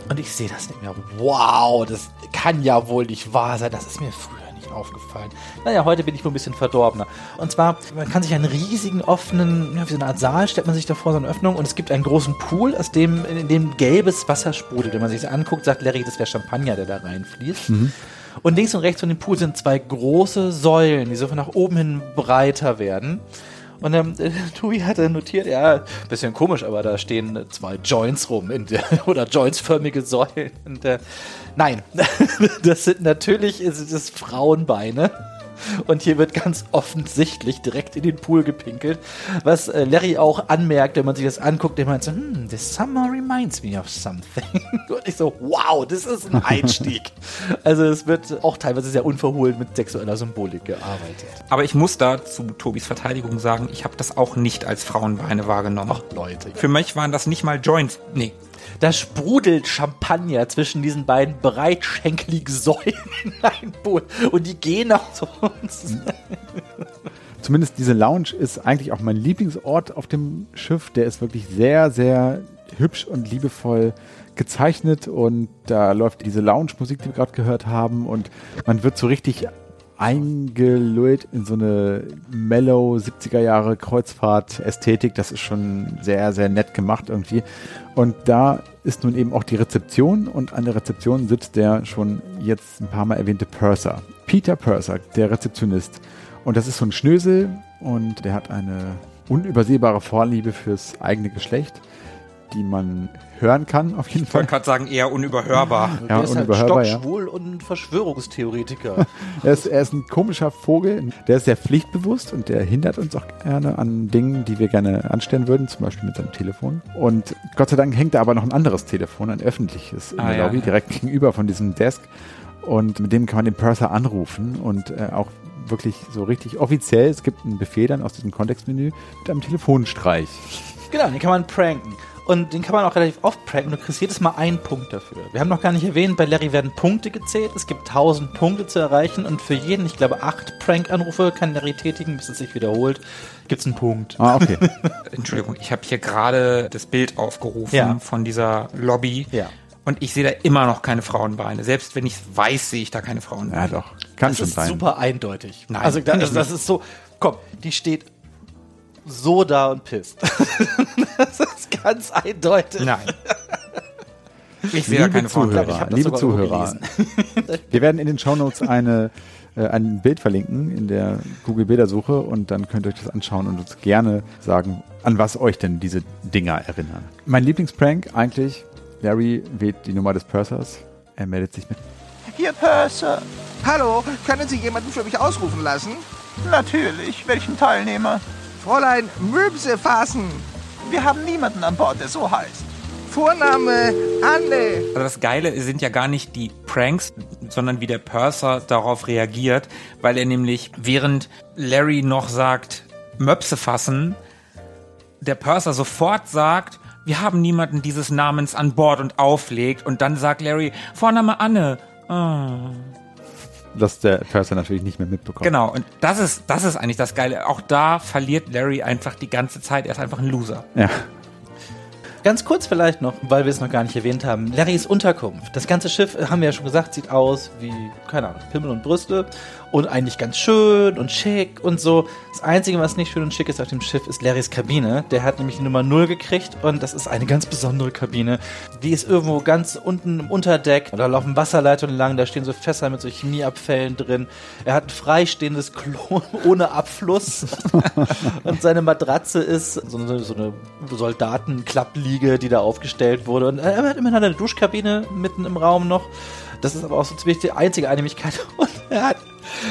Und 0.10 0.20
ich 0.20 0.32
sehe 0.32 0.50
das 0.50 0.68
nicht 0.68 0.82
mehr. 0.82 0.94
Wow, 1.18 1.86
das 1.86 2.10
kann 2.34 2.62
ja 2.64 2.88
wohl 2.88 3.06
nicht 3.06 3.34
wahr 3.34 3.58
sein. 3.58 3.72
Das 3.72 3.88
ist 3.88 4.02
mir 4.02 4.12
früher 4.12 4.52
nicht 4.56 4.72
aufgefallen. 4.72 5.30
Naja, 5.64 5.86
heute 5.86 6.04
bin 6.04 6.16
ich 6.16 6.24
wohl 6.26 6.32
ein 6.32 6.34
bisschen 6.34 6.54
verdorbener. 6.54 7.08
Und 7.38 7.52
zwar, 7.52 7.78
man 7.96 8.10
kann 8.10 8.22
sich 8.24 8.34
einen 8.34 8.46
riesigen 8.46 9.02
offenen, 9.02 9.78
ja, 9.78 9.86
wie 9.88 9.94
so 9.94 9.96
eine 9.96 10.08
Art 10.08 10.20
Saal, 10.20 10.48
stellt 10.48 10.68
man 10.68 10.76
sich 10.76 10.86
davor, 10.86 11.14
so 11.14 11.20
eine 11.20 11.28
Öffnung 11.28 11.56
und 11.56 11.66
es 11.66 11.76
gibt 11.76 11.92
einen 11.92 12.04
großen 12.04 12.38
Pool, 12.38 12.76
aus 12.76 12.92
dem, 12.92 13.24
in 13.26 13.48
dem 13.48 13.78
gelbes 13.78 14.28
Wasser 14.28 14.54
sprudelt. 14.54 14.94
Wenn 14.94 15.02
man 15.02 15.10
sich 15.10 15.22
das 15.22 15.32
anguckt, 15.32 15.66
sagt 15.66 15.82
Larry, 15.82 16.04
das 16.04 16.20
wäre 16.20 16.28
Champagner, 16.28 16.76
der 16.76 16.86
da 16.86 16.98
reinfließt. 16.98 17.70
Und 18.42 18.56
links 18.56 18.76
und 18.76 18.82
rechts 18.82 19.02
von 19.02 19.10
dem 19.10 19.18
Pool 19.18 19.38
sind 19.38 19.58
zwei 19.58 19.80
große 19.80 20.52
Säulen, 20.52 21.10
die 21.10 21.16
so 21.16 21.28
von 21.28 21.38
nach 21.38 21.56
oben 21.56 21.78
hin 21.78 22.02
breiter 22.16 22.80
werden. 22.80 23.20
Und 23.82 23.94
ähm, 23.94 24.14
äh, 24.18 24.32
Tobi 24.60 24.84
hatte 24.84 25.10
notiert, 25.10 25.48
ja, 25.48 25.84
bisschen 26.10 26.34
komisch, 26.34 26.64
aber 26.64 26.82
da 26.84 26.98
stehen 26.98 27.46
zwei 27.50 27.76
Joints 27.76 28.30
rum 28.30 28.52
in 28.52 28.66
der, 28.66 28.84
oder 29.06 29.26
jointsförmige 29.26 30.02
Säulen. 30.02 30.52
Und, 30.66 30.86
äh, 30.86 31.00
nein, 31.56 31.84
das 32.64 32.86
sind 32.86 33.02
natürlich 33.02 33.64
das 33.64 34.10
Frauenbeine. 34.10 35.12
Und 35.88 36.02
hier 36.02 36.18
wird 36.18 36.34
ganz 36.34 36.66
offensichtlich 36.72 37.62
direkt 37.62 37.96
in 37.96 38.04
den 38.04 38.16
Pool 38.16 38.44
gepinkelt, 38.44 39.00
was 39.44 39.68
äh, 39.68 39.84
Larry 39.86 40.18
auch 40.18 40.50
anmerkt, 40.50 40.98
wenn 40.98 41.06
man 41.06 41.16
sich 41.16 41.26
das 41.26 41.40
anguckt, 41.40 41.78
der 41.78 41.86
meint 41.86 42.04
so, 42.04 42.12
hm, 42.12 42.48
this 42.50 42.76
summer 42.76 43.10
reminds 43.12 43.64
me 43.64 43.80
of 43.80 43.90
something. 43.90 44.44
Und 44.90 45.08
ich 45.08 45.16
so, 45.16 45.34
wow, 45.40 45.86
das 45.86 46.06
ist 46.06 46.34
ein 46.34 46.44
Einstieg. 46.44 47.12
also 47.64 47.84
es 47.86 48.08
wird 48.08 48.44
auch 48.44 48.58
teilweise 48.58 48.90
sehr 48.90 49.06
unverhohlen 49.06 49.58
mit 49.60 49.76
sexueller 49.76 50.18
Symbolik 50.18 50.66
gearbeitet. 50.66 51.28
Aber 51.50 51.64
ich 51.64 51.76
muss 51.76 51.98
da 51.98 52.24
zu 52.24 52.44
Tobis 52.44 52.86
Verteidigung 52.86 53.40
sagen, 53.40 53.70
ich 53.72 53.84
habe 53.84 53.96
das 53.98 54.18
auch 54.18 54.36
nicht 54.36 54.66
als 54.66 54.84
Frauenbeine 54.84 55.48
wahrgenommen. 55.48 55.92
Ach 55.94 56.02
Leute, 56.14 56.52
Für 56.54 56.68
mich 56.68 56.96
waren 56.96 57.12
das 57.12 57.28
nicht 57.28 57.44
mal 57.44 57.60
Joints. 57.62 58.00
Nee. 58.14 58.34
Da 58.80 58.92
sprudelt 58.92 59.68
Champagner 59.68 60.48
zwischen 60.50 60.82
diesen 60.82 61.06
beiden 61.06 61.36
breitschenkeligen 61.42 62.54
Säulen 62.54 62.94
in 63.24 63.34
ein 63.42 63.72
Pool. 63.84 64.04
Und 64.32 64.48
die 64.48 64.56
gehen 64.56 64.92
auch 64.92 65.14
zu 65.14 65.28
uns. 65.42 65.98
Zumindest 67.42 67.78
diese 67.78 67.94
Lounge 67.94 68.34
ist 68.38 68.60
eigentlich 68.60 68.92
auch 68.92 69.00
mein 69.00 69.18
Lieblingsort 69.18 69.96
auf 69.96 70.08
dem 70.08 70.48
Schiff. 70.54 70.90
Der 70.90 71.06
ist 71.06 71.22
wirklich 71.22 71.46
sehr, 71.48 71.92
sehr 71.92 72.42
hübsch 72.78 73.06
und 73.06 73.30
liebevoll 73.30 73.94
gezeichnet 74.36 75.08
und 75.08 75.48
da 75.66 75.94
läuft 75.94 76.26
diese 76.26 76.42
Lounge-Musik, 76.42 77.00
die 77.02 77.06
wir 77.06 77.14
gerade 77.14 77.32
gehört 77.32 77.68
haben 77.68 78.06
und 78.06 78.30
man 78.66 78.84
wird 78.84 78.98
so 78.98 79.08
richtig 79.08 79.48
eingelullt 79.98 81.28
in 81.32 81.46
so 81.46 81.54
eine 81.54 82.04
mellow 82.30 82.96
70er 82.96 83.40
Jahre 83.40 83.78
Kreuzfahrt-Ästhetik. 83.78 85.16
Das 85.16 85.32
ist 85.32 85.40
schon 85.40 85.98
sehr, 86.02 86.34
sehr 86.34 86.50
nett 86.50 86.74
gemacht 86.74 87.10
irgendwie. 87.10 87.44
Und 87.96 88.16
da 88.26 88.62
ist 88.84 89.04
nun 89.04 89.16
eben 89.16 89.34
auch 89.34 89.44
die 89.44 89.56
Rezeption 89.56 90.28
und 90.28 90.54
an 90.54 90.66
der 90.66 90.76
Rezeption 90.76 91.28
sitzt 91.28 91.56
der 91.56 91.86
schon 91.86 92.22
jetzt 92.40 92.82
ein 92.82 92.88
paar 92.88 93.06
Mal 93.06 93.16
erwähnte 93.16 93.46
Purser. 93.46 94.02
Peter 94.26 94.56
Purser, 94.56 95.00
der 95.16 95.32
Rezeptionist. 95.32 96.02
Und 96.44 96.58
das 96.58 96.68
ist 96.68 96.78
so 96.78 96.86
ein 96.86 96.92
Schnösel 96.92 97.50
und 97.80 98.26
der 98.26 98.34
hat 98.34 98.52
eine 98.52 98.96
unübersehbare 99.30 100.02
Vorliebe 100.02 100.52
fürs 100.52 101.00
eigene 101.02 101.30
Geschlecht. 101.30 101.82
die 102.54 102.64
man 102.64 103.10
hören 103.40 103.66
kann, 103.66 103.96
auf 103.96 104.08
jeden 104.10 104.24
Ich 104.24 104.30
Fall. 104.30 104.40
wollte 104.42 104.50
gerade 104.52 104.66
sagen, 104.66 104.88
eher 104.88 105.12
unüberhörbar. 105.12 106.00
Ja, 106.02 106.08
der 106.08 106.24
ist 106.24 106.30
halt 106.36 106.48
unüberhörbar, 106.48 106.84
ja. 106.84 106.90
stockschwul 106.92 107.28
und 107.28 107.64
Verschwörungstheoretiker. 107.64 109.06
Er 109.44 109.54
ist, 109.54 109.66
er 109.68 109.82
ist 109.82 109.94
ein 109.94 110.06
komischer 110.08 110.50
Vogel, 110.50 111.10
der 111.28 111.38
ist 111.38 111.46
sehr 111.46 111.58
pflichtbewusst 111.58 112.34
und 112.34 112.50
der 112.50 112.64
hindert 112.64 112.98
uns 112.98 113.16
auch 113.16 113.26
gerne 113.44 113.78
an 113.78 114.10
Dingen, 114.10 114.44
die 114.46 114.58
wir 114.58 114.70
gerne 114.70 115.12
anstellen 115.12 115.48
würden, 115.48 115.68
zum 115.68 115.86
Beispiel 115.86 116.06
mit 116.08 116.16
seinem 116.16 116.32
Telefon. 116.32 116.82
Und 116.96 117.36
Gott 117.56 117.70
sei 117.70 117.76
Dank 117.76 117.96
hängt 117.96 118.16
da 118.16 118.22
aber 118.22 118.34
noch 118.34 118.44
ein 118.44 118.54
anderes 118.54 118.86
Telefon, 118.86 119.30
ein 119.30 119.42
öffentliches 119.42 120.14
in 120.14 120.20
Ah, 120.20 120.30
der 120.30 120.38
ja, 120.38 120.46
Lobby, 120.46 120.58
ja. 120.60 120.64
direkt 120.64 120.90
gegenüber 120.90 121.32
von 121.34 121.46
diesem 121.48 121.76
Desk. 121.76 122.02
Und 122.64 123.00
mit 123.00 123.12
dem 123.12 123.26
kann 123.28 123.38
man 123.38 123.46
den 123.46 123.54
Purser 123.54 123.92
anrufen 123.92 124.56
und 124.56 124.90
äh, 124.90 125.10
auch 125.14 125.28
wirklich 125.68 125.96
so 126.12 126.24
richtig 126.24 126.58
offiziell, 126.60 127.10
es 127.10 127.22
gibt 127.22 127.46
einen 127.46 127.58
Befehl 127.60 127.88
dann 127.88 128.02
aus 128.02 128.14
diesem 128.14 128.32
Kontextmenü 128.32 128.92
mit 129.20 129.30
einem 129.30 129.42
Telefonstreich. 129.42 130.28
genau, 130.92 131.10
den 131.10 131.20
kann 131.20 131.30
man 131.32 131.46
pranken. 131.46 131.94
Und 132.26 132.54
den 132.54 132.64
kann 132.64 132.74
man 132.76 132.86
auch 132.86 132.96
relativ 132.96 133.20
oft 133.22 133.46
pranken. 133.46 133.70
Du 133.72 133.78
kriegst 133.78 134.02
jedes 134.02 134.20
Mal 134.20 134.32
einen 134.32 134.58
Punkt 134.58 134.92
dafür. 134.92 135.18
Wir 135.32 135.40
haben 135.42 135.48
noch 135.48 135.62
gar 135.62 135.72
nicht 135.72 135.84
erwähnt, 135.84 136.18
bei 136.18 136.26
Larry 136.26 136.52
werden 136.52 136.72
Punkte 136.76 137.12
gezählt. 137.12 137.52
Es 137.56 137.68
gibt 137.68 137.88
1000 137.88 138.34
Punkte 138.34 138.66
zu 138.66 138.80
erreichen 138.80 139.26
und 139.28 139.42
für 139.42 139.54
jeden, 139.54 139.86
ich 139.86 139.96
glaube, 139.96 140.24
acht 140.24 140.54
Prank-Anrufe 140.60 141.32
kann 141.32 141.54
Larry 141.54 141.74
tätigen, 141.74 142.18
bis 142.18 142.28
es 142.30 142.40
sich 142.40 142.56
wiederholt, 142.56 143.00
gibt 143.48 143.60
es 143.62 143.68
einen 143.68 143.76
Punkt. 143.76 144.16
Ah, 144.20 144.38
okay. 144.38 144.58
Entschuldigung, 145.12 145.56
ich 145.60 145.72
habe 145.72 145.84
hier 145.86 146.00
gerade 146.00 146.68
das 146.72 146.88
Bild 146.88 147.18
aufgerufen 147.20 147.76
Ja. 147.76 148.00
von 148.00 148.26
dieser 148.26 148.70
Lobby. 148.74 149.28
Ja. 149.32 149.50
Und 149.86 150.02
ich 150.02 150.12
sehe 150.16 150.24
da 150.24 150.32
immer 150.42 150.66
noch 150.66 150.82
keine 150.82 151.04
Frauenbeine. 151.04 151.64
Selbst 151.64 151.96
wenn 151.96 152.08
ich 152.08 152.14
es 152.16 152.22
weiß, 152.36 152.72
sehe 152.72 152.82
ich 152.82 152.90
da 152.90 153.02
keine 153.02 153.22
Frauenbeine. 153.22 153.62
ja, 153.62 153.68
doch. 153.68 153.86
Kann 154.16 154.30
Das 154.32 154.38
schon 154.40 154.48
ist 154.48 154.56
sein. 154.56 154.68
super 154.70 154.98
eindeutig. 154.98 155.68
Nein, 155.70 155.84
also 155.84 156.00
da, 156.00 156.14
find 156.14 156.24
ich 156.24 156.32
das 156.32 156.50
ist 156.50 156.66
so, 156.66 156.82
komm, 157.20 157.36
die 157.64 157.72
steht 157.72 158.06
so 159.06 159.44
da 159.44 159.72
und 159.72 159.84
pisst. 159.84 160.22
das 161.18 161.40
ist 161.40 161.84
ganz 161.84 162.12
eindeutig. 162.12 162.82
Nein. 162.82 163.00
Ich 164.74 164.86
sehe 164.86 165.00
Liebe 165.00 165.12
keine. 165.12 165.28
Zuhörer, 165.28 165.86
das 165.86 165.98
liebe 165.98 166.14
Zuhörer, 166.14 166.76
wir 167.70 167.82
werden 167.82 168.00
in 168.00 168.08
den 168.08 168.18
Shownotes 168.18 168.64
eine, 168.64 169.12
äh, 169.56 169.68
ein 169.68 170.02
Bild 170.02 170.20
verlinken 170.20 170.76
in 170.76 170.88
der 170.88 171.20
Google 171.44 171.66
Bildersuche 171.66 172.20
und 172.20 172.50
dann 172.52 172.68
könnt 172.68 172.88
ihr 172.88 172.90
euch 172.90 173.00
das 173.00 173.10
anschauen 173.10 173.48
und 173.48 173.60
uns 173.60 173.78
gerne 173.82 174.24
sagen, 174.40 174.84
an 175.04 175.18
was 175.18 175.40
euch 175.40 175.60
denn 175.60 175.80
diese 175.80 176.02
Dinger 176.24 176.62
erinnern. 176.66 177.04
Mein 177.26 177.44
Lieblingsprank 177.44 178.10
eigentlich, 178.16 178.66
Larry 179.02 179.44
wählt 179.60 179.76
die 179.86 179.94
Nummer 179.94 180.14
des 180.14 180.24
Pursers, 180.24 180.80
er 181.16 181.28
meldet 181.28 181.54
sich 181.54 181.70
mit. 181.70 181.78
Hier, 182.36 182.52
Purser. 182.52 183.22
Hallo, 183.64 184.04
können 184.26 184.48
Sie 184.48 184.58
jemanden 184.58 184.92
für 184.92 185.04
mich 185.04 185.18
ausrufen 185.20 185.64
lassen? 185.64 185.92
Natürlich. 186.52 187.26
Welchen 187.28 187.58
Teilnehmer? 187.58 188.20
Fräulein 188.66 189.08
Möbse 189.20 189.78
fassen. 189.78 190.28
Wir 190.90 191.04
haben 191.04 191.24
niemanden 191.24 191.64
an 191.64 191.76
Bord, 191.76 192.00
der 192.00 192.08
so 192.08 192.32
heißt. 192.32 192.66
Vorname 193.12 193.94
Anne. 194.24 194.82
Also 194.88 195.00
das 195.02 195.20
Geile 195.20 195.62
sind 195.62 195.84
ja 195.84 195.90
gar 195.90 196.08
nicht 196.08 196.36
die 196.36 196.50
Pranks, 196.66 197.14
sondern 197.48 197.80
wie 197.80 197.86
der 197.86 198.00
Purser 198.00 198.62
darauf 198.62 199.06
reagiert, 199.06 199.70
weil 200.02 200.18
er 200.18 200.26
nämlich 200.26 200.72
während 200.78 201.30
Larry 201.56 202.02
noch 202.02 202.28
sagt, 202.28 202.86
Möpse 203.20 203.56
fassen, 203.56 204.16
der 205.22 205.36
Purser 205.36 205.74
sofort 205.74 206.28
sagt, 206.28 206.80
wir 207.06 207.22
haben 207.22 207.42
niemanden 207.42 207.84
dieses 207.84 208.10
Namens 208.10 208.56
an 208.56 208.74
Bord 208.74 209.00
und 209.00 209.20
auflegt 209.20 209.86
und 209.86 210.02
dann 210.02 210.18
sagt 210.18 210.42
Larry, 210.42 210.74
Vorname 210.96 211.40
Anne. 211.40 211.78
Ah. 212.10 212.72
Dass 213.78 214.00
der 214.00 214.18
Purser 214.20 214.56
natürlich 214.56 214.84
nicht 214.84 215.00
mehr 215.00 215.08
mitbekommt. 215.08 215.44
Genau, 215.44 215.72
und 215.72 215.86
das 216.02 216.20
ist, 216.20 216.44
das 216.48 216.64
ist 216.64 216.76
eigentlich 216.76 216.98
das 216.98 217.16
Geile. 217.16 217.48
Auch 217.48 217.62
da 217.62 218.00
verliert 218.00 218.52
Larry 218.54 218.82
einfach 218.82 219.16
die 219.16 219.30
ganze 219.30 219.62
Zeit. 219.62 219.86
Er 219.86 219.94
ist 219.94 220.00
einfach 220.00 220.20
ein 220.20 220.28
Loser. 220.28 220.66
Ja. 220.76 220.90
Ganz 222.26 222.44
kurz 222.44 222.66
vielleicht 222.66 223.04
noch, 223.04 223.14
weil 223.22 223.46
wir 223.46 223.52
es 223.52 223.62
noch 223.62 223.70
gar 223.70 223.84
nicht 223.84 223.96
erwähnt 223.96 224.26
haben. 224.26 224.52
Larrys 224.52 224.88
Unterkunft. 224.88 225.56
Das 225.56 225.68
ganze 225.68 225.90
Schiff, 225.90 226.18
haben 226.28 226.42
wir 226.42 226.48
ja 226.48 226.54
schon 226.54 226.66
gesagt, 226.66 226.96
sieht 226.96 227.12
aus 227.12 227.52
wie, 227.60 227.72
keine 228.10 228.30
Ahnung, 228.30 228.42
Pimmel 228.52 228.72
und 228.72 228.82
Brüste. 228.82 229.28
Und 229.76 229.90
eigentlich 229.90 230.18
ganz 230.18 230.38
schön 230.38 230.98
und 230.98 231.12
schick 231.12 231.62
und 231.62 231.82
so. 231.82 232.08
Das 232.32 232.42
Einzige, 232.42 232.80
was 232.80 232.96
nicht 232.96 233.12
schön 233.12 233.24
und 233.24 233.34
schick 233.34 233.50
ist 233.50 233.60
auf 233.60 233.68
dem 233.68 233.82
Schiff, 233.82 234.08
ist 234.08 234.22
Larrys 234.22 234.50
Kabine. 234.50 235.04
Der 235.12 235.22
hat 235.24 235.38
nämlich 235.38 235.58
die 235.58 235.64
Nummer 235.64 235.84
0 235.84 236.08
gekriegt 236.08 236.56
und 236.62 236.82
das 236.82 236.94
ist 236.94 237.10
eine 237.10 237.26
ganz 237.26 237.46
besondere 237.46 237.92
Kabine. 237.92 238.40
Die 238.84 238.92
ist 238.92 239.06
irgendwo 239.06 239.42
ganz 239.42 239.76
unten 239.76 240.22
im 240.22 240.32
Unterdeck. 240.32 240.92
Da 240.96 241.08
laufen 241.08 241.36
Wasserleitungen 241.36 241.98
lang, 241.98 242.16
da 242.16 242.26
stehen 242.26 242.46
so 242.46 242.54
Fässer 242.54 242.90
mit 242.90 243.02
so 243.02 243.10
Chemieabfällen 243.10 243.98
drin. 243.98 244.28
Er 244.64 244.76
hat 244.76 244.86
ein 244.86 244.90
freistehendes 244.92 245.74
Klo 245.74 246.22
ohne 246.46 246.72
Abfluss. 246.72 247.46
und 248.46 248.62
seine 248.62 248.82
Matratze 248.82 249.40
ist 249.40 249.74
so 249.74 249.98
eine, 249.98 250.20
so 250.20 250.36
eine 250.36 250.54
Soldatenklappliege, 250.90 252.40
die 252.40 252.48
da 252.48 252.60
aufgestellt 252.60 253.28
wurde. 253.28 253.50
Und 253.50 253.60
er 253.60 253.84
hat 253.84 253.98
immerhin 253.98 254.24
eine 254.24 254.36
Duschkabine 254.36 255.04
mitten 255.14 255.44
im 255.44 255.58
Raum 255.58 255.90
noch. 255.90 256.08
Das 256.62 256.76
ist 256.76 256.84
aber 256.84 256.98
auch 256.98 257.06
so 257.06 257.16
ziemlich 257.16 257.40
die 257.40 257.52
einzige 257.52 257.90
Einigkeit. 257.90 258.40
Und 258.58 258.70
er 258.90 259.10
hat, 259.10 259.18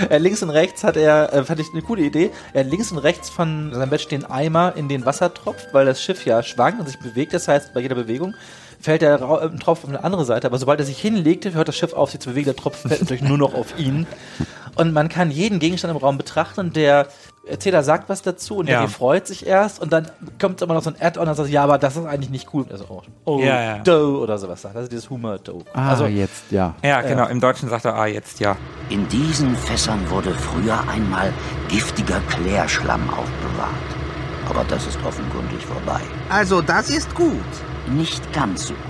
er 0.09 0.18
links 0.18 0.42
und 0.42 0.51
rechts 0.51 0.84
hat 0.84 0.97
er, 0.97 1.32
äh, 1.32 1.45
fand 1.45 1.61
ich 1.61 1.68
eine 1.72 1.82
coole 1.82 2.03
Idee, 2.03 2.30
er 2.53 2.64
hat 2.64 2.70
links 2.70 2.92
und 2.92 2.99
rechts 2.99 3.30
von 3.30 3.72
seinem 3.72 3.90
Bett 3.90 4.01
stehen 4.01 4.24
Eimer, 4.24 4.74
in 4.76 4.88
den 4.88 5.07
Wasser 5.07 5.32
tropft, 5.32 5.72
weil 5.72 5.86
das 5.86 6.03
Schiff 6.03 6.24
ja 6.26 6.42
schwankt 6.42 6.80
und 6.80 6.86
sich 6.86 6.99
bewegt. 6.99 7.32
Das 7.34 7.49
heißt, 7.49 7.74
bei 7.74 7.80
jeder 7.80 7.95
Bewegung 7.95 8.34
fällt 8.80 9.03
der 9.03 9.14
äh, 9.14 9.57
Tropfen 9.59 9.66
auf 9.66 9.88
eine 9.88 10.05
andere 10.05 10.24
Seite. 10.24 10.47
Aber 10.47 10.59
sobald 10.59 10.80
er 10.80 10.86
sich 10.86 10.99
hinlegte, 10.99 11.55
hört 11.55 11.68
das 11.68 11.76
Schiff 11.76 11.92
auf, 11.92 12.11
sich 12.11 12.20
zu 12.20 12.30
bewegen. 12.30 12.47
Der 12.47 12.57
Tropfen 12.57 12.90
fällt 12.90 13.01
natürlich 13.01 13.22
nur 13.22 13.38
noch 13.38 13.55
auf 13.55 13.78
ihn. 13.78 14.07
Und 14.76 14.92
man 14.92 15.09
kann 15.09 15.30
jeden 15.30 15.59
Gegenstand 15.59 15.92
im 15.92 15.97
Raum 15.97 16.18
betrachten 16.18 16.72
der 16.72 17.09
Erzähler 17.47 17.82
sagt 17.82 18.09
was 18.09 18.22
dazu 18.22 18.57
und 18.57 18.68
Ja. 18.68 18.80
der 18.80 18.88
freut 18.88 19.26
sich 19.26 19.47
erst 19.47 19.80
und 19.82 19.92
dann 19.92 20.11
kommt 20.40 20.62
immer 20.62 20.72
noch 20.74 20.82
so 20.82 20.90
ein 20.90 20.97
Add-on 20.99 21.28
und 21.28 21.34
sagt, 21.34 21.51
ja, 21.51 21.62
aber 21.64 21.76
das 21.78 21.97
ist 21.97 22.07
eigentlich 22.07 22.30
nicht 22.30 22.49
cool. 22.55 22.64
Also, 22.70 22.86
oh, 22.88 23.03
oh 23.26 23.38
Ja, 23.38 23.62
ja. 23.62 23.78
Doe 23.80 24.18
oder 24.18 24.38
sowas 24.38 24.62
sagt. 24.62 24.74
Also 24.76 24.88
dieses 24.88 25.11
Humor-Doe. 25.11 25.62
Ah, 25.74 25.90
also, 25.90 26.07
jetzt, 26.07 26.45
ja. 26.51 26.74
Ja, 26.82 27.03
genau. 27.03 27.26
Im 27.28 27.40
Deutschen 27.40 27.68
sagt 27.68 27.84
er, 27.84 27.95
ah, 27.97 28.07
jetzt 28.07 28.40
ja. 28.40 28.57
In 28.88 29.07
diesen 29.09 29.55
Fässern 29.57 30.09
wurde 30.11 30.30
früher 30.32 30.78
einmal 30.88 31.32
giftiger 31.68 32.20
Klärschlamm 32.30 33.09
aufbewahrt. 33.11 33.74
Aber 34.49 34.64
das 34.68 34.86
ist 34.86 34.99
offenkundig 35.05 35.64
vorbei. 35.66 36.01
Also, 36.30 36.62
das 36.62 36.88
ist 36.90 37.14
gut. 37.14 37.30
Nicht 37.88 38.32
ganz 38.32 38.68
so 38.68 38.74
gut. 38.74 38.80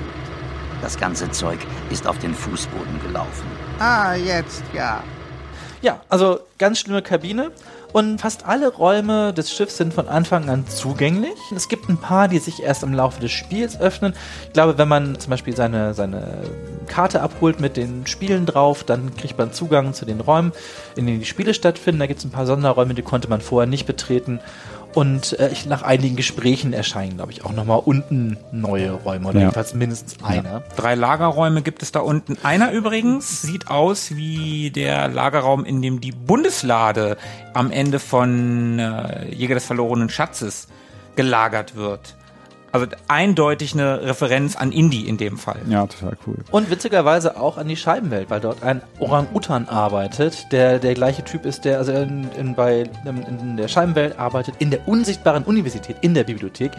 Das 0.82 0.98
ganze 0.98 1.30
Zeug 1.30 1.58
ist 1.90 2.06
auf 2.06 2.18
den 2.18 2.34
Fußboden 2.34 3.00
gelaufen. 3.02 3.46
Ah, 3.80 4.14
jetzt, 4.14 4.62
ja. 4.72 5.02
Ja, 5.82 6.00
also 6.08 6.40
ganz 6.58 6.78
schlimme 6.78 7.02
Kabine. 7.02 7.50
Und 7.94 8.20
fast 8.20 8.44
alle 8.44 8.74
Räume 8.74 9.32
des 9.32 9.52
Schiffs 9.52 9.76
sind 9.76 9.94
von 9.94 10.08
Anfang 10.08 10.48
an 10.48 10.66
zugänglich. 10.66 11.38
Es 11.54 11.68
gibt 11.68 11.88
ein 11.88 11.96
paar, 11.96 12.26
die 12.26 12.40
sich 12.40 12.60
erst 12.60 12.82
im 12.82 12.92
Laufe 12.92 13.20
des 13.20 13.30
Spiels 13.30 13.80
öffnen. 13.80 14.14
Ich 14.48 14.52
glaube, 14.52 14.78
wenn 14.78 14.88
man 14.88 15.16
zum 15.20 15.30
Beispiel 15.30 15.54
seine, 15.54 15.94
seine 15.94 16.38
Karte 16.88 17.22
abholt 17.22 17.60
mit 17.60 17.76
den 17.76 18.04
Spielen 18.08 18.46
drauf, 18.46 18.82
dann 18.82 19.14
kriegt 19.14 19.38
man 19.38 19.52
Zugang 19.52 19.94
zu 19.94 20.06
den 20.06 20.20
Räumen, 20.20 20.50
in 20.96 21.06
denen 21.06 21.20
die 21.20 21.24
Spiele 21.24 21.54
stattfinden. 21.54 22.00
Da 22.00 22.06
gibt 22.06 22.18
es 22.18 22.24
ein 22.24 22.32
paar 22.32 22.46
Sonderräume, 22.46 22.94
die 22.94 23.02
konnte 23.02 23.28
man 23.28 23.40
vorher 23.40 23.68
nicht 23.68 23.86
betreten. 23.86 24.40
Und 24.94 25.38
äh, 25.40 25.48
ich, 25.50 25.66
nach 25.66 25.82
einigen 25.82 26.14
Gesprächen 26.14 26.72
erscheinen, 26.72 27.16
glaube 27.16 27.32
ich, 27.32 27.44
auch 27.44 27.52
nochmal 27.52 27.80
unten 27.84 28.36
neue 28.52 28.92
Räume 28.92 29.28
oder 29.28 29.34
Ja. 29.38 29.46
jedenfalls 29.46 29.74
mindestens 29.74 30.22
einer. 30.22 30.62
Drei 30.76 30.94
Lagerräume 30.94 31.62
gibt 31.62 31.82
es 31.82 31.90
da 31.90 32.00
unten. 32.00 32.36
Einer 32.44 32.70
übrigens 32.70 33.42
sieht 33.42 33.68
aus 33.68 34.14
wie 34.14 34.70
der 34.70 35.08
Lagerraum, 35.08 35.64
in 35.64 35.82
dem 35.82 36.00
die 36.00 36.12
Bundeslade 36.12 37.16
am 37.54 37.72
Ende 37.72 37.98
von 37.98 38.78
äh, 38.78 39.34
Jäger 39.34 39.54
des 39.54 39.64
verlorenen 39.66 40.10
Schatzes 40.10 40.68
gelagert 41.16 41.74
wird. 41.74 42.14
Also 42.74 42.88
eindeutig 43.06 43.74
eine 43.74 44.02
Referenz 44.02 44.56
an 44.56 44.72
Indie 44.72 45.06
in 45.06 45.16
dem 45.16 45.38
Fall. 45.38 45.60
Ja, 45.68 45.86
total 45.86 46.16
cool. 46.26 46.38
Und 46.50 46.72
witzigerweise 46.72 47.40
auch 47.40 47.56
an 47.56 47.68
die 47.68 47.76
Scheibenwelt, 47.76 48.30
weil 48.30 48.40
dort 48.40 48.64
ein 48.64 48.82
Orang-Utan 48.98 49.68
arbeitet, 49.68 50.50
der 50.50 50.80
der 50.80 50.94
gleiche 50.94 51.22
Typ 51.22 51.46
ist, 51.46 51.64
der 51.64 51.78
also 51.78 51.92
in, 51.92 52.28
in, 52.32 52.56
bei, 52.56 52.90
in, 53.04 53.38
in 53.38 53.56
der 53.56 53.68
Scheibenwelt 53.68 54.18
arbeitet, 54.18 54.56
in 54.58 54.72
der 54.72 54.88
unsichtbaren 54.88 55.44
Universität, 55.44 55.98
in 56.00 56.14
der 56.14 56.24
Bibliothek. 56.24 56.72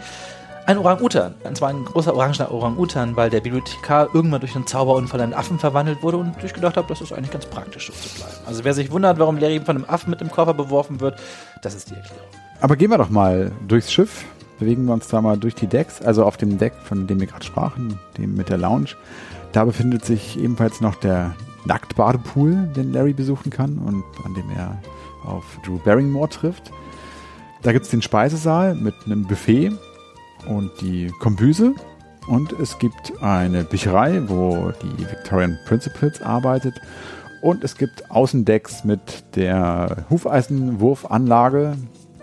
Ein 0.66 0.76
Orang-Utan. 0.76 1.34
Und 1.44 1.56
zwar 1.56 1.70
ein 1.70 1.86
großer 1.86 2.14
orangener 2.14 2.52
Orang-Utan, 2.52 3.16
weil 3.16 3.30
der 3.30 3.40
Bibliothekar 3.40 4.10
irgendwann 4.12 4.40
durch 4.40 4.54
einen 4.54 4.66
Zauberunfall 4.66 5.20
in 5.20 5.24
einen 5.24 5.34
Affen 5.34 5.58
verwandelt 5.58 6.02
wurde 6.02 6.18
und 6.18 6.34
ich 6.44 6.52
gedacht 6.52 6.76
habe, 6.76 6.88
das 6.88 7.00
ist 7.00 7.14
eigentlich 7.14 7.30
ganz 7.30 7.46
praktisch, 7.46 7.86
so 7.86 7.94
zu 7.94 8.14
bleiben. 8.16 8.34
Also 8.44 8.64
wer 8.64 8.74
sich 8.74 8.90
wundert, 8.90 9.18
warum 9.18 9.38
Larry 9.38 9.60
von 9.60 9.76
einem 9.76 9.86
Affen 9.86 10.10
mit 10.10 10.20
dem 10.20 10.30
Koffer 10.30 10.52
beworfen 10.52 11.00
wird, 11.00 11.18
das 11.62 11.74
ist 11.74 11.88
die 11.88 11.94
Erklärung. 11.94 12.26
Aber 12.60 12.76
gehen 12.76 12.90
wir 12.90 12.98
doch 12.98 13.10
mal 13.10 13.50
durchs 13.66 13.90
Schiff, 13.90 14.24
bewegen 14.58 14.86
wir 14.86 14.94
uns 14.94 15.08
da 15.08 15.20
mal 15.20 15.36
durch 15.36 15.54
die 15.54 15.66
Decks, 15.66 16.02
also 16.02 16.24
auf 16.24 16.36
dem 16.36 16.58
Deck, 16.58 16.74
von 16.84 17.06
dem 17.06 17.20
wir 17.20 17.26
gerade 17.26 17.44
sprachen, 17.44 17.98
dem 18.18 18.34
mit 18.34 18.48
der 18.48 18.58
Lounge. 18.58 18.90
Da 19.52 19.64
befindet 19.64 20.04
sich 20.04 20.38
ebenfalls 20.38 20.80
noch 20.80 20.94
der 20.96 21.34
Nacktbadepool, 21.64 22.70
den 22.76 22.92
Larry 22.92 23.12
besuchen 23.12 23.50
kann 23.50 23.78
und 23.78 24.04
an 24.24 24.34
dem 24.34 24.50
er 24.50 24.80
auf 25.24 25.44
Drew 25.64 25.78
Barrymore 25.78 26.28
trifft. 26.28 26.70
Da 27.62 27.72
gibt 27.72 27.84
es 27.84 27.90
den 27.90 28.02
Speisesaal 28.02 28.74
mit 28.74 28.94
einem 29.06 29.26
Buffet 29.26 29.72
und 30.48 30.70
die 30.80 31.10
Kombüse. 31.20 31.74
Und 32.28 32.52
es 32.52 32.78
gibt 32.78 33.22
eine 33.22 33.64
Bücherei, 33.64 34.20
wo 34.26 34.72
die 34.82 34.98
Victorian 34.98 35.58
Principles 35.66 36.20
arbeitet. 36.20 36.74
Und 37.40 37.62
es 37.62 37.76
gibt 37.76 38.10
Außendecks 38.10 38.84
mit 38.84 39.24
der 39.36 40.06
Hufeisenwurfanlage 40.10 41.76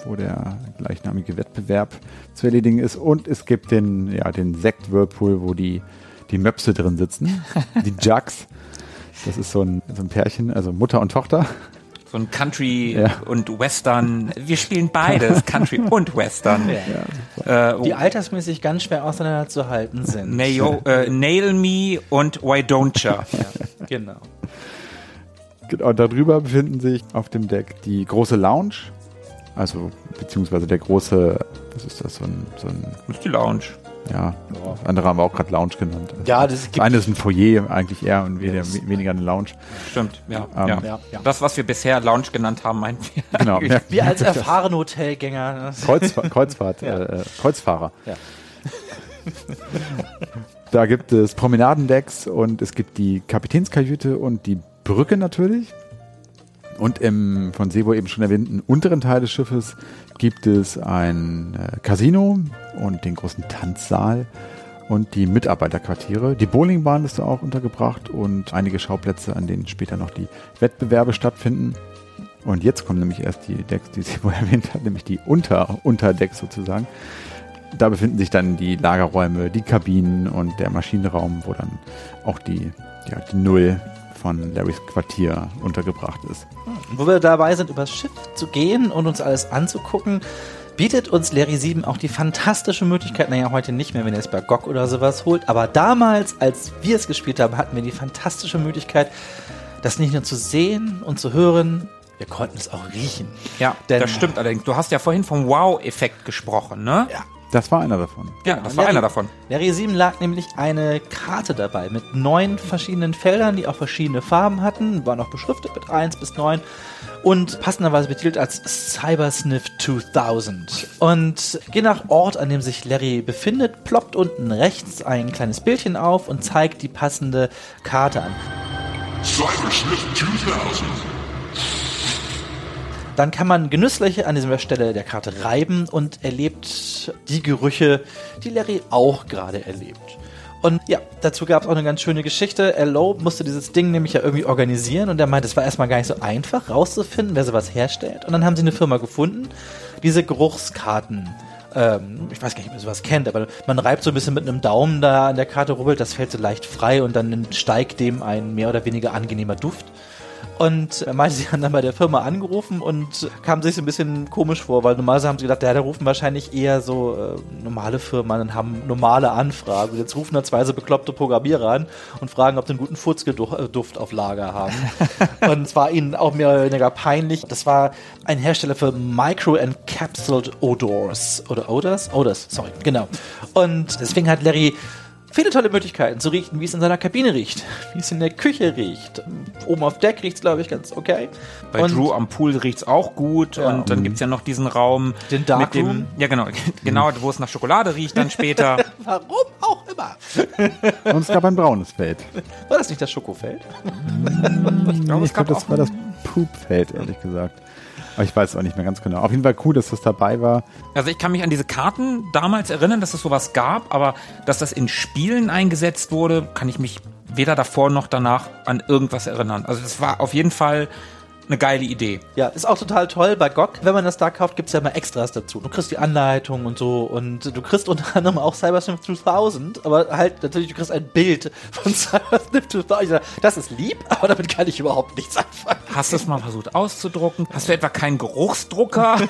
wo 0.06 0.16
der 0.16 0.58
gleichnamige 0.78 1.38
Wettbewerb 1.38 1.90
zu 2.34 2.48
erledigen 2.48 2.80
ist. 2.80 2.96
Und 2.96 3.28
es 3.28 3.46
gibt 3.46 3.72
den, 3.72 4.12
ja, 4.12 4.32
den 4.32 4.56
Sekt-Whirlpool, 4.56 5.42
wo 5.42 5.54
die, 5.54 5.82
die 6.32 6.38
Möpse 6.38 6.74
drin 6.74 6.98
sitzen, 6.98 7.44
die 7.86 7.94
Jugs. 8.02 8.48
Das 9.26 9.38
ist 9.38 9.52
so 9.52 9.62
ein, 9.62 9.82
so 9.94 10.02
ein 10.04 10.10
Pärchen, 10.10 10.52
also 10.52 10.74
Mutter 10.74 11.00
und 11.00 11.12
Tochter. 11.12 11.46
So 12.12 12.18
ein 12.18 12.30
Country 12.30 12.94
Ja. 12.94 13.22
und 13.26 13.58
Western. 13.58 14.32
Wir 14.36 14.58
spielen 14.58 14.90
beides, 14.94 15.46
Country 15.46 15.80
und 15.90 16.16
Western. 16.16 16.70
äh, 16.70 17.74
Die 17.84 17.94
altersmäßig 17.94 18.62
ganz 18.62 18.84
schwer 18.84 19.04
auseinanderzuhalten 19.05 20.05
sind. 20.05 20.36
Nail, 20.36 20.80
äh, 20.86 21.10
Nail 21.10 21.54
Me 21.54 22.00
und 22.10 22.43
Why 22.43 22.60
Don't 22.60 23.01
Ya? 23.04 23.26
Genau. 23.89 24.18
Genau, 25.70 25.93
darüber 25.93 26.42
befinden 26.42 26.80
sich 26.80 27.04
auf 27.14 27.30
dem 27.30 27.47
Deck 27.47 27.82
die 27.84 28.05
große 28.05 28.36
Lounge, 28.36 28.76
also 29.55 29.92
beziehungsweise 30.20 30.67
der 30.67 30.78
große, 30.80 31.38
was 31.74 31.86
ist 31.86 32.04
das, 32.04 32.16
so 32.16 32.25
ein, 32.25 32.46
so 32.58 32.67
ein 32.67 32.84
Das 33.08 33.17
ist 33.17 33.25
die 33.25 33.30
Lounge. 33.30 33.63
ja, 34.12 34.34
andere 34.86 35.08
haben 35.08 35.17
wir 35.17 35.24
auch 35.24 35.34
gerade 35.34 35.51
Lounge 35.51 35.74
genannt. 35.80 36.13
Ja, 36.25 36.46
das 36.47 36.63
gibt- 36.66 36.80
eine 36.82 36.97
ist 36.97 37.08
ein 37.08 37.16
Foyer 37.16 37.70
eigentlich 37.71 38.05
eher 38.05 38.24
und 38.24 38.42
weniger, 38.42 38.63
weniger 38.88 39.12
eine 39.12 39.21
Lounge. 39.21 39.50
Stimmt, 39.92 40.21
ja. 40.28 40.47
Ähm, 40.58 40.67
ja. 40.67 40.82
ja, 40.84 41.00
ja. 41.12 41.20
Das, 41.24 41.42
was 41.42 41.55
wir 41.55 41.66
bisher 41.66 42.00
Lounge 42.01 42.28
genannt 42.32 42.63
haben, 42.63 42.80
meinen 42.80 42.97
wir. 43.13 43.24
Genau, 43.39 43.62
ja, 43.62 43.80
Wir 43.89 44.05
als 44.05 44.21
erfahrene 44.34 44.75
Hotelgänger. 44.75 45.71
Kreuzfahr 45.86 46.30
Kreuzfahrt, 46.30 46.82
Ja. 46.82 46.97
äh, 46.97 47.20
äh, 47.21 47.24
Kreuzfahrer. 47.42 47.92
Ja. 48.05 48.16
Da 50.71 50.86
gibt 50.86 51.12
es 51.12 51.36
Promenadendecks 51.36 52.28
und 52.28 52.62
es 52.62 52.74
gibt 52.74 52.97
die 52.97 53.21
Kapitänskajüte 53.28 54.17
und 54.17 54.46
die 54.47 54.58
Brücke 54.84 55.17
natürlich. 55.17 55.74
Und 56.84 57.00
im 57.00 57.54
von 57.54 57.72
Sebo 57.72 57.93
eben 57.93 58.10
schon 58.10 58.24
erwähnten 58.24 58.60
unteren 58.60 59.00
Teil 59.00 59.22
des 59.22 59.32
Schiffes 59.32 59.78
gibt 60.18 60.46
es 60.46 60.78
ein 60.78 61.55
äh, 61.58 61.80
Casino 61.80 62.42
und 62.76 63.05
den 63.05 63.16
großen 63.16 63.46
Tanzsaal 63.47 64.26
und 64.89 65.16
die 65.16 65.26
Mitarbeiterquartiere. 65.26 66.36
Die 66.36 66.46
Bowlingbahn 66.46 67.05
ist 67.05 67.20
da 67.20 67.24
auch 67.24 67.42
untergebracht 67.42 68.10
und 68.10 68.54
einige 68.54 68.80
Schauplätze, 68.80 69.34
an 69.34 69.47
denen 69.47 69.66
später 69.66 69.96
noch 69.96 70.10
die 70.10 70.28
Wettbewerbe 70.60 71.14
stattfinden. 71.14 71.74
Und 72.43 72.66
jetzt 72.66 72.86
kommen 72.86 73.00
nämlich 73.00 73.22
erst 73.22 73.47
die 73.47 73.64
Decks, 73.64 73.92
die 73.92 74.01
Sebo 74.01 74.32
erwähnt 74.32 74.74
hat, 74.74 74.84
nämlich 74.84 75.05
die 75.05 75.22
Unter 75.26 75.80
Unterdecks 75.86 76.38
sozusagen. 76.38 76.86
Da 77.78 77.88
befinden 77.88 78.18
sich 78.18 78.30
dann 78.30 78.58
die 78.58 78.76
Lagerräume, 78.76 79.50
die 79.50 79.62
Kabinen 79.62 80.28
und 80.28 80.60
der 80.60 80.70
Maschinenraum, 80.70 81.43
wo 81.46 81.54
dann 81.54 81.80
auch 82.26 82.39
die, 82.39 82.74
ja, 83.10 83.22
die 83.32 83.38
Null 83.38 83.80
von 84.24 84.55
Larrys 84.55 84.82
Quartier 84.87 85.50
untergebracht 85.62 86.21
ist. 86.32 86.47
Wo 86.93 87.05
wir 87.05 87.20
dabei 87.20 87.55
sind, 87.55 87.70
übers 87.70 87.91
Schiff 87.91 88.12
zu 88.36 88.47
gehen 88.47 88.89
und 88.89 89.05
uns 89.05 89.21
alles 89.21 89.51
anzugucken, 89.51 90.21
bietet 90.78 91.09
uns 91.09 91.32
Larry 91.33 91.58
7 91.58 91.86
auch 91.86 91.97
die 91.97 92.08
fantastische 92.08 92.86
Möglichkeit, 92.86 93.29
naja, 93.29 93.51
heute 93.51 93.71
nicht 93.74 93.93
mehr, 93.93 94.05
wenn 94.05 94.13
ihr 94.13 94.20
es 94.20 94.29
bei 94.29 94.41
GOG 94.41 94.66
oder 94.66 94.87
sowas 94.87 95.25
holt, 95.25 95.47
aber 95.50 95.67
damals, 95.67 96.39
als 96.41 96.71
wir 96.82 96.95
es 96.95 97.05
gespielt 97.05 97.39
haben, 97.39 97.58
hatten 97.58 97.75
wir 97.75 97.83
die 97.83 97.91
fantastische 97.91 98.58
Möglichkeit, 98.58 99.12
das 99.83 100.00
nicht 100.00 100.13
nur 100.13 100.24
zu 100.24 100.36
sehen 100.36 101.04
und 101.05 101.20
zu 101.20 101.33
hören, 101.33 101.89
wir 102.17 102.25
konnten 102.28 102.58
es 102.58 102.71
auch 102.71 102.91
riechen. 102.93 103.28
Ja, 103.59 103.75
Denn- 103.89 104.00
das 104.01 104.09
stimmt 104.12 104.37
allerdings. 104.39 104.63
Du 104.63 104.75
hast 104.75 104.91
ja 104.91 105.00
vorhin 105.00 105.24
vom 105.25 105.47
Wow-Effekt 105.47 106.24
gesprochen, 106.25 106.83
ne? 106.86 107.08
Ja. 107.12 107.25
Das 107.54 107.71
war 107.71 107.82
einer 107.82 107.97
davon. 108.00 108.32
Ja, 108.46 108.55
das 108.55 108.75
war 108.75 108.86
Larry- 108.86 108.89
einer 108.97 109.01
davon. 109.01 109.30
Larry 109.47 109.71
7 109.71 109.93
lag 109.93 110.20
nämlich 110.20 110.47
eine 110.58 111.00
Karte 111.00 111.54
dabei 111.54 111.88
mit 111.92 112.16
neun 112.16 112.58
verschiedenen 112.58 113.13
Feldern, 113.13 113.55
die 113.55 113.67
auch 113.67 113.75
verschiedene 113.75 114.24
Farben 114.24 114.62
hatten, 114.62 115.05
war 115.05 115.16
noch 115.16 115.30
beschriftet 115.30 115.71
mit 115.75 115.88
1 115.88 116.16
bis 116.17 116.36
9 116.36 116.62
und 117.21 117.59
passenderweise 117.62 118.08
betitelt 118.08 118.39
als 118.39 118.62
Cybersniff 118.96 119.66
2000. 119.78 120.88
Und 120.97 121.59
je 121.71 121.84
nach 121.84 122.09
Ort, 122.09 122.38
an 122.38 122.50
dem 122.50 122.62
sich 122.62 122.86
Larry 122.86 123.21
befindet, 123.21 123.84
ploppt 123.84 124.16
unten 124.16 124.51
rechts 124.51 125.04
ein 125.04 125.32
kleines 125.32 125.62
Bildchen 125.62 125.96
auf 125.96 126.28
und 126.28 126.43
zeigt 126.43 126.82
die 126.82 126.88
passende 126.88 127.50
Karte 127.84 128.24
an. 128.24 128.32
Cybersniff 129.24 130.04
2000. 130.16 130.89
Dann 133.16 133.30
kann 133.30 133.46
man 133.46 133.70
genüsslich 133.70 134.25
an 134.25 134.34
dieser 134.34 134.58
Stelle 134.58 134.92
der 134.92 135.04
Karte 135.04 135.43
reiben 135.43 135.88
und 135.88 136.24
erlebt 136.24 136.66
die 137.28 137.42
Gerüche, 137.42 138.01
die 138.43 138.50
Larry 138.50 138.82
auch 138.89 139.25
gerade 139.28 139.66
erlebt. 139.66 140.17
Und 140.63 140.82
ja, 140.88 141.00
dazu 141.20 141.46
gab 141.46 141.63
es 141.63 141.67
auch 141.67 141.74
eine 141.74 141.84
ganz 141.84 142.00
schöne 142.00 142.24
Geschichte. 142.24 142.78
L.O. 142.78 143.16
musste 143.20 143.43
dieses 143.43 143.74
Ding 143.74 143.92
nämlich 143.92 144.13
ja 144.13 144.21
irgendwie 144.21 144.46
organisieren 144.46 145.09
und 145.09 145.20
er 145.20 145.28
meinte, 145.28 145.46
es 145.46 145.58
war 145.58 145.63
erstmal 145.66 145.89
gar 145.89 145.97
nicht 145.97 146.08
so 146.08 146.21
einfach 146.21 146.70
rauszufinden, 146.70 147.36
wer 147.36 147.43
sowas 147.43 147.75
herstellt. 147.75 148.24
Und 148.24 148.32
dann 148.32 148.46
haben 148.46 148.55
sie 148.55 148.62
eine 148.62 148.71
Firma 148.71 148.96
gefunden, 148.96 149.50
diese 150.04 150.24
Geruchskarten. 150.24 151.30
Ähm, 151.75 152.30
ich 152.32 152.42
weiß 152.42 152.55
gar 152.55 152.62
nicht, 152.62 152.70
ob 152.70 152.75
ihr 152.75 152.80
sowas 152.80 153.04
kennt, 153.04 153.28
aber 153.28 153.47
man 153.67 153.78
reibt 153.78 154.04
so 154.04 154.12
ein 154.12 154.13
bisschen 154.13 154.36
mit 154.36 154.47
einem 154.47 154.62
Daumen 154.62 155.01
da 155.01 155.28
an 155.28 155.36
der 155.36 155.46
Karte 155.46 155.74
rubbelt, 155.74 156.00
das 156.00 156.13
fällt 156.13 156.32
so 156.32 156.38
leicht 156.38 156.66
frei 156.66 157.04
und 157.04 157.13
dann 157.13 157.46
steigt 157.51 158.00
dem 158.00 158.24
ein 158.24 158.55
mehr 158.55 158.70
oder 158.70 158.86
weniger 158.86 159.13
angenehmer 159.13 159.58
Duft. 159.58 159.86
Und 160.59 161.05
meinte, 161.13 161.36
sie 161.36 161.50
haben 161.50 161.62
dann 161.62 161.71
bei 161.71 161.82
der 161.82 161.93
Firma 161.93 162.20
angerufen 162.21 162.80
und 162.82 163.30
kamen 163.42 163.62
sich 163.62 163.75
so 163.75 163.82
ein 163.82 163.86
bisschen 163.86 164.30
komisch 164.30 164.63
vor, 164.63 164.84
weil 164.84 164.96
normalerweise 164.96 165.28
haben 165.28 165.39
sie 165.39 165.46
gedacht, 165.46 165.63
ja, 165.63 165.74
da 165.74 165.80
rufen 165.80 166.05
wahrscheinlich 166.05 166.54
eher 166.54 166.82
so 166.82 167.16
äh, 167.16 167.63
normale 167.63 168.00
Firmen 168.00 168.39
und 168.39 168.54
haben 168.54 168.84
normale 168.88 169.32
Anfragen. 169.32 169.93
Und 169.93 169.97
jetzt 169.97 170.16
rufen 170.16 170.36
da 170.36 170.43
zwei 170.43 170.63
so 170.63 170.74
bekloppte 170.74 171.12
Programmierer 171.12 171.70
an 171.70 171.88
und 172.21 172.30
fragen, 172.30 172.58
ob 172.58 172.67
sie 172.67 172.71
einen 172.71 172.80
guten 172.80 172.96
Furzgeduft 172.96 173.97
auf 173.97 174.12
Lager 174.12 174.54
haben. 174.54 174.75
und 175.50 175.63
es 175.63 175.75
war 175.75 175.92
ihnen 175.92 176.16
auch 176.16 176.34
mehr 176.34 176.50
oder 176.50 176.66
weniger 176.66 176.89
peinlich. 176.92 177.43
Das 177.47 177.66
war 177.66 177.92
ein 178.25 178.38
Hersteller 178.38 178.75
für 178.75 178.92
Micro-Encapsuled 178.92 180.51
Odors. 180.62 181.43
Oder 181.50 181.70
Odors? 181.70 182.13
Odors, 182.13 182.47
sorry, 182.50 182.70
genau. 182.84 183.08
Und 183.54 184.00
deswegen 184.00 184.30
hat 184.30 184.43
Larry 184.43 184.74
viele 185.34 185.50
tolle 185.50 185.70
Möglichkeiten 185.70 186.20
zu 186.22 186.30
riechen, 186.30 186.60
wie 186.62 186.66
es 186.66 186.74
in 186.74 186.80
seiner 186.80 186.97
Kabine 186.97 187.34
riecht, 187.34 187.64
wie 187.93 188.00
es 188.00 188.12
in 188.12 188.20
der 188.22 188.30
Küche 188.30 188.76
riecht. 188.78 189.22
Oben 189.68 189.84
auf 189.84 190.00
Deck 190.00 190.24
riecht 190.24 190.36
es, 190.38 190.42
glaube 190.42 190.62
ich, 190.62 190.70
ganz 190.70 190.92
okay. 190.93 191.28
Bei 191.72 191.82
Und- 191.84 191.93
Drew 191.96 192.12
am 192.12 192.28
Pool 192.28 192.55
riecht's 192.55 192.86
auch 192.86 193.16
gut 193.16 193.58
Ja. 193.58 193.70
und 193.70 193.89
dann 193.89 194.04
gibt's 194.04 194.20
ja 194.20 194.28
noch 194.28 194.42
diesen 194.42 194.68
Raum 194.68 195.14
Den 195.32 195.46
Dark 195.46 195.60
mit 195.62 195.74
dem, 195.74 195.88
Room? 195.88 196.05
ja 196.18 196.28
genau, 196.28 196.47
genau, 196.84 197.10
wo 197.20 197.30
es 197.30 197.39
nach 197.39 197.47
Schokolade 197.50 197.96
riecht 197.96 198.16
dann 198.16 198.30
später. 198.30 198.78
Warum 199.00 199.28
auch 199.62 199.84
immer. 199.92 200.16
Und 201.14 201.22
es 201.22 201.28
gab 201.28 201.43
ein 201.46 201.55
braunes 201.55 201.92
Feld. 201.92 202.20
War 202.70 202.78
das 202.78 202.89
nicht 202.89 203.01
das 203.01 203.12
Schokofeld? 203.12 203.62
Ich 204.92 205.01
glaube, 205.05 205.26
ich 205.26 205.32
es 205.32 205.34
glaube, 205.34 205.54
das 205.54 205.66
auch 205.66 205.70
war 205.70 205.78
das 205.78 205.89
Poopfeld, 206.24 206.92
ehrlich 206.93 207.20
gesagt. 207.22 207.60
Ich 208.22 208.36
weiß 208.36 208.56
auch 208.56 208.62
nicht 208.62 208.76
mehr 208.76 208.86
ganz 208.86 209.02
genau. 209.02 209.20
Auf 209.20 209.32
jeden 209.32 209.44
Fall 209.44 209.56
cool, 209.66 209.74
dass 209.74 209.90
das 209.90 210.02
dabei 210.02 210.40
war. 210.42 210.64
Also 210.94 211.10
ich 211.10 211.18
kann 211.18 211.32
mich 211.32 211.44
an 211.44 211.50
diese 211.50 211.64
Karten 211.64 212.24
damals 212.32 212.70
erinnern, 212.70 213.02
dass 213.02 213.14
es 213.14 213.22
sowas 213.22 213.54
gab, 213.54 213.94
aber 213.94 214.14
dass 214.46 214.60
das 214.60 214.72
in 214.72 214.88
Spielen 214.88 215.50
eingesetzt 215.50 216.12
wurde, 216.12 216.48
kann 216.54 216.70
ich 216.70 216.80
mich 216.80 217.00
weder 217.34 217.56
davor 217.56 217.90
noch 217.90 218.08
danach 218.08 218.50
an 218.66 218.84
irgendwas 218.88 219.28
erinnern. 219.28 219.66
Also 219.66 219.82
das 219.82 220.00
war 220.00 220.22
auf 220.22 220.34
jeden 220.34 220.52
Fall 220.52 220.88
eine 221.47 221.57
geile 221.57 221.83
Idee. 221.83 222.20
Ja, 222.36 222.47
ist 222.47 222.67
auch 222.67 222.78
total 222.78 223.07
toll 223.07 223.36
bei 223.36 223.49
GOG. 223.49 223.79
Wenn 223.82 223.93
man 223.93 224.05
das 224.05 224.17
da 224.17 224.29
kauft, 224.29 224.55
gibt's 224.55 224.74
ja 224.74 224.79
immer 224.79 224.95
Extras 224.95 225.32
dazu. 225.32 225.59
Du 225.59 225.70
kriegst 225.70 225.91
die 225.91 225.97
Anleitung 225.97 226.65
und 226.65 226.78
so 226.78 227.03
und 227.03 227.55
du 227.55 227.61
kriegst 227.61 227.89
unter 227.89 228.15
anderem 228.15 228.37
auch 228.37 228.55
Cybersniff 228.55 229.01
2000, 229.01 229.86
aber 229.86 230.07
halt 230.09 230.43
natürlich, 230.43 230.70
du 230.70 230.75
kriegst 230.75 230.91
ein 230.91 231.07
Bild 231.07 231.51
von 231.71 231.93
Cybersniff 231.93 232.67
2000. 232.67 233.21
Das 233.41 233.57
ist 233.57 233.71
lieb, 233.71 233.97
aber 234.09 234.28
damit 234.28 234.49
kann 234.49 234.67
ich 234.67 234.79
überhaupt 234.79 235.15
nichts 235.17 235.37
anfangen. 235.37 235.79
Hast 235.93 236.11
du 236.11 236.15
es 236.15 236.28
mal 236.28 236.39
versucht 236.39 236.75
auszudrucken? 236.75 237.47
Hast 237.51 237.67
du 237.67 237.74
etwa 237.74 237.89
keinen 237.89 238.17
Geruchsdrucker? 238.17 239.17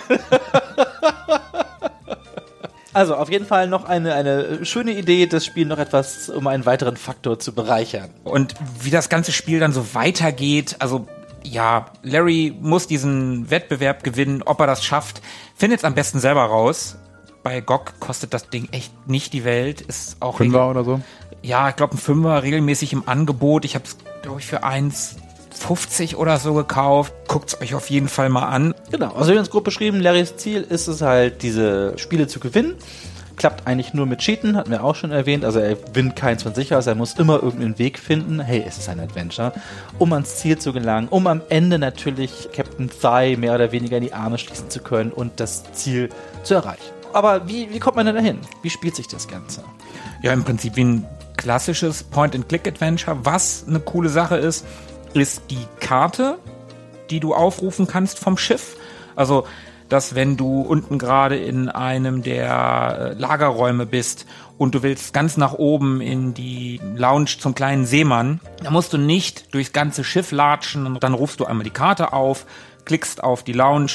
Also 2.93 3.15
auf 3.15 3.31
jeden 3.31 3.45
Fall 3.45 3.67
noch 3.67 3.85
eine, 3.85 4.13
eine 4.13 4.65
schöne 4.65 4.91
Idee, 4.91 5.25
das 5.25 5.45
Spiel 5.45 5.65
noch 5.65 5.79
etwas 5.79 6.29
um 6.29 6.45
einen 6.45 6.65
weiteren 6.65 6.95
Faktor 6.95 7.39
zu 7.39 7.53
bereichern. 7.53 8.11
Und 8.23 8.53
wie 8.81 8.91
das 8.91 9.09
ganze 9.09 9.31
Spiel 9.31 9.59
dann 9.59 9.73
so 9.73 9.95
weitergeht, 9.95 10.75
also 10.77 11.07
ja, 11.43 11.85
Larry 12.03 12.55
muss 12.59 12.87
diesen 12.87 13.49
Wettbewerb 13.49 14.03
gewinnen, 14.03 14.43
ob 14.43 14.59
er 14.59 14.67
das 14.67 14.83
schafft, 14.83 15.21
findet 15.55 15.79
es 15.79 15.85
am 15.85 15.93
besten 15.95 16.19
selber 16.19 16.43
raus. 16.43 16.97
Bei 17.43 17.59
GOG 17.59 17.99
kostet 17.99 18.33
das 18.33 18.49
Ding 18.49 18.69
echt 18.71 19.07
nicht 19.07 19.33
die 19.33 19.43
Welt, 19.43 19.81
ist 19.81 20.17
auch 20.21 20.37
Fünfer 20.37 20.69
oder 20.69 20.83
so. 20.83 21.01
ja, 21.41 21.69
ich 21.69 21.75
glaube 21.75 21.95
ein 21.95 21.97
Fünfer 21.97 22.41
regelmäßig 22.41 22.93
im 22.93 23.07
Angebot. 23.07 23.65
Ich 23.65 23.75
habe 23.75 23.85
es 23.85 23.97
glaube 24.21 24.39
ich 24.39 24.45
für 24.45 24.63
1,50 24.63 26.15
oder 26.15 26.37
so 26.37 26.53
gekauft. 26.53 27.13
Guckt's 27.27 27.59
euch 27.61 27.75
auf 27.75 27.89
jeden 27.89 28.07
Fall 28.07 28.29
mal 28.29 28.47
an. 28.47 28.73
Genau, 28.91 29.13
also 29.13 29.33
wie 29.33 29.37
uns 29.37 29.49
grob 29.49 29.65
beschrieben, 29.65 29.99
Larrys 29.99 30.37
Ziel 30.37 30.61
ist 30.61 30.87
es 30.87 31.01
halt, 31.01 31.43
diese 31.43 31.97
Spiele 31.97 32.27
zu 32.27 32.39
gewinnen. 32.39 32.75
Klappt 33.35 33.65
eigentlich 33.67 33.93
nur 33.93 34.05
mit 34.05 34.19
Cheaten, 34.19 34.55
hatten 34.55 34.71
wir 34.71 34.83
auch 34.83 34.95
schon 34.95 35.11
erwähnt. 35.11 35.43
Also 35.43 35.59
er 35.59 35.75
gewinnt 35.75 36.15
keins 36.15 36.43
von 36.43 36.53
sich 36.53 36.73
aus, 36.75 36.87
er 36.87 36.95
muss 36.95 37.13
immer 37.13 37.41
irgendeinen 37.41 37.79
Weg 37.79 37.97
finden. 37.97 38.39
Hey, 38.39 38.63
es 38.67 38.77
ist 38.77 38.89
ein 38.89 38.99
Adventure. 38.99 39.53
Um 39.97 40.13
ans 40.13 40.37
Ziel 40.37 40.57
zu 40.57 40.71
gelangen, 40.71 41.07
um 41.09 41.27
am 41.27 41.41
Ende 41.49 41.79
natürlich 41.79 42.49
Captain 42.53 42.89
Thigh 42.89 43.37
mehr 43.37 43.55
oder 43.55 43.71
weniger 43.71 43.97
in 43.97 44.03
die 44.03 44.13
Arme 44.13 44.37
schließen 44.37 44.69
zu 44.69 44.79
können 44.79 45.11
und 45.11 45.39
das 45.39 45.71
Ziel 45.73 46.09
zu 46.43 46.53
erreichen. 46.53 46.91
Aber 47.13 47.47
wie, 47.47 47.71
wie 47.71 47.79
kommt 47.79 47.95
man 47.95 48.05
denn 48.05 48.15
dahin? 48.15 48.39
Wie 48.61 48.69
spielt 48.69 48.95
sich 48.95 49.07
das 49.07 49.27
Ganze? 49.27 49.63
Ja, 50.21 50.33
im 50.33 50.43
Prinzip 50.43 50.75
wie 50.75 50.83
ein 50.83 51.05
klassisches 51.37 52.03
Point-and-Click-Adventure. 52.03 53.17
Was 53.23 53.65
eine 53.67 53.79
coole 53.79 54.09
Sache 54.09 54.37
ist, 54.37 54.65
ist 55.13 55.43
die 55.49 55.65
Karte, 55.79 56.37
die 57.09 57.19
du 57.19 57.33
aufrufen 57.33 57.87
kannst 57.87 58.17
vom 58.19 58.37
Schiff. 58.37 58.77
Also 59.15 59.45
dass 59.93 60.15
wenn 60.15 60.37
du 60.37 60.61
unten 60.61 60.97
gerade 60.97 61.37
in 61.37 61.69
einem 61.69 62.23
der 62.23 63.13
äh, 63.15 63.19
Lagerräume 63.19 63.85
bist 63.85 64.25
und 64.57 64.73
du 64.73 64.81
willst 64.81 65.13
ganz 65.13 65.37
nach 65.37 65.53
oben 65.53 66.01
in 66.01 66.33
die 66.33 66.81
Lounge 66.95 67.27
zum 67.37 67.53
kleinen 67.53 67.85
Seemann, 67.85 68.39
dann 68.63 68.73
musst 68.73 68.91
du 68.93 68.97
nicht 68.97 69.53
durchs 69.53 69.71
ganze 69.71 70.03
Schiff 70.03 70.31
latschen 70.31 70.87
und 70.87 71.03
dann 71.03 71.13
rufst 71.13 71.39
du 71.39 71.45
einmal 71.45 71.63
die 71.63 71.69
Karte 71.69 72.11
auf, 72.11 72.47
klickst 72.85 73.23
auf 73.23 73.43
die 73.43 73.53
Lounge 73.53 73.91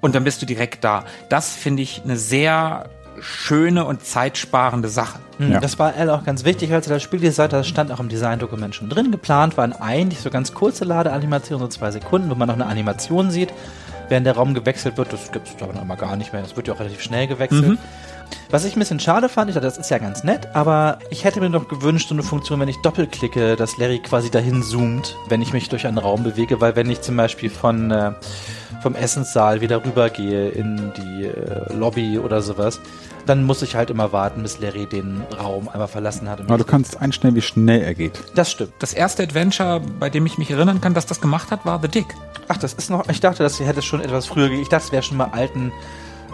und 0.00 0.16
dann 0.16 0.24
bist 0.24 0.42
du 0.42 0.46
direkt 0.46 0.82
da. 0.82 1.04
Das 1.28 1.54
finde 1.54 1.82
ich 1.84 2.02
eine 2.02 2.16
sehr 2.16 2.90
schöne 3.20 3.84
und 3.84 4.04
zeitsparende 4.04 4.88
Sache. 4.88 5.20
Hm, 5.38 5.52
Ja. 5.52 5.60
Das 5.60 5.78
war 5.78 5.94
Al 5.94 6.10
auch 6.10 6.24
ganz 6.24 6.44
wichtig, 6.44 6.72
als 6.72 6.88
er 6.88 6.94
das 6.94 7.02
Spiel 7.04 7.20
designt 7.20 7.52
hat. 7.52 7.60
Das 7.60 7.68
stand 7.68 7.92
auch 7.92 8.00
im 8.00 8.08
Designdokument 8.08 8.74
schon 8.74 8.88
drin. 8.88 9.12
Geplant 9.12 9.56
waren 9.56 9.72
eigentlich 9.72 10.20
so 10.20 10.30
ganz 10.30 10.54
kurze 10.54 10.84
Ladeanimationen, 10.84 11.64
so 11.64 11.68
zwei 11.68 11.92
Sekunden, 11.92 12.30
wo 12.30 12.34
man 12.34 12.48
noch 12.48 12.56
eine 12.56 12.66
Animation 12.66 13.30
sieht, 13.30 13.52
während 14.08 14.26
der 14.26 14.36
Raum 14.36 14.54
gewechselt 14.54 14.96
wird. 14.96 15.12
Das 15.12 15.32
gibt 15.32 15.48
es 15.48 15.62
aber 15.62 15.72
noch 15.72 15.84
mal 15.84 15.96
gar 15.96 16.16
nicht 16.16 16.32
mehr. 16.32 16.42
Das 16.42 16.56
wird 16.56 16.68
ja 16.68 16.74
auch 16.74 16.80
relativ 16.80 17.00
schnell 17.00 17.26
gewechselt. 17.26 17.78
Was 18.50 18.64
ich 18.64 18.76
ein 18.76 18.78
bisschen 18.80 19.00
schade 19.00 19.28
fand, 19.28 19.50
ich 19.50 19.54
dachte, 19.54 19.66
das 19.66 19.78
ist 19.78 19.90
ja 19.90 19.98
ganz 19.98 20.24
nett, 20.24 20.48
aber 20.54 20.98
ich 21.10 21.24
hätte 21.24 21.40
mir 21.40 21.50
noch 21.50 21.68
gewünscht, 21.68 22.08
so 22.08 22.14
eine 22.14 22.22
Funktion, 22.22 22.58
wenn 22.60 22.68
ich 22.68 22.76
doppelklicke, 22.82 23.56
dass 23.56 23.76
Larry 23.76 24.00
quasi 24.00 24.30
dahin 24.30 24.62
zoomt, 24.62 25.16
wenn 25.28 25.42
ich 25.42 25.52
mich 25.52 25.68
durch 25.68 25.86
einen 25.86 25.98
Raum 25.98 26.24
bewege, 26.24 26.60
weil 26.60 26.76
wenn 26.76 26.90
ich 26.90 27.00
zum 27.02 27.16
Beispiel 27.16 27.50
von 27.50 27.90
äh, 27.90 28.12
vom 28.82 28.94
Essenssaal 28.94 29.60
wieder 29.60 29.84
rübergehe 29.84 30.48
in 30.48 30.92
die 30.96 31.24
äh, 31.24 31.72
Lobby 31.72 32.18
oder 32.18 32.42
sowas, 32.42 32.80
dann 33.26 33.44
muss 33.44 33.62
ich 33.62 33.74
halt 33.74 33.90
immer 33.90 34.12
warten, 34.12 34.42
bis 34.42 34.60
Larry 34.60 34.86
den 34.86 35.22
Raum 35.38 35.68
einmal 35.68 35.88
verlassen 35.88 36.28
hat. 36.28 36.40
Aber 36.40 36.58
du 36.58 36.64
kannst 36.64 37.00
einstellen, 37.00 37.34
wie 37.34 37.42
schnell 37.42 37.82
er 37.82 37.94
geht. 37.94 38.18
das 38.34 38.50
stimmt. 38.50 38.72
Das 38.78 38.92
erste 38.92 39.22
Adventure, 39.22 39.80
bei 40.00 40.08
dem 40.10 40.24
ich 40.26 40.38
mich 40.38 40.50
erinnern 40.50 40.80
kann, 40.80 40.94
dass 40.94 41.06
das 41.06 41.20
gemacht 41.20 41.50
hat, 41.50 41.66
war 41.66 41.80
The 41.82 41.88
Dick. 41.88 42.06
Ach, 42.48 42.56
das 42.56 42.74
ist 42.74 42.90
noch. 42.90 43.08
Ich 43.08 43.20
dachte, 43.20 43.42
das 43.42 43.58
hätte 43.60 43.82
schon 43.82 44.00
etwas 44.00 44.26
früher. 44.26 44.50
Ich 44.50 44.68
dachte, 44.68 44.86
es 44.86 44.92
wäre 44.92 45.02
schon 45.02 45.16
mal 45.16 45.30
alten 45.32 45.72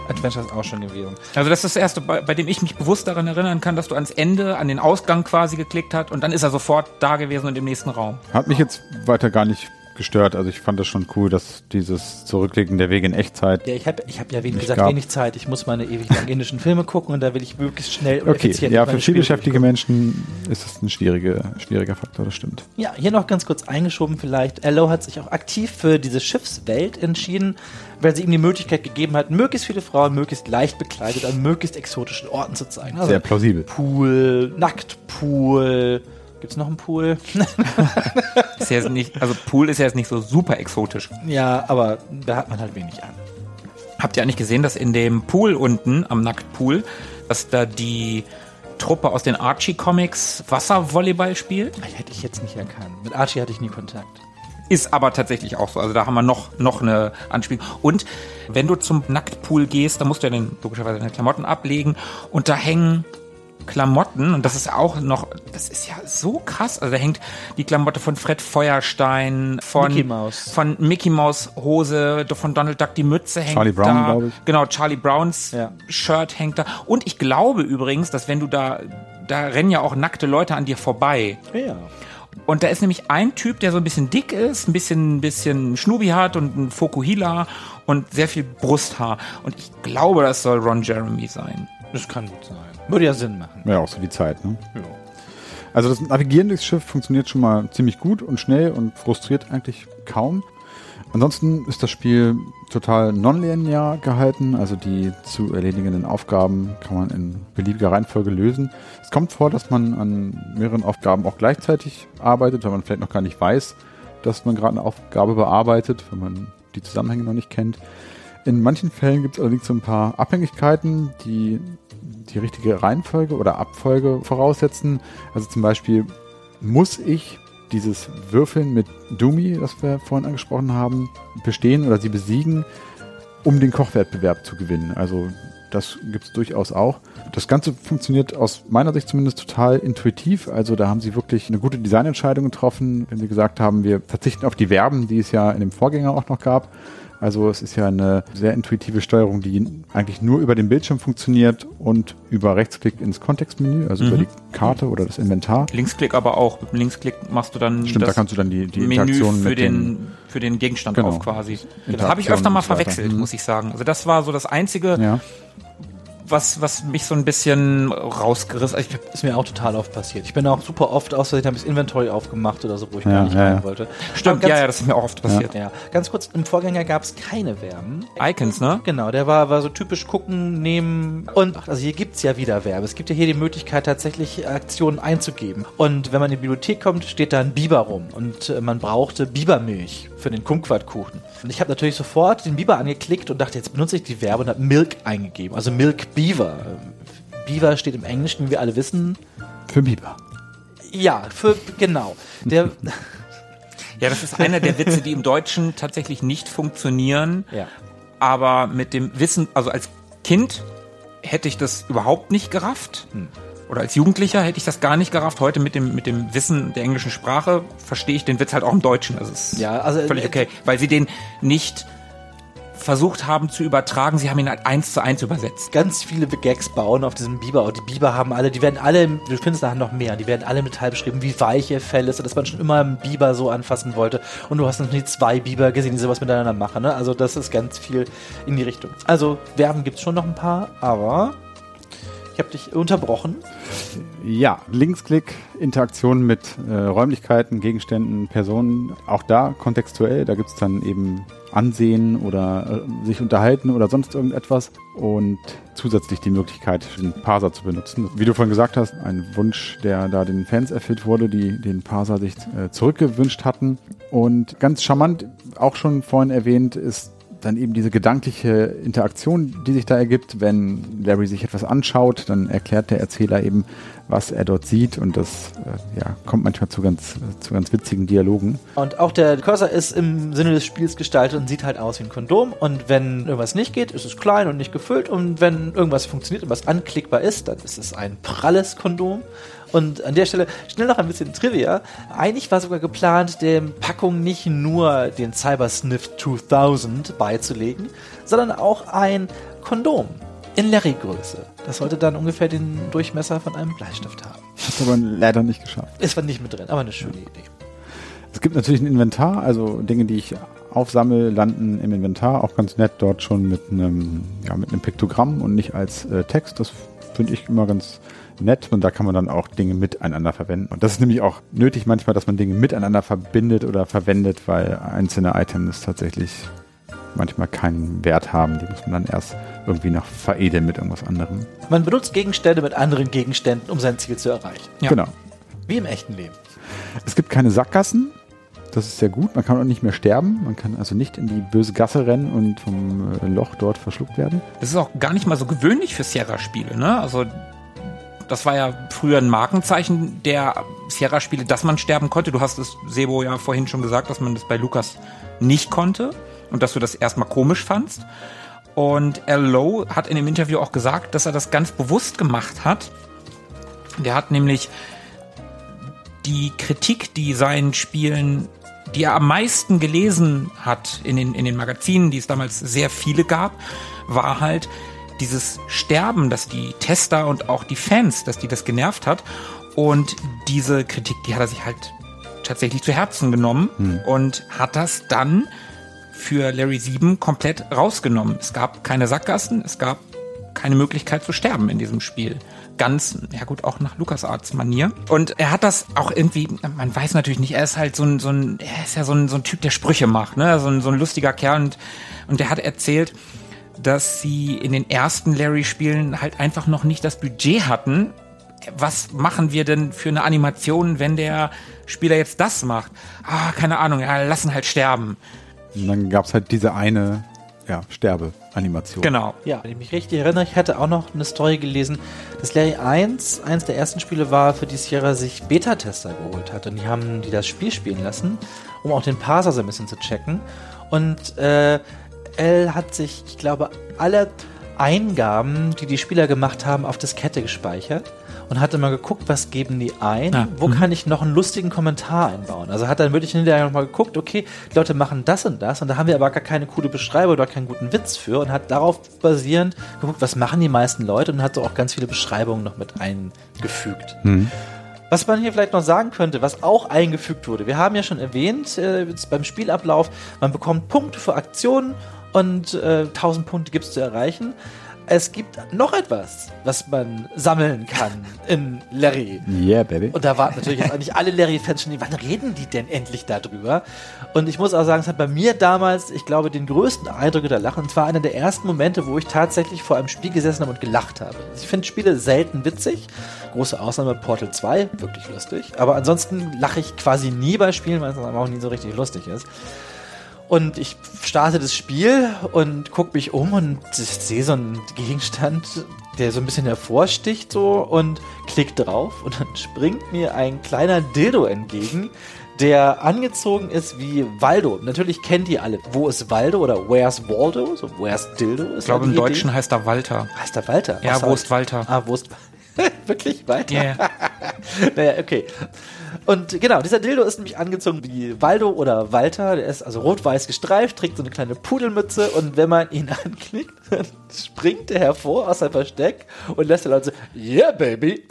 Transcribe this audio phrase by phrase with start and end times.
[0.09, 1.15] Adventures auch schon gewesen.
[1.35, 3.89] Also das ist das erste, bei, bei dem ich mich bewusst daran erinnern kann, dass
[3.89, 7.17] du ans Ende, an den Ausgang quasi geklickt hast und dann ist er sofort da
[7.17, 8.19] gewesen und im nächsten Raum.
[8.33, 10.37] Hat mich jetzt weiter gar nicht gestört.
[10.37, 13.67] Also ich fand das schon cool, dass dieses Zurücklegen der Wege in Echtzeit.
[13.67, 14.89] Ja, ich habe, ich hab ja wie gesagt gab.
[14.89, 15.37] wenig Zeit.
[15.37, 18.29] Ich muss meine ewig langen indischen Filme gucken und da will ich möglichst schnell und
[18.29, 19.61] Okay, effizient ja, für vielbeschäftigte.
[19.61, 22.65] Menschen ist es ein schwierige, schwieriger Faktor, das stimmt.
[22.77, 24.65] Ja, hier noch ganz kurz eingeschoben vielleicht.
[24.65, 27.57] Allo hat sich auch aktiv für diese Schiffswelt entschieden,
[28.01, 31.77] weil sie ihm die Möglichkeit gegeben hat, möglichst viele Frauen möglichst leicht bekleidet an möglichst
[31.77, 32.97] exotischen Orten zu zeigen.
[32.97, 33.63] Also Sehr plausibel.
[33.63, 36.03] Pool, Nacktpool.
[36.43, 37.19] Gibt's noch einen Pool?
[38.59, 41.09] Ist ja jetzt nicht, also Pool ist ja jetzt nicht so super exotisch.
[41.25, 43.11] ja, aber da hat man halt wenig an.
[44.01, 46.83] Habt ihr eigentlich gesehen, dass in dem Pool unten, am Nacktpool,
[47.29, 48.25] dass da die
[48.79, 51.77] Truppe aus den Archie-Comics Wasservolleyball spielt?
[51.97, 53.05] Hätte ich jetzt nicht erkannt.
[53.05, 54.21] Mit Archie hatte ich nie Kontakt.
[54.69, 55.79] Ist aber tatsächlich auch so.
[55.79, 57.65] Also da haben wir noch, noch eine Anspielung.
[57.83, 58.05] Und
[58.49, 61.95] wenn du zum Nacktpool gehst, dann musst du ja den, logischerweise deine Klamotten ablegen
[62.33, 63.05] und da hängen
[63.67, 66.79] Klamotten und das ist auch noch, das ist ja so krass.
[66.79, 67.21] Also da hängt
[67.57, 70.51] die Klamotte von Fred Feuerstein, von Mickey Mouse.
[70.51, 74.05] von Mickey Mouse Hose, von Donald Duck die Mütze hängt Charlie Brown, da.
[74.13, 74.45] glaub ich.
[74.45, 75.73] Genau, Charlie Browns Ja.
[75.89, 76.65] Shirt hängt da.
[76.87, 78.81] Und ich glaube übrigens, dass wenn du da,
[79.29, 81.39] da rennen ja auch nackte Leute an dir vorbei.
[81.55, 81.77] Ja.
[82.47, 85.21] Und da ist nämlich ein Typ, der so ein bisschen dick ist, ein bisschen, ein
[85.21, 87.47] bisschen Schnubi hat und ein Fokuhila
[87.87, 89.19] und sehr viel Brusthaar.
[89.43, 91.69] Und ich glaube, das soll Ron Jeremy sein.
[91.93, 92.57] Das kann gut sein.
[92.89, 93.63] Würde ja Sinn machen.
[93.65, 94.57] Ja, auch so die Zeit, ne?
[95.75, 99.87] Also das Navigieren durchs Schiff funktioniert schon mal ziemlich gut und schnell und frustriert eigentlich
[100.05, 100.43] kaum.
[101.15, 102.37] Ansonsten ist das Spiel
[102.71, 108.71] total nonlinear gehalten, also die zu erledigenden Aufgaben kann man in beliebiger Reihenfolge lösen.
[109.03, 113.11] Es kommt vor, dass man an mehreren Aufgaben auch gleichzeitig arbeitet, weil man vielleicht noch
[113.11, 113.75] gar nicht weiß,
[114.23, 117.79] dass man gerade eine Aufgabe bearbeitet, wenn man die Zusammenhänge noch nicht kennt.
[118.45, 121.61] In manchen Fällen gibt es allerdings so ein paar Abhängigkeiten, die
[122.35, 125.01] die richtige Reihenfolge oder Abfolge voraussetzen.
[125.35, 126.07] Also zum Beispiel
[126.61, 127.39] muss ich
[127.73, 128.87] dieses Würfeln mit
[129.19, 131.09] Dumi, das wir vorhin angesprochen haben,
[131.45, 132.65] bestehen oder sie besiegen,
[133.45, 134.93] um den Kochwettbewerb zu gewinnen.
[134.95, 135.29] Also
[135.71, 137.01] das gibt es durchaus auch.
[137.33, 140.49] Das Ganze funktioniert aus meiner Sicht zumindest total intuitiv.
[140.49, 144.45] Also da haben sie wirklich eine gute Designentscheidung getroffen, wenn sie gesagt haben, wir verzichten
[144.45, 146.69] auf die Verben, die es ja in dem Vorgänger auch noch gab.
[147.23, 151.69] Also es ist ja eine sehr intuitive Steuerung, die eigentlich nur über den Bildschirm funktioniert
[151.79, 155.67] und über Rechtsklick ins Kontextmenü, also über die Karte oder das Inventar.
[155.73, 156.61] Linksklick aber auch.
[156.61, 159.37] Mit dem Linksklick machst du dann Stimmt, da kannst du dann die, die Menü Interaktion
[159.41, 161.11] für mit den, für den Gegenstand Genau.
[161.11, 161.53] auf quasi.
[161.55, 163.21] Das Interaktion habe ich öfter mal verwechselt, Mhm.
[163.21, 163.71] muss ich sagen.
[163.71, 165.21] Also das war so das Einzige, ja.
[166.33, 168.87] Was, was mich so ein bisschen rausgerissen hat.
[169.15, 170.25] Ist mir auch total oft passiert.
[170.25, 172.99] Ich bin auch super oft aus Versehen habe ich das Inventory aufgemacht oder so, wo
[172.99, 173.65] ich Ja, gar nicht ja, rein ja.
[173.65, 173.87] wollte.
[174.15, 175.55] stimmt, ganz, ja, ja, das ist mir auch oft passiert.
[175.55, 175.71] ja.
[175.93, 178.07] Ganz kurz, im Vorgänger gab es keine Verben.
[178.21, 178.81] Icons, ne?
[178.85, 182.63] Genau, der war, war so typisch gucken, nehmen und ach, also hier gibt's ja wieder
[182.63, 182.85] Verbe.
[182.85, 185.65] Es gibt ja hier die Möglichkeit, tatsächlich Aktionen einzugeben.
[185.77, 188.79] Und wenn man in die Bibliothek kommt, steht da ein Biber rum und äh, man
[188.79, 191.21] brauchte Bibermilch für den Kumquatkuchen.
[191.43, 194.45] Und ich habe natürlich sofort den Biber angeklickt und dachte, jetzt benutze ich die Verbe
[194.45, 196.79] und habe Milk eingegeben, also Milk Beaver.
[197.47, 199.19] Beaver steht im Englischen, wie wir alle wissen.
[199.73, 200.17] Für Biber.
[200.93, 202.17] Ja, für genau.
[202.45, 202.71] Der
[204.01, 207.45] Ja, das ist einer der Witze, die im Deutschen tatsächlich nicht funktionieren.
[207.53, 207.69] ja.
[208.19, 209.89] aber mit dem Wissen, also als
[210.25, 210.65] Kind
[211.23, 213.07] hätte ich das überhaupt nicht gerafft.
[213.13, 213.29] Hm.
[213.69, 215.41] Oder als Jugendlicher hätte ich das gar nicht gerafft.
[215.41, 218.73] Heute mit dem, mit dem Wissen der englischen Sprache verstehe ich den Witz halt auch
[218.73, 219.17] im Deutschen.
[219.19, 221.07] Das ist Ja, also, völlig äh, okay, weil sie den
[221.41, 221.87] nicht
[222.83, 224.19] versucht haben zu übertragen.
[224.19, 225.73] Sie haben ihn halt eins zu eins übersetzt.
[225.73, 227.63] Ganz viele Gags bauen auf diesem Biber.
[227.63, 230.43] Und die Biber haben alle, die werden alle, du findest nachher noch mehr, die werden
[230.43, 232.97] alle mit Metall beschrieben, wie weich ihr Fell ist, und dass man schon immer einen
[232.97, 234.21] Biber so anfassen wollte.
[234.49, 236.83] Und du hast noch nie zwei Biber gesehen, die sowas miteinander machen.
[236.83, 236.95] Ne?
[236.95, 238.05] Also das ist ganz viel
[238.47, 238.91] in die Richtung.
[239.07, 241.35] Also Werben gibt's schon noch ein paar, aber
[242.33, 243.37] ich habe dich unterbrochen.
[244.25, 251.25] Ja, Linksklick, Interaktion mit äh, Räumlichkeiten, Gegenständen, Personen, auch da kontextuell, da gibt's dann eben
[251.53, 255.39] Ansehen oder äh, sich unterhalten oder sonst irgendetwas und
[255.75, 258.11] zusätzlich die Möglichkeit, den Parser zu benutzen.
[258.17, 261.83] Wie du vorhin gesagt hast, ein Wunsch, der da den Fans erfüllt wurde, die den
[261.83, 263.79] Parser sich äh, zurückgewünscht hatten.
[264.11, 265.27] Und ganz charmant,
[265.57, 267.12] auch schon vorhin erwähnt, ist
[267.45, 272.49] dann eben diese gedankliche Interaktion, die sich da ergibt, wenn Larry sich etwas anschaut, dann
[272.49, 273.65] erklärt der Erzähler eben,
[274.09, 278.07] was er dort sieht und das äh, ja, kommt manchmal zu ganz, zu ganz witzigen
[278.07, 278.59] Dialogen.
[278.75, 282.05] Und auch der Cursor ist im Sinne des Spiels gestaltet und sieht halt aus wie
[282.05, 282.53] ein Kondom.
[282.53, 285.09] Und wenn irgendwas nicht geht, ist es klein und nicht gefüllt.
[285.09, 289.23] Und wenn irgendwas funktioniert und was anklickbar ist, dann ist es ein pralles Kondom.
[289.73, 291.81] Und an der Stelle schnell noch ein bisschen Trivia.
[292.17, 297.89] Eigentlich war sogar geplant, der Packung nicht nur den Cybersniff 2000 beizulegen,
[298.25, 299.29] sondern auch ein
[299.63, 300.09] Kondom
[300.57, 301.47] in Larry-Größe.
[301.65, 304.43] Das sollte dann ungefähr den Durchmesser von einem Bleistift haben.
[304.57, 305.95] Hat aber leider nicht geschafft.
[305.99, 307.45] Es war nicht mit drin, aber eine schöne Idee.
[308.33, 310.35] Es gibt natürlich ein Inventar, also Dinge, die ich
[310.71, 312.43] aufsammle, landen im Inventar.
[312.43, 316.25] Auch ganz nett dort schon mit einem, ja, mit einem Piktogramm und nicht als äh,
[316.25, 316.59] Text.
[316.61, 316.73] Das
[317.15, 318.01] finde ich immer ganz
[318.41, 320.67] nett und da kann man dann auch Dinge miteinander verwenden.
[320.73, 324.79] Und das ist nämlich auch nötig manchmal, dass man Dinge miteinander verbindet oder verwendet, weil
[324.79, 326.31] einzelne Items tatsächlich
[327.15, 328.59] manchmal keinen Wert haben.
[328.59, 329.37] Die muss man dann erst
[329.67, 331.47] irgendwie noch veredeln mit irgendwas anderem.
[331.69, 334.69] Man benutzt Gegenstände mit anderen Gegenständen, um sein Ziel zu erreichen.
[334.81, 334.89] Ja.
[334.89, 335.07] Genau.
[335.67, 336.35] Wie im echten Leben.
[337.07, 338.13] Es gibt keine Sackgassen.
[338.73, 339.37] Das ist sehr gut.
[339.37, 340.41] Man kann auch nicht mehr sterben.
[340.45, 344.17] Man kann also nicht in die böse Gasse rennen und vom äh, Loch dort verschluckt
[344.17, 344.41] werden.
[344.61, 346.99] Das ist auch gar nicht mal so gewöhnlich für Sierra-Spiele, ne?
[346.99, 347.27] Also
[348.33, 352.33] das war ja früher ein Markenzeichen der Sierra-Spiele, dass man sterben konnte.
[352.33, 354.97] Du hast es, Sebo, ja vorhin schon gesagt, dass man das bei Lukas
[355.39, 356.13] nicht konnte
[356.51, 358.07] und dass du das erstmal komisch fandst.
[358.75, 359.43] Und L.
[359.43, 362.91] Lowe hat in dem Interview auch gesagt, dass er das ganz bewusst gemacht hat.
[363.99, 364.71] Der hat nämlich
[366.25, 368.49] die Kritik, die seinen Spielen,
[368.95, 372.89] die er am meisten gelesen hat in den, in den Magazinen, die es damals sehr
[372.89, 373.53] viele gab,
[374.07, 374.71] war halt
[375.21, 379.23] dieses Sterben, dass die Tester und auch die Fans, dass die das genervt hat.
[379.75, 380.17] Und
[380.49, 381.93] diese Kritik, die hat er sich halt
[382.45, 383.71] tatsächlich zu Herzen genommen
[384.07, 385.49] und hat das dann
[386.13, 388.37] für Larry 7 komplett rausgenommen.
[388.39, 389.99] Es gab keine Sackgassen, es gab
[390.55, 392.39] keine Möglichkeit zu sterben in diesem Spiel.
[392.79, 394.93] Ganz, ja gut, auch nach LucasArts Manier.
[395.09, 398.19] Und er hat das auch irgendwie, man weiß natürlich nicht, er ist halt so ein,
[398.19, 400.59] so ein er ist ja so ein, so ein Typ, der Sprüche macht, ne?
[400.61, 401.79] So ein, so ein lustiger Kerl und,
[402.29, 403.13] und der hat erzählt,
[403.83, 408.13] dass sie in den ersten Larry-Spielen halt einfach noch nicht das Budget hatten.
[408.77, 411.51] Was machen wir denn für eine Animation, wenn der
[411.87, 412.93] Spieler jetzt das macht?
[413.25, 415.17] Ah, keine Ahnung, ja, lassen halt sterben.
[415.75, 417.25] Und dann gab es halt diese eine
[417.69, 419.03] ja, Sterbe-Animation.
[419.03, 419.35] Genau.
[419.45, 421.99] Ja, wenn ich mich richtig erinnere, ich hatte auch noch eine Story gelesen,
[422.41, 426.67] dass Larry 1 eins der ersten Spiele war, für die Sierra sich Beta-Tester geholt hat.
[426.67, 428.39] Und die haben die das Spiel spielen lassen,
[428.83, 430.41] um auch den Parser so ein bisschen zu checken.
[430.91, 431.81] Und äh,
[432.37, 434.29] L hat sich, ich glaube, alle
[434.79, 438.13] Eingaben, die die Spieler gemacht haben, auf Diskette gespeichert
[438.49, 441.71] und hat immer geguckt, was geben die ein, Ah, wo kann ich noch einen lustigen
[441.71, 442.71] Kommentar einbauen.
[442.71, 445.89] Also hat dann wirklich hinterher nochmal geguckt, okay, die Leute machen das und das und
[445.89, 448.71] da haben wir aber gar keine coole Beschreibung oder keinen guten Witz für und hat
[448.71, 452.65] darauf basierend geguckt, was machen die meisten Leute und hat so auch ganz viele Beschreibungen
[452.65, 454.17] noch mit eingefügt.
[455.11, 457.67] Was man hier vielleicht noch sagen könnte, was auch eingefügt wurde.
[457.67, 460.11] Wir haben ja schon erwähnt, äh, beim Spielablauf,
[460.41, 461.95] man bekommt Punkte für Aktionen
[462.33, 464.55] und äh, 1000 Punkte gibt es zu erreichen.
[465.07, 468.13] Es gibt noch etwas, was man sammeln kann
[468.47, 469.43] in Larry.
[469.49, 470.11] Yeah, baby.
[470.13, 473.83] Und da warten natürlich jetzt eigentlich alle Larry-Fans schon, wann reden die denn endlich darüber?
[474.33, 477.49] Und ich muss auch sagen, es hat bei mir damals, ich glaube, den größten Eindruck
[477.49, 477.83] der Lachen.
[477.83, 480.81] Und zwar einer der ersten Momente, wo ich tatsächlich vor einem Spiel gesessen habe und
[480.81, 481.37] gelacht habe.
[481.57, 483.09] Ich finde Spiele selten witzig.
[483.53, 485.73] Große Ausnahme Portal 2, wirklich lustig.
[485.79, 488.95] Aber ansonsten lache ich quasi nie bei Spielen, weil es dann auch nie so richtig
[488.95, 489.47] lustig ist.
[490.53, 495.67] Und ich starte das Spiel und gucke mich um und sehe so einen Gegenstand,
[496.19, 501.01] der so ein bisschen hervorsticht so und klick drauf und dann springt mir ein kleiner
[501.01, 502.11] Dildo entgegen,
[502.61, 504.79] der angezogen ist wie Waldo.
[504.83, 507.75] Natürlich kennt ihr alle, wo ist Waldo oder Where's Waldo?
[507.75, 509.21] So Where's Dildo ist Ich glaube, im Idee.
[509.21, 510.29] Deutschen heißt er Walter.
[510.39, 511.01] heißt der Walter.
[511.03, 511.87] Ja, Außer- wo ist Walter?
[511.89, 512.29] Ah, wo ist
[513.07, 513.73] Wirklich weiter?
[513.75, 513.97] Ja, ja.
[514.97, 515.47] naja, okay.
[516.27, 519.57] Und genau, dieser Dildo ist nämlich angezogen wie Waldo oder Walter.
[519.57, 523.75] Der ist also rot-weiß gestreift, trägt so eine kleine Pudelmütze und wenn man ihn anklickt,
[523.91, 526.27] dann springt er hervor aus seinem Versteck
[526.57, 528.25] und lässt die Leute so, yeah, baby.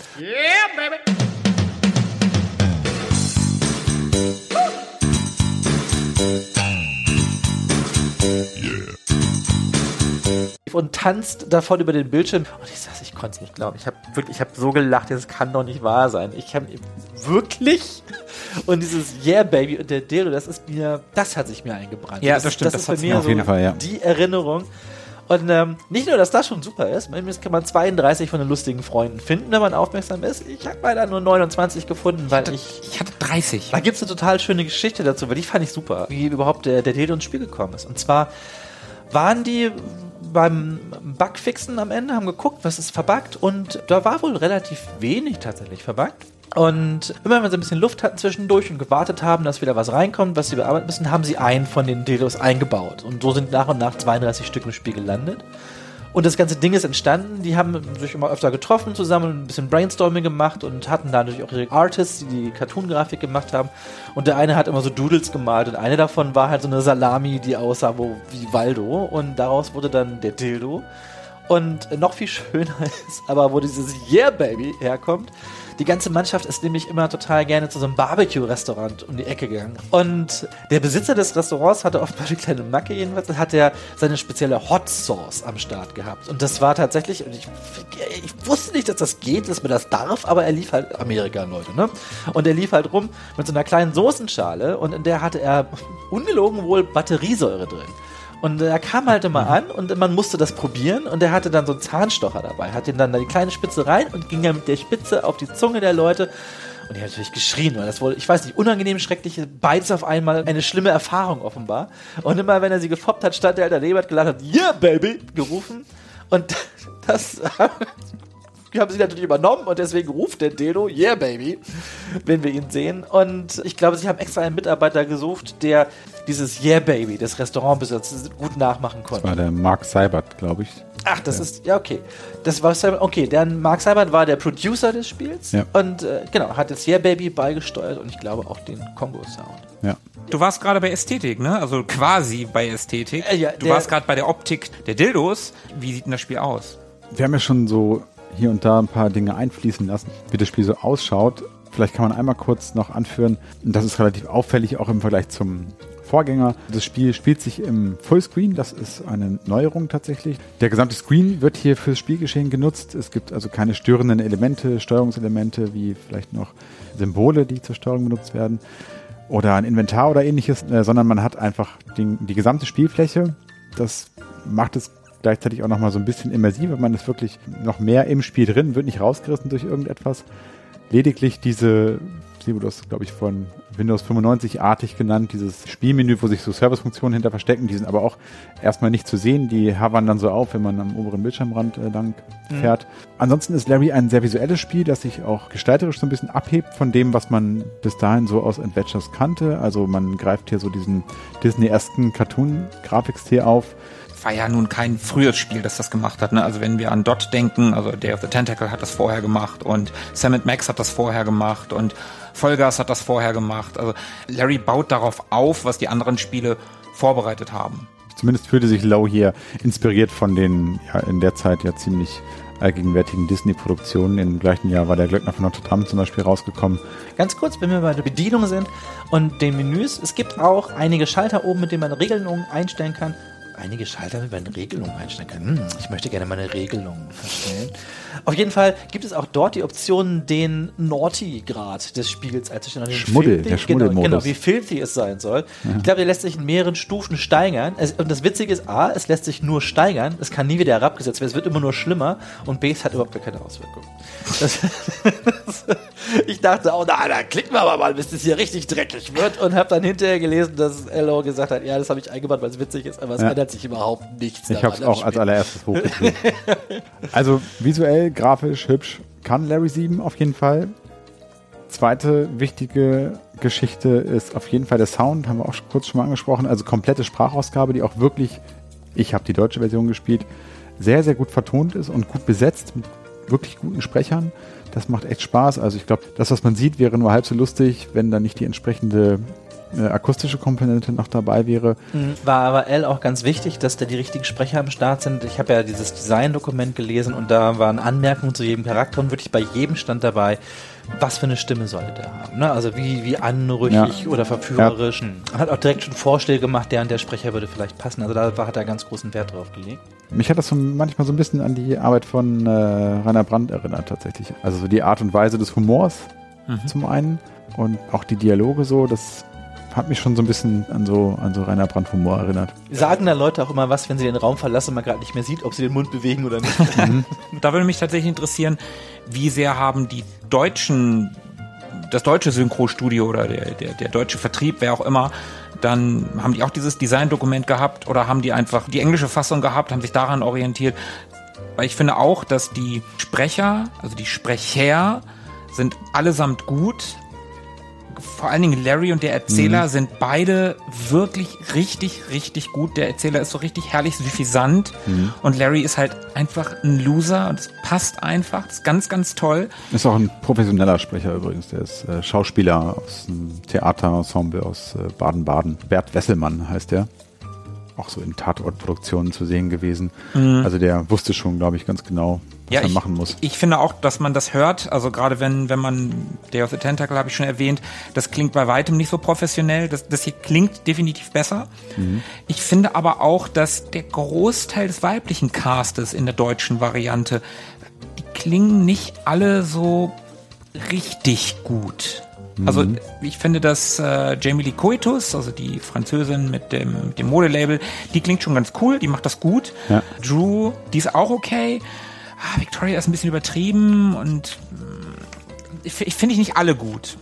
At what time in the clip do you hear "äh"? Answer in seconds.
136.04-136.26, 143.30-143.36, 170.64-170.84, 191.78-191.90, 289.78-289.88, 312.46-312.50, 361.88-362.04, 364.76-364.92, 393.80-394.18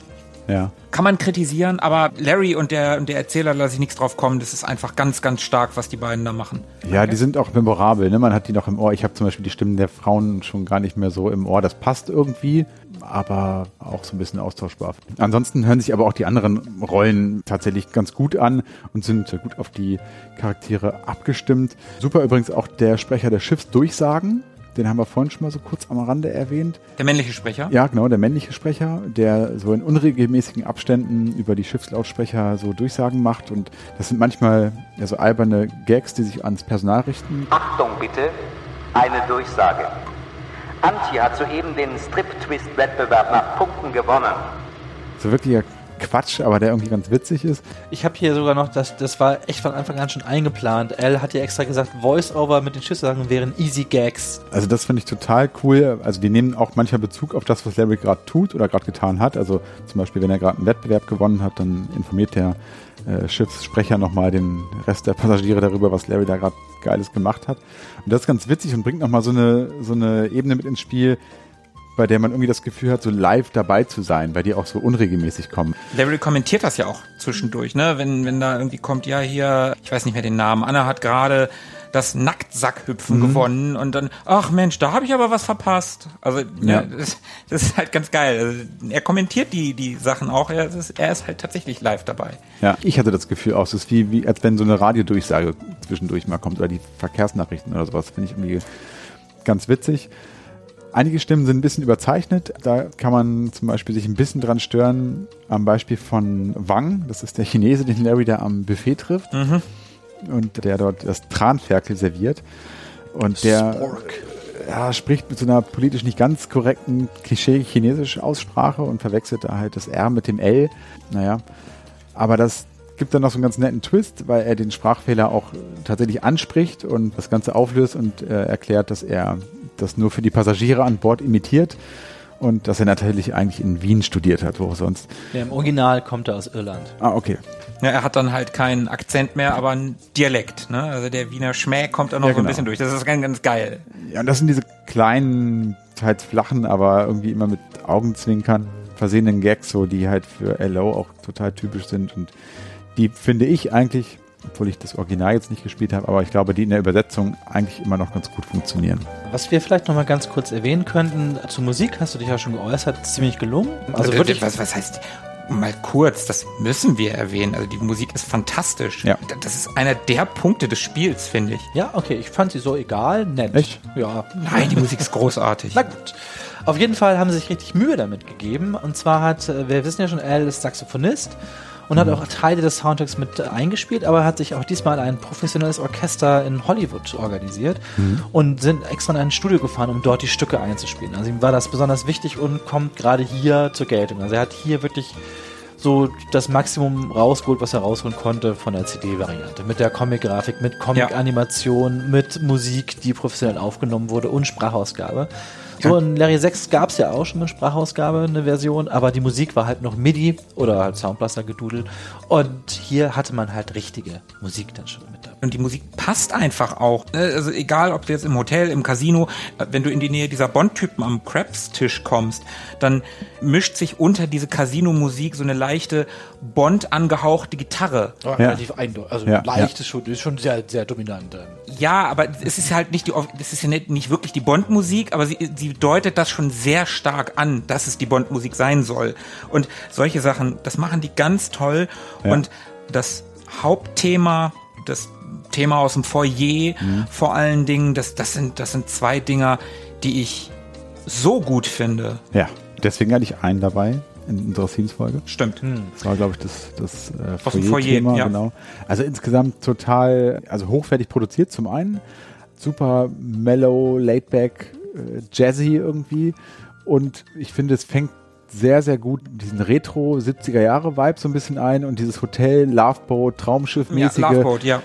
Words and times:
Ja. 0.50 0.72
Kann 0.92 1.04
man 1.04 1.20
kritisieren, 1.20 1.80
aber 1.80 2.12
Larry 2.18 2.56
und 2.56 2.72
der, 2.72 2.98
und 2.98 3.08
der 3.10 3.18
Erzähler 3.18 3.54
lasse 3.54 3.76
ich 3.76 3.80
nichts 3.80 3.96
drauf 3.96 4.18
kommen. 4.18 4.40
Das 4.40 4.54
ist 4.54 4.64
einfach 4.64 4.96
ganz, 4.96 5.22
ganz 5.22 5.42
stark, 5.42 5.72
was 5.76 5.88
die 5.88 5.98
beiden 5.98 6.26
da 6.26 6.34
machen. 6.34 6.64
Ja, 6.90 7.06
die 7.06 7.16
sind 7.16 7.38
auch 7.38 7.54
memorabel. 7.54 8.10
Ne? 8.10 8.18
Man 8.18 8.34
hat 8.34 8.48
die 8.48 8.54
noch 8.54 8.68
im 8.68 8.80
Ohr. 8.80 8.92
Ich 8.92 9.04
habe 9.04 9.14
zum 9.14 9.28
Beispiel 9.28 9.44
die 9.44 9.52
Stimmen 9.52 9.78
der 9.78 9.88
Frauen 9.88 10.42
schon 10.42 10.66
gar 10.66 10.80
nicht 10.80 10.98
mehr 10.98 11.12
so 11.12 11.30
im 11.30 11.46
Ohr. 11.46 11.62
Das 11.62 11.76
passt 11.76 12.10
irgendwie, 12.10 12.66
aber 13.02 13.68
auch 13.78 14.04
so 14.04 14.16
ein 14.16 14.20
bisschen 14.20 14.40
austauschbar. 14.40 14.96
Ansonsten 15.20 15.68
hören 15.68 15.80
sich 15.80 15.94
aber 15.94 16.08
auch 16.08 16.14
die 16.14 16.26
anderen 16.26 16.82
Rollen 16.82 17.44
tatsächlich 17.46 17.92
ganz 17.92 18.14
gut 18.14 18.36
an 18.36 18.64
und 18.94 19.06
sind 19.06 19.30
gut 19.44 19.60
auf 19.60 19.70
die 19.70 20.00
Charaktere 20.40 21.08
abgestimmt. 21.08 21.78
Super 22.00 22.24
übrigens 22.24 22.50
auch 22.50 22.68
der 22.68 22.98
Sprecher 22.98 23.30
der 23.30 23.40
Schiffsdurchsagen. 23.40 24.44
Den 24.78 24.88
haben 24.88 24.98
wir 24.98 25.06
vorhin 25.06 25.32
schon 25.32 25.44
mal 25.44 25.52
so 25.52 25.60
kurz 25.60 25.88
am 25.90 26.00
Rande 26.00 26.32
erwähnt. 26.32 26.80
Der 26.98 27.06
männliche 27.06 27.34
Sprecher. 27.34 27.70
Ja, 27.72 27.88
genau, 27.88 28.08
der 28.08 28.18
männliche 28.18 28.54
Sprecher, 28.54 29.02
der 29.06 29.60
so 29.60 29.74
in 29.74 29.82
unregelmäßigen 29.82 30.64
Abständen 30.64 31.34
über 31.38 31.56
die 31.56 31.64
Schiffslautsprecher 31.64 32.58
so 32.58 32.74
Durchsagen 32.74 33.22
macht. 33.22 33.52
Und 33.52 33.72
das 33.98 34.10
sind 34.10 34.20
manchmal 34.20 34.72
ja, 34.98 35.08
so 35.08 35.18
alberne 35.18 35.68
Gags, 35.86 36.14
die 36.14 36.24
sich 36.24 36.46
ans 36.46 36.64
Personal 36.64 37.02
richten. 37.02 37.48
Achtung 37.50 37.90
bitte, 38.00 38.30
eine 38.94 39.22
Durchsage. 39.28 39.88
Antje 40.82 41.22
hat 41.22 41.36
soeben 41.36 41.76
den 41.76 41.90
Strip-Twist-Wettbewerb 41.98 43.32
nach 43.32 43.58
Punkten 43.58 43.92
gewonnen. 43.92 44.34
So 45.18 45.30
wirklicher 45.32 45.64
Quatsch, 46.00 46.42
aber 46.42 46.60
der 46.60 46.70
irgendwie 46.70 46.90
ganz 46.90 47.12
witzig 47.12 47.46
ist. 47.46 47.64
Ich 47.92 48.06
habe 48.06 48.16
hier 48.18 48.34
sogar 48.34 48.56
noch, 48.56 48.70
das, 48.70 48.98
das 48.98 49.20
war 49.20 49.40
echt 49.48 49.60
von 49.60 49.74
Anfang 49.74 50.00
an 50.00 50.10
schon 50.10 50.22
eingeplant. 50.24 50.98
L 50.98 51.22
hat 51.22 51.34
ja 51.34 51.42
extra 51.42 51.64
gesagt, 51.64 51.92
Voice-Over 52.02 52.62
mit 52.62 52.76
den 52.76 52.82
Schiffssagen 52.82 53.30
wären 53.30 53.54
Easy 53.58 53.84
Gags. 53.84 54.42
Also 54.52 54.68
das 54.68 54.86
finde 54.86 55.02
ich 55.02 55.06
total 55.06 55.50
cool. 55.64 56.00
Also 56.04 56.20
die 56.20 56.30
nehmen 56.30 56.56
auch 56.56 56.76
manchmal 56.76 57.00
Bezug 57.00 57.36
auf 57.36 57.46
das, 57.46 57.66
was 57.66 57.78
Larry 57.78 57.98
gerade 57.98 58.22
tut 58.26 58.56
oder 58.56 58.68
gerade 58.68 58.86
getan 58.86 59.20
hat. 59.20 59.38
Also 59.38 59.62
zum 59.86 60.00
Beispiel, 60.00 60.22
wenn 60.22 60.32
er 60.32 60.40
gerade 60.40 60.58
einen 60.58 60.66
Wettbewerb 60.66 61.08
gewonnen 61.08 61.44
hat, 61.44 61.60
dann 61.60 61.88
informiert 61.96 62.36
der 62.36 62.56
äh, 63.06 63.28
Schiffssprecher 63.28 63.98
nochmal 63.98 64.32
den 64.32 64.64
Rest 64.88 65.08
der 65.08 65.14
Passagiere 65.14 65.62
darüber, 65.62 65.92
was 65.92 66.08
Larry 66.08 66.26
da 66.26 66.38
gerade 66.38 66.56
Geiles 66.84 67.12
gemacht 67.12 67.48
hat. 67.48 67.58
Und 68.06 68.12
das 68.12 68.22
ist 68.22 68.28
ganz 68.28 68.48
witzig 68.48 68.74
und 68.74 68.84
bringt 68.84 69.00
nochmal 69.00 69.22
so 69.22 69.32
eine, 69.32 69.70
so 69.82 69.94
eine 69.94 70.28
Ebene 70.28 70.56
mit 70.56 70.66
ins 70.66 70.80
Spiel, 70.80 71.18
bei 72.00 72.08
der 72.08 72.18
man 72.18 72.32
irgendwie 72.32 72.48
das 72.48 72.64
Gefühl 72.64 72.92
hat, 72.92 73.04
so 73.04 73.10
live 73.10 73.50
dabei 73.50 73.84
zu 73.84 74.02
sein, 74.02 74.34
weil 74.34 74.42
die 74.42 74.54
auch 74.54 74.66
so 74.66 74.80
unregelmäßig 74.80 75.52
kommen. 75.52 75.76
Larry 75.98 76.18
kommentiert 76.18 76.64
das 76.64 76.78
ja 76.78 76.86
auch 76.86 77.02
zwischendurch, 77.18 77.76
ne? 77.76 77.98
Wenn, 77.98 78.24
wenn 78.24 78.40
da 78.40 78.58
irgendwie 78.58 78.78
kommt, 78.78 79.06
ja, 79.06 79.20
hier, 79.20 79.76
ich 79.84 79.92
weiß 79.92 80.06
nicht 80.06 80.14
mehr 80.14 80.24
den 80.24 80.38
Namen, 80.38 80.64
Anna 80.64 80.86
hat 80.86 81.02
gerade 81.02 81.50
das 81.92 82.16
Nacktsackhüpfen 82.16 83.20
gewonnen 83.20 83.76
und 83.76 83.94
dann, 83.96 84.12
ach 84.24 84.50
Mensch, 84.50 84.80
da 84.80 84.94
habe 84.94 85.04
ich 85.04 85.14
aber 85.14 85.30
was 85.30 85.44
verpasst. 85.44 86.08
Also, 86.22 86.40
Ja. 86.40 86.46
ja. 86.62 86.82
das, 86.84 87.18
das 87.50 87.64
ist 87.64 87.78
halt 87.78 87.92
ganz 87.92 88.12
geil. 88.12 88.40
Also, 88.40 88.94
er 88.94 89.02
kommentiert 89.02 89.52
die, 89.52 89.74
die 89.74 89.96
Sachen 89.96 90.30
auch, 90.30 90.50
er 90.52 90.68
ist, 90.74 90.98
er 90.98 91.12
ist 91.12 91.28
halt 91.28 91.40
tatsächlich 91.40 91.82
live 91.82 92.06
dabei. 92.06 92.38
Ja, 92.62 92.78
ich 92.82 92.98
hatte 92.98 93.12
das 93.12 93.28
Gefühl 93.28 93.56
auch, 93.56 93.64
es 93.64 93.74
ist 93.74 93.92
wie, 93.92 94.10
wie 94.10 94.26
als 94.26 94.42
wenn 94.42 94.58
so 94.58 94.64
eine 94.64 94.80
Radiodurchsage 94.80 95.54
zwischendurch 95.86 96.30
mal 96.30 96.38
kommt 96.38 96.60
oder 96.60 96.70
die 96.70 96.80
Verkehrsnachrichten 96.98 97.74
oder 97.74 97.86
sowas, 97.86 98.10
finde 98.10 98.32
ich 98.32 98.38
irgendwie 98.38 98.60
ganz 99.44 99.68
witzig. 99.68 100.10
Einige 100.92 101.20
Stimmen 101.20 101.46
sind 101.46 101.58
ein 101.58 101.62
bisschen 101.62 101.84
überzeichnet. 101.84 102.54
Da 102.64 102.86
kann 102.98 103.12
man 103.12 103.54
zum 103.54 103.68
Beispiel 103.68 103.94
sich 103.94 104.06
ein 104.06 104.16
bisschen 104.16 104.42
dran 104.42 104.60
stören. 104.60 105.28
Am 105.48 105.66
Beispiel 105.66 105.98
von 105.98 106.54
Wang, 106.56 107.06
das 107.08 107.24
ist 107.24 107.38
der 107.38 107.46
Chinese, 107.46 107.86
den 107.86 108.04
Larry 108.04 108.26
da 108.26 108.38
am 108.38 108.64
Buffet 108.64 108.96
trifft. 108.96 109.34
Und 110.28 110.64
der 110.64 110.78
dort 110.78 111.06
das 111.06 111.28
Tranferkel 111.30 111.96
serviert. 111.96 112.44
Und 113.14 113.44
der 113.44 113.80
ja, 114.68 114.94
spricht 114.94 115.30
mit 115.30 115.40
so 115.40 115.46
einer 115.46 115.62
politisch 115.62 116.04
nicht 116.04 116.18
ganz 116.18 116.50
korrekten 116.50 117.08
Klischee-chinesischen 117.24 118.22
Aussprache 118.22 118.82
und 118.82 119.02
verwechselt 119.02 119.44
da 119.44 119.58
halt 119.58 119.76
das 119.76 119.88
R 119.88 120.10
mit 120.10 120.28
dem 120.28 120.40
L. 120.40 120.70
Naja, 121.12 121.38
aber 122.14 122.38
das 122.38 122.66
gibt 123.00 123.14
dann 123.14 123.24
noch 123.24 123.32
so 123.32 123.38
einen 123.38 123.44
ganz 123.44 123.58
netten 123.58 123.82
Twist, 123.82 124.28
weil 124.28 124.44
er 124.44 124.56
den 124.56 124.70
Sprachfehler 124.72 125.32
auch 125.32 125.46
tatsächlich 125.86 126.24
anspricht 126.24 126.86
und 126.86 127.18
das 127.18 127.30
Ganze 127.30 127.56
auflöst 127.56 127.96
und 127.96 128.22
äh, 128.22 128.44
erklärt, 128.44 128.92
dass 128.92 129.02
er 129.02 129.38
das 129.78 129.98
nur 129.98 130.12
für 130.12 130.22
die 130.22 130.30
Passagiere 130.30 130.84
an 130.84 130.98
Bord 130.98 131.22
imitiert 131.22 131.78
und 132.40 132.68
dass 132.68 132.80
er 132.80 132.86
natürlich 132.86 133.34
eigentlich 133.34 133.62
in 133.62 133.82
Wien 133.82 134.04
studiert 134.04 134.44
hat, 134.44 134.60
wo 134.60 134.66
auch 134.66 134.76
sonst. 134.76 135.10
Ja, 135.34 135.42
Im 135.42 135.52
Original 135.52 136.04
kommt 136.04 136.28
er 136.28 136.36
aus 136.36 136.48
Irland. 136.48 136.94
Ah, 137.00 137.12
okay. 137.12 137.38
Ja, 137.82 137.90
er 137.90 138.04
hat 138.04 138.16
dann 138.16 138.32
halt 138.32 138.54
keinen 138.54 138.88
Akzent 138.88 139.36
mehr, 139.36 139.56
aber 139.56 139.70
einen 139.72 139.96
Dialekt. 140.18 140.70
Ne? 140.70 140.82
Also 140.84 141.10
der 141.10 141.32
Wiener 141.32 141.54
Schmäh 141.54 141.88
kommt 141.88 142.14
da 142.14 142.20
noch 142.20 142.28
Ja, 142.28 142.34
so 142.34 142.40
ein 142.40 142.44
genau. 142.44 142.48
bisschen 142.50 142.66
durch. 142.66 142.78
Das 142.78 142.94
ist 142.94 143.06
ganz, 143.06 143.22
ganz 143.22 143.42
geil. 143.42 143.80
Ja, 144.12 144.20
und 144.20 144.26
das 144.26 144.38
sind 144.40 144.48
diese 144.48 144.62
kleinen, 144.86 145.76
teils 145.96 146.24
flachen, 146.24 146.66
aber 146.66 147.06
irgendwie 147.08 147.32
immer 147.32 147.48
mit 147.48 147.60
Augenzwinkern 147.86 148.68
versehenen 148.96 149.40
Gags, 149.40 149.70
so 149.70 149.86
die 149.86 150.10
halt 150.10 150.26
für 150.26 150.62
LO 150.68 150.92
auch 150.92 151.08
total 151.26 151.54
typisch 151.54 151.86
sind 151.88 152.16
und 152.18 152.32
die 153.00 153.08
finde 153.08 153.46
ich 153.46 153.72
eigentlich, 153.72 154.20
obwohl 154.46 154.68
ich 154.68 154.78
das 154.78 154.96
Original 154.96 155.34
jetzt 155.34 155.50
nicht 155.50 155.64
gespielt 155.64 155.94
habe, 155.94 156.08
aber 156.10 156.22
ich 156.22 156.32
glaube, 156.32 156.54
die 156.54 156.64
in 156.64 156.70
der 156.70 156.80
Übersetzung 156.80 157.38
eigentlich 157.50 157.80
immer 157.84 157.98
noch 157.98 158.14
ganz 158.14 158.30
gut 158.30 158.46
funktionieren. 158.46 159.00
Was 159.32 159.50
wir 159.52 159.62
vielleicht 159.62 159.88
noch 159.88 159.96
mal 159.96 160.04
ganz 160.04 160.28
kurz 160.28 160.52
erwähnen 160.52 160.84
könnten, 160.84 161.40
zur 161.48 161.64
Musik 161.64 162.02
hast 162.02 162.16
du 162.16 162.20
dich 162.20 162.28
ja 162.28 162.38
schon 162.38 162.54
geäußert, 162.54 163.06
ziemlich 163.06 163.40
gelungen. 163.40 163.70
Also 163.94 164.12
wirklich, 164.14 164.42
was, 164.42 164.60
was 164.60 164.76
heißt 164.76 165.00
mal 165.50 165.74
kurz, 165.82 166.26
das 166.26 166.46
müssen 166.60 166.98
wir 166.98 167.14
erwähnen. 167.14 167.56
Also 167.56 167.68
die 167.68 167.78
Musik 167.78 168.14
ist 168.14 168.26
fantastisch. 168.26 169.06
Ja. 169.06 169.18
Das 169.42 169.56
ist 169.56 169.78
einer 169.78 169.96
der 169.96 170.26
Punkte 170.26 170.68
des 170.68 170.80
Spiels, 170.80 171.28
finde 171.28 171.54
ich. 171.54 171.62
Ja, 171.74 171.92
okay, 171.94 172.16
ich 172.16 172.30
fand 172.30 172.52
sie 172.52 172.60
so 172.60 172.76
egal, 172.76 173.26
nett. 173.26 173.56
Echt? 173.56 173.80
Ja. 173.96 174.26
Nein, 174.36 174.70
die 174.70 174.76
Musik 174.76 175.00
ist 175.00 175.12
großartig. 175.12 175.72
Na 175.76 175.84
gut. 175.84 176.14
Auf 176.66 176.78
jeden 176.78 176.94
Fall 176.94 177.18
haben 177.18 177.32
sie 177.32 177.40
sich 177.40 177.50
richtig 177.50 177.74
Mühe 177.74 177.96
damit 177.96 178.28
gegeben. 178.28 178.76
Und 178.76 178.98
zwar 178.98 179.22
hat, 179.22 179.48
äh, 179.48 179.70
wir 179.70 179.86
wissen 179.86 180.02
ja 180.02 180.10
schon, 180.10 180.20
Al 180.20 180.46
ist 180.48 180.62
Saxophonist 180.62 181.38
und 181.90 182.00
hat 182.00 182.08
auch 182.10 182.26
Teile 182.28 182.62
des 182.62 182.78
Soundtracks 182.78 183.18
mit 183.18 183.40
äh, 183.40 183.44
eingespielt, 183.44 184.06
aber 184.06 184.24
hat 184.24 184.38
sich 184.38 184.56
auch 184.56 184.64
diesmal 184.64 185.00
ein 185.00 185.18
professionelles 185.18 185.80
Orchester 185.80 186.46
in 186.46 186.68
Hollywood 186.68 187.14
organisiert 187.16 187.78
und 188.32 188.62
sind 188.62 188.90
extra 188.90 189.14
in 189.14 189.20
ein 189.20 189.32
Studio 189.32 189.60
gefahren, 189.60 189.90
um 189.90 190.02
dort 190.02 190.22
die 190.22 190.28
Stücke 190.28 190.60
einzuspielen. 190.60 191.16
Also 191.16 191.30
ihm 191.30 191.42
war 191.42 191.52
das 191.52 191.70
besonders 191.70 192.08
wichtig 192.08 192.38
und 192.38 192.66
kommt 192.66 192.96
gerade 192.96 193.24
hier 193.24 193.72
zur 193.74 193.88
Geltung. 193.88 194.22
Also 194.22 194.36
er 194.36 194.42
hat 194.42 194.54
hier 194.54 194.84
wirklich 194.84 195.14
so 195.78 196.10
das 196.32 196.50
Maximum 196.50 197.12
rausgeholt, 197.12 197.62
was 197.62 197.74
er 197.74 197.80
rausholen 197.80 198.16
konnte 198.16 198.54
von 198.54 198.74
der 198.74 198.86
CD-Variante. 198.86 199.64
Mit 199.64 199.80
der 199.80 199.90
Comic-Grafik, 199.90 200.62
mit 200.62 200.80
Comic-Animation, 200.80 202.12
mit 202.12 202.42
Musik, 202.42 203.02
die 203.02 203.14
professionell 203.14 203.58
aufgenommen 203.58 204.10
wurde 204.10 204.30
und 204.30 204.46
Sprachausgabe. 204.46 205.30
So 205.82 205.98
in 205.98 206.16
Larry 206.16 206.38
6 206.38 206.70
gab 206.70 206.90
es 206.90 206.98
ja 206.98 207.12
auch 207.12 207.26
schon 207.26 207.42
eine 207.42 207.48
Sprachausgabe, 207.48 208.26
eine 208.28 208.44
Version, 208.44 208.88
aber 208.88 209.12
die 209.12 209.22
Musik 209.22 209.56
war 209.56 209.66
halt 209.66 209.82
noch 209.82 209.96
MIDI 209.96 210.38
oder 210.56 210.84
halt 210.84 210.98
Soundblaster 210.98 211.44
gedudelt. 211.44 211.88
Und 212.28 212.72
hier 212.72 213.16
hatte 213.16 213.34
man 213.34 213.54
halt 213.54 213.76
richtige 213.76 214.22
Musik 214.42 214.74
dann 214.74 214.88
schon 214.88 215.04
mit. 215.12 215.19
Und 215.42 215.54
die 215.54 215.58
Musik 215.58 215.84
passt 215.96 216.34
einfach 216.34 216.82
auch. 216.82 217.06
ne? 217.14 217.20
Also 217.34 217.52
egal, 217.52 217.94
ob 217.94 218.06
du 218.06 218.12
jetzt 218.12 218.26
im 218.26 218.36
Hotel, 218.38 218.70
im 218.70 218.84
Casino, 218.84 219.30
äh, 219.58 219.66
wenn 219.72 219.84
du 219.84 219.90
in 219.90 220.02
die 220.02 220.10
Nähe 220.10 220.28
dieser 220.28 220.50
Bond-Typen 220.50 221.02
am 221.04 221.24
Krebs-Tisch 221.24 222.04
kommst, 222.04 222.44
dann 222.80 223.04
mischt 223.42 223.78
sich 223.78 224.00
unter 224.02 224.28
diese 224.28 224.48
Casino-Musik 224.48 225.36
so 225.36 225.44
eine 225.44 225.54
leichte 225.54 226.08
Bond 226.42 226.92
angehauchte 226.92 227.56
Gitarre. 227.56 228.14
Ja. 228.24 228.34
Relativ 228.34 228.72
eindeutig. 228.72 229.12
Also 229.12 229.26
Ja, 229.28 229.42
leicht 229.46 229.80
ist 229.80 229.88
schon, 229.88 230.06
ist 230.06 230.20
schon 230.20 230.38
sehr, 230.38 230.62
sehr 230.68 230.84
dominant. 230.84 231.34
ähm. 231.36 231.42
Ja, 231.78 232.08
aber 232.08 232.28
es 232.42 232.58
ist 232.58 232.74
halt 232.74 232.92
nicht 232.92 233.08
die, 233.08 233.14
das 233.38 233.54
ist 233.54 233.62
ja 233.62 233.70
nicht, 233.70 233.90
nicht 233.90 234.10
wirklich 234.10 234.34
die 234.34 234.42
Bond-Musik, 234.42 235.14
aber 235.14 235.26
sie, 235.26 235.38
sie 235.56 235.74
deutet 235.74 236.18
das 236.18 236.30
schon 236.30 236.50
sehr 236.50 236.86
stark 236.86 237.34
an, 237.38 237.64
dass 237.68 237.88
es 237.88 237.98
die 237.98 238.06
Bond-Musik 238.08 238.56
sein 238.56 238.84
soll. 238.84 239.16
Und 239.50 239.70
solche 239.90 240.20
Sachen, 240.20 240.58
das 240.64 240.78
machen 240.78 241.00
die 241.00 241.12
ganz 241.16 241.50
toll. 241.52 241.88
Ja. 242.26 242.34
Und 242.34 242.50
das 242.92 243.24
Hauptthema, 243.62 244.52
das 244.86 245.08
Thema 245.52 245.80
aus 245.80 245.94
dem 245.94 246.04
Foyer, 246.04 246.76
vor 247.10 247.36
allen 247.36 247.66
Dingen, 247.66 247.94
das, 247.94 248.16
das 248.16 248.34
sind, 248.34 248.60
das 248.60 248.72
sind 248.72 248.90
zwei 248.90 249.20
Dinger, 249.20 249.60
die 250.04 250.22
ich 250.22 250.52
so 251.06 251.42
gut 251.42 251.66
finde. 251.68 252.20
Ja, 252.34 252.50
deswegen 252.84 253.14
hatte 253.14 253.24
ich 253.24 253.38
einen 253.42 253.60
dabei 253.60 253.96
in 254.28 254.40
unserer 254.40 254.68
Themes-Folge. 254.68 255.22
Stimmt. 255.26 255.62
Das 255.94 256.06
war, 256.06 256.16
glaube 256.16 256.34
ich, 256.34 256.40
das, 256.40 256.72
das 256.76 257.12
äh, 257.12 257.38
Aus 257.44 257.54
dem 257.54 257.64
Foyer-Thema, 257.64 258.12
Foyer, 258.12 258.20
ja. 258.20 258.28
genau. 258.28 258.52
Also 258.88 259.04
insgesamt 259.04 259.64
total, 259.64 260.42
also 260.48 260.68
hochwertig 260.68 261.10
produziert 261.10 261.52
zum 261.52 261.68
einen, 261.68 262.00
super 262.58 263.10
mellow, 263.20 263.98
laid-back, 263.98 264.72
äh, 264.96 265.22
jazzy 265.34 265.76
irgendwie 265.76 266.34
und 266.86 267.26
ich 267.38 267.54
finde, 267.54 267.74
es 267.74 267.84
fängt 267.84 268.12
sehr, 268.50 268.82
sehr 268.82 268.98
gut 268.98 269.22
diesen 269.30 269.62
Retro 269.62 270.18
70er 270.18 270.62
Jahre 270.62 270.98
Vibe 270.98 271.20
so 271.20 271.30
ein 271.30 271.34
bisschen 271.34 271.58
ein 271.58 271.86
und 271.86 272.00
dieses 272.00 272.22
Hotel, 272.22 272.70
Loveboat, 272.70 273.40
Ja, 273.40 273.46
Traumschiff-mäßige, 273.46 274.18
Loveboat, 274.20 274.64
ja. 274.64 274.82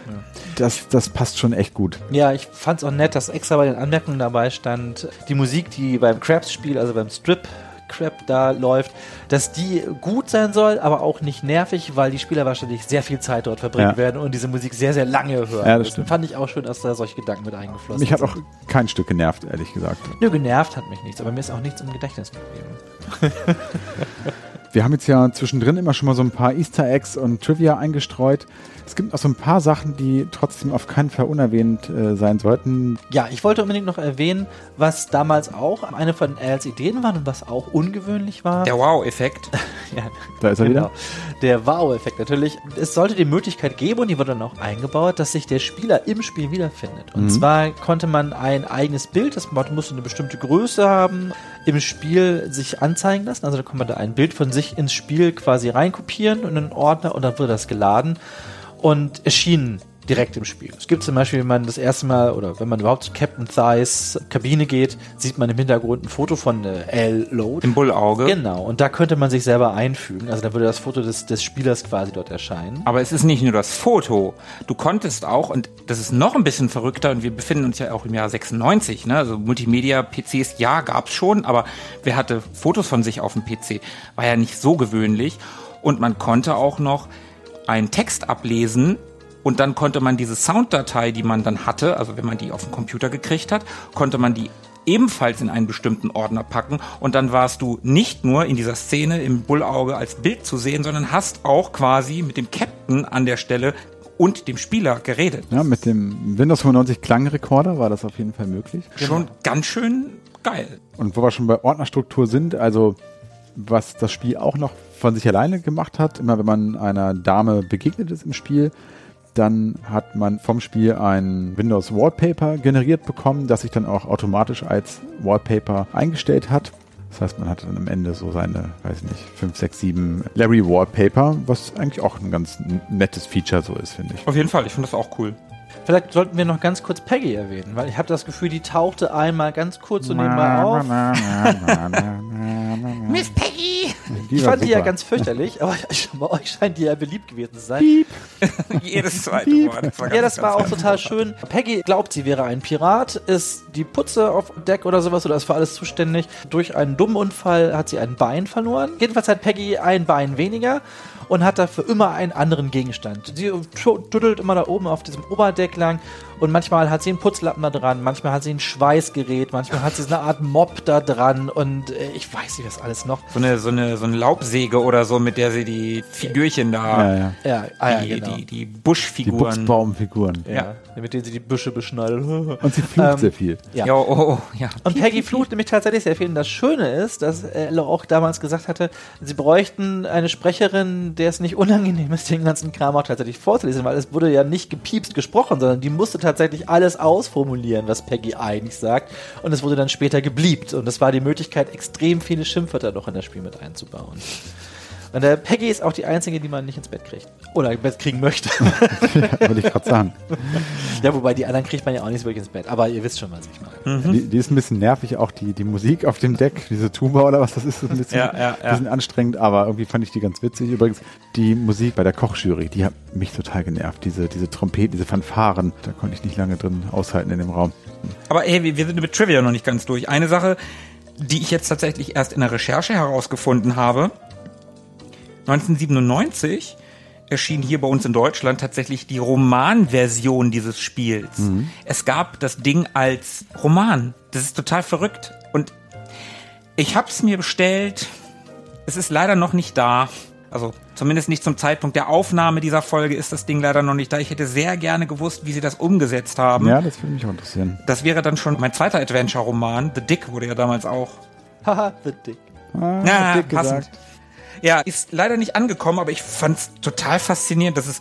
das, 0.57 0.89
das 0.89 1.09
passt 1.09 1.39
schon 1.39 1.53
echt 1.53 1.75
gut. 1.75 1.99
Ja, 2.11 2.33
ich 2.33 2.47
fand 2.47 2.81
es 2.81 2.85
auch 2.85 2.91
nett, 2.91 3.15
dass 3.15 3.29
extra 3.29 3.57
bei 3.57 3.67
den 3.67 3.77
Anmerkungen 3.77 4.19
dabei 4.19 4.51
stand, 4.51 5.09
die 5.29 5.35
Musik, 5.35 5.71
die 5.71 5.99
beim 5.99 6.21
Krabs-Spiel, 6.21 6.79
also 6.79 6.95
beim 6.95 7.09
Strip 7.09 7.49
Crab 7.97 8.27
da 8.27 8.51
läuft, 8.53 8.93
dass 9.29 9.53
die 9.53 9.83
gut 10.01 10.29
sein 10.31 10.53
soll, 10.53 10.79
aber 10.79 11.01
auch 11.03 11.21
nicht 11.21 11.45
nervig, 11.45 11.97
weil 11.97 12.11
die 12.11 12.19
Spieler 12.19 12.45
wahrscheinlich 12.47 12.85
sehr 12.85 13.03
viel 13.03 13.21
Zeit 13.21 13.47
dort 13.47 13.61
verbringen 13.61 13.91
Ja. 13.91 13.97
werden 13.97 14.21
und 14.21 14.33
diese 14.35 14.49
Musik 14.49 14.75
sehr, 14.75 14.93
sehr 14.95 15.05
lange 15.05 15.37
hören. 15.49 15.67
Ja, 15.67 15.79
das 15.79 15.89
stimmt. 15.89 16.09
fand 16.09 16.25
ich 16.25 16.37
auch 16.37 16.49
schön, 16.49 16.65
dass 16.65 16.81
da 16.83 16.95
solche 16.95 17.15
Gedanken 17.17 17.45
mit 17.45 17.55
eingeflossen 17.55 18.01
Mich 18.01 18.13
hat 18.13 18.21
sind. 18.21 18.29
auch 18.29 18.37
kein 18.69 18.89
Stück 18.89 19.07
genervt, 19.09 19.45
ehrlich 19.45 19.73
gesagt. 19.73 19.99
Nö, 20.21 20.31
genervt 20.31 20.77
hat 20.77 20.89
mich 20.91 21.03
nichts, 21.05 21.21
aber 21.21 21.33
mir 21.33 21.41
ist 21.41 21.51
auch 21.51 21.61
nichts 21.61 21.81
im 21.81 21.93
Gedächtnis 21.93 22.31
geblieben. 22.31 23.35
Wir 24.75 24.83
haben 24.83 24.91
jetzt 24.91 25.07
ja 25.07 25.31
zwischendrin 25.31 25.77
immer 25.77 25.95
schon 25.95 26.07
mal 26.07 26.17
so 26.17 26.23
ein 26.23 26.33
paar 26.33 26.53
Easter 26.53 26.91
Eggs 26.91 27.17
und 27.17 27.41
Trivia 27.41 27.79
eingestreut. 27.79 28.45
Es 28.85 28.97
gibt 28.97 29.15
auch 29.15 29.19
so 29.19 29.29
ein 29.29 29.37
paar 29.37 29.61
Sachen, 29.61 29.97
die 29.97 30.27
trotzdem 30.33 30.73
auf 30.73 30.89
keinen 30.89 31.11
Fall 31.11 31.27
unerwähnt 31.27 31.89
äh, 31.89 32.17
sein 32.17 32.41
sollten. 32.41 32.99
Ja, 33.11 33.29
ich 33.31 33.45
wollte 33.45 33.63
unbedingt 33.63 33.87
noch 33.87 33.99
erwähnen, 33.99 34.47
was 34.77 35.07
damals 35.07 35.55
auch 35.55 35.85
eine 35.85 36.13
von 36.13 36.37
Als 36.39 36.67
Ideen 36.67 37.05
war 37.05 37.15
und 37.15 37.25
was 37.25 37.47
auch 37.47 37.69
ungewöhnlich 37.73 38.45
war. 38.45 38.65
Der 38.65 38.77
Wow-Effekt. 38.77 39.49
ja, 39.97 40.03
Da 40.41 40.51
ist 40.51 40.59
er 40.59 40.67
genau. 40.67 40.81
wieder. 40.81 40.91
Der 41.41 41.67
Wow-Effekt 41.67 42.19
natürlich. 42.19 42.59
Es 42.77 42.95
sollte 42.95 43.15
die 43.15 43.25
Möglichkeit 43.25 43.77
geben, 43.77 44.01
und 44.01 44.09
die 44.09 44.19
wurde 44.19 44.33
dann 44.33 44.43
auch 44.43 44.59
eingebaut, 44.59 45.21
dass 45.21 45.31
sich 45.31 45.47
der 45.47 45.61
Spieler 45.61 46.09
im 46.09 46.21
Spiel 46.21 46.51
wiederfindet. 46.51 47.15
Und 47.15 47.31
zwar 47.31 47.71
konnte 47.71 48.09
man 48.09 48.33
ein 48.33 48.65
eigenes 48.65 49.07
Bild, 49.07 49.37
das 49.37 49.53
musste 49.53 49.95
eine 49.95 50.03
bestimmte 50.03 50.37
Größe 50.37 50.89
haben, 50.89 51.33
im 51.67 51.81
Spiel 51.81 52.49
sich 52.51 52.83
anzeigen 52.83 53.25
lassen. 53.25 53.47
Also 53.47 53.57
da 53.57 53.63
konnte 53.63 53.79
man 53.79 53.89
da 53.89 53.95
ein 53.95 54.15
Bild 54.15 54.35
von 54.35 54.53
sich 54.53 54.79
ins 54.79 54.93
Spiel 54.93 55.33
quasi 55.33 55.71
reinkopieren 55.71 56.41
in 56.41 56.57
einen 56.57 56.73
Ordner 56.73 57.15
und 57.15 57.23
dann 57.23 57.39
wurde 57.39 57.49
das 57.49 57.69
geladen 57.69 58.19
und 58.79 59.25
erschien 59.25 59.81
direkt 60.09 60.37
im 60.37 60.45
Spiel. 60.45 60.73
Es 60.77 60.87
gibt 60.87 61.03
zum 61.03 61.15
Beispiel, 61.15 61.41
wenn 61.41 61.47
man 61.47 61.65
das 61.65 61.79
erste 61.79 62.07
Mal 62.07 62.33
oder 62.33 62.61
wenn 62.61 62.69
man 62.69 62.81
überhaupt 62.81 63.05
zu 63.05 63.13
Captain 63.13 63.47
Thighs 63.47 64.21
Kabine 64.29 64.67
geht, 64.67 64.99
sieht 65.17 65.39
man 65.39 65.51
im 65.51 65.57
Hintergrund 65.57 66.05
ein 66.05 66.09
Foto 66.09 66.37
von 66.37 66.65
äh, 66.65 66.87
L. 66.89 67.29
Load. 67.31 67.67
Im 67.67 67.75
Bullauge. 67.75 68.27
Genau, 68.27 68.63
und 68.63 68.81
da 68.81 68.89
könnte 68.89 69.17
man 69.17 69.31
sich 69.31 69.45
selber 69.45 69.75
einfügen. 69.75 70.29
Also 70.29 70.43
da 70.43 70.53
würde 70.53 70.67
das 70.67 70.79
Foto 70.79 71.03
des, 71.03 71.27
des 71.27 71.43
Spielers 71.43 71.85
quasi 71.85 72.13
dort 72.13 72.31
erscheinen. 72.31 72.83
Aber 72.85 73.01
es 73.01 73.13
ist 73.13 73.25
nicht 73.25 73.43
nur 73.43 73.53
das 73.53 73.75
Foto. 73.75 74.35
Du 74.67 74.75
konntest 74.75 75.25
auch, 75.25 75.51
und 75.51 75.71
das 75.87 75.99
ist 75.99 76.13
noch 76.13 76.35
ein 76.35 76.45
bisschen 76.45 76.69
verrückter, 76.69 77.11
und 77.11 77.23
wir 77.23 77.31
befinden 77.31 77.65
uns 77.65 77.79
ja 77.79 77.93
auch 77.93 78.05
im 78.05 78.15
Jahr 78.15 78.29
96, 78.29 79.07
ne? 79.07 79.17
Also 79.17 79.39
Multimedia-PCs, 79.39 80.59
ja, 80.59 80.81
gab's 80.81 81.13
schon, 81.13 81.45
aber 81.45 81.65
wer 82.03 82.17
hatte 82.17 82.43
Fotos 82.53 82.87
von 82.89 83.03
sich 83.03 83.21
auf 83.21 83.33
dem 83.33 83.45
PC? 83.45 83.81
War 84.17 84.27
ja 84.27 84.37
nicht 84.37 84.61
so 84.61 84.77
gewöhnlich. 84.77 85.39
Und 85.83 86.01
man 86.01 86.19
konnte 86.19 86.57
auch 86.57 86.79
noch 86.79 87.09
einen 87.67 87.91
Text 87.91 88.29
ablesen 88.29 88.99
und 89.45 89.61
dann 89.61 89.77
konnte 89.77 90.01
man 90.01 90.17
diese 90.17 90.35
Sounddatei, 90.35 91.13
die 91.13 91.23
man 91.23 91.45
dann 91.45 91.67
hatte, 91.67 91.99
also 91.99 92.17
wenn 92.17 92.27
man 92.27 92.39
die 92.39 92.51
auf 92.51 92.65
dem 92.65 92.73
Computer 92.73 93.09
gekriegt 93.09 93.53
hat, 93.53 93.65
konnte 93.95 94.19
man 94.19 94.35
die 94.35 94.51
ebenfalls 94.87 95.41
in 95.41 95.49
einen 95.49 95.67
bestimmten 95.67 96.11
Ordner 96.11 96.43
packen 96.43 96.79
und 97.01 97.15
dann 97.15 97.33
warst 97.33 97.63
du 97.63 97.79
nicht 97.83 98.25
nur 98.25 98.47
in 98.47 98.57
dieser 98.57 98.75
Szene 98.75 99.23
im 99.23 99.43
Bullauge 99.43 99.97
als 99.97 100.17
Bild 100.17 100.45
zu 100.45 100.57
sehen, 100.57 100.83
sondern 100.83 101.13
hast 101.13 101.45
auch 101.45 101.73
quasi 101.73 102.23
mit 102.23 102.37
dem 102.37 102.51
Captain 102.51 103.05
an 103.05 103.25
der 103.25 103.37
Stelle 103.37 103.75
und 104.19 104.47
dem 104.49 104.57
Spieler 104.57 105.01
geredet. 105.01 105.47
Ja, 105.51 105.65
mit 105.65 105.87
dem 105.87 106.39
Windows 106.39 106.63
95 106.63 107.01
Klangrekorder 107.01 107.79
war 107.79 107.91
das 107.91 108.05
auf 108.05 108.19
jeden 108.19 108.33
Fall 108.33 108.47
möglich. 108.47 108.85
Schon 108.97 109.29
ganz 109.43 109.67
schön 109.67 110.11
geil. 110.43 110.79
Und 110.97 111.17
wo 111.17 111.23
wir 111.23 111.31
schon 111.31 111.47
bei 111.47 111.63
Ordnerstruktur 111.65 112.27
sind, 112.27 112.55
also 112.55 112.95
was 113.57 113.95
das 113.95 114.13
Spiel 114.13 114.37
auch 114.37 114.57
noch 114.57 114.73
von 114.99 115.15
sich 115.15 115.27
alleine 115.27 115.61
gemacht 115.61 115.99
hat, 115.99 116.19
immer 116.19 116.39
wenn 116.39 116.47
man 116.47 116.77
einer 116.77 117.15
Dame 117.15 117.63
begegnet 117.63 118.11
ist 118.11 118.25
im 118.25 118.33
Spiel, 118.33 118.71
dann 119.35 119.75
hat 119.85 120.17
man 120.17 120.39
vom 120.39 120.61
Spiel 120.61 120.95
ein 120.95 121.57
Windows 121.57 121.95
Wallpaper 121.95 122.57
generiert 122.59 123.05
bekommen, 123.05 123.47
das 123.47 123.63
sich 123.63 123.71
dann 123.71 123.87
auch 123.87 124.07
automatisch 124.07 124.63
als 124.63 125.01
Wallpaper 125.21 125.87
eingestellt 125.93 126.51
hat. 126.51 126.73
Das 127.11 127.21
heißt, 127.21 127.39
man 127.39 127.49
hat 127.49 127.63
dann 127.63 127.77
am 127.77 127.87
Ende 127.87 128.13
so 128.15 128.33
seine, 128.33 128.71
weiß 128.83 129.05
nicht, 129.05 129.21
5, 129.37 129.57
6, 129.57 129.81
7 129.81 130.25
Larry 130.35 130.67
Wallpaper, 130.67 131.37
was 131.47 131.77
eigentlich 131.77 132.01
auch 132.01 132.21
ein 132.21 132.33
ganz 132.33 132.59
nettes 132.91 133.27
Feature 133.27 133.63
so 133.63 133.75
ist, 133.77 133.93
finde 133.93 134.15
ich. 134.15 134.27
Auf 134.27 134.35
jeden 134.35 134.49
Fall, 134.49 134.67
ich 134.67 134.73
finde 134.73 134.89
das 134.89 134.95
auch 134.95 135.17
cool. 135.19 135.35
Vielleicht 135.85 136.13
sollten 136.13 136.37
wir 136.37 136.45
noch 136.45 136.61
ganz 136.61 136.83
kurz 136.83 137.01
Peggy 137.01 137.35
erwähnen, 137.35 137.73
weil 137.75 137.89
ich 137.89 137.99
habe 137.99 138.09
das 138.09 138.25
Gefühl, 138.25 138.49
die 138.49 138.61
tauchte 138.61 139.13
einmal 139.13 139.53
ganz 139.53 139.81
kurz 139.81 140.07
so 140.07 140.15
nebenbei 140.15 140.63
auf. 140.63 140.85
Miss 143.09 143.31
Peggy! 143.31 143.95
Die 144.31 144.37
Ich 144.37 144.43
fand 144.43 144.63
die 144.63 144.69
ja 144.69 144.79
super. 144.79 144.87
ganz 144.87 145.03
fürchterlich, 145.03 145.63
aber 145.63 145.77
bei 146.15 146.31
euch 146.31 146.51
scheint 146.51 146.79
die 146.79 146.85
ja 146.85 146.95
beliebt 146.95 147.29
gewesen 147.29 147.55
zu 147.55 147.61
sein. 147.61 147.83
Jedes 148.83 149.23
zweite 149.25 149.51
Wort. 149.67 149.87
Das 149.87 149.99
Ja, 149.99 150.09
ganz, 150.09 150.35
das 150.35 150.43
war 150.43 150.57
auch 150.57 150.69
total 150.69 150.99
schön. 150.99 151.35
Peggy 151.49 151.83
glaubt, 151.83 152.13
sie 152.13 152.25
wäre 152.25 152.45
ein 152.45 152.61
Pirat, 152.61 153.17
ist 153.17 153.65
die 153.75 153.85
Putze 153.85 154.31
auf 154.31 154.53
Deck 154.67 154.87
oder 154.87 155.01
sowas 155.03 155.25
oder 155.27 155.37
ist 155.37 155.45
für 155.45 155.55
alles 155.55 155.75
zuständig. 155.75 156.29
Durch 156.51 156.77
einen 156.77 156.97
dummen 156.97 157.17
Unfall 157.17 157.77
hat 157.77 157.89
sie 157.89 157.99
ein 157.99 158.17
Bein 158.17 158.47
verloren. 158.47 158.93
Jedenfalls 158.99 159.29
hat 159.29 159.41
Peggy 159.43 159.79
ein 159.79 160.05
Bein 160.05 160.37
weniger 160.37 160.83
und 161.29 161.45
hat 161.45 161.59
dafür 161.59 161.89
immer 161.89 162.11
einen 162.11 162.33
anderen 162.33 162.71
Gegenstand. 162.71 163.33
Sie 163.35 163.53
tuddelt 164.11 164.41
immer 164.41 164.55
da 164.55 164.67
oben 164.67 164.87
auf 164.87 165.03
diesem 165.03 165.25
Oberdeck 165.25 165.77
lang 165.77 166.01
und 166.41 166.51
manchmal 166.51 166.91
hat 166.91 167.03
sie 167.03 167.11
einen 167.11 167.19
Putzlappen 167.19 167.63
da 167.63 167.71
dran, 167.71 168.03
manchmal 168.03 168.33
hat 168.33 168.43
sie 168.43 168.51
ein 168.51 168.61
Schweißgerät, 168.61 169.53
manchmal 169.53 169.83
hat 169.83 169.97
sie 169.97 170.03
so 170.03 170.15
eine 170.15 170.21
Art 170.25 170.41
Mob 170.43 170.85
da 170.85 171.01
dran 171.01 171.49
und 171.49 171.91
äh, 171.91 172.11
ich 172.15 172.33
weiß 172.33 172.59
nicht, 172.59 172.67
was 172.67 172.81
alles 172.81 173.07
noch. 173.07 173.21
So 173.33 173.39
eine, 173.39 173.59
so 173.59 173.69
eine, 173.69 173.97
so 173.97 174.05
eine 174.05 174.17
Laubsäge 174.17 174.83
oder 174.83 175.05
so, 175.05 175.19
mit 175.19 175.37
der 175.37 175.53
sie 175.53 175.65
die 175.65 176.05
Figürchen 176.11 176.73
da, 176.73 177.05
Ja, 177.05 177.17
ja. 177.17 177.35
Ja, 177.45 177.65
ah, 177.79 177.91
ja 177.91 178.01
die, 178.01 178.09
genau. 178.09 178.37
die, 178.37 178.45
die 178.45 178.55
Die 178.55 178.67
Buschfiguren. 178.67 179.39
Buchsbaumfiguren. 179.39 180.45
ja, 180.49 180.75
mit 180.97 181.13
denen 181.13 181.25
sie 181.25 181.31
die 181.31 181.41
Büsche 181.41 181.71
beschneidet. 181.71 182.25
Und 182.63 182.75
sie 182.75 182.83
flucht 182.83 183.09
Ähm, 183.13 183.19
sehr 183.19 183.33
viel. 183.33 183.59
Ja. 183.73 183.87
Ja, 183.87 183.95
oh, 183.95 184.07
oh, 184.09 184.39
ja. 184.59 184.71
Und 184.85 185.01
Peggy 185.01 185.23
flucht 185.23 185.51
nämlich 185.51 185.67
tatsächlich 185.67 186.05
sehr 186.05 186.17
viel. 186.17 186.29
Und 186.29 186.35
das 186.35 186.49
Schöne 186.49 186.89
ist, 186.95 187.23
dass 187.23 187.45
Ella 187.45 187.83
auch 187.83 188.05
damals 188.05 188.41
gesagt 188.41 188.69
hatte, 188.69 188.91
sie 189.21 189.35
bräuchten 189.35 190.07
eine 190.07 190.29
Sprecherin, 190.29 191.14
der 191.15 191.29
es 191.29 191.41
nicht 191.41 191.57
unangenehm 191.57 192.13
ist, 192.13 192.31
den 192.31 192.45
ganzen 192.45 192.73
Kram 192.73 192.97
auch 192.97 193.03
tatsächlich 193.03 193.39
vorzulesen, 193.39 193.85
weil 193.85 193.97
es 193.97 194.13
wurde 194.13 194.31
ja 194.31 194.45
nicht 194.45 194.71
gepiepst 194.71 195.15
gesprochen, 195.15 195.61
sondern 195.61 195.81
die 195.81 195.91
musste 195.91 196.19
tatsächlich 196.19 196.69
alles 196.69 196.97
ausformulieren, 196.97 197.87
was 197.87 198.05
Peggy 198.05 198.35
eigentlich 198.35 198.77
sagt. 198.77 199.13
Und 199.43 199.53
es 199.53 199.63
wurde 199.63 199.77
dann 199.77 199.89
später 199.89 200.21
gebliebt. 200.23 200.75
Und 200.75 200.87
das 200.87 201.01
war 201.01 201.13
die 201.13 201.21
Möglichkeit, 201.21 201.73
extrem 201.73 202.21
viele 202.21 202.45
Schimpfwörter 202.45 202.93
noch 202.93 203.09
in 203.09 203.15
das 203.15 203.25
Spiel 203.25 203.43
mit 203.43 203.61
einzubauen. 203.61 204.21
Und 205.15 205.23
der 205.23 205.37
Peggy 205.37 205.69
ist 205.69 205.81
auch 205.81 205.93
die 205.93 206.07
einzige, 206.07 206.41
die 206.41 206.49
man 206.49 206.67
nicht 206.67 206.77
ins 206.77 206.89
Bett 206.89 207.05
kriegt. 207.05 207.29
Oder 207.55 207.71
ins 207.71 207.83
Bett 207.83 208.01
kriegen 208.01 208.19
möchte. 208.19 208.49
Wollte 208.59 209.61
ich 209.61 209.65
gerade 209.73 209.89
sagen. 209.89 210.13
ja, 211.05 211.15
wobei 211.15 211.35
die 211.35 211.47
anderen 211.47 211.65
kriegt 211.65 211.87
man 211.87 211.95
ja 211.95 212.03
auch 212.03 212.11
nicht 212.11 212.23
so 212.23 212.25
wirklich 212.27 212.43
ins 212.43 212.49
Bett. 212.49 212.67
Aber 212.67 212.89
ihr 212.89 213.05
wisst 213.05 213.21
schon, 213.21 213.31
was 213.31 213.43
ich 213.47 213.61
meine. 213.61 214.13
Die, 214.13 214.29
die 214.29 214.37
ist 214.37 214.51
ein 214.51 214.57
bisschen 214.57 214.81
nervig, 214.81 215.17
auch 215.17 215.31
die, 215.31 215.53
die 215.53 215.63
Musik 215.63 216.05
auf 216.05 216.19
dem 216.19 216.37
Deck, 216.37 216.67
diese 216.69 216.91
Tuba 216.91 217.23
oder 217.23 217.41
was 217.41 217.55
das 217.55 217.65
ist, 217.65 217.85
ist 217.85 217.93
ein 217.93 217.97
bisschen, 217.97 218.19
Ja, 218.19 218.33
ja, 218.37 218.59
ja. 218.61 218.71
bisschen 218.71 218.89
anstrengend, 218.89 219.37
aber 219.37 219.67
irgendwie 219.67 219.85
fand 219.85 220.03
ich 220.03 220.11
die 220.11 220.19
ganz 220.19 220.43
witzig. 220.43 220.71
Übrigens, 220.71 221.01
die 221.37 221.55
Musik 221.55 221.95
bei 221.95 222.03
der 222.03 222.13
Kochjury, 222.13 222.69
die 222.69 222.85
hat 222.85 222.95
mich 223.15 223.31
total 223.31 223.63
genervt. 223.63 224.05
Diese, 224.05 224.27
diese 224.27 224.51
Trompeten, 224.51 224.91
diese 224.91 225.05
Fanfaren, 225.05 225.73
da 225.83 225.93
konnte 225.93 226.17
ich 226.17 226.25
nicht 226.25 226.37
lange 226.37 226.57
drin 226.57 226.83
aushalten 226.91 227.31
in 227.31 227.39
dem 227.39 227.51
Raum. 227.51 227.73
Aber 228.29 228.47
ey, 228.49 228.65
wir 228.65 228.77
wir 228.77 228.87
sind 228.87 229.01
mit 229.01 229.13
Trivia 229.13 229.43
noch 229.43 229.53
nicht 229.53 229.65
ganz 229.65 229.87
durch. 229.87 230.09
Eine 230.09 230.27
Sache, 230.27 230.57
die 231.19 231.39
ich 231.39 231.53
jetzt 231.53 231.69
tatsächlich 231.69 232.17
erst 232.17 232.33
in 232.33 232.41
der 232.41 232.51
Recherche 232.51 232.95
herausgefunden 232.95 233.77
habe. 233.77 234.11
1997 235.47 236.77
erschien 237.31 237.63
hier 237.63 237.81
bei 237.81 237.89
uns 237.89 238.05
in 238.05 238.13
Deutschland 238.13 238.61
tatsächlich 238.61 239.07
die 239.07 239.19
Romanversion 239.19 240.51
dieses 240.51 240.79
Spiels. 240.79 241.41
Es 241.85 242.05
gab 242.05 242.39
das 242.41 242.59
Ding 242.59 242.87
als 242.95 243.45
Roman. 243.63 244.15
Das 244.31 244.43
ist 244.43 244.57
total 244.57 244.83
verrückt. 244.83 245.33
Und 245.53 245.73
ich 246.77 246.97
hab's 246.97 247.23
mir 247.23 247.37
bestellt. 247.37 248.07
Es 248.87 248.97
ist 248.97 249.11
leider 249.11 249.37
noch 249.37 249.53
nicht 249.53 249.79
da. 249.79 250.09
Also 250.51 250.73
zumindest 250.95 251.29
nicht 251.29 251.43
zum 251.43 251.57
Zeitpunkt 251.57 251.97
der 251.97 252.09
Aufnahme 252.09 252.61
dieser 252.61 252.83
Folge 252.83 253.17
ist 253.17 253.33
das 253.33 253.47
Ding 253.47 253.61
leider 253.61 253.83
noch 253.83 253.95
nicht 253.95 254.13
da. 254.13 254.19
Ich 254.19 254.31
hätte 254.31 254.47
sehr 254.47 254.77
gerne 254.77 255.07
gewusst, 255.07 255.47
wie 255.47 255.53
sie 255.53 255.61
das 255.61 255.75
umgesetzt 255.77 256.39
haben. 256.39 256.69
Ja, 256.69 256.81
das 256.81 257.03
würde 257.03 257.15
mich 257.15 257.25
auch 257.27 257.31
interessieren. 257.31 257.79
Das 257.87 258.05
wäre 258.05 258.23
dann 258.23 258.37
schon 258.37 258.61
mein 258.61 258.73
zweiter 258.73 259.01
Adventure-Roman. 259.01 259.93
The 259.95 260.01
Dick 260.03 260.31
wurde 260.31 260.47
ja 260.47 260.55
damals 260.55 260.87
auch. 260.87 261.11
Haha, 261.67 261.93
the 262.05 262.13
dick. 262.27 262.39
Ah, 262.75 263.03
Ja, 263.05 263.35
dick 263.37 263.49
passend. 263.49 263.91
Ja, 264.65 264.81
ist 264.81 265.13
leider 265.13 265.37
nicht 265.37 265.57
angekommen, 265.57 265.99
aber 265.99 266.11
ich 266.11 266.23
fand's 266.23 266.71
total 266.81 267.19
faszinierend, 267.19 267.77
dass 267.77 267.87
es 267.87 268.01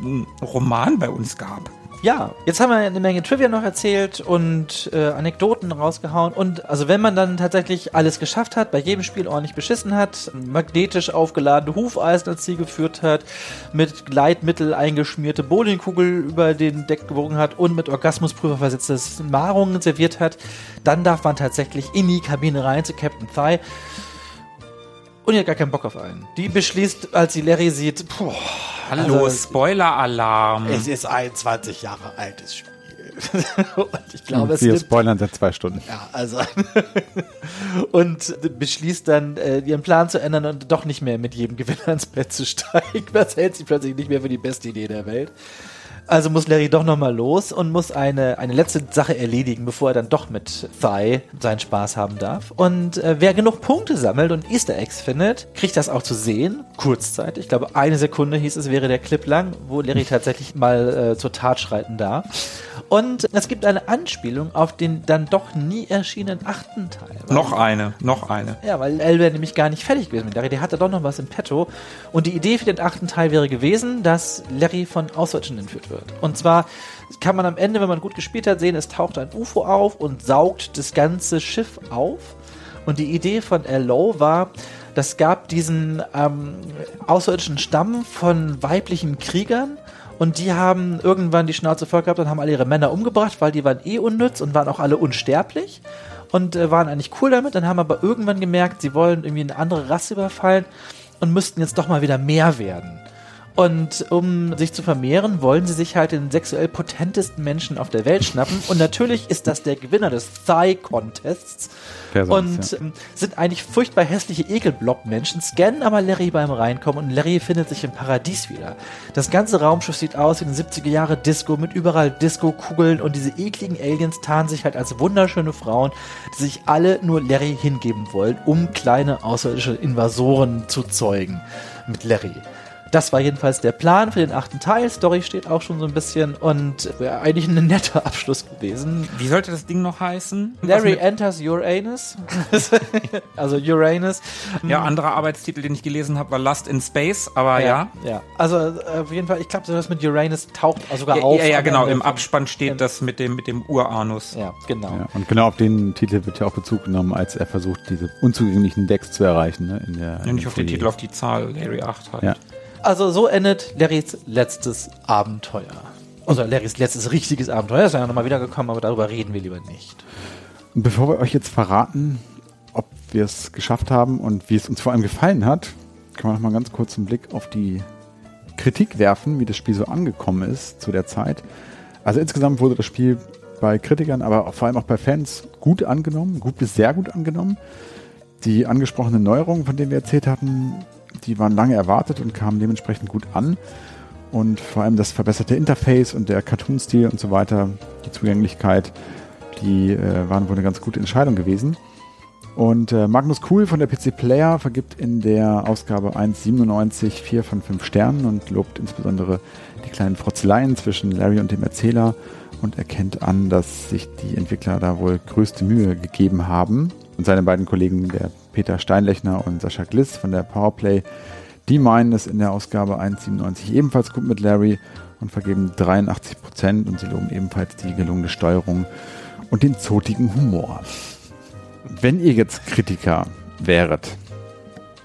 einen 0.00 0.28
Roman 0.40 1.00
bei 1.00 1.08
uns 1.08 1.36
gab. 1.36 1.68
Ja, 2.02 2.34
jetzt 2.46 2.60
haben 2.60 2.70
wir 2.70 2.76
eine 2.76 3.00
Menge 3.00 3.22
Trivia 3.22 3.48
noch 3.48 3.64
erzählt 3.64 4.20
und 4.20 4.90
äh, 4.92 5.06
Anekdoten 5.06 5.72
rausgehauen. 5.72 6.32
Und 6.32 6.66
also 6.66 6.86
wenn 6.86 7.00
man 7.00 7.16
dann 7.16 7.38
tatsächlich 7.38 7.96
alles 7.96 8.20
geschafft 8.20 8.54
hat, 8.54 8.70
bei 8.70 8.78
jedem 8.78 9.02
Spiel 9.02 9.26
ordentlich 9.26 9.54
beschissen 9.56 9.96
hat, 9.96 10.30
magnetisch 10.34 11.10
aufgeladene 11.10 11.74
Hufeisen 11.74 12.28
als 12.28 12.42
Ziel 12.42 12.58
geführt 12.58 13.02
hat, 13.02 13.24
mit 13.72 14.06
Gleitmittel 14.06 14.72
eingeschmierte 14.72 15.42
Bowlingkugel 15.42 16.18
über 16.18 16.54
den 16.54 16.86
Deck 16.86 17.08
gebogen 17.08 17.38
hat 17.38 17.58
und 17.58 17.74
mit 17.74 17.88
Orgasmusprüfer 17.88 18.58
versetztes 18.58 19.20
Nahrung 19.20 19.80
serviert 19.80 20.20
hat, 20.20 20.36
dann 20.84 21.02
darf 21.02 21.24
man 21.24 21.34
tatsächlich 21.34 21.86
in 21.94 22.06
die 22.06 22.20
Kabine 22.20 22.62
rein 22.62 22.84
zu 22.84 22.92
Captain 22.92 23.26
Thigh. 23.34 23.58
Und 25.24 25.34
ihr 25.34 25.40
hat 25.40 25.46
gar 25.46 25.54
keinen 25.54 25.70
Bock 25.70 25.84
auf 25.84 25.96
einen. 25.96 26.26
Die 26.36 26.48
beschließt, 26.48 27.14
als 27.14 27.32
sie 27.32 27.40
Larry 27.40 27.70
sieht, 27.70 28.04
boah, 28.18 28.34
Hallo, 28.90 29.24
Also- 29.24 29.48
Spoiler-Alarm. 29.48 30.66
es 30.66 30.86
ist 30.86 31.06
ein 31.06 31.34
20 31.34 31.82
Jahre 31.82 32.12
altes 32.16 32.56
Spiel. 32.56 32.70
und 33.76 33.88
ich 34.12 34.24
glaube, 34.24 34.54
es 34.54 34.62
Wir 34.62 34.76
spoilern 34.78 35.16
seit 35.18 35.34
zwei 35.34 35.52
Stunden. 35.52 35.80
ja, 35.86 36.08
also 36.12 36.38
und 37.92 38.34
beschließt 38.58 39.06
dann, 39.06 39.36
äh, 39.36 39.58
ihren 39.60 39.82
Plan 39.82 40.08
zu 40.08 40.20
ändern 40.20 40.44
und 40.46 40.72
doch 40.72 40.84
nicht 40.84 41.00
mehr 41.00 41.16
mit 41.18 41.34
jedem 41.34 41.56
Gewinner 41.56 41.88
ins 41.88 42.06
Bett 42.06 42.32
zu 42.32 42.44
steigen. 42.44 43.06
Das 43.12 43.36
hält 43.36 43.56
sie 43.56 43.64
plötzlich 43.64 43.94
nicht 43.94 44.08
mehr 44.08 44.20
für 44.20 44.28
die 44.28 44.38
beste 44.38 44.68
Idee 44.68 44.88
der 44.88 45.06
Welt. 45.06 45.30
Also 46.06 46.28
muss 46.28 46.48
Larry 46.48 46.68
doch 46.68 46.84
nochmal 46.84 47.14
los 47.14 47.50
und 47.50 47.72
muss 47.72 47.90
eine, 47.90 48.38
eine 48.38 48.52
letzte 48.52 48.82
Sache 48.90 49.16
erledigen, 49.16 49.64
bevor 49.64 49.90
er 49.90 49.94
dann 49.94 50.08
doch 50.10 50.28
mit 50.28 50.68
Thigh 50.80 51.22
seinen 51.40 51.60
Spaß 51.60 51.96
haben 51.96 52.18
darf. 52.18 52.50
Und 52.50 52.98
äh, 52.98 53.16
wer 53.20 53.32
genug 53.32 53.60
Punkte 53.62 53.96
sammelt 53.96 54.30
und 54.30 54.50
Easter 54.50 54.76
Eggs 54.76 55.00
findet, 55.00 55.48
kriegt 55.54 55.76
das 55.76 55.88
auch 55.88 56.02
zu 56.02 56.14
sehen. 56.14 56.64
Kurzzeitig. 56.76 57.44
Ich 57.44 57.48
glaube, 57.48 57.74
eine 57.74 57.96
Sekunde 57.96 58.36
hieß 58.36 58.56
es, 58.56 58.70
wäre 58.70 58.88
der 58.88 58.98
Clip 58.98 59.24
lang, 59.26 59.52
wo 59.66 59.80
Larry 59.80 60.04
tatsächlich 60.04 60.54
mal 60.54 61.12
äh, 61.12 61.16
zur 61.16 61.32
Tat 61.32 61.58
schreiten 61.58 61.96
darf. 61.96 62.26
Und 62.88 63.26
es 63.32 63.48
gibt 63.48 63.64
eine 63.64 63.88
Anspielung 63.88 64.54
auf 64.54 64.76
den 64.76 65.06
dann 65.06 65.26
doch 65.26 65.54
nie 65.54 65.86
erschienenen 65.88 66.46
achten 66.46 66.90
Teil. 66.90 67.16
noch 67.30 67.52
eine, 67.52 67.94
noch 68.00 68.28
eine. 68.28 68.56
Ja, 68.66 68.78
weil 68.78 69.00
L 69.00 69.18
wäre 69.18 69.32
nämlich 69.32 69.54
gar 69.54 69.70
nicht 69.70 69.84
fertig 69.84 70.10
gewesen 70.10 70.26
mit 70.26 70.34
Larry. 70.34 70.50
Der 70.50 70.60
hatte 70.60 70.76
doch 70.76 70.90
noch 70.90 71.02
was 71.02 71.18
im 71.18 71.26
Petto. 71.26 71.68
Und 72.12 72.26
die 72.26 72.32
Idee 72.36 72.58
für 72.58 72.66
den 72.66 72.80
achten 72.80 73.06
Teil 73.06 73.30
wäre 73.30 73.48
gewesen, 73.48 74.02
dass 74.02 74.42
Larry 74.50 74.84
von 74.84 75.10
Außerirdischen 75.14 75.58
entführt 75.58 75.88
wird. 75.88 75.93
Und 76.20 76.36
zwar 76.36 76.66
kann 77.20 77.36
man 77.36 77.46
am 77.46 77.56
Ende, 77.56 77.80
wenn 77.80 77.88
man 77.88 78.00
gut 78.00 78.14
gespielt 78.14 78.46
hat, 78.46 78.60
sehen, 78.60 78.76
es 78.76 78.88
taucht 78.88 79.18
ein 79.18 79.30
UFO 79.34 79.64
auf 79.64 79.96
und 79.96 80.24
saugt 80.24 80.76
das 80.78 80.94
ganze 80.94 81.40
Schiff 81.40 81.78
auf. 81.90 82.36
Und 82.86 82.98
die 82.98 83.12
Idee 83.12 83.40
von 83.40 83.64
L.O. 83.64 84.18
war, 84.18 84.50
das 84.94 85.16
gab 85.16 85.48
diesen 85.48 86.02
ähm, 86.14 86.56
außerirdischen 87.06 87.58
Stamm 87.58 88.04
von 88.04 88.62
weiblichen 88.62 89.18
Kriegern 89.18 89.78
und 90.18 90.38
die 90.38 90.52
haben 90.52 91.00
irgendwann 91.02 91.46
die 91.46 91.54
Schnauze 91.54 91.86
voll 91.86 92.02
gehabt 92.02 92.20
und 92.20 92.28
haben 92.28 92.40
alle 92.40 92.52
ihre 92.52 92.66
Männer 92.66 92.92
umgebracht, 92.92 93.40
weil 93.40 93.52
die 93.52 93.64
waren 93.64 93.80
eh 93.84 93.98
unnütz 93.98 94.40
und 94.40 94.54
waren 94.54 94.68
auch 94.68 94.78
alle 94.78 94.96
unsterblich 94.96 95.82
und 96.30 96.56
äh, 96.56 96.70
waren 96.70 96.88
eigentlich 96.88 97.10
cool 97.20 97.30
damit. 97.30 97.54
Dann 97.54 97.66
haben 97.66 97.78
aber 97.78 98.02
irgendwann 98.02 98.40
gemerkt, 98.40 98.82
sie 98.82 98.94
wollen 98.94 99.24
irgendwie 99.24 99.42
eine 99.42 99.56
andere 99.56 99.90
Rasse 99.90 100.14
überfallen 100.14 100.64
und 101.20 101.32
müssten 101.32 101.60
jetzt 101.60 101.78
doch 101.78 101.88
mal 101.88 102.02
wieder 102.02 102.18
mehr 102.18 102.58
werden. 102.58 103.00
Und 103.56 104.06
um 104.10 104.58
sich 104.58 104.72
zu 104.72 104.82
vermehren, 104.82 105.40
wollen 105.40 105.64
sie 105.64 105.74
sich 105.74 105.96
halt 105.96 106.10
den 106.10 106.32
sexuell 106.32 106.66
potentesten 106.66 107.44
Menschen 107.44 107.78
auf 107.78 107.88
der 107.88 108.04
Welt 108.04 108.24
schnappen. 108.24 108.60
Und 108.66 108.78
natürlich 108.78 109.30
ist 109.30 109.46
das 109.46 109.62
der 109.62 109.76
Gewinner 109.76 110.10
des 110.10 110.28
Thigh-Contests. 110.44 111.70
Und 112.14 112.72
ja. 112.72 112.78
ähm, 112.78 112.92
sind 113.14 113.38
eigentlich 113.38 113.62
furchtbar 113.62 114.04
hässliche 114.04 114.42
Ekelblock-Menschen, 114.42 115.40
scannen 115.40 115.82
aber 115.82 116.02
Larry 116.02 116.30
beim 116.30 116.50
Reinkommen 116.50 117.04
und 117.04 117.10
Larry 117.10 117.38
findet 117.38 117.68
sich 117.68 117.84
im 117.84 117.92
Paradies 117.92 118.50
wieder. 118.50 118.76
Das 119.14 119.30
ganze 119.30 119.60
Raumschiff 119.60 119.96
sieht 119.96 120.16
aus 120.16 120.40
wie 120.40 120.46
eine 120.46 120.54
70er 120.54 120.88
Jahre 120.88 121.16
Disco 121.16 121.56
mit 121.56 121.74
überall 121.74 122.10
Disco-Kugeln 122.10 123.00
und 123.00 123.16
diese 123.16 123.30
ekligen 123.30 123.76
Aliens 123.80 124.20
tarnen 124.20 124.48
sich 124.48 124.64
halt 124.64 124.76
als 124.76 124.98
wunderschöne 124.98 125.52
Frauen, 125.52 125.92
die 126.36 126.42
sich 126.42 126.62
alle 126.66 126.98
nur 127.02 127.20
Larry 127.20 127.56
hingeben 127.60 128.06
wollen, 128.12 128.38
um 128.46 128.72
kleine 128.72 129.24
außerirdische 129.24 129.74
Invasoren 129.74 130.64
zu 130.68 130.82
zeugen. 130.82 131.40
Mit 131.86 132.04
Larry. 132.04 132.34
Das 132.94 133.12
war 133.12 133.18
jedenfalls 133.18 133.60
der 133.60 133.72
Plan 133.72 134.12
für 134.12 134.20
den 134.20 134.30
achten 134.30 134.60
Teil. 134.60 134.88
Story 134.88 135.22
steht 135.22 135.48
auch 135.48 135.62
schon 135.62 135.80
so 135.80 135.84
ein 135.84 135.92
bisschen 135.92 136.36
und 136.36 136.94
wäre 137.00 137.18
eigentlich 137.22 137.48
ein 137.48 137.66
netter 137.66 138.06
Abschluss 138.06 138.46
gewesen. 138.48 139.08
Wie 139.18 139.26
sollte 139.26 139.50
das 139.50 139.66
Ding 139.66 139.82
noch 139.82 139.98
heißen? 139.98 140.56
Larry 140.62 140.96
enters 141.00 141.40
Uranus. 141.40 142.16
also 143.36 143.56
Uranus. 143.56 144.22
Ja, 144.62 144.82
anderer 144.82 145.16
Arbeitstitel, 145.16 145.60
den 145.62 145.74
ich 145.74 145.82
gelesen 145.82 146.18
habe, 146.20 146.30
war 146.30 146.38
Lust 146.38 146.68
in 146.68 146.80
Space, 146.80 147.28
aber 147.34 147.60
ja. 147.64 147.88
Ja. 148.04 148.22
Also 148.38 148.58
äh, 148.58 149.00
auf 149.00 149.10
jeden 149.10 149.26
Fall, 149.26 149.40
ich 149.40 149.48
glaube, 149.48 149.66
das 149.66 149.88
mit 149.88 150.04
Uranus 150.04 150.46
taucht 150.52 150.82
sogar 150.96 151.16
Ja, 151.16 151.22
auf. 151.24 151.40
ja, 151.40 151.46
ja, 151.46 151.60
genau. 151.62 151.86
Im 151.86 152.00
Abspann 152.00 152.46
steht 152.46 152.80
das 152.80 153.00
mit 153.00 153.18
dem, 153.18 153.34
mit 153.34 153.48
dem 153.48 153.62
Uranus. 153.62 154.36
Ja, 154.38 154.54
genau. 154.68 154.90
Ja, 154.90 155.08
und 155.14 155.26
genau 155.26 155.48
auf 155.48 155.56
den 155.56 155.96
Titel 155.96 156.24
wird 156.24 156.38
ja 156.38 156.46
auch 156.46 156.54
Bezug 156.54 156.84
genommen, 156.84 157.12
als 157.12 157.34
er 157.34 157.46
versucht, 157.46 157.80
diese 157.90 158.08
unzugänglichen 158.22 158.86
Decks 158.86 159.10
zu 159.10 159.24
erreichen. 159.24 159.66
Ne, 159.66 159.82
in 159.84 159.98
der, 159.98 160.20
Ja, 160.24 160.32
nicht 160.32 160.46
auf 160.46 160.54
den. 160.54 160.68
Titel, 160.68 160.86
auf 160.86 160.96
die 160.96 161.10
Zahl 161.10 161.52
Larry 161.56 161.82
8 161.82 162.12
halt. 162.12 162.22
Ja. 162.22 162.34
Also 162.84 163.10
so 163.10 163.26
endet 163.26 163.74
Larrys 163.78 164.18
letztes 164.26 164.90
Abenteuer. 165.06 165.64
Also 166.26 166.42
Larrys 166.42 166.76
letztes 166.76 167.12
richtiges 167.12 167.48
Abenteuer. 167.48 167.80
Er 167.80 167.86
ist 167.86 167.94
ja 167.94 168.06
nochmal 168.06 168.26
wiedergekommen, 168.26 168.68
aber 168.68 168.82
darüber 168.82 169.08
reden 169.08 169.32
wir 169.32 169.40
lieber 169.40 169.58
nicht. 169.60 170.04
Bevor 170.74 171.08
wir 171.08 171.18
euch 171.18 171.32
jetzt 171.32 171.48
verraten, 171.48 172.18
ob 172.74 172.84
wir 173.10 173.24
es 173.24 173.52
geschafft 173.52 173.90
haben 173.90 174.20
und 174.20 174.50
wie 174.50 174.56
es 174.56 174.68
uns 174.68 174.82
vor 174.82 174.92
allem 174.92 175.00
gefallen 175.00 175.46
hat, 175.46 175.70
kann 176.14 176.30
man 176.30 176.34
noch 176.34 176.50
mal 176.50 176.52
ganz 176.52 176.72
kurz 176.72 176.98
einen 176.98 177.06
Blick 177.06 177.32
auf 177.32 177.48
die 177.48 177.82
Kritik 178.58 178.98
werfen, 178.98 179.40
wie 179.40 179.46
das 179.46 179.56
Spiel 179.56 179.74
so 179.74 179.86
angekommen 179.86 180.50
ist 180.50 180.82
zu 180.82 180.92
der 180.92 181.06
Zeit. 181.06 181.42
Also 182.04 182.20
insgesamt 182.20 182.60
wurde 182.60 182.74
das 182.74 182.84
Spiel 182.84 183.16
bei 183.62 183.78
Kritikern, 183.78 184.20
aber 184.20 184.52
vor 184.52 184.66
allem 184.68 184.76
auch 184.76 184.82
bei 184.82 184.98
Fans 184.98 185.44
gut 185.58 185.84
angenommen, 185.84 186.38
gut 186.38 186.58
bis 186.58 186.74
sehr 186.74 186.92
gut 186.92 187.14
angenommen. 187.14 187.56
Die 188.44 188.66
angesprochenen 188.66 189.22
Neuerungen, 189.22 189.64
von 189.64 189.74
denen 189.74 189.90
wir 189.90 189.98
erzählt 189.98 190.26
hatten, 190.26 190.84
Die 191.24 191.38
waren 191.38 191.54
lange 191.54 191.74
erwartet 191.74 192.20
und 192.20 192.34
kamen 192.34 192.60
dementsprechend 192.60 193.08
gut 193.08 193.26
an. 193.32 193.56
Und 194.32 194.58
vor 194.58 194.82
allem 194.82 194.96
das 194.96 195.12
verbesserte 195.12 195.54
Interface 195.54 196.12
und 196.12 196.28
der 196.28 196.42
Cartoon-Stil 196.42 197.08
und 197.08 197.20
so 197.20 197.30
weiter, 197.30 197.70
die 198.04 198.10
Zugänglichkeit, 198.10 198.92
die 199.62 199.92
äh, 199.92 200.28
waren 200.28 200.48
wohl 200.48 200.56
eine 200.56 200.64
ganz 200.64 200.80
gute 200.80 200.98
Entscheidung 200.98 201.36
gewesen. 201.36 201.76
Und 202.56 202.92
äh, 202.92 203.08
Magnus 203.08 203.40
Kuhl 203.40 203.66
von 203.66 203.80
der 203.80 203.88
PC 203.88 204.16
Player 204.16 204.58
vergibt 204.58 205.00
in 205.00 205.20
der 205.20 205.68
Ausgabe 205.68 206.16
1.97 206.16 207.10
4 207.10 207.42
von 207.42 207.62
5 207.62 207.84
Sternen 207.84 208.24
und 208.26 208.50
lobt 208.50 208.78
insbesondere 208.78 209.40
die 209.84 209.90
kleinen 209.90 210.14
Frotzeleien 210.14 210.76
zwischen 210.76 211.10
Larry 211.10 211.40
und 211.40 211.50
dem 211.50 211.64
Erzähler 211.64 212.14
und 212.62 212.78
erkennt 212.78 213.22
an, 213.22 213.48
dass 213.50 213.90
sich 213.90 214.08
die 214.22 214.36
Entwickler 214.36 214.78
da 214.78 214.98
wohl 214.98 215.18
größte 215.26 215.64
Mühe 215.64 215.96
gegeben 215.96 216.46
haben. 216.46 216.92
Und 217.16 217.26
seine 217.26 217.42
beiden 217.42 217.66
Kollegen, 217.66 218.08
der 218.08 218.30
Peter 218.54 218.78
Steinlechner 218.78 219.46
und 219.46 219.60
Sascha 219.60 219.84
Gliss 219.84 220.16
von 220.16 220.30
der 220.30 220.44
Powerplay, 220.44 221.02
die 221.68 221.78
meinen 221.78 222.12
es 222.12 222.26
in 222.26 222.38
der 222.38 222.52
Ausgabe 222.52 223.00
1.97 223.00 223.72
ebenfalls 223.72 224.12
gut 224.12 224.24
mit 224.24 224.40
Larry 224.40 224.78
und 225.20 225.32
vergeben 225.32 225.72
83 225.76 226.40
Prozent 226.40 226.88
und 226.88 227.00
sie 227.00 227.06
loben 227.06 227.30
ebenfalls 227.30 227.76
die 227.76 227.94
gelungene 227.94 228.28
Steuerung 228.28 228.86
und 229.50 229.62
den 229.62 229.78
zotigen 229.78 230.34
Humor. 230.34 230.80
Wenn 232.00 232.20
ihr 232.20 232.32
jetzt 232.32 232.66
Kritiker 232.66 233.26
wäret, 233.58 234.16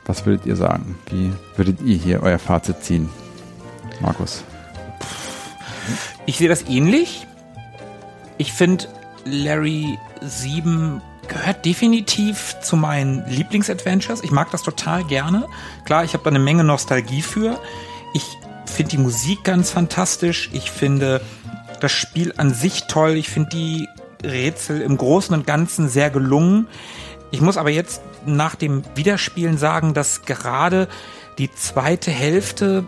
was 0.06 0.26
würdet 0.26 0.46
ihr 0.46 0.56
sagen? 0.56 0.96
Wie 1.10 1.32
würdet 1.56 1.82
ihr 1.82 1.98
hier 1.98 2.24
euer 2.24 2.40
Fazit 2.40 2.84
ziehen? 2.84 3.10
Markus. 4.02 4.44
Ich 6.26 6.38
sehe 6.38 6.50
das 6.50 6.68
ähnlich. 6.68 7.28
Ich 8.38 8.54
finde, 8.54 8.86
Larry 9.26 9.98
7 10.22 11.02
gehört 11.30 11.66
definitiv 11.66 12.56
zu 12.62 12.76
meinen 12.76 13.26
Lieblingsadventures. 13.30 14.24
Ich 14.24 14.32
mag 14.32 14.52
das 14.52 14.64
total 14.64 15.04
gerne. 15.06 15.48
Klar, 15.86 16.04
ich 16.04 16.14
habe 16.14 16.24
da 16.24 16.30
eine 16.30 16.40
Menge 16.40 16.64
Nostalgie 16.64 17.22
für. 17.22 17.60
Ich 18.14 18.26
finde 18.66 18.92
die 18.92 18.98
Musik 18.98 19.44
ganz 19.44 19.72
fantastisch. 19.72 20.50
Ich 20.54 20.72
finde 20.72 21.22
das 21.80 21.92
Spiel 21.92 22.34
an 22.38 22.54
sich 22.54 22.88
toll. 22.88 23.12
Ich 23.12 23.30
finde 23.30 23.50
die 23.50 23.88
Rätsel 24.24 24.82
im 24.82 24.98
Großen 24.98 25.34
und 25.34 25.48
Ganzen 25.48 25.88
sehr 25.88 26.10
gelungen. 26.10 26.68
Ich 27.32 27.42
muss 27.42 27.58
aber 27.58 27.70
jetzt 27.70 28.02
nach 28.26 28.56
dem 28.56 28.84
Wiederspielen 28.96 29.58
sagen, 29.58 29.94
dass 29.94 30.24
gerade 30.24 30.88
die 31.38 31.52
zweite 31.54 32.12
Hälfte, 32.12 32.86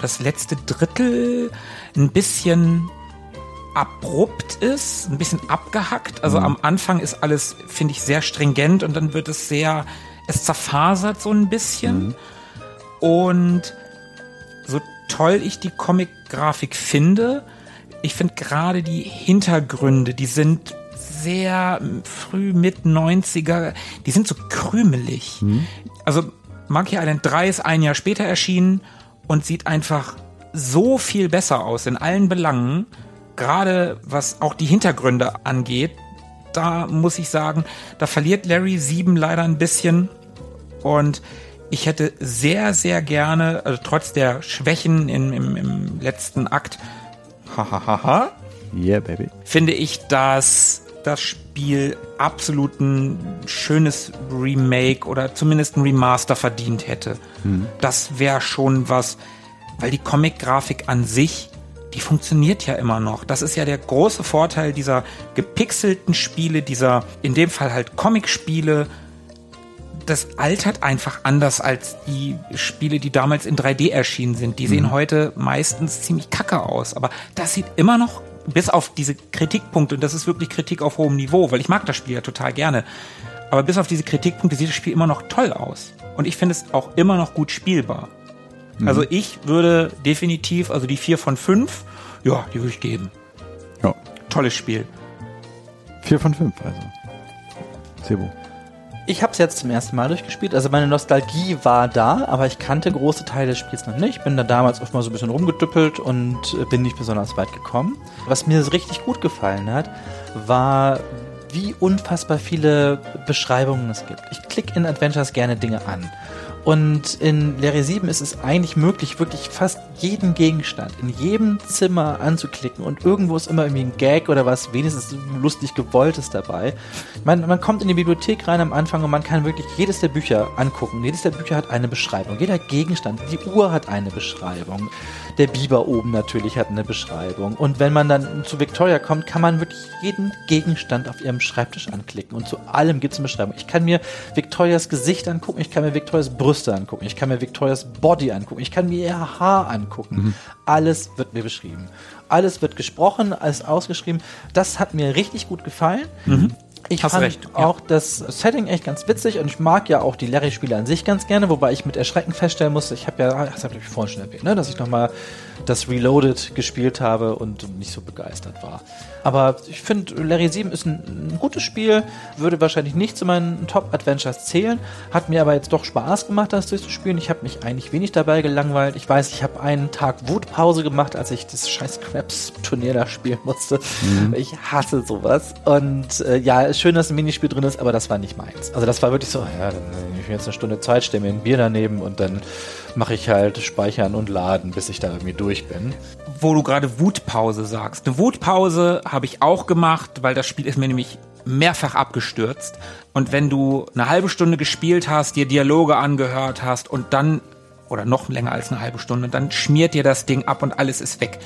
das 0.00 0.20
letzte 0.20 0.56
Drittel 0.56 1.50
ein 1.96 2.10
bisschen 2.10 2.90
abrupt 3.76 4.56
ist, 4.62 5.10
ein 5.10 5.18
bisschen 5.18 5.40
abgehackt. 5.48 6.24
Also 6.24 6.38
mhm. 6.38 6.46
am 6.46 6.58
Anfang 6.62 7.00
ist 7.00 7.22
alles, 7.22 7.56
finde 7.68 7.92
ich, 7.92 8.02
sehr 8.02 8.22
stringent 8.22 8.82
und 8.82 8.96
dann 8.96 9.12
wird 9.12 9.28
es 9.28 9.48
sehr, 9.48 9.84
es 10.26 10.44
zerfasert 10.44 11.20
so 11.20 11.30
ein 11.30 11.48
bisschen. 11.48 12.08
Mhm. 12.08 12.14
Und 13.00 13.74
so 14.66 14.80
toll 15.08 15.40
ich 15.44 15.60
die 15.60 15.70
Comic-Grafik 15.70 16.74
finde, 16.74 17.44
ich 18.02 18.14
finde 18.14 18.34
gerade 18.34 18.82
die 18.82 19.02
Hintergründe, 19.02 20.14
die 20.14 20.26
sind 20.26 20.74
sehr 20.96 21.80
früh 22.04 22.52
mit 22.52 22.84
90er, 22.84 23.74
die 24.06 24.10
sind 24.10 24.28
so 24.28 24.34
krümelig. 24.48 25.42
Mhm. 25.42 25.66
Also 26.04 26.32
Monkey 26.68 26.96
Island 26.96 27.20
3 27.24 27.48
ist 27.48 27.60
ein 27.60 27.82
Jahr 27.82 27.94
später 27.94 28.24
erschienen 28.24 28.80
und 29.26 29.44
sieht 29.44 29.66
einfach 29.66 30.16
so 30.52 30.98
viel 30.98 31.28
besser 31.28 31.64
aus 31.64 31.86
in 31.86 31.96
allen 31.96 32.28
Belangen, 32.28 32.86
gerade 33.36 33.98
was 34.02 34.40
auch 34.40 34.54
die 34.54 34.66
Hintergründe 34.66 35.44
angeht. 35.44 35.92
Da 36.52 36.86
muss 36.86 37.18
ich 37.18 37.28
sagen, 37.28 37.64
da 37.98 38.06
verliert 38.06 38.46
Larry 38.46 38.78
7 38.78 39.16
leider 39.16 39.42
ein 39.42 39.58
bisschen 39.58 40.08
und 40.82 41.22
ich 41.70 41.86
hätte 41.86 42.12
sehr, 42.20 42.74
sehr 42.74 43.02
gerne, 43.02 43.62
also 43.64 43.80
trotz 43.82 44.12
der 44.12 44.42
Schwächen 44.42 45.08
im, 45.08 45.32
im, 45.32 45.56
im 45.56 46.00
letzten 46.00 46.46
Akt, 46.46 46.78
hahaha. 47.56 48.30
Yeah, 48.74 49.00
baby. 49.00 49.28
Finde 49.44 49.72
ich, 49.72 50.06
dass 50.08 50.82
das 51.02 51.20
Spiel 51.20 51.96
absolut 52.18 52.80
ein 52.80 53.18
schönes 53.46 54.12
Remake 54.30 55.06
oder 55.06 55.34
zumindest 55.34 55.76
ein 55.76 55.82
Remaster 55.82 56.34
verdient 56.34 56.88
hätte. 56.88 57.16
Mhm. 57.44 57.66
Das 57.80 58.18
wäre 58.18 58.40
schon 58.40 58.88
was, 58.88 59.16
weil 59.78 59.90
die 59.90 59.98
Comic-Grafik 59.98 60.84
an 60.88 61.04
sich, 61.04 61.50
die 61.96 62.00
funktioniert 62.00 62.66
ja 62.66 62.74
immer 62.74 63.00
noch. 63.00 63.24
Das 63.24 63.40
ist 63.40 63.56
ja 63.56 63.64
der 63.64 63.78
große 63.78 64.22
Vorteil 64.22 64.74
dieser 64.74 65.02
gepixelten 65.34 66.12
Spiele, 66.12 66.60
dieser, 66.60 67.04
in 67.22 67.32
dem 67.32 67.48
Fall 67.48 67.72
halt 67.72 67.96
Comic-Spiele, 67.96 68.86
das 70.04 70.38
altert 70.38 70.82
einfach 70.82 71.20
anders 71.24 71.60
als 71.60 71.96
die 72.06 72.36
Spiele, 72.54 73.00
die 73.00 73.10
damals 73.10 73.46
in 73.46 73.56
3D 73.56 73.90
erschienen 73.90 74.34
sind. 74.34 74.58
Die 74.58 74.66
sehen 74.66 74.84
mhm. 74.84 74.90
heute 74.90 75.32
meistens 75.36 76.02
ziemlich 76.02 76.28
kacke 76.28 76.60
aus. 76.62 76.94
Aber 76.94 77.08
das 77.34 77.54
sieht 77.54 77.66
immer 77.76 77.96
noch, 77.96 78.20
bis 78.46 78.68
auf 78.68 78.92
diese 78.94 79.14
Kritikpunkte, 79.14 79.96
und 79.96 80.04
das 80.04 80.12
ist 80.12 80.26
wirklich 80.26 80.50
Kritik 80.50 80.82
auf 80.82 80.98
hohem 80.98 81.16
Niveau, 81.16 81.50
weil 81.50 81.60
ich 81.60 81.68
mag 81.70 81.86
das 81.86 81.96
Spiel 81.96 82.14
ja 82.14 82.20
total 82.20 82.52
gerne. 82.52 82.84
Aber 83.50 83.62
bis 83.62 83.78
auf 83.78 83.86
diese 83.86 84.02
Kritikpunkte 84.02 84.56
sieht 84.56 84.68
das 84.68 84.76
Spiel 84.76 84.92
immer 84.92 85.06
noch 85.06 85.22
toll 85.22 85.52
aus. 85.52 85.94
Und 86.18 86.26
ich 86.26 86.36
finde 86.36 86.52
es 86.52 86.66
auch 86.72 86.96
immer 86.96 87.16
noch 87.16 87.32
gut 87.32 87.50
spielbar. 87.50 88.08
Mhm. 88.78 88.88
Also 88.88 89.04
ich 89.08 89.38
würde 89.44 89.92
definitiv, 90.04 90.70
also 90.70 90.86
die 90.86 90.96
4 90.96 91.18
von 91.18 91.36
5, 91.36 91.84
ja, 92.24 92.46
die 92.52 92.60
würde 92.60 92.70
ich 92.70 92.80
geben. 92.80 93.10
Ja. 93.82 93.94
Tolles 94.28 94.54
Spiel. 94.54 94.86
4 96.02 96.20
von 96.20 96.34
5, 96.34 96.54
also. 96.64 96.80
Sebo. 98.02 98.32
Ich 99.08 99.22
habe 99.22 99.32
es 99.32 99.38
jetzt 99.38 99.58
zum 99.58 99.70
ersten 99.70 99.94
Mal 99.94 100.08
durchgespielt. 100.08 100.52
Also 100.52 100.68
meine 100.68 100.88
Nostalgie 100.88 101.56
war 101.62 101.86
da, 101.86 102.24
aber 102.26 102.46
ich 102.46 102.58
kannte 102.58 102.90
große 102.90 103.24
Teile 103.24 103.50
des 103.50 103.58
Spiels 103.58 103.86
noch 103.86 103.96
nicht. 103.96 104.24
Bin 104.24 104.36
da 104.36 104.42
damals 104.42 104.80
oft 104.80 104.92
mal 104.94 105.02
so 105.02 105.10
ein 105.10 105.12
bisschen 105.12 105.30
rumgedüppelt 105.30 106.00
und 106.00 106.38
bin 106.70 106.82
nicht 106.82 106.98
besonders 106.98 107.36
weit 107.36 107.52
gekommen. 107.52 107.96
Was 108.26 108.48
mir 108.48 108.72
richtig 108.72 109.04
gut 109.04 109.20
gefallen 109.20 109.72
hat, 109.72 109.88
war, 110.46 110.98
wie 111.52 111.74
unfassbar 111.78 112.38
viele 112.38 112.98
Beschreibungen 113.28 113.88
es 113.90 114.04
gibt. 114.06 114.22
Ich 114.32 114.42
klicke 114.48 114.74
in 114.74 114.86
Adventures 114.86 115.32
gerne 115.32 115.54
Dinge 115.54 115.86
an. 115.86 116.10
Und 116.66 117.14
in 117.20 117.60
Leere 117.60 117.84
7 117.84 118.08
ist 118.08 118.20
es 118.20 118.40
eigentlich 118.40 118.76
möglich, 118.76 119.20
wirklich 119.20 119.48
fast 119.48 119.78
jeden 119.98 120.34
Gegenstand 120.34 120.92
in 121.00 121.10
jedem 121.10 121.60
Zimmer 121.60 122.18
anzuklicken 122.20 122.84
und 122.84 123.04
irgendwo 123.04 123.36
ist 123.36 123.46
immer 123.46 123.66
irgendwie 123.66 123.82
ein 123.82 123.96
Gag 123.96 124.28
oder 124.28 124.46
was 124.46 124.72
wenigstens 124.72 125.14
lustig 125.40 125.76
gewolltes 125.76 126.28
dabei. 126.28 126.74
Man, 127.24 127.46
man 127.46 127.60
kommt 127.60 127.82
in 127.82 127.88
die 127.88 127.94
Bibliothek 127.94 128.48
rein 128.48 128.60
am 128.60 128.72
Anfang 128.72 129.04
und 129.04 129.12
man 129.12 129.22
kann 129.22 129.44
wirklich 129.44 129.64
jedes 129.76 130.00
der 130.00 130.08
Bücher 130.08 130.48
angucken. 130.56 131.04
Jedes 131.04 131.22
der 131.22 131.30
Bücher 131.30 131.54
hat 131.54 131.70
eine 131.70 131.86
Beschreibung. 131.86 132.36
Jeder 132.40 132.58
Gegenstand, 132.58 133.20
die 133.30 133.38
Uhr 133.48 133.70
hat 133.70 133.88
eine 133.88 134.10
Beschreibung. 134.10 134.90
Der 135.38 135.48
Biber 135.48 135.86
oben 135.86 136.12
natürlich 136.12 136.56
hat 136.56 136.68
eine 136.68 136.82
Beschreibung. 136.82 137.54
Und 137.54 137.78
wenn 137.78 137.92
man 137.92 138.08
dann 138.08 138.44
zu 138.44 138.58
Victoria 138.58 138.98
kommt, 138.98 139.26
kann 139.26 139.42
man 139.42 139.60
wirklich 139.60 139.86
jeden 140.00 140.32
Gegenstand 140.48 141.08
auf 141.08 141.20
ihrem 141.20 141.40
Schreibtisch 141.40 141.88
anklicken. 141.88 142.34
Und 142.34 142.48
zu 142.48 142.58
allem 142.60 143.00
gibt 143.00 143.12
es 143.12 143.18
eine 143.18 143.24
Beschreibung. 143.28 143.54
Ich 143.58 143.66
kann 143.66 143.84
mir 143.84 144.00
Victorias 144.34 144.88
Gesicht 144.88 145.28
angucken, 145.28 145.60
ich 145.60 145.70
kann 145.70 145.84
mir 145.84 145.92
Victorias 145.92 146.30
Brüste 146.30 146.74
angucken, 146.74 147.04
ich 147.04 147.16
kann 147.16 147.28
mir 147.28 147.42
Victorias 147.42 147.84
Body 147.84 148.32
angucken, 148.32 148.62
ich 148.62 148.70
kann 148.70 148.88
mir 148.88 149.04
ihr 149.04 149.38
Haar 149.38 149.68
angucken. 149.68 150.16
Mhm. 150.16 150.34
Alles 150.64 151.10
wird 151.16 151.34
mir 151.34 151.42
beschrieben. 151.42 151.88
Alles 152.28 152.62
wird 152.62 152.74
gesprochen, 152.74 153.34
alles 153.34 153.62
ausgeschrieben. 153.62 154.22
Das 154.54 154.78
hat 154.78 154.94
mir 154.94 155.16
richtig 155.16 155.48
gut 155.48 155.64
gefallen. 155.64 156.06
Mhm. 156.24 156.52
Ich 156.88 157.02
Hast 157.02 157.12
fand 157.12 157.24
recht, 157.24 157.54
auch 157.54 157.80
ja. 157.80 157.84
das 157.88 158.18
Setting 158.18 158.66
echt 158.66 158.84
ganz 158.84 159.08
witzig 159.08 159.38
und 159.38 159.46
ich 159.46 159.58
mag 159.58 159.88
ja 159.88 160.00
auch 160.00 160.16
die 160.16 160.26
Larry-Spiele 160.26 160.76
an 160.76 160.86
sich 160.86 161.04
ganz 161.04 161.26
gerne, 161.26 161.48
wobei 161.48 161.72
ich 161.72 161.84
mit 161.84 161.96
Erschrecken 161.96 162.32
feststellen 162.32 162.72
musste, 162.72 162.94
ich 162.94 163.06
habe 163.06 163.22
ja, 163.22 163.46
das 163.46 163.64
habe 163.64 163.76
ich 163.76 163.84
vorhin 163.84 164.14
schon 164.14 164.22
erwähnt, 164.22 164.44
ne, 164.44 164.54
dass 164.54 164.68
ich 164.68 164.78
nochmal 164.78 165.10
das 165.64 165.88
Reloaded 165.88 166.54
gespielt 166.54 167.00
habe 167.00 167.36
und 167.36 167.78
nicht 167.78 167.92
so 167.92 168.00
begeistert 168.00 168.62
war. 168.62 168.82
Aber 169.26 169.56
ich 169.66 169.82
finde, 169.82 170.22
Larry 170.22 170.46
7 170.46 170.70
ist 170.70 170.86
ein, 170.86 171.02
ein, 171.32 171.38
gutes 171.40 171.64
Spiel, 171.64 172.04
würde 172.36 172.60
wahrscheinlich 172.60 172.94
nicht 172.94 173.16
zu 173.16 173.24
meinen 173.24 173.66
Top-Adventures 173.66 174.44
zählen, 174.44 174.78
hat 175.10 175.28
mir 175.28 175.40
aber 175.40 175.52
jetzt 175.54 175.72
doch 175.72 175.84
Spaß 175.84 176.28
gemacht, 176.28 176.52
das 176.52 176.68
durchzuspielen. 176.68 177.18
Ich 177.18 177.28
habe 177.28 177.40
mich 177.42 177.64
eigentlich 177.64 177.92
wenig 177.92 178.12
dabei 178.12 178.40
gelangweilt. 178.40 178.94
Ich 178.94 179.08
weiß, 179.08 179.32
ich 179.32 179.42
habe 179.42 179.58
einen 179.58 179.90
Tag 179.90 180.28
Wutpause 180.28 180.84
gemacht, 180.84 181.16
als 181.16 181.32
ich 181.32 181.44
das 181.44 181.68
scheiß 181.68 182.02
Krebs-Turnier 182.02 182.94
da 182.94 183.08
spielen 183.08 183.40
musste. 183.42 183.80
Mhm. 184.02 184.32
Ich 184.36 184.56
hasse 184.58 185.02
sowas. 185.02 185.54
Und 185.64 186.20
äh, 186.20 186.36
ja, 186.36 186.62
ist 186.62 186.78
schön, 186.78 186.94
dass 186.94 187.10
ein 187.10 187.16
Minispiel 187.16 187.48
drin 187.48 187.64
ist, 187.64 187.80
aber 187.80 187.90
das 187.90 188.08
war 188.08 188.18
nicht 188.18 188.38
meins. 188.38 188.72
Also 188.74 188.86
das 188.86 189.02
war 189.02 189.10
wirklich 189.10 189.30
so, 189.30 189.40
ja, 189.40 189.72
dann 189.72 189.90
nehme 190.06 190.20
ich 190.20 190.28
mir 190.28 190.34
jetzt 190.34 190.46
eine 190.46 190.52
Stunde 190.52 190.78
Zeit, 190.78 191.02
stelle 191.02 191.24
mir 191.24 191.30
ein 191.30 191.40
Bier 191.40 191.56
daneben 191.56 192.00
und 192.00 192.20
dann 192.20 192.42
mache 192.94 193.14
ich 193.14 193.28
halt 193.28 193.58
Speichern 193.58 194.14
und 194.14 194.28
Laden, 194.28 194.70
bis 194.70 194.88
ich 194.88 195.00
da 195.00 195.08
irgendwie 195.08 195.32
durch 195.32 195.66
bin. 195.66 195.94
Wo 196.46 196.54
du 196.54 196.62
gerade 196.62 197.00
Wutpause 197.00 197.66
sagst. 197.66 198.06
Eine 198.06 198.18
Wutpause 198.18 199.00
habe 199.04 199.26
ich 199.26 199.42
auch 199.42 199.66
gemacht, 199.66 200.22
weil 200.22 200.32
das 200.32 200.46
Spiel 200.46 200.64
ist 200.68 200.78
mir 200.78 200.86
nämlich 200.86 201.18
mehrfach 201.44 201.96
abgestürzt. 201.96 202.78
Und 203.12 203.32
wenn 203.32 203.50
du 203.50 203.86
eine 203.94 204.08
halbe 204.08 204.28
Stunde 204.28 204.56
gespielt 204.56 205.08
hast, 205.08 205.34
dir 205.34 205.46
Dialoge 205.46 205.96
angehört 205.96 206.62
hast 206.62 206.88
und 206.88 207.06
dann, 207.12 207.40
oder 207.88 208.04
noch 208.04 208.28
länger 208.28 208.52
als 208.52 208.70
eine 208.70 208.80
halbe 208.80 209.00
Stunde, 209.00 209.28
dann 209.28 209.50
schmiert 209.50 209.94
dir 209.94 210.04
das 210.04 210.24
Ding 210.24 210.44
ab 210.44 210.62
und 210.62 210.78
alles 210.78 211.00
ist 211.00 211.20
weg. 211.20 211.40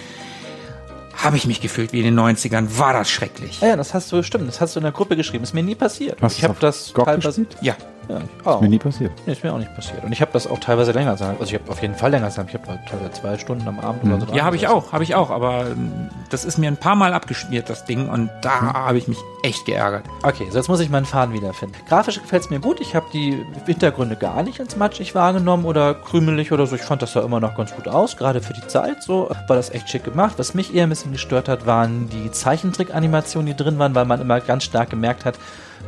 Habe 1.16 1.38
ich 1.38 1.46
mich 1.46 1.62
gefühlt 1.62 1.94
wie 1.94 2.00
in 2.00 2.04
den 2.04 2.20
90ern. 2.20 2.78
War 2.78 2.92
das 2.92 3.10
schrecklich. 3.10 3.62
Ja, 3.62 3.76
das 3.76 3.94
hast 3.94 4.12
du, 4.12 4.22
stimmt, 4.22 4.48
das 4.48 4.60
hast 4.60 4.76
du 4.76 4.80
in 4.80 4.84
der 4.84 4.92
Gruppe 4.92 5.16
geschrieben. 5.16 5.44
Ist 5.44 5.54
mir 5.54 5.62
nie 5.62 5.76
passiert. 5.76 6.20
Hast 6.20 6.36
ich 6.36 6.44
habe 6.44 6.56
das 6.60 6.92
GOG 6.92 7.06
gespielt? 7.06 7.56
Ja. 7.62 7.74
Ja, 8.10 8.18
ich 8.18 8.40
Ist 8.40 8.46
auch. 8.46 8.60
mir 8.60 8.68
nie 8.68 8.78
passiert. 8.78 9.12
Nee, 9.24 9.32
ist 9.32 9.44
mir 9.44 9.52
auch 9.52 9.58
nicht 9.58 9.74
passiert. 9.74 10.02
Und 10.02 10.10
ich 10.12 10.20
habe 10.20 10.32
das 10.32 10.46
auch 10.46 10.58
teilweise 10.58 10.90
länger 10.92 11.16
sein. 11.16 11.36
Also 11.38 11.54
ich 11.54 11.60
habe 11.60 11.70
auf 11.70 11.80
jeden 11.80 11.94
Fall 11.94 12.10
länger 12.10 12.30
sein. 12.30 12.46
Ich 12.48 12.54
habe 12.54 12.66
teilweise 12.88 13.12
zwei 13.12 13.38
Stunden 13.38 13.68
am 13.68 13.78
Abend 13.78 14.04
oder 14.04 14.18
so. 14.20 14.26
dran 14.26 14.34
Ja, 14.34 14.44
habe 14.44 14.56
ich 14.56 14.66
auch, 14.66 14.92
habe 14.92 15.04
ich 15.04 15.14
auch, 15.14 15.30
aber 15.30 15.66
ähm, 15.66 16.08
das 16.30 16.44
ist 16.44 16.58
mir 16.58 16.68
ein 16.68 16.76
paar 16.76 16.96
Mal 16.96 17.14
abgeschmiert, 17.14 17.70
das 17.70 17.84
Ding, 17.84 18.08
und 18.08 18.30
da 18.42 18.72
habe 18.74 18.98
ich 18.98 19.06
mich 19.06 19.18
echt 19.42 19.64
geärgert. 19.64 20.04
Okay, 20.22 20.46
so 20.50 20.58
jetzt 20.58 20.68
muss 20.68 20.80
ich 20.80 20.90
meinen 20.90 21.06
Faden 21.06 21.34
wiederfinden. 21.34 21.76
Grafisch 21.88 22.20
gefällt 22.20 22.42
es 22.42 22.50
mir 22.50 22.58
gut. 22.60 22.80
Ich 22.80 22.94
habe 22.94 23.06
die 23.12 23.44
Hintergründe 23.66 24.16
gar 24.16 24.42
nicht 24.42 24.60
als 24.60 24.76
matschig 24.76 25.14
wahrgenommen 25.14 25.64
oder 25.64 25.94
krümelig 25.94 26.52
oder 26.52 26.66
so. 26.66 26.76
Ich 26.76 26.82
fand 26.82 27.02
das 27.02 27.12
sah 27.12 27.22
immer 27.22 27.40
noch 27.40 27.56
ganz 27.56 27.74
gut 27.74 27.88
aus, 27.88 28.16
gerade 28.16 28.40
für 28.40 28.52
die 28.54 28.66
Zeit. 28.66 29.02
So 29.02 29.30
war 29.46 29.56
das 29.56 29.70
echt 29.70 29.88
schick 29.88 30.04
gemacht. 30.04 30.34
Was 30.36 30.54
mich 30.54 30.74
eher 30.74 30.84
ein 30.84 30.88
bisschen 30.90 31.12
gestört 31.12 31.48
hat, 31.48 31.66
waren 31.66 32.08
die 32.10 32.30
Zeichentrick-Animationen, 32.30 33.46
die 33.46 33.56
drin 33.56 33.78
waren, 33.78 33.94
weil 33.94 34.04
man 34.04 34.20
immer 34.20 34.40
ganz 34.40 34.64
stark 34.64 34.90
gemerkt 34.90 35.24
hat, 35.24 35.36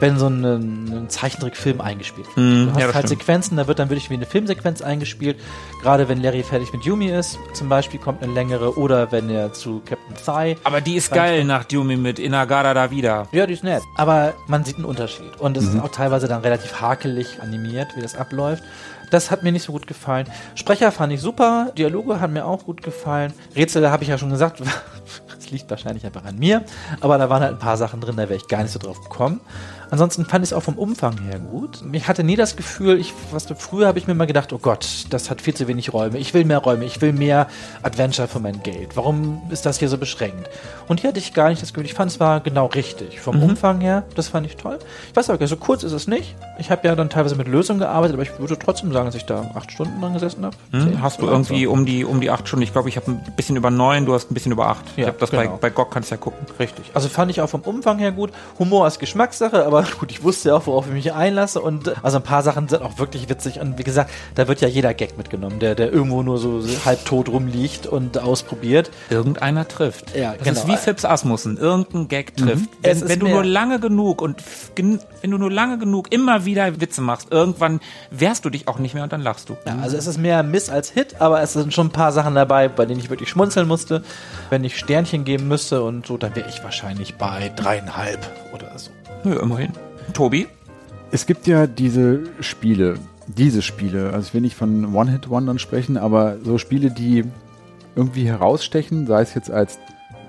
wenn 0.01 0.19
so 0.19 0.27
ein, 0.27 0.45
ein 0.45 1.09
Zeichentrickfilm 1.09 1.81
eingespielt 1.81 2.27
wird. 2.29 2.37
Mm, 2.37 2.67
du 2.67 2.71
hast 2.73 2.81
ja, 2.81 2.95
halt 2.95 3.07
stimmt. 3.07 3.21
Sequenzen, 3.21 3.57
da 3.57 3.67
wird 3.67 3.79
dann 3.79 3.91
wirklich 3.91 4.11
wie 4.11 4.15
eine 4.15 4.27
Filmsequenz 4.27 4.83
eingespielt. 4.83 5.39
Gerade 5.81 6.09
wenn 6.09 6.23
Larry 6.23 6.43
fertig 6.43 6.73
mit 6.73 6.85
Yumi 6.85 7.11
ist, 7.11 7.39
zum 7.55 7.69
Beispiel 7.69 8.01
kommt 8.01 8.23
eine 8.23 8.33
längere, 8.33 8.77
oder 8.77 9.13
wenn 9.13 9.31
er 9.31 9.53
zu 9.53 9.81
Captain 9.85 10.17
Thigh 10.25 10.59
Aber 10.65 10.81
die 10.81 10.97
ist 10.97 11.13
geil 11.13 11.45
nach 11.45 11.65
Dumi 11.65 11.97
mit 11.97 12.19
Inagara 12.19 12.75
da 12.75 12.91
wieder. 12.91 13.29
ja, 13.33 13.47
die 13.47 13.55
ist 13.55 13.65
nett. 13.65 13.83
Aber 13.97 14.35
man 14.49 14.65
sieht 14.65 14.77
einen 14.77 14.85
Unterschied. 14.85 15.39
Und 15.39 15.57
es 15.57 15.65
ist 15.65 15.81
auch 15.81 15.91
teilweise 15.91 16.29
dann 16.29 16.43
relativ 16.43 16.81
hakelig 16.81 17.41
animiert, 17.41 17.89
wie 17.97 18.03
das 18.03 18.15
abläuft. 18.17 18.63
Das 19.11 19.31
hat 19.31 19.43
mir 19.43 19.53
nicht 19.53 19.65
so 19.65 19.73
gut 19.73 19.87
gefallen. 19.87 20.27
Sprecher 20.55 20.91
fand 20.91 21.13
ich 21.13 21.21
super. 21.21 21.71
Dialoge 21.77 22.21
haben 22.21 22.33
mir 22.33 22.47
auch 22.47 22.65
gut 22.65 22.83
gefallen. 22.83 23.35
Rätsel 23.55 23.91
habe 23.91 24.05
ich 24.05 24.09
ja 24.09 24.17
schon 24.17 24.31
gesagt. 24.31 24.63
Liegt 25.53 25.71
wahrscheinlich 25.71 26.05
einfach 26.05 26.25
an 26.25 26.39
mir. 26.39 26.63
Aber 27.01 27.19
da 27.19 27.29
waren 27.31 27.43
halt 27.43 27.53
ein 27.53 27.59
paar 27.59 27.77
Sachen 27.77 28.01
drin, 28.01 28.17
da 28.17 28.23
wäre 28.23 28.37
ich 28.37 28.49
gar 28.49 28.63
nicht 28.63 28.73
so 28.73 28.79
drauf 28.79 29.01
gekommen. 29.03 29.41
Ansonsten 29.93 30.25
fand 30.25 30.43
ich 30.43 30.53
es 30.53 30.55
auch 30.55 30.63
vom 30.63 30.79
Umfang 30.79 31.19
her 31.19 31.39
gut. 31.39 31.83
Ich 31.93 32.09
hatte 32.09 32.25
nie 32.25 32.35
das 32.35 32.57
Gefühl, 32.57 32.99
ich, 32.99 33.13
was 33.31 33.45
früher 33.59 33.87
habe 33.87 33.99
ich 33.99 34.07
mir 34.07 34.15
immer 34.15 34.25
gedacht, 34.25 34.51
oh 34.55 34.59
Gott, 34.59 34.87
das 35.11 35.29
hat 35.29 35.43
viel 35.43 35.53
zu 35.53 35.69
wenig 35.69 35.93
Räume. 35.93 36.17
Ich 36.17 36.33
will 36.33 36.47
mehr 36.47 36.57
Räume, 36.61 36.87
ich 36.87 37.03
will 37.03 37.13
mehr 37.13 37.47
Adventure 37.83 38.27
für 38.27 38.41
mein 38.41 38.63
Geld. 38.63 38.97
Warum 38.97 39.43
ist 39.51 39.67
das 39.67 39.79
hier 39.79 39.91
so 39.91 39.99
beschränkt? 39.99 40.49
Und 40.89 41.01
hier 41.01 41.09
hatte 41.09 41.19
ich 41.19 41.35
gar 41.35 41.51
nicht 41.51 41.61
das 41.61 41.75
Gefühl, 41.75 41.85
ich 41.85 41.93
fand 41.93 42.11
es 42.11 42.19
war 42.21 42.41
genau 42.41 42.67
richtig. 42.67 43.21
Vom 43.21 43.43
Umfang 43.43 43.83
her, 43.83 44.05
das 44.15 44.29
fand 44.29 44.47
ich 44.47 44.57
toll. 44.57 44.79
Ich 45.11 45.17
weiß 45.17 45.29
aber, 45.29 45.47
so 45.47 45.57
kurz 45.57 45.83
ist 45.83 45.93
es 45.93 46.09
nicht. 46.09 46.37
Ich 46.59 46.71
habe 46.71 46.89
ja 46.89 46.95
dann 46.97 47.11
teilweise 47.11 47.37
mit 47.37 47.47
Lösungen 47.47 47.81
gearbeitet, 47.81 48.15
aber 48.15 48.23
ich 48.23 48.39
würde 48.39 48.59
trotzdem 48.59 48.95
sagen, 48.95 49.05
dass 49.05 49.15
ich 49.15 49.27
da 49.27 49.51
acht 49.55 49.71
Stunden 49.73 50.01
dran 50.01 50.15
gesessen 50.15 50.43
habe. 50.47 50.57
Hm? 50.71 51.03
Hast 51.03 51.21
du 51.21 51.27
irgendwie 51.27 51.67
um 51.67 51.85
die, 51.85 52.07
um 52.07 52.23
die 52.23 52.31
acht 52.31 52.49
Stunden? 52.49 52.63
Ich 52.63 52.73
glaube, 52.73 52.89
ich 52.89 52.97
habe 52.97 53.11
ein 53.11 53.33
bisschen 53.37 53.57
über 53.57 53.71
neun, 53.71 54.07
du 54.07 54.15
hast 54.15 54.31
ein 54.31 54.35
bisschen 54.35 54.53
über 54.53 54.69
acht. 54.69 54.85
ich 54.97 55.03
Ja, 55.03 55.09
habe 55.09 55.19
das 55.19 55.31
genau. 55.31 55.42
Bei, 55.49 55.57
bei 55.57 55.71
GOG, 55.71 55.91
kannst 55.91 56.11
ja 56.11 56.17
gucken. 56.17 56.47
Richtig. 56.59 56.91
Also 56.95 57.09
fand 57.09 57.31
ich 57.31 57.41
auch 57.41 57.49
vom 57.49 57.63
Umfang 57.63 57.99
her 57.99 58.13
gut. 58.13 58.31
Humor 58.59 58.87
ist 58.87 58.99
Geschmackssache, 58.99 59.65
aber 59.65 59.85
gut, 60.01 60.11
ich 60.11 60.23
wusste 60.23 60.51
ja 60.51 60.57
auch, 60.57 60.67
worauf 60.67 60.87
ich 60.87 60.93
mich 60.93 61.13
einlasse. 61.13 61.61
Und 61.61 61.89
äh, 61.89 61.95
also 62.03 62.19
ein 62.19 62.23
paar 62.23 62.43
Sachen 62.43 62.69
sind 62.69 62.83
auch 62.83 62.99
wirklich 62.99 63.29
witzig. 63.29 63.61
Und 63.61 63.79
wie 63.79 63.85
gesagt, 63.85 64.11
da 64.35 64.49
wird 64.49 64.61
ja 64.61 64.69
jeder 64.69 64.95
Gag 64.95 65.17
mitgenommen, 65.19 65.59
der, 65.59 65.75
der 65.75 65.93
irgendwo 65.93 66.23
nur 66.23 66.39
so 66.39 66.63
halbtot 66.85 67.29
rumliegt 67.29 67.87
und 67.87 68.19
ausprobiert. 68.19 68.91
Irgendeiner 69.11 69.67
trifft. 69.69 70.15
Ja, 70.17 70.35
das 70.35 70.45
genau. 70.45 70.61
ist 70.61 70.69
wie 70.69 70.77
Phipps 70.77 71.05
Asmussen. 71.05 71.57
Irgendein 71.57 72.09
Gag 72.09 72.37
trifft. 72.37 72.69
Es 72.83 73.03
Wenn, 73.03 73.09
wenn 73.09 73.21
du 73.21 73.29
nur 73.29 73.45
lange 73.45 73.81
genug 73.81 74.23
und 74.23 74.43
wenn 74.77 75.31
du 75.31 75.39
nur 75.39 75.51
lange 75.51 75.79
genug 75.79 76.13
immer 76.13 76.45
wieder 76.45 76.81
Witze 76.81 77.01
machst, 77.01 77.29
irgendwann 77.31 77.81
wehrst 78.11 78.45
du 78.45 78.51
dich 78.51 78.69
auch 78.69 78.79
nicht 78.79 78.95
mehr 78.95 79.05
und 79.05 79.13
dann 79.13 79.23
lachst 79.23 79.49
du. 79.49 79.57
Ja, 79.67 79.79
also 79.83 79.97
es 79.97 80.07
ist 80.07 80.19
mehr 80.19 80.43
Miss 80.43 80.71
als 80.71 80.91
Hit, 80.91 81.21
aber 81.21 81.43
es 81.43 81.53
sind 81.53 81.73
schon 81.73 81.89
ein 81.89 81.93
paar 81.93 82.13
Sachen 82.13 82.35
dabei, 82.35 82.69
bei 82.69 82.87
denen 82.87 83.01
ich 83.01 83.11
wirklich 83.11 83.29
schmunzeln 83.29 83.69
musste. 83.69 84.03
Wenn 84.51 84.65
ich 84.65 84.77
Sternchen 84.77 85.25
geben 85.33 85.49
müsste 85.49 85.83
und 85.83 86.05
so, 86.07 86.19
dann 86.19 86.37
wäre 86.37 86.47
ich 86.47 86.63
wahrscheinlich 86.63 87.15
bei 87.15 87.51
dreieinhalb 87.57 88.19
oder 88.53 88.79
so. 88.79 88.91
Ja, 89.25 89.41
immerhin. 89.41 89.73
Tobi? 90.13 90.47
Es 91.11 91.25
gibt 91.25 91.47
ja 91.47 91.67
diese 91.67 92.25
Spiele, 92.41 92.99
diese 93.29 93.63
Spiele, 93.63 94.13
also 94.13 94.27
ich 94.29 94.35
will 94.35 94.43
nicht 94.43 94.57
von 94.57 94.95
One-Hit-Wondern 94.95 95.59
sprechen, 95.59 95.97
aber 95.97 96.37
so 96.45 96.59
Spiele, 96.59 96.91
die 96.91 97.25
irgendwie 97.97 98.27
herausstechen, 98.27 99.07
sei 99.07 99.23
es 99.23 99.33
jetzt 99.33 99.51
als 99.51 99.79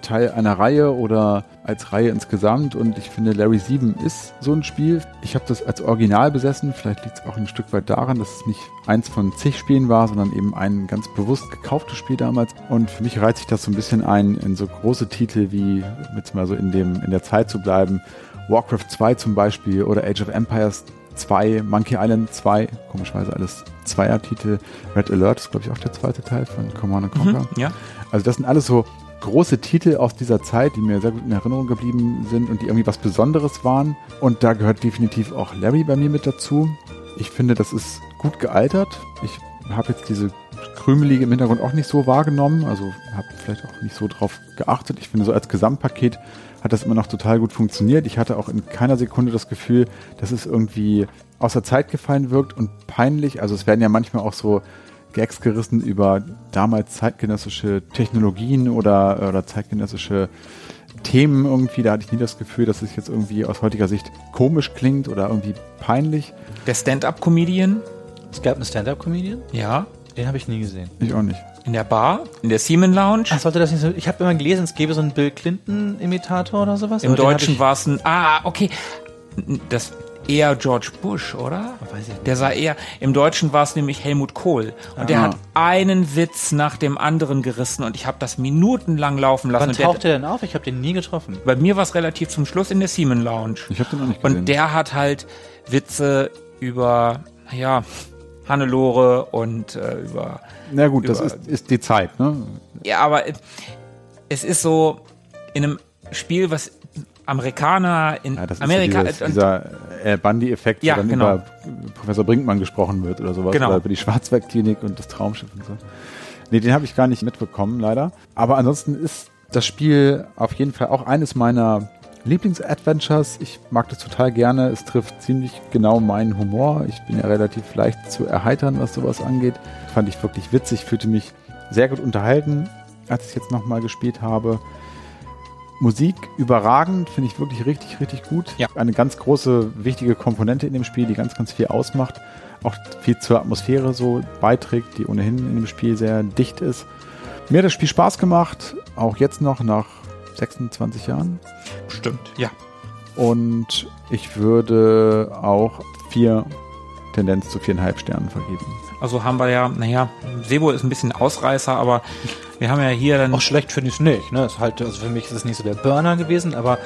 Teil 0.04 0.32
einer 0.32 0.60
Reihe 0.60 0.94
oder 0.94 1.46
als 1.64 1.92
Reihe 1.92 2.10
insgesamt. 2.10 2.76
Und 2.76 2.98
ich 2.98 3.10
finde, 3.10 3.32
Larry 3.32 3.58
7 3.58 3.96
ist 4.06 4.34
so 4.40 4.54
ein 4.54 4.64
Spiel. 4.64 5.02
Ich 5.24 5.34
habe 5.34 5.46
das 5.48 5.66
als 5.66 5.82
Original 5.82 6.30
besessen. 6.30 6.74
Vielleicht 6.74 7.04
liegt 7.04 7.18
es 7.18 7.26
auch 7.26 7.38
ein 7.38 7.48
Stück 7.48 7.74
weit 7.74 7.90
daran, 7.90 8.20
dass 8.20 8.30
es 8.30 8.46
nicht 8.46 8.60
eins 8.86 9.10
von 9.10 9.34
zig 9.36 9.58
Spielen 9.58 9.90
war, 9.90 10.08
sondern 10.08 10.32
eben 10.34 10.54
ein 10.54 10.86
ganz 10.88 11.08
bewusst 11.16 11.50
gekauftes 11.50 11.98
Spiel 11.98 12.18
damals. 12.18 12.54
Und 12.70 12.92
für 12.92 13.02
mich 13.02 13.20
reizt 13.20 13.40
sich 13.40 13.48
das 13.48 13.64
so 13.64 13.72
ein 13.72 13.76
bisschen 13.76 14.04
ein, 14.04 14.36
in 14.36 14.56
so 14.56 14.68
große 14.68 15.10
Titel 15.10 15.48
wie, 15.52 15.84
jetzt 16.16 16.36
mal 16.36 16.46
so 16.46 16.54
in, 16.54 16.72
dem, 16.72 17.02
in 17.04 17.10
der 17.10 17.24
Zeit 17.24 17.50
zu 17.50 17.60
bleiben, 17.60 18.02
Warcraft 18.50 18.90
2 18.90 19.16
zum 19.16 19.36
Beispiel 19.36 19.84
oder 19.84 20.04
Age 20.04 20.22
of 20.22 20.28
Empires 20.28 20.84
2, 21.16 21.64
Monkey 21.64 21.96
Island 22.00 22.34
2, 22.34 22.68
komischerweise 22.92 23.34
alles 23.34 23.64
Zweier-Titel. 23.86 24.60
Red 24.96 25.12
Alert 25.12 25.40
ist, 25.40 25.52
glaube 25.52 25.66
ich, 25.66 25.72
auch 25.72 25.78
der 25.78 25.94
zweite 25.94 26.22
Teil 26.22 26.46
von 26.46 26.74
Command 26.74 27.12
Conquer. 27.12 27.48
Ja. 27.56 27.72
Also 28.12 28.26
das 28.26 28.36
sind 28.38 28.46
alles 28.46 28.66
so 28.66 28.86
große 29.24 29.60
Titel 29.60 29.96
aus 29.96 30.16
dieser 30.16 30.42
Zeit, 30.42 30.76
die 30.76 30.82
mir 30.82 31.00
sehr 31.02 31.12
gut 31.12 31.24
in 31.26 31.32
Erinnerung 31.32 31.68
geblieben 31.68 32.28
sind 32.30 32.50
und 32.50 32.62
die 32.62 32.68
irgendwie 32.68 32.86
was 32.86 32.98
Besonderes 32.98 33.64
waren. 33.64 33.96
Und 34.22 34.44
da 34.44 34.54
gehört 34.54 34.84
definitiv 34.84 35.32
auch 35.32 35.56
Larry 35.56 35.84
bei 35.84 35.96
mir 35.96 36.10
mit 36.10 36.28
dazu. 36.28 36.70
Ich 37.18 37.30
finde, 37.30 37.56
das 37.56 37.74
ist 37.74 38.02
gut 38.18 38.40
gealtert. 38.40 39.00
Ich 39.24 39.40
habe 39.70 39.90
jetzt 39.90 40.10
diese 40.10 40.32
Krümelige 40.76 41.24
im 41.24 41.30
Hintergrund 41.30 41.62
auch 41.62 41.74
nicht 41.74 41.88
so 41.88 42.06
wahrgenommen, 42.06 42.66
also 42.66 42.84
habe 43.16 43.28
vielleicht 43.38 43.64
auch 43.66 43.82
nicht 43.82 43.96
so 43.96 44.08
drauf 44.08 44.40
geachtet. 44.58 44.98
Ich 45.00 45.10
finde, 45.10 45.26
so 45.26 45.32
als 45.32 45.48
Gesamtpaket 45.48 46.20
hat 46.62 46.74
das 46.74 46.84
immer 46.84 46.96
noch 46.96 47.08
total 47.08 47.40
gut 47.40 47.54
funktioniert. 47.54 48.06
Ich 48.06 48.18
hatte 48.18 48.38
auch 48.38 48.50
in 48.50 48.66
keiner 48.66 48.98
Sekunde 48.98 49.32
das 49.32 49.48
Gefühl, 49.48 49.86
dass 50.20 50.32
es 50.32 50.46
irgendwie 50.46 51.08
außer 51.40 51.64
Zeit 51.64 51.90
gefallen 51.90 52.30
wirkt 52.30 52.58
und 52.58 52.70
peinlich. 52.88 53.42
Also 53.42 53.56
es 53.56 53.68
werden 53.68 53.82
ja 53.82 53.90
manchmal 53.90 54.24
auch 54.24 54.34
so 54.34 54.62
Gags 55.14 55.40
gerissen 55.42 55.82
über 55.82 56.24
damals 56.52 56.96
zeitgenössische 56.96 57.82
Technologien 57.94 58.70
oder, 58.70 59.28
oder 59.30 59.46
zeitgenössische 59.46 60.30
Themen 61.04 61.46
irgendwie. 61.46 61.84
Da 61.84 61.94
hatte 61.94 62.06
ich 62.06 62.12
nie 62.12 62.18
das 62.20 62.38
Gefühl, 62.38 62.66
dass 62.66 62.82
es 62.82 62.96
jetzt 62.96 63.10
irgendwie 63.10 63.46
aus 63.46 63.62
heutiger 63.62 63.88
Sicht 63.88 64.12
komisch 64.32 64.74
klingt 64.74 65.08
oder 65.08 65.28
irgendwie 65.30 65.54
peinlich. 65.80 66.34
Der 66.68 66.74
Stand-Up-Comedian? 66.74 67.82
Es 68.32 68.42
gab 68.42 68.56
einen 68.56 68.66
Stand-Up-Comedian, 68.66 69.42
Ja. 69.52 69.86
den 70.18 70.28
habe 70.28 70.38
ich 70.38 70.48
nie 70.48 70.60
gesehen. 70.60 70.90
Ich 71.00 71.14
auch 71.14 71.22
nicht. 71.22 71.40
In 71.66 71.74
der 71.74 71.84
Bar? 71.86 72.22
In 72.42 72.50
der 72.50 72.60
Seaman 72.60 72.94
Lounge? 72.94 73.24
Ach, 73.30 73.40
sollte 73.40 73.60
das 73.60 73.72
nicht 73.72 73.80
so. 73.82 73.90
Ich 73.96 74.08
habe 74.08 74.22
immer 74.24 74.36
gelesen, 74.36 74.64
es 74.66 74.76
gäbe 74.76 74.94
so 74.94 75.02
einen 75.02 75.12
Bill 75.12 75.32
Clinton-Imitator 75.32 76.64
oder 76.64 76.76
sowas. 76.78 77.04
Im 77.04 77.16
Deutschen 77.16 77.58
war 77.60 77.74
es 77.74 77.86
ein. 77.88 78.00
Ah, 78.04 78.42
okay. 78.44 78.70
Das 79.70 79.94
eher 80.28 80.56
George 80.56 80.92
Bush, 81.02 81.36
oder? 81.36 81.74
Weiß 81.92 82.04
ich 82.04 82.08
nicht. 82.10 82.28
Der 82.28 82.36
sah 82.36 82.52
eher. 82.52 82.76
Im 83.00 83.14
Deutschen 83.14 83.54
war 83.54 83.64
es 83.64 83.76
nämlich 83.76 84.04
Helmut 84.04 84.34
Kohl. 84.34 84.74
Und 84.98 85.10
der 85.10 85.20
Ah. 85.20 85.22
hat 85.24 85.38
einen 85.54 86.16
Witz 86.16 86.52
nach 86.52 86.78
dem 86.78 86.98
anderen 86.98 87.42
gerissen 87.42 87.84
und 87.84 87.96
ich 87.96 88.06
habe 88.06 88.18
das 88.20 88.38
minutenlang 88.38 89.18
laufen 89.18 89.52
lassen. 89.52 89.62
Wann 89.62 89.70
und 89.70 89.80
der, 89.80 89.86
taucht 89.86 90.04
der 90.04 90.14
denn 90.14 90.26
auf? 90.26 90.44
Ich 90.44 90.54
habe 90.56 90.64
den 90.66 90.82
nie 90.82 90.94
getroffen. 90.94 91.38
bei 91.46 91.56
mir 91.56 91.76
war 91.76 91.84
es 91.84 91.96
relativ 91.96 92.30
zum 92.30 92.46
Schluss 92.46 92.72
in 92.72 92.80
der 92.80 92.88
Seaman 92.88 93.22
Lounge. 93.24 93.60
Ich 93.70 93.80
habe 93.80 93.90
den 93.92 94.02
auch 94.02 94.08
nicht 94.08 94.22
gesehen. 94.22 94.38
Und 94.40 94.46
der 94.50 94.74
hat 94.74 94.94
halt 94.94 95.28
Witze 95.70 96.32
über, 96.60 97.22
ja, 97.52 97.84
Hannelore 98.48 99.26
und 99.26 99.76
äh, 99.76 100.00
über. 100.02 100.42
Na 100.72 100.88
gut, 100.88 101.08
das 101.08 101.20
über- 101.20 101.28
ist, 101.28 101.48
ist 101.48 101.70
die 101.72 101.80
Zeit, 101.80 102.20
ne? 102.20 102.36
Ja, 102.84 103.00
aber 103.00 103.24
es 104.30 104.44
ist 104.44 104.62
so 104.62 105.00
in 105.54 105.64
einem 105.64 105.80
Spiel, 106.12 106.52
was 106.52 106.72
Amerikaner 107.26 108.18
in 108.24 108.36
Ja, 108.36 108.46
das 108.48 108.62
Amerika. 108.62 109.02
ist 109.02 109.20
ja 109.20 109.28
dieses, 109.28 109.42
dieser 109.44 109.66
äh, 110.04 110.18
Bundy-Effekt, 110.18 110.84
Ja, 110.84 110.96
wo 110.96 111.00
dann 111.00 111.08
genau. 111.10 111.34
über 111.36 111.46
Professor 111.96 112.24
Brinkmann 112.24 112.60
gesprochen 112.60 113.04
wird 113.04 113.22
oder 113.22 113.34
sowas. 113.34 113.52
Genau. 113.54 113.68
Oder 113.70 113.78
über 113.78 113.90
die 113.90 113.96
Schwarzwaldklinik 113.96 114.84
und 114.84 115.00
das 115.00 115.08
Traumschiff 115.08 115.50
und 115.56 115.66
so. 115.66 115.78
Nee, 116.52 116.60
den 116.60 116.74
habe 116.74 116.86
ich 116.86 116.96
gar 116.96 117.08
nicht 117.08 117.24
mitbekommen, 117.24 117.80
leider. 117.80 118.12
Aber 118.36 118.58
ansonsten 118.58 118.96
ist 118.96 119.32
das 119.52 119.66
Spiel 119.66 120.26
auf 120.36 120.54
jeden 120.54 120.74
Fall 120.74 120.88
auch 120.88 121.06
eines 121.08 121.36
meiner 121.36 121.90
Lieblings-Adventures. 122.26 123.38
Ich 123.42 123.60
mag 123.72 123.90
das 123.90 124.00
total 124.00 124.32
gerne. 124.32 124.70
Es 124.70 124.86
trifft 124.86 125.22
ziemlich 125.22 125.62
genau 125.72 126.00
meinen 126.00 126.38
Humor. 126.38 126.86
Ich 126.88 127.02
bin 127.08 127.18
ja 127.18 127.26
relativ 127.28 127.76
leicht 127.76 128.12
zu 128.12 128.26
erheitern, 128.26 128.80
was 128.80 128.94
sowas 128.94 129.22
angeht. 129.22 129.56
Fand 129.94 130.08
ich 130.10 130.22
wirklich 130.22 130.52
witzig, 130.54 130.86
fühlte 130.86 131.08
mich 131.08 131.34
sehr 131.72 131.88
gut 131.90 132.00
unterhalten, 132.00 132.70
als 133.10 133.24
ich 133.24 133.30
es 133.30 133.36
jetzt 133.36 133.52
nochmal 133.52 133.82
gespielt 133.82 134.22
habe. 134.22 134.60
Musik 135.84 136.16
überragend, 136.38 137.10
finde 137.10 137.30
ich 137.30 137.38
wirklich 137.38 137.66
richtig, 137.66 138.00
richtig 138.00 138.24
gut. 138.24 138.56
Ja. 138.58 138.68
Eine 138.74 138.94
ganz 138.94 139.18
große, 139.18 139.74
wichtige 139.76 140.16
Komponente 140.16 140.66
in 140.66 140.72
dem 140.72 140.86
Spiel, 140.86 141.06
die 141.06 141.14
ganz, 141.14 141.36
ganz 141.36 141.52
viel 141.52 141.68
ausmacht. 141.68 142.22
Auch 142.64 142.74
viel 143.02 143.20
zur 143.20 143.42
Atmosphäre 143.42 143.94
so 143.94 144.22
beiträgt, 144.40 144.98
die 144.98 145.06
ohnehin 145.06 145.38
in 145.38 145.56
dem 145.56 145.68
Spiel 145.68 145.98
sehr 145.98 146.24
dicht 146.24 146.62
ist. 146.62 146.86
Mir 147.50 147.58
hat 147.58 147.66
das 147.66 147.74
Spiel 147.74 147.90
Spaß 147.90 148.18
gemacht, 148.18 148.78
auch 148.96 149.18
jetzt 149.18 149.42
noch 149.42 149.60
nach 149.60 149.88
26 150.36 151.08
Jahren. 151.08 151.42
Stimmt, 151.90 152.32
ja. 152.38 152.50
Und 153.18 153.88
ich 154.10 154.38
würde 154.38 155.38
auch 155.42 155.82
vier 156.10 156.46
Tendenz 157.14 157.50
zu 157.50 157.60
viereinhalb 157.60 158.00
Sternen 158.00 158.30
vergeben. 158.30 158.66
Also 159.02 159.24
haben 159.24 159.38
wir 159.40 159.50
ja, 159.50 159.70
naja, 159.70 160.10
Sebo 160.48 160.72
ist 160.72 160.84
ein 160.84 160.90
bisschen 160.90 161.12
Ausreißer, 161.12 161.74
aber 161.76 162.02
wir 162.60 162.70
haben 162.70 162.82
ja 162.82 162.90
hier 162.90 163.18
dann. 163.18 163.34
Auch 163.34 163.42
schlecht 163.42 163.72
finde 163.72 163.90
ich 163.90 163.96
es 163.96 164.00
nicht. 164.00 164.32
Ne? 164.32 164.46
Ist 164.46 164.60
halt, 164.60 164.82
also 164.82 165.02
für 165.02 165.10
mich 165.10 165.26
ist 165.26 165.32
es 165.32 165.46
nicht 165.46 165.58
so 165.58 165.64
der 165.64 165.74
Burner 165.74 166.16
gewesen, 166.16 166.56
aber 166.56 166.78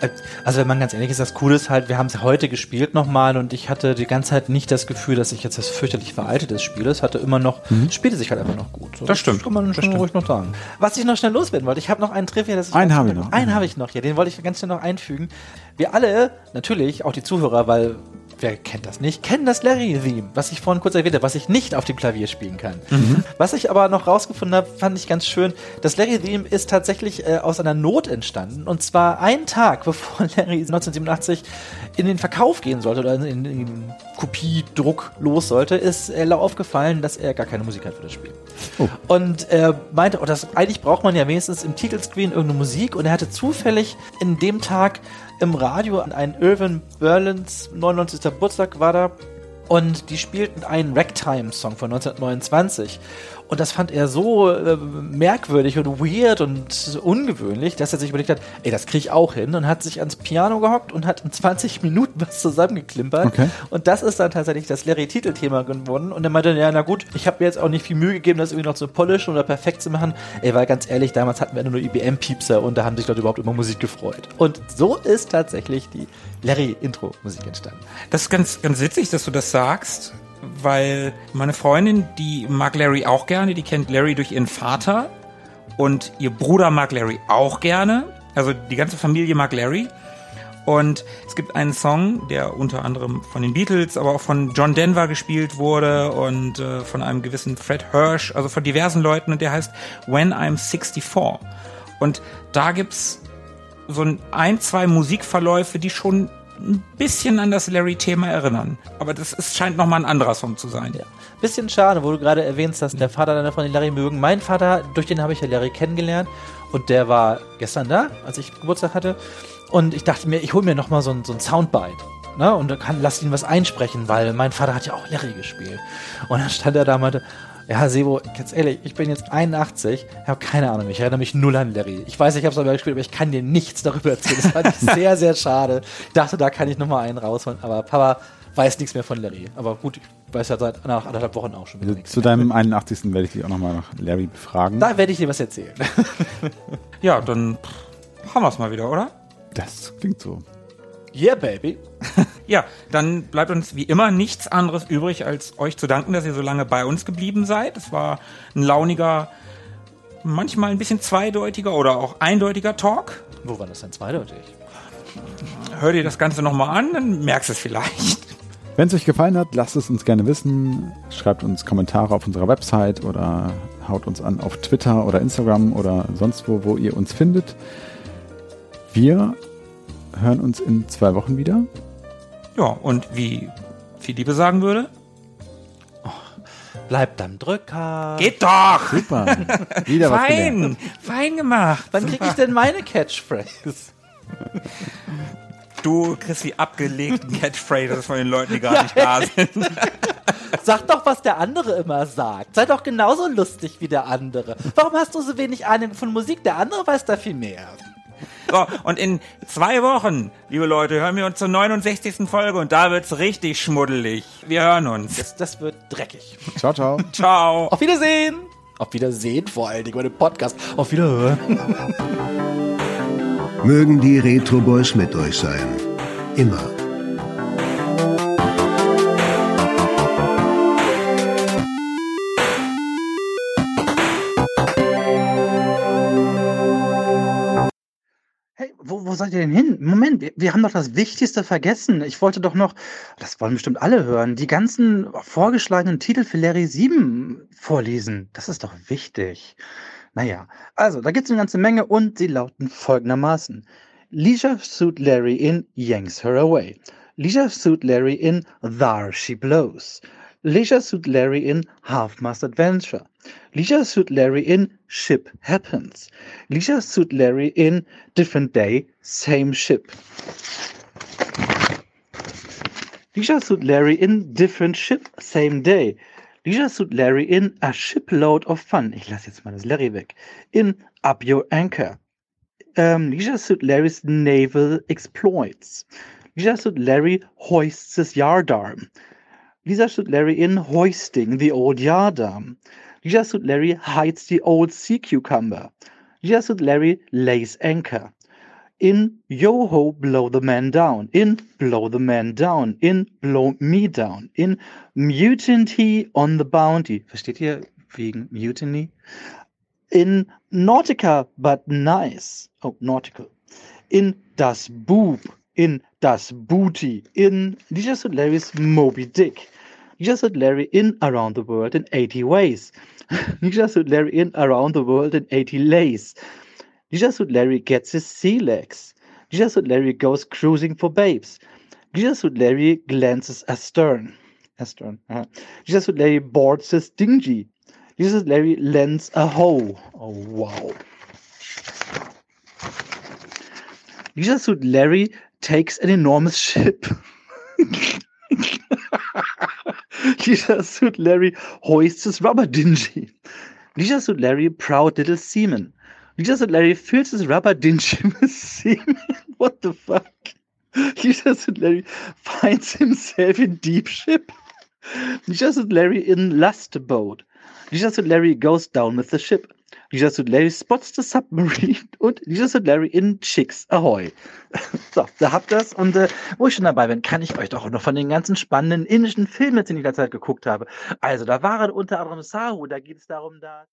äh, 0.00 0.08
also 0.44 0.58
wenn 0.60 0.66
man 0.66 0.80
ganz 0.80 0.92
ehrlich 0.94 1.10
ist, 1.10 1.20
das 1.20 1.34
Coole 1.34 1.54
ist 1.54 1.70
halt, 1.70 1.88
wir 1.88 1.96
haben 1.98 2.06
es 2.06 2.22
heute 2.22 2.48
gespielt 2.48 2.94
nochmal 2.94 3.36
und 3.36 3.52
ich 3.52 3.68
hatte 3.70 3.94
die 3.94 4.06
ganze 4.06 4.30
Zeit 4.30 4.48
nicht 4.48 4.70
das 4.72 4.86
Gefühl, 4.88 5.14
dass 5.14 5.30
ich 5.30 5.44
jetzt 5.44 5.58
das 5.58 5.68
fürchterlich 5.68 6.14
veraltetes 6.14 6.62
Spiel 6.62 6.86
ist. 6.86 7.02
Hatte 7.04 7.18
immer 7.18 7.38
noch, 7.38 7.60
Mhm. 7.70 7.90
spielte 7.92 8.16
sich 8.16 8.30
halt 8.30 8.40
einfach 8.40 8.56
noch 8.56 8.72
gut. 8.72 8.96
So, 8.98 9.04
Das 9.06 9.18
stimmt. 9.20 9.44
Kann 9.44 9.52
man 9.52 9.68
Das 9.72 9.76
schon 9.84 9.94
ruhig 9.94 10.12
noch 10.12 10.26
sagen. 10.26 10.52
Was 10.80 10.96
ich 10.96 11.04
noch 11.04 11.16
schnell 11.16 11.32
loswerden 11.32 11.66
wollte, 11.66 11.78
ich 11.78 11.88
habe 11.90 12.00
noch 12.00 12.10
einen 12.10 12.26
Trivia, 12.26 12.56
das 12.56 12.68
ist 12.68 12.74
Einen 12.74 12.94
habe 12.94 13.10
ich 13.10 13.14
noch. 13.14 13.30
Einen 13.30 13.54
habe 13.54 13.64
ich 13.64 13.76
noch, 13.76 13.90
ja, 13.90 14.00
den 14.00 14.16
wollte 14.16 14.30
ich 14.30 14.42
ganz 14.42 14.58
schnell 14.58 14.70
noch 14.70 14.82
einfügen. 14.82 15.28
Wir 15.76 15.94
alle, 15.94 16.32
natürlich, 16.54 17.04
auch 17.04 17.12
die 17.12 17.22
Zuhörer, 17.22 17.68
weil 17.68 17.94
wer 18.40 18.56
kennt 18.56 18.86
das 18.86 19.00
nicht, 19.00 19.22
kennen 19.22 19.46
das 19.46 19.62
Larry-Theme, 19.62 20.30
was 20.34 20.52
ich 20.52 20.60
vorhin 20.60 20.80
kurz 20.80 20.94
erwähnt 20.94 21.14
habe, 21.14 21.22
was 21.22 21.34
ich 21.34 21.48
nicht 21.48 21.74
auf 21.74 21.84
dem 21.84 21.96
Klavier 21.96 22.26
spielen 22.26 22.56
kann. 22.56 22.74
Was 23.38 23.52
ich 23.52 23.70
aber 23.70 23.88
noch 23.88 24.06
rausgefunden 24.06 24.54
habe, 24.54 24.66
fand 24.66 24.98
ich 24.98 25.06
ganz 25.06 25.26
schön. 25.26 25.52
Das 25.82 25.96
Larry-Theme 25.96 26.46
ist 26.48 26.70
tatsächlich 26.70 27.26
äh, 27.26 27.38
aus 27.38 27.60
einer 27.60 27.74
Not 27.74 28.08
entstanden. 28.08 28.66
Und 28.66 28.82
zwar 28.82 29.20
einen 29.20 29.46
Tag, 29.46 29.84
bevor 29.84 30.26
Larry 30.36 30.60
1987 30.60 31.42
in 31.96 32.06
den 32.06 32.18
Verkauf 32.18 32.60
gehen 32.60 32.80
sollte 32.80 33.00
oder 33.00 33.14
in, 33.14 33.44
den 33.44 33.94
Kopiedruck 34.16 35.12
los 35.20 35.48
sollte, 35.48 35.76
ist 35.76 36.10
Ella 36.10 36.36
aufgefallen, 36.36 37.02
dass 37.02 37.16
er 37.16 37.34
gar 37.34 37.46
keine 37.46 37.64
Musik 37.64 37.86
hat 37.86 37.94
für 37.94 38.02
das 38.02 38.12
Spiel. 38.12 38.32
Und 39.08 39.48
er 39.50 39.80
meinte, 39.92 40.20
oh, 40.20 40.24
das, 40.24 40.56
eigentlich 40.56 40.80
braucht 40.80 41.04
man 41.04 41.14
ja 41.16 41.26
wenigstens 41.26 41.64
im 41.64 41.74
Titelscreen 41.74 42.30
irgendeine 42.30 42.58
Musik. 42.58 42.96
Und 42.96 43.06
er 43.06 43.12
hatte 43.12 43.30
zufällig 43.30 43.96
in 44.20 44.38
dem 44.38 44.60
Tag 44.60 45.00
im 45.40 45.54
Radio 45.54 46.00
einen 46.00 46.34
Irvin 46.34 46.82
Berlins 46.98 47.70
99. 47.74 48.20
Geburtstag 48.20 48.78
war 48.78 48.92
da. 48.92 49.10
Und 49.68 50.10
die 50.10 50.18
spielten 50.18 50.64
einen 50.64 50.96
Ragtime-Song 50.96 51.76
von 51.76 51.92
1929. 51.92 52.98
Und 53.50 53.58
das 53.58 53.72
fand 53.72 53.90
er 53.90 54.06
so 54.06 54.48
äh, 54.48 54.76
merkwürdig 54.76 55.76
und 55.76 55.98
weird 55.98 56.40
und 56.40 57.00
ungewöhnlich, 57.02 57.74
dass 57.74 57.92
er 57.92 57.98
sich 57.98 58.10
überlegt 58.10 58.30
hat, 58.30 58.40
ey, 58.62 58.70
das 58.70 58.86
kriege 58.86 58.98
ich 58.98 59.10
auch 59.10 59.34
hin. 59.34 59.56
Und 59.56 59.66
hat 59.66 59.82
sich 59.82 59.98
ans 59.98 60.14
Piano 60.14 60.60
gehockt 60.60 60.92
und 60.92 61.04
hat 61.04 61.24
in 61.24 61.32
20 61.32 61.82
Minuten 61.82 62.20
was 62.20 62.40
zusammengeklimpert. 62.40 63.26
Okay. 63.26 63.50
Und 63.70 63.88
das 63.88 64.04
ist 64.04 64.20
dann 64.20 64.30
tatsächlich 64.30 64.68
das 64.68 64.84
Larry-Titelthema 64.84 65.62
geworden. 65.62 66.12
Und 66.12 66.22
er 66.22 66.30
meinte, 66.30 66.52
ja, 66.52 66.70
na 66.70 66.82
gut, 66.82 67.06
ich 67.14 67.26
habe 67.26 67.38
mir 67.40 67.46
jetzt 67.46 67.58
auch 67.58 67.68
nicht 67.68 67.84
viel 67.84 67.96
Mühe 67.96 68.12
gegeben, 68.12 68.38
das 68.38 68.52
irgendwie 68.52 68.68
noch 68.68 68.76
zu 68.76 68.86
polischen 68.86 69.32
oder 69.32 69.42
perfekt 69.42 69.82
zu 69.82 69.90
machen. 69.90 70.14
Ey, 70.42 70.54
weil 70.54 70.66
ganz 70.66 70.88
ehrlich, 70.88 71.10
damals 71.12 71.40
hatten 71.40 71.56
wir 71.56 71.64
nur 71.64 71.80
IBM-Piepser 71.80 72.62
und 72.62 72.78
da 72.78 72.84
haben 72.84 72.96
sich 72.96 73.08
Leute 73.08 73.18
überhaupt 73.18 73.40
über 73.40 73.52
Musik 73.52 73.80
gefreut. 73.80 74.28
Und 74.38 74.60
so 74.76 74.94
ist 74.94 75.30
tatsächlich 75.30 75.88
die 75.88 76.06
Larry-Intro-Musik 76.42 77.44
entstanden. 77.48 77.80
Das 78.10 78.22
ist 78.22 78.30
ganz, 78.30 78.62
ganz 78.62 78.78
witzig, 78.78 79.10
dass 79.10 79.24
du 79.24 79.32
das 79.32 79.50
sagst, 79.50 80.14
weil 80.62 81.12
meine 81.32 81.52
Freundin, 81.52 82.06
die 82.18 82.46
mag 82.48 82.74
Larry 82.74 83.06
auch 83.06 83.26
gerne, 83.26 83.54
die 83.54 83.62
kennt 83.62 83.90
Larry 83.90 84.14
durch 84.14 84.32
ihren 84.32 84.46
Vater 84.46 85.10
und 85.76 86.12
ihr 86.18 86.30
Bruder 86.30 86.70
mag 86.70 86.92
Larry 86.92 87.20
auch 87.28 87.60
gerne. 87.60 88.04
Also 88.34 88.52
die 88.52 88.76
ganze 88.76 88.96
Familie 88.96 89.34
mag 89.34 89.52
Larry. 89.52 89.88
Und 90.66 91.04
es 91.26 91.34
gibt 91.34 91.56
einen 91.56 91.72
Song, 91.72 92.28
der 92.28 92.56
unter 92.56 92.84
anderem 92.84 93.22
von 93.22 93.42
den 93.42 93.54
Beatles, 93.54 93.96
aber 93.96 94.14
auch 94.14 94.20
von 94.20 94.52
John 94.52 94.74
Denver 94.74 95.08
gespielt 95.08 95.56
wurde 95.56 96.12
und 96.12 96.58
äh, 96.58 96.82
von 96.82 97.02
einem 97.02 97.22
gewissen 97.22 97.56
Fred 97.56 97.86
Hirsch, 97.90 98.32
also 98.36 98.48
von 98.48 98.62
diversen 98.62 99.02
Leuten, 99.02 99.32
und 99.32 99.40
der 99.40 99.52
heißt 99.52 99.72
When 100.06 100.32
I'm 100.32 100.58
64. 100.58 101.02
Und 101.98 102.22
da 102.52 102.72
gibt's 102.72 103.20
so 103.88 104.02
ein, 104.02 104.20
ein, 104.30 104.60
zwei 104.60 104.86
Musikverläufe, 104.86 105.78
die 105.78 105.90
schon 105.90 106.30
ein 106.60 106.82
bisschen 106.98 107.38
an 107.38 107.50
das 107.50 107.68
Larry-Thema 107.68 108.28
erinnern. 108.28 108.78
Aber 108.98 109.14
das 109.14 109.32
ist, 109.32 109.56
scheint 109.56 109.76
nochmal 109.76 110.00
ein 110.00 110.04
anderer 110.04 110.34
Song 110.34 110.56
zu 110.56 110.68
sein. 110.68 110.92
Ja. 110.96 111.04
Bisschen 111.40 111.68
schade, 111.68 112.02
wo 112.02 112.12
du 112.12 112.18
gerade 112.18 112.44
erwähnst, 112.44 112.82
dass 112.82 112.94
der 112.94 113.08
Vater 113.08 113.34
deiner 113.34 113.52
Freundin 113.52 113.72
Larry 113.72 113.90
mögen. 113.90 114.20
Mein 114.20 114.40
Vater, 114.40 114.82
durch 114.94 115.06
den 115.06 115.22
habe 115.22 115.32
ich 115.32 115.40
ja 115.40 115.48
Larry 115.48 115.70
kennengelernt 115.70 116.28
und 116.72 116.88
der 116.88 117.08
war 117.08 117.40
gestern 117.58 117.88
da, 117.88 118.08
als 118.26 118.38
ich 118.38 118.52
Geburtstag 118.60 118.94
hatte. 118.94 119.16
Und 119.70 119.94
ich 119.94 120.04
dachte 120.04 120.28
mir, 120.28 120.38
ich 120.38 120.52
hole 120.52 120.64
mir 120.64 120.74
nochmal 120.74 121.02
so 121.02 121.16
so 121.24 121.32
ein 121.32 121.40
Soundbite. 121.40 121.96
Ne? 122.38 122.54
Und 122.54 122.68
dann 122.70 122.78
kann, 122.78 123.02
lass 123.02 123.22
ihn 123.22 123.32
was 123.32 123.44
einsprechen, 123.44 124.08
weil 124.08 124.32
mein 124.32 124.52
Vater 124.52 124.74
hat 124.74 124.86
ja 124.86 124.94
auch 124.94 125.08
Larry 125.10 125.32
gespielt. 125.32 125.80
Und 126.28 126.40
dann 126.40 126.50
stand 126.50 126.76
er 126.76 126.84
da 126.84 126.96
und 126.96 127.00
meinte, 127.00 127.22
ja, 127.70 127.88
Sebo, 127.88 128.20
ganz 128.36 128.52
ehrlich, 128.52 128.80
ich 128.82 128.94
bin 128.94 129.08
jetzt 129.08 129.30
81, 129.32 130.04
ich 130.22 130.28
habe 130.28 130.44
keine 130.44 130.70
Ahnung, 130.72 130.90
ich 130.90 130.98
erinnere 131.00 131.18
mich 131.18 131.34
null 131.34 131.54
an 131.56 131.72
Larry. 131.72 132.02
Ich 132.06 132.18
weiß, 132.18 132.34
ich 132.36 132.44
habe 132.44 132.52
es 132.52 132.58
aber 132.58 132.72
gespielt, 132.72 132.94
aber 132.94 133.00
ich 133.00 133.10
kann 133.12 133.30
dir 133.30 133.42
nichts 133.42 133.82
darüber 133.84 134.10
erzählen. 134.10 134.40
Das 134.42 134.50
fand 134.52 134.66
ich 134.68 134.74
sehr, 134.94 135.16
sehr 135.16 135.34
schade. 135.34 135.80
Ich 136.08 136.12
dachte, 136.12 136.36
da 136.36 136.50
kann 136.50 136.68
ich 136.68 136.76
nochmal 136.78 137.08
einen 137.08 137.18
rausholen, 137.18 137.58
aber 137.62 137.82
Papa 137.84 138.20
weiß 138.56 138.80
nichts 138.80 138.94
mehr 138.94 139.04
von 139.04 139.22
Larry. 139.22 139.44
Aber 139.54 139.76
gut, 139.76 139.98
ich 139.98 140.34
weiß 140.34 140.48
ja 140.48 140.58
seit 140.58 140.84
nach 140.84 141.06
anderthalb 141.06 141.32
Wochen 141.36 141.54
auch 141.54 141.68
schon 141.68 141.80
wieder 141.80 141.90
Also 141.90 141.98
nichts. 141.98 142.10
zu 142.10 142.20
deinem 142.20 142.50
81. 142.50 143.04
werde 143.12 143.22
ich 143.26 143.32
dich 143.32 143.44
auch 143.44 143.48
nochmal 143.48 143.74
nach 143.74 143.92
Larry 143.98 144.26
befragen. 144.26 144.80
Da 144.80 144.98
werde 144.98 145.12
ich 145.12 145.18
dir 145.18 145.28
was 145.28 145.38
erzählen. 145.40 145.74
Ja, 147.02 147.20
dann 147.22 147.56
pff, 147.62 148.34
haben 148.34 148.42
wir 148.42 148.48
es 148.48 148.58
mal 148.58 148.70
wieder, 148.70 148.90
oder? 148.90 149.10
Das 149.54 149.94
klingt 150.00 150.20
so. 150.20 150.40
Yeah, 151.14 151.34
baby. 151.34 151.78
Ja, 152.46 152.64
dann 152.90 153.24
bleibt 153.24 153.50
uns 153.50 153.76
wie 153.76 153.84
immer 153.84 154.10
nichts 154.10 154.48
anderes 154.48 154.84
übrig, 154.88 155.24
als 155.24 155.58
euch 155.58 155.76
zu 155.76 155.86
danken, 155.86 156.12
dass 156.12 156.24
ihr 156.24 156.34
so 156.34 156.42
lange 156.42 156.64
bei 156.64 156.84
uns 156.84 157.04
geblieben 157.04 157.46
seid. 157.46 157.76
Es 157.76 157.92
war 157.92 158.18
ein 158.56 158.62
launiger, 158.62 159.28
manchmal 160.24 160.70
ein 160.72 160.78
bisschen 160.78 161.00
zweideutiger 161.00 161.74
oder 161.74 161.96
auch 161.96 162.16
eindeutiger 162.20 162.76
Talk. 162.76 163.22
Wo 163.44 163.58
war 163.58 163.66
das 163.66 163.80
denn 163.80 163.92
zweideutig? 163.92 164.38
Hör 165.78 165.92
dir 165.92 166.02
das 166.02 166.18
Ganze 166.18 166.42
nochmal 166.42 166.76
an, 166.76 166.92
dann 166.92 167.24
merkst 167.24 167.48
du 167.48 167.52
es 167.52 167.58
vielleicht. 167.58 168.26
Wenn 168.76 168.88
es 168.88 168.94
euch 168.94 169.04
gefallen 169.04 169.36
hat, 169.36 169.54
lasst 169.54 169.76
es 169.76 169.90
uns 169.90 170.04
gerne 170.04 170.26
wissen. 170.26 170.92
Schreibt 171.10 171.44
uns 171.44 171.64
Kommentare 171.64 172.14
auf 172.14 172.26
unserer 172.26 172.48
Website 172.48 173.04
oder 173.04 173.52
haut 173.88 174.06
uns 174.06 174.20
an 174.20 174.40
auf 174.40 174.56
Twitter 174.56 175.06
oder 175.06 175.20
Instagram 175.20 175.72
oder 175.74 176.06
sonst 176.14 176.48
wo, 176.48 176.64
wo 176.64 176.76
ihr 176.76 176.96
uns 176.96 177.12
findet. 177.12 177.56
Wir 178.92 179.34
hören 180.18 180.40
uns 180.40 180.60
in 180.60 180.88
zwei 180.88 181.14
Wochen 181.14 181.36
wieder. 181.36 181.62
Ja, 182.56 182.64
und 182.64 183.08
wie 183.14 183.48
viel 183.98 184.16
Liebe 184.16 184.32
sagen 184.34 184.62
würde, 184.62 184.88
Bleibt 186.88 187.22
am 187.22 187.38
Drücker. 187.38 188.16
geht 188.18 188.42
doch! 188.42 188.80
Super. 188.90 189.24
Wieder 189.84 190.10
was. 190.10 190.20
Fein, 190.26 190.76
fein 191.00 191.36
gemacht. 191.36 191.84
Wann 191.92 192.04
kriege 192.06 192.24
ich 192.26 192.32
denn 192.32 192.52
meine 192.52 192.82
Catchphrase? 192.82 193.74
Du 195.82 196.16
kriegst 196.16 196.42
die 196.44 196.58
abgelegten 196.58 197.40
Catchphrases 197.40 198.06
von 198.06 198.16
den 198.16 198.26
Leuten, 198.26 198.54
die 198.54 198.60
gar 198.60 198.82
nicht 198.82 198.96
da 198.96 199.20
sind. 199.20 199.50
Sag 200.64 200.86
doch, 200.88 201.06
was 201.06 201.22
der 201.22 201.38
andere 201.38 201.76
immer 201.78 202.06
sagt. 202.06 202.56
Sei 202.56 202.66
doch 202.66 202.82
genauso 202.82 203.28
lustig 203.28 203.76
wie 203.80 203.88
der 203.88 204.06
andere. 204.06 204.56
Warum 204.74 204.92
hast 204.94 205.14
du 205.14 205.22
so 205.22 205.38
wenig 205.38 205.66
Ahnung 205.66 205.94
von 205.94 206.12
Musik? 206.12 206.42
Der 206.42 206.56
andere 206.56 206.86
weiß 206.86 207.04
da 207.04 207.16
viel 207.16 207.34
mehr. 207.34 207.68
So, 208.50 208.66
und 208.84 208.98
in 208.98 209.20
zwei 209.46 209.82
Wochen, 209.82 210.30
liebe 210.48 210.66
Leute, 210.66 210.94
hören 211.00 211.16
wir 211.16 211.26
uns 211.26 211.38
zur 211.38 211.48
69. 211.48 212.28
Folge 212.28 212.58
und 212.58 212.72
da 212.72 212.90
wird's 212.90 213.18
richtig 213.18 213.60
schmuddelig. 213.60 214.24
Wir 214.46 214.62
hören 214.62 214.86
uns. 214.86 215.16
Das, 215.16 215.36
das 215.36 215.60
wird 215.60 215.74
dreckig. 215.88 216.38
Ciao, 216.56 216.72
ciao. 216.72 216.98
Ciao. 217.12 217.68
Auf 217.68 217.80
Wiedersehen. 217.80 218.36
Auf 218.78 218.92
Wiedersehen 218.92 219.46
vor 219.46 219.68
allen 219.68 219.84
Dingen 219.84 219.96
bei 219.96 220.02
dem 220.02 220.12
Podcast. 220.12 220.56
Auf 220.76 220.90
Wiederhören. 220.90 221.38
Mögen 223.62 224.00
die 224.00 224.18
Retro 224.18 224.58
Boys 224.58 224.94
mit 224.94 225.14
euch 225.14 225.36
sein. 225.36 225.68
Immer. 226.36 226.79
Wo, 238.82 239.06
wo 239.06 239.14
seid 239.14 239.32
ihr 239.32 239.40
denn 239.40 239.52
hin? 239.52 239.78
Moment, 239.80 240.32
wir, 240.36 240.52
haben 240.52 240.62
doch 240.62 240.70
das 240.70 240.94
Wichtigste 240.94 241.44
vergessen. 241.44 242.02
Ich 242.02 242.20
wollte 242.22 242.40
doch 242.40 242.54
noch, 242.54 242.74
das 243.18 243.40
wollen 243.40 243.54
bestimmt 243.54 243.80
alle 243.82 244.04
hören, 244.04 244.36
die 244.36 244.46
ganzen 244.46 245.08
vorgeschlagenen 245.22 246.00
Titel 246.00 246.24
für 246.24 246.38
Larry 246.38 246.66
7 246.66 247.48
vorlesen. 247.54 248.28
Das 248.32 248.48
ist 248.48 248.64
doch 248.64 248.74
wichtig. 248.88 249.56
Naja, 250.14 250.48
also, 250.74 251.00
da 251.00 251.10
gibt 251.10 251.26
es 251.26 251.30
eine 251.30 251.38
ganze 251.38 251.58
Menge 251.58 251.86
und 251.86 252.18
sie 252.18 252.26
lauten 252.26 252.68
folgendermaßen. 252.68 253.64
Leisure 254.10 254.58
Suit 254.58 254.98
Larry 254.98 255.36
in 255.36 255.66
Yanks 255.74 256.24
Her 256.24 256.36
Away. 256.36 256.80
Leisure 257.16 257.48
Suit 257.48 257.84
Larry 257.84 258.14
in 258.14 258.44
There 258.62 259.12
She 259.12 259.34
Blows. 259.34 260.00
Leisure 260.42 260.80
Suit 260.80 261.06
Larry 261.06 261.40
in 261.40 261.64
Half 261.84 262.20
Mast 262.20 262.42
Adventure. 262.42 263.04
Leisure 263.52 263.84
Suit 263.84 264.10
Larry 264.10 264.42
in 264.42 264.78
Ship 264.86 265.28
Happens. 265.40 266.08
Leisure 266.50 266.80
Suit 266.80 267.12
Larry 267.12 267.48
in 267.48 267.84
Different 268.14 268.52
Day, 268.52 268.86
Same 269.02 269.52
Ship. 269.52 269.90
Leisure 273.16 273.40
Suit 273.40 273.64
Larry 273.64 273.96
in 273.96 274.32
Different 274.32 274.76
Ship, 274.76 275.08
Same 275.18 275.62
Day. 275.62 275.96
Leisure 276.46 276.68
Suit 276.68 276.94
Larry 276.94 277.24
in 277.24 277.58
A 277.60 277.72
Shipload 277.72 278.44
of 278.44 278.60
Fun. 278.60 278.92
Ich 278.94 279.10
lasse 279.10 279.26
jetzt 279.26 279.44
mal 279.44 279.50
das 279.50 279.64
Larry 279.64 279.92
weg. 279.92 280.14
In 280.52 280.76
Up 281.02 281.24
Your 281.24 281.44
Anchor. 281.50 281.98
Ähm, 282.76 283.10
Leisure 283.10 283.36
Suit 283.36 283.64
Larry's 283.64 284.04
Naval 284.04 284.80
Exploits. 284.88 285.84
Leisure 286.36 286.56
Suit 286.56 286.78
Larry 286.78 287.20
hoists 287.34 287.96
his 287.96 288.14
yardarm. 288.14 288.88
Lisa 289.66 289.88
Shoot 289.90 290.08
Larry 290.08 290.40
in 290.40 290.56
Hoisting 290.56 291.36
the 291.36 291.52
Old 291.52 291.78
Yardam. 291.78 292.56
Shoot 293.02 293.46
Larry 293.46 293.72
hides 293.72 294.26
the 294.26 294.40
old 294.42 294.72
sea 294.72 294.98
cucumber. 294.98 295.70
Shoot 296.22 296.60
Larry 296.60 297.00
lays 297.12 297.56
anchor. 297.62 298.12
In 298.78 299.18
Yoho, 299.28 299.92
Blow 299.92 300.28
the 300.28 300.42
Man 300.42 300.70
Down. 300.70 301.08
In 301.14 301.38
Blow 301.58 301.88
the 301.88 301.98
Man 301.98 302.34
Down. 302.34 302.76
In 302.82 303.06
Blow 303.22 303.54
Me 303.58 303.88
Down. 303.88 304.28
In 304.36 304.58
Mutiny 304.94 306.08
on 306.14 306.36
the 306.36 306.44
Bounty. 306.44 307.02
Versteht 307.06 307.40
ihr 307.40 307.62
wegen 307.96 308.28
Mutiny? 308.30 308.90
In 309.90 310.26
Nautica 310.52 311.26
but 311.38 311.66
nice. 311.66 312.50
Oh, 312.62 312.76
nautical. 312.80 313.30
In 313.88 314.14
Das 314.36 314.68
Boob. 314.68 315.20
In 315.54 315.82
Das 316.00 316.32
Booty. 316.32 317.02
In 317.14 317.56
Shoot 317.74 318.14
Larry's 318.14 318.52
Moby 318.58 319.06
Dick. 319.06 319.48
Shoot 320.02 320.34
Larry 320.34 320.64
in 320.72 320.96
Around 321.02 321.34
the 321.34 321.42
World 321.42 321.74
in 321.74 321.84
80 321.92 322.24
Ways. 322.24 322.72
Shoot 323.42 323.88
Larry 323.90 324.16
in 324.16 324.30
Around 324.34 324.72
the 324.72 324.82
World 324.82 325.14
in 325.14 325.26
80 325.30 325.58
Lays. 325.58 326.14
Suit 326.92 327.30
Larry 327.30 327.58
gets 327.58 327.92
his 327.92 328.06
sea 328.06 328.38
legs. 328.38 328.94
Suit 329.30 329.68
Larry 329.68 329.92
goes 329.92 330.24
cruising 330.24 330.74
for 330.74 330.90
babes. 330.90 331.38
Suit 331.94 332.38
Larry 332.38 332.76
glances 332.88 333.44
astern. 333.46 334.14
Astern. 334.58 334.98
Uh-huh. 335.10 335.26
Suit 335.66 335.98
Larry 335.98 336.18
boards 336.18 336.70
his 336.70 336.88
dingy. 336.88 337.46
Suit 337.98 338.26
Larry 338.26 338.56
lends 338.56 339.10
a 339.14 339.26
hoe. 339.26 339.78
Oh, 339.94 340.14
wow. 340.28 340.72
Suit 344.38 344.64
Larry 344.64 345.12
takes 345.42 345.76
an 345.78 345.90
enormous 345.90 346.38
ship. 346.38 346.86
Lisa 350.26 350.62
Suit 350.62 350.98
Larry 350.98 351.34
hoists 351.62 352.04
his 352.04 352.20
rubber 352.20 352.46
dingy. 352.46 353.10
Lisa 353.76 354.00
Suit 354.00 354.20
Larry, 354.20 354.48
proud 354.48 354.98
little 354.98 355.16
seaman. 355.16 355.72
Lisa 356.18 356.36
Suit 356.36 356.50
Larry 356.50 356.74
fills 356.74 357.10
his 357.10 357.26
rubber 357.26 357.54
dinghy 357.54 357.98
with 358.20 358.30
semen. 358.30 358.96
What 359.38 359.62
the 359.62 359.72
fuck? 359.72 360.12
Lisa 361.04 361.34
Suit 361.34 361.58
Larry 361.58 361.82
finds 362.16 362.72
himself 362.72 363.38
in 363.38 363.56
deep 363.56 363.86
ship. 363.86 364.32
Lisa 365.26 365.52
Suit 365.52 365.72
Larry 365.72 366.08
in 366.08 366.40
lust 366.40 366.86
boat. 366.86 367.22
Lisa 367.72 367.90
Suit 367.90 368.06
Larry 368.06 368.34
goes 368.34 368.66
down 368.66 368.96
with 368.96 369.10
the 369.10 369.18
ship. 369.18 369.52
Lisa 369.92 370.10
Suit 370.10 370.28
Larry 370.28 370.50
spots 370.50 370.94
the 370.94 371.02
submarine 371.02 371.76
und 371.98 372.20
Lisa 372.24 372.48
Suit 372.48 372.66
Larry 372.66 372.88
in 372.88 373.18
Chicks 373.20 373.66
Ahoy. 373.70 374.12
So, 374.92 375.06
da 375.18 375.30
habt 375.30 375.52
ihr's. 375.52 375.72
Und 375.72 375.94
äh, 375.94 376.08
wo 376.38 376.48
ich 376.48 376.54
schon 376.54 376.64
dabei 376.64 376.88
bin, 376.88 377.02
kann 377.02 377.22
ich 377.22 377.38
euch 377.38 377.48
doch 377.48 377.64
auch 377.64 377.70
noch 377.70 377.82
von 377.82 377.94
den 377.94 378.08
ganzen 378.08 378.34
spannenden 378.34 378.84
indischen 378.84 379.28
Filmen, 379.28 379.64
die 379.64 379.72
ich 379.72 379.76
in 379.78 379.82
der 379.84 379.94
Zeit 379.94 380.10
geguckt 380.10 380.46
habe. 380.46 380.66
Also, 381.00 381.24
da 381.24 381.42
waren 381.42 381.70
unter 381.70 382.00
anderem 382.00 382.22
Sahu, 382.22 382.66
da 382.66 382.80
geht 382.80 382.98
es 382.98 383.06
darum, 383.06 383.40
da. 383.40 383.66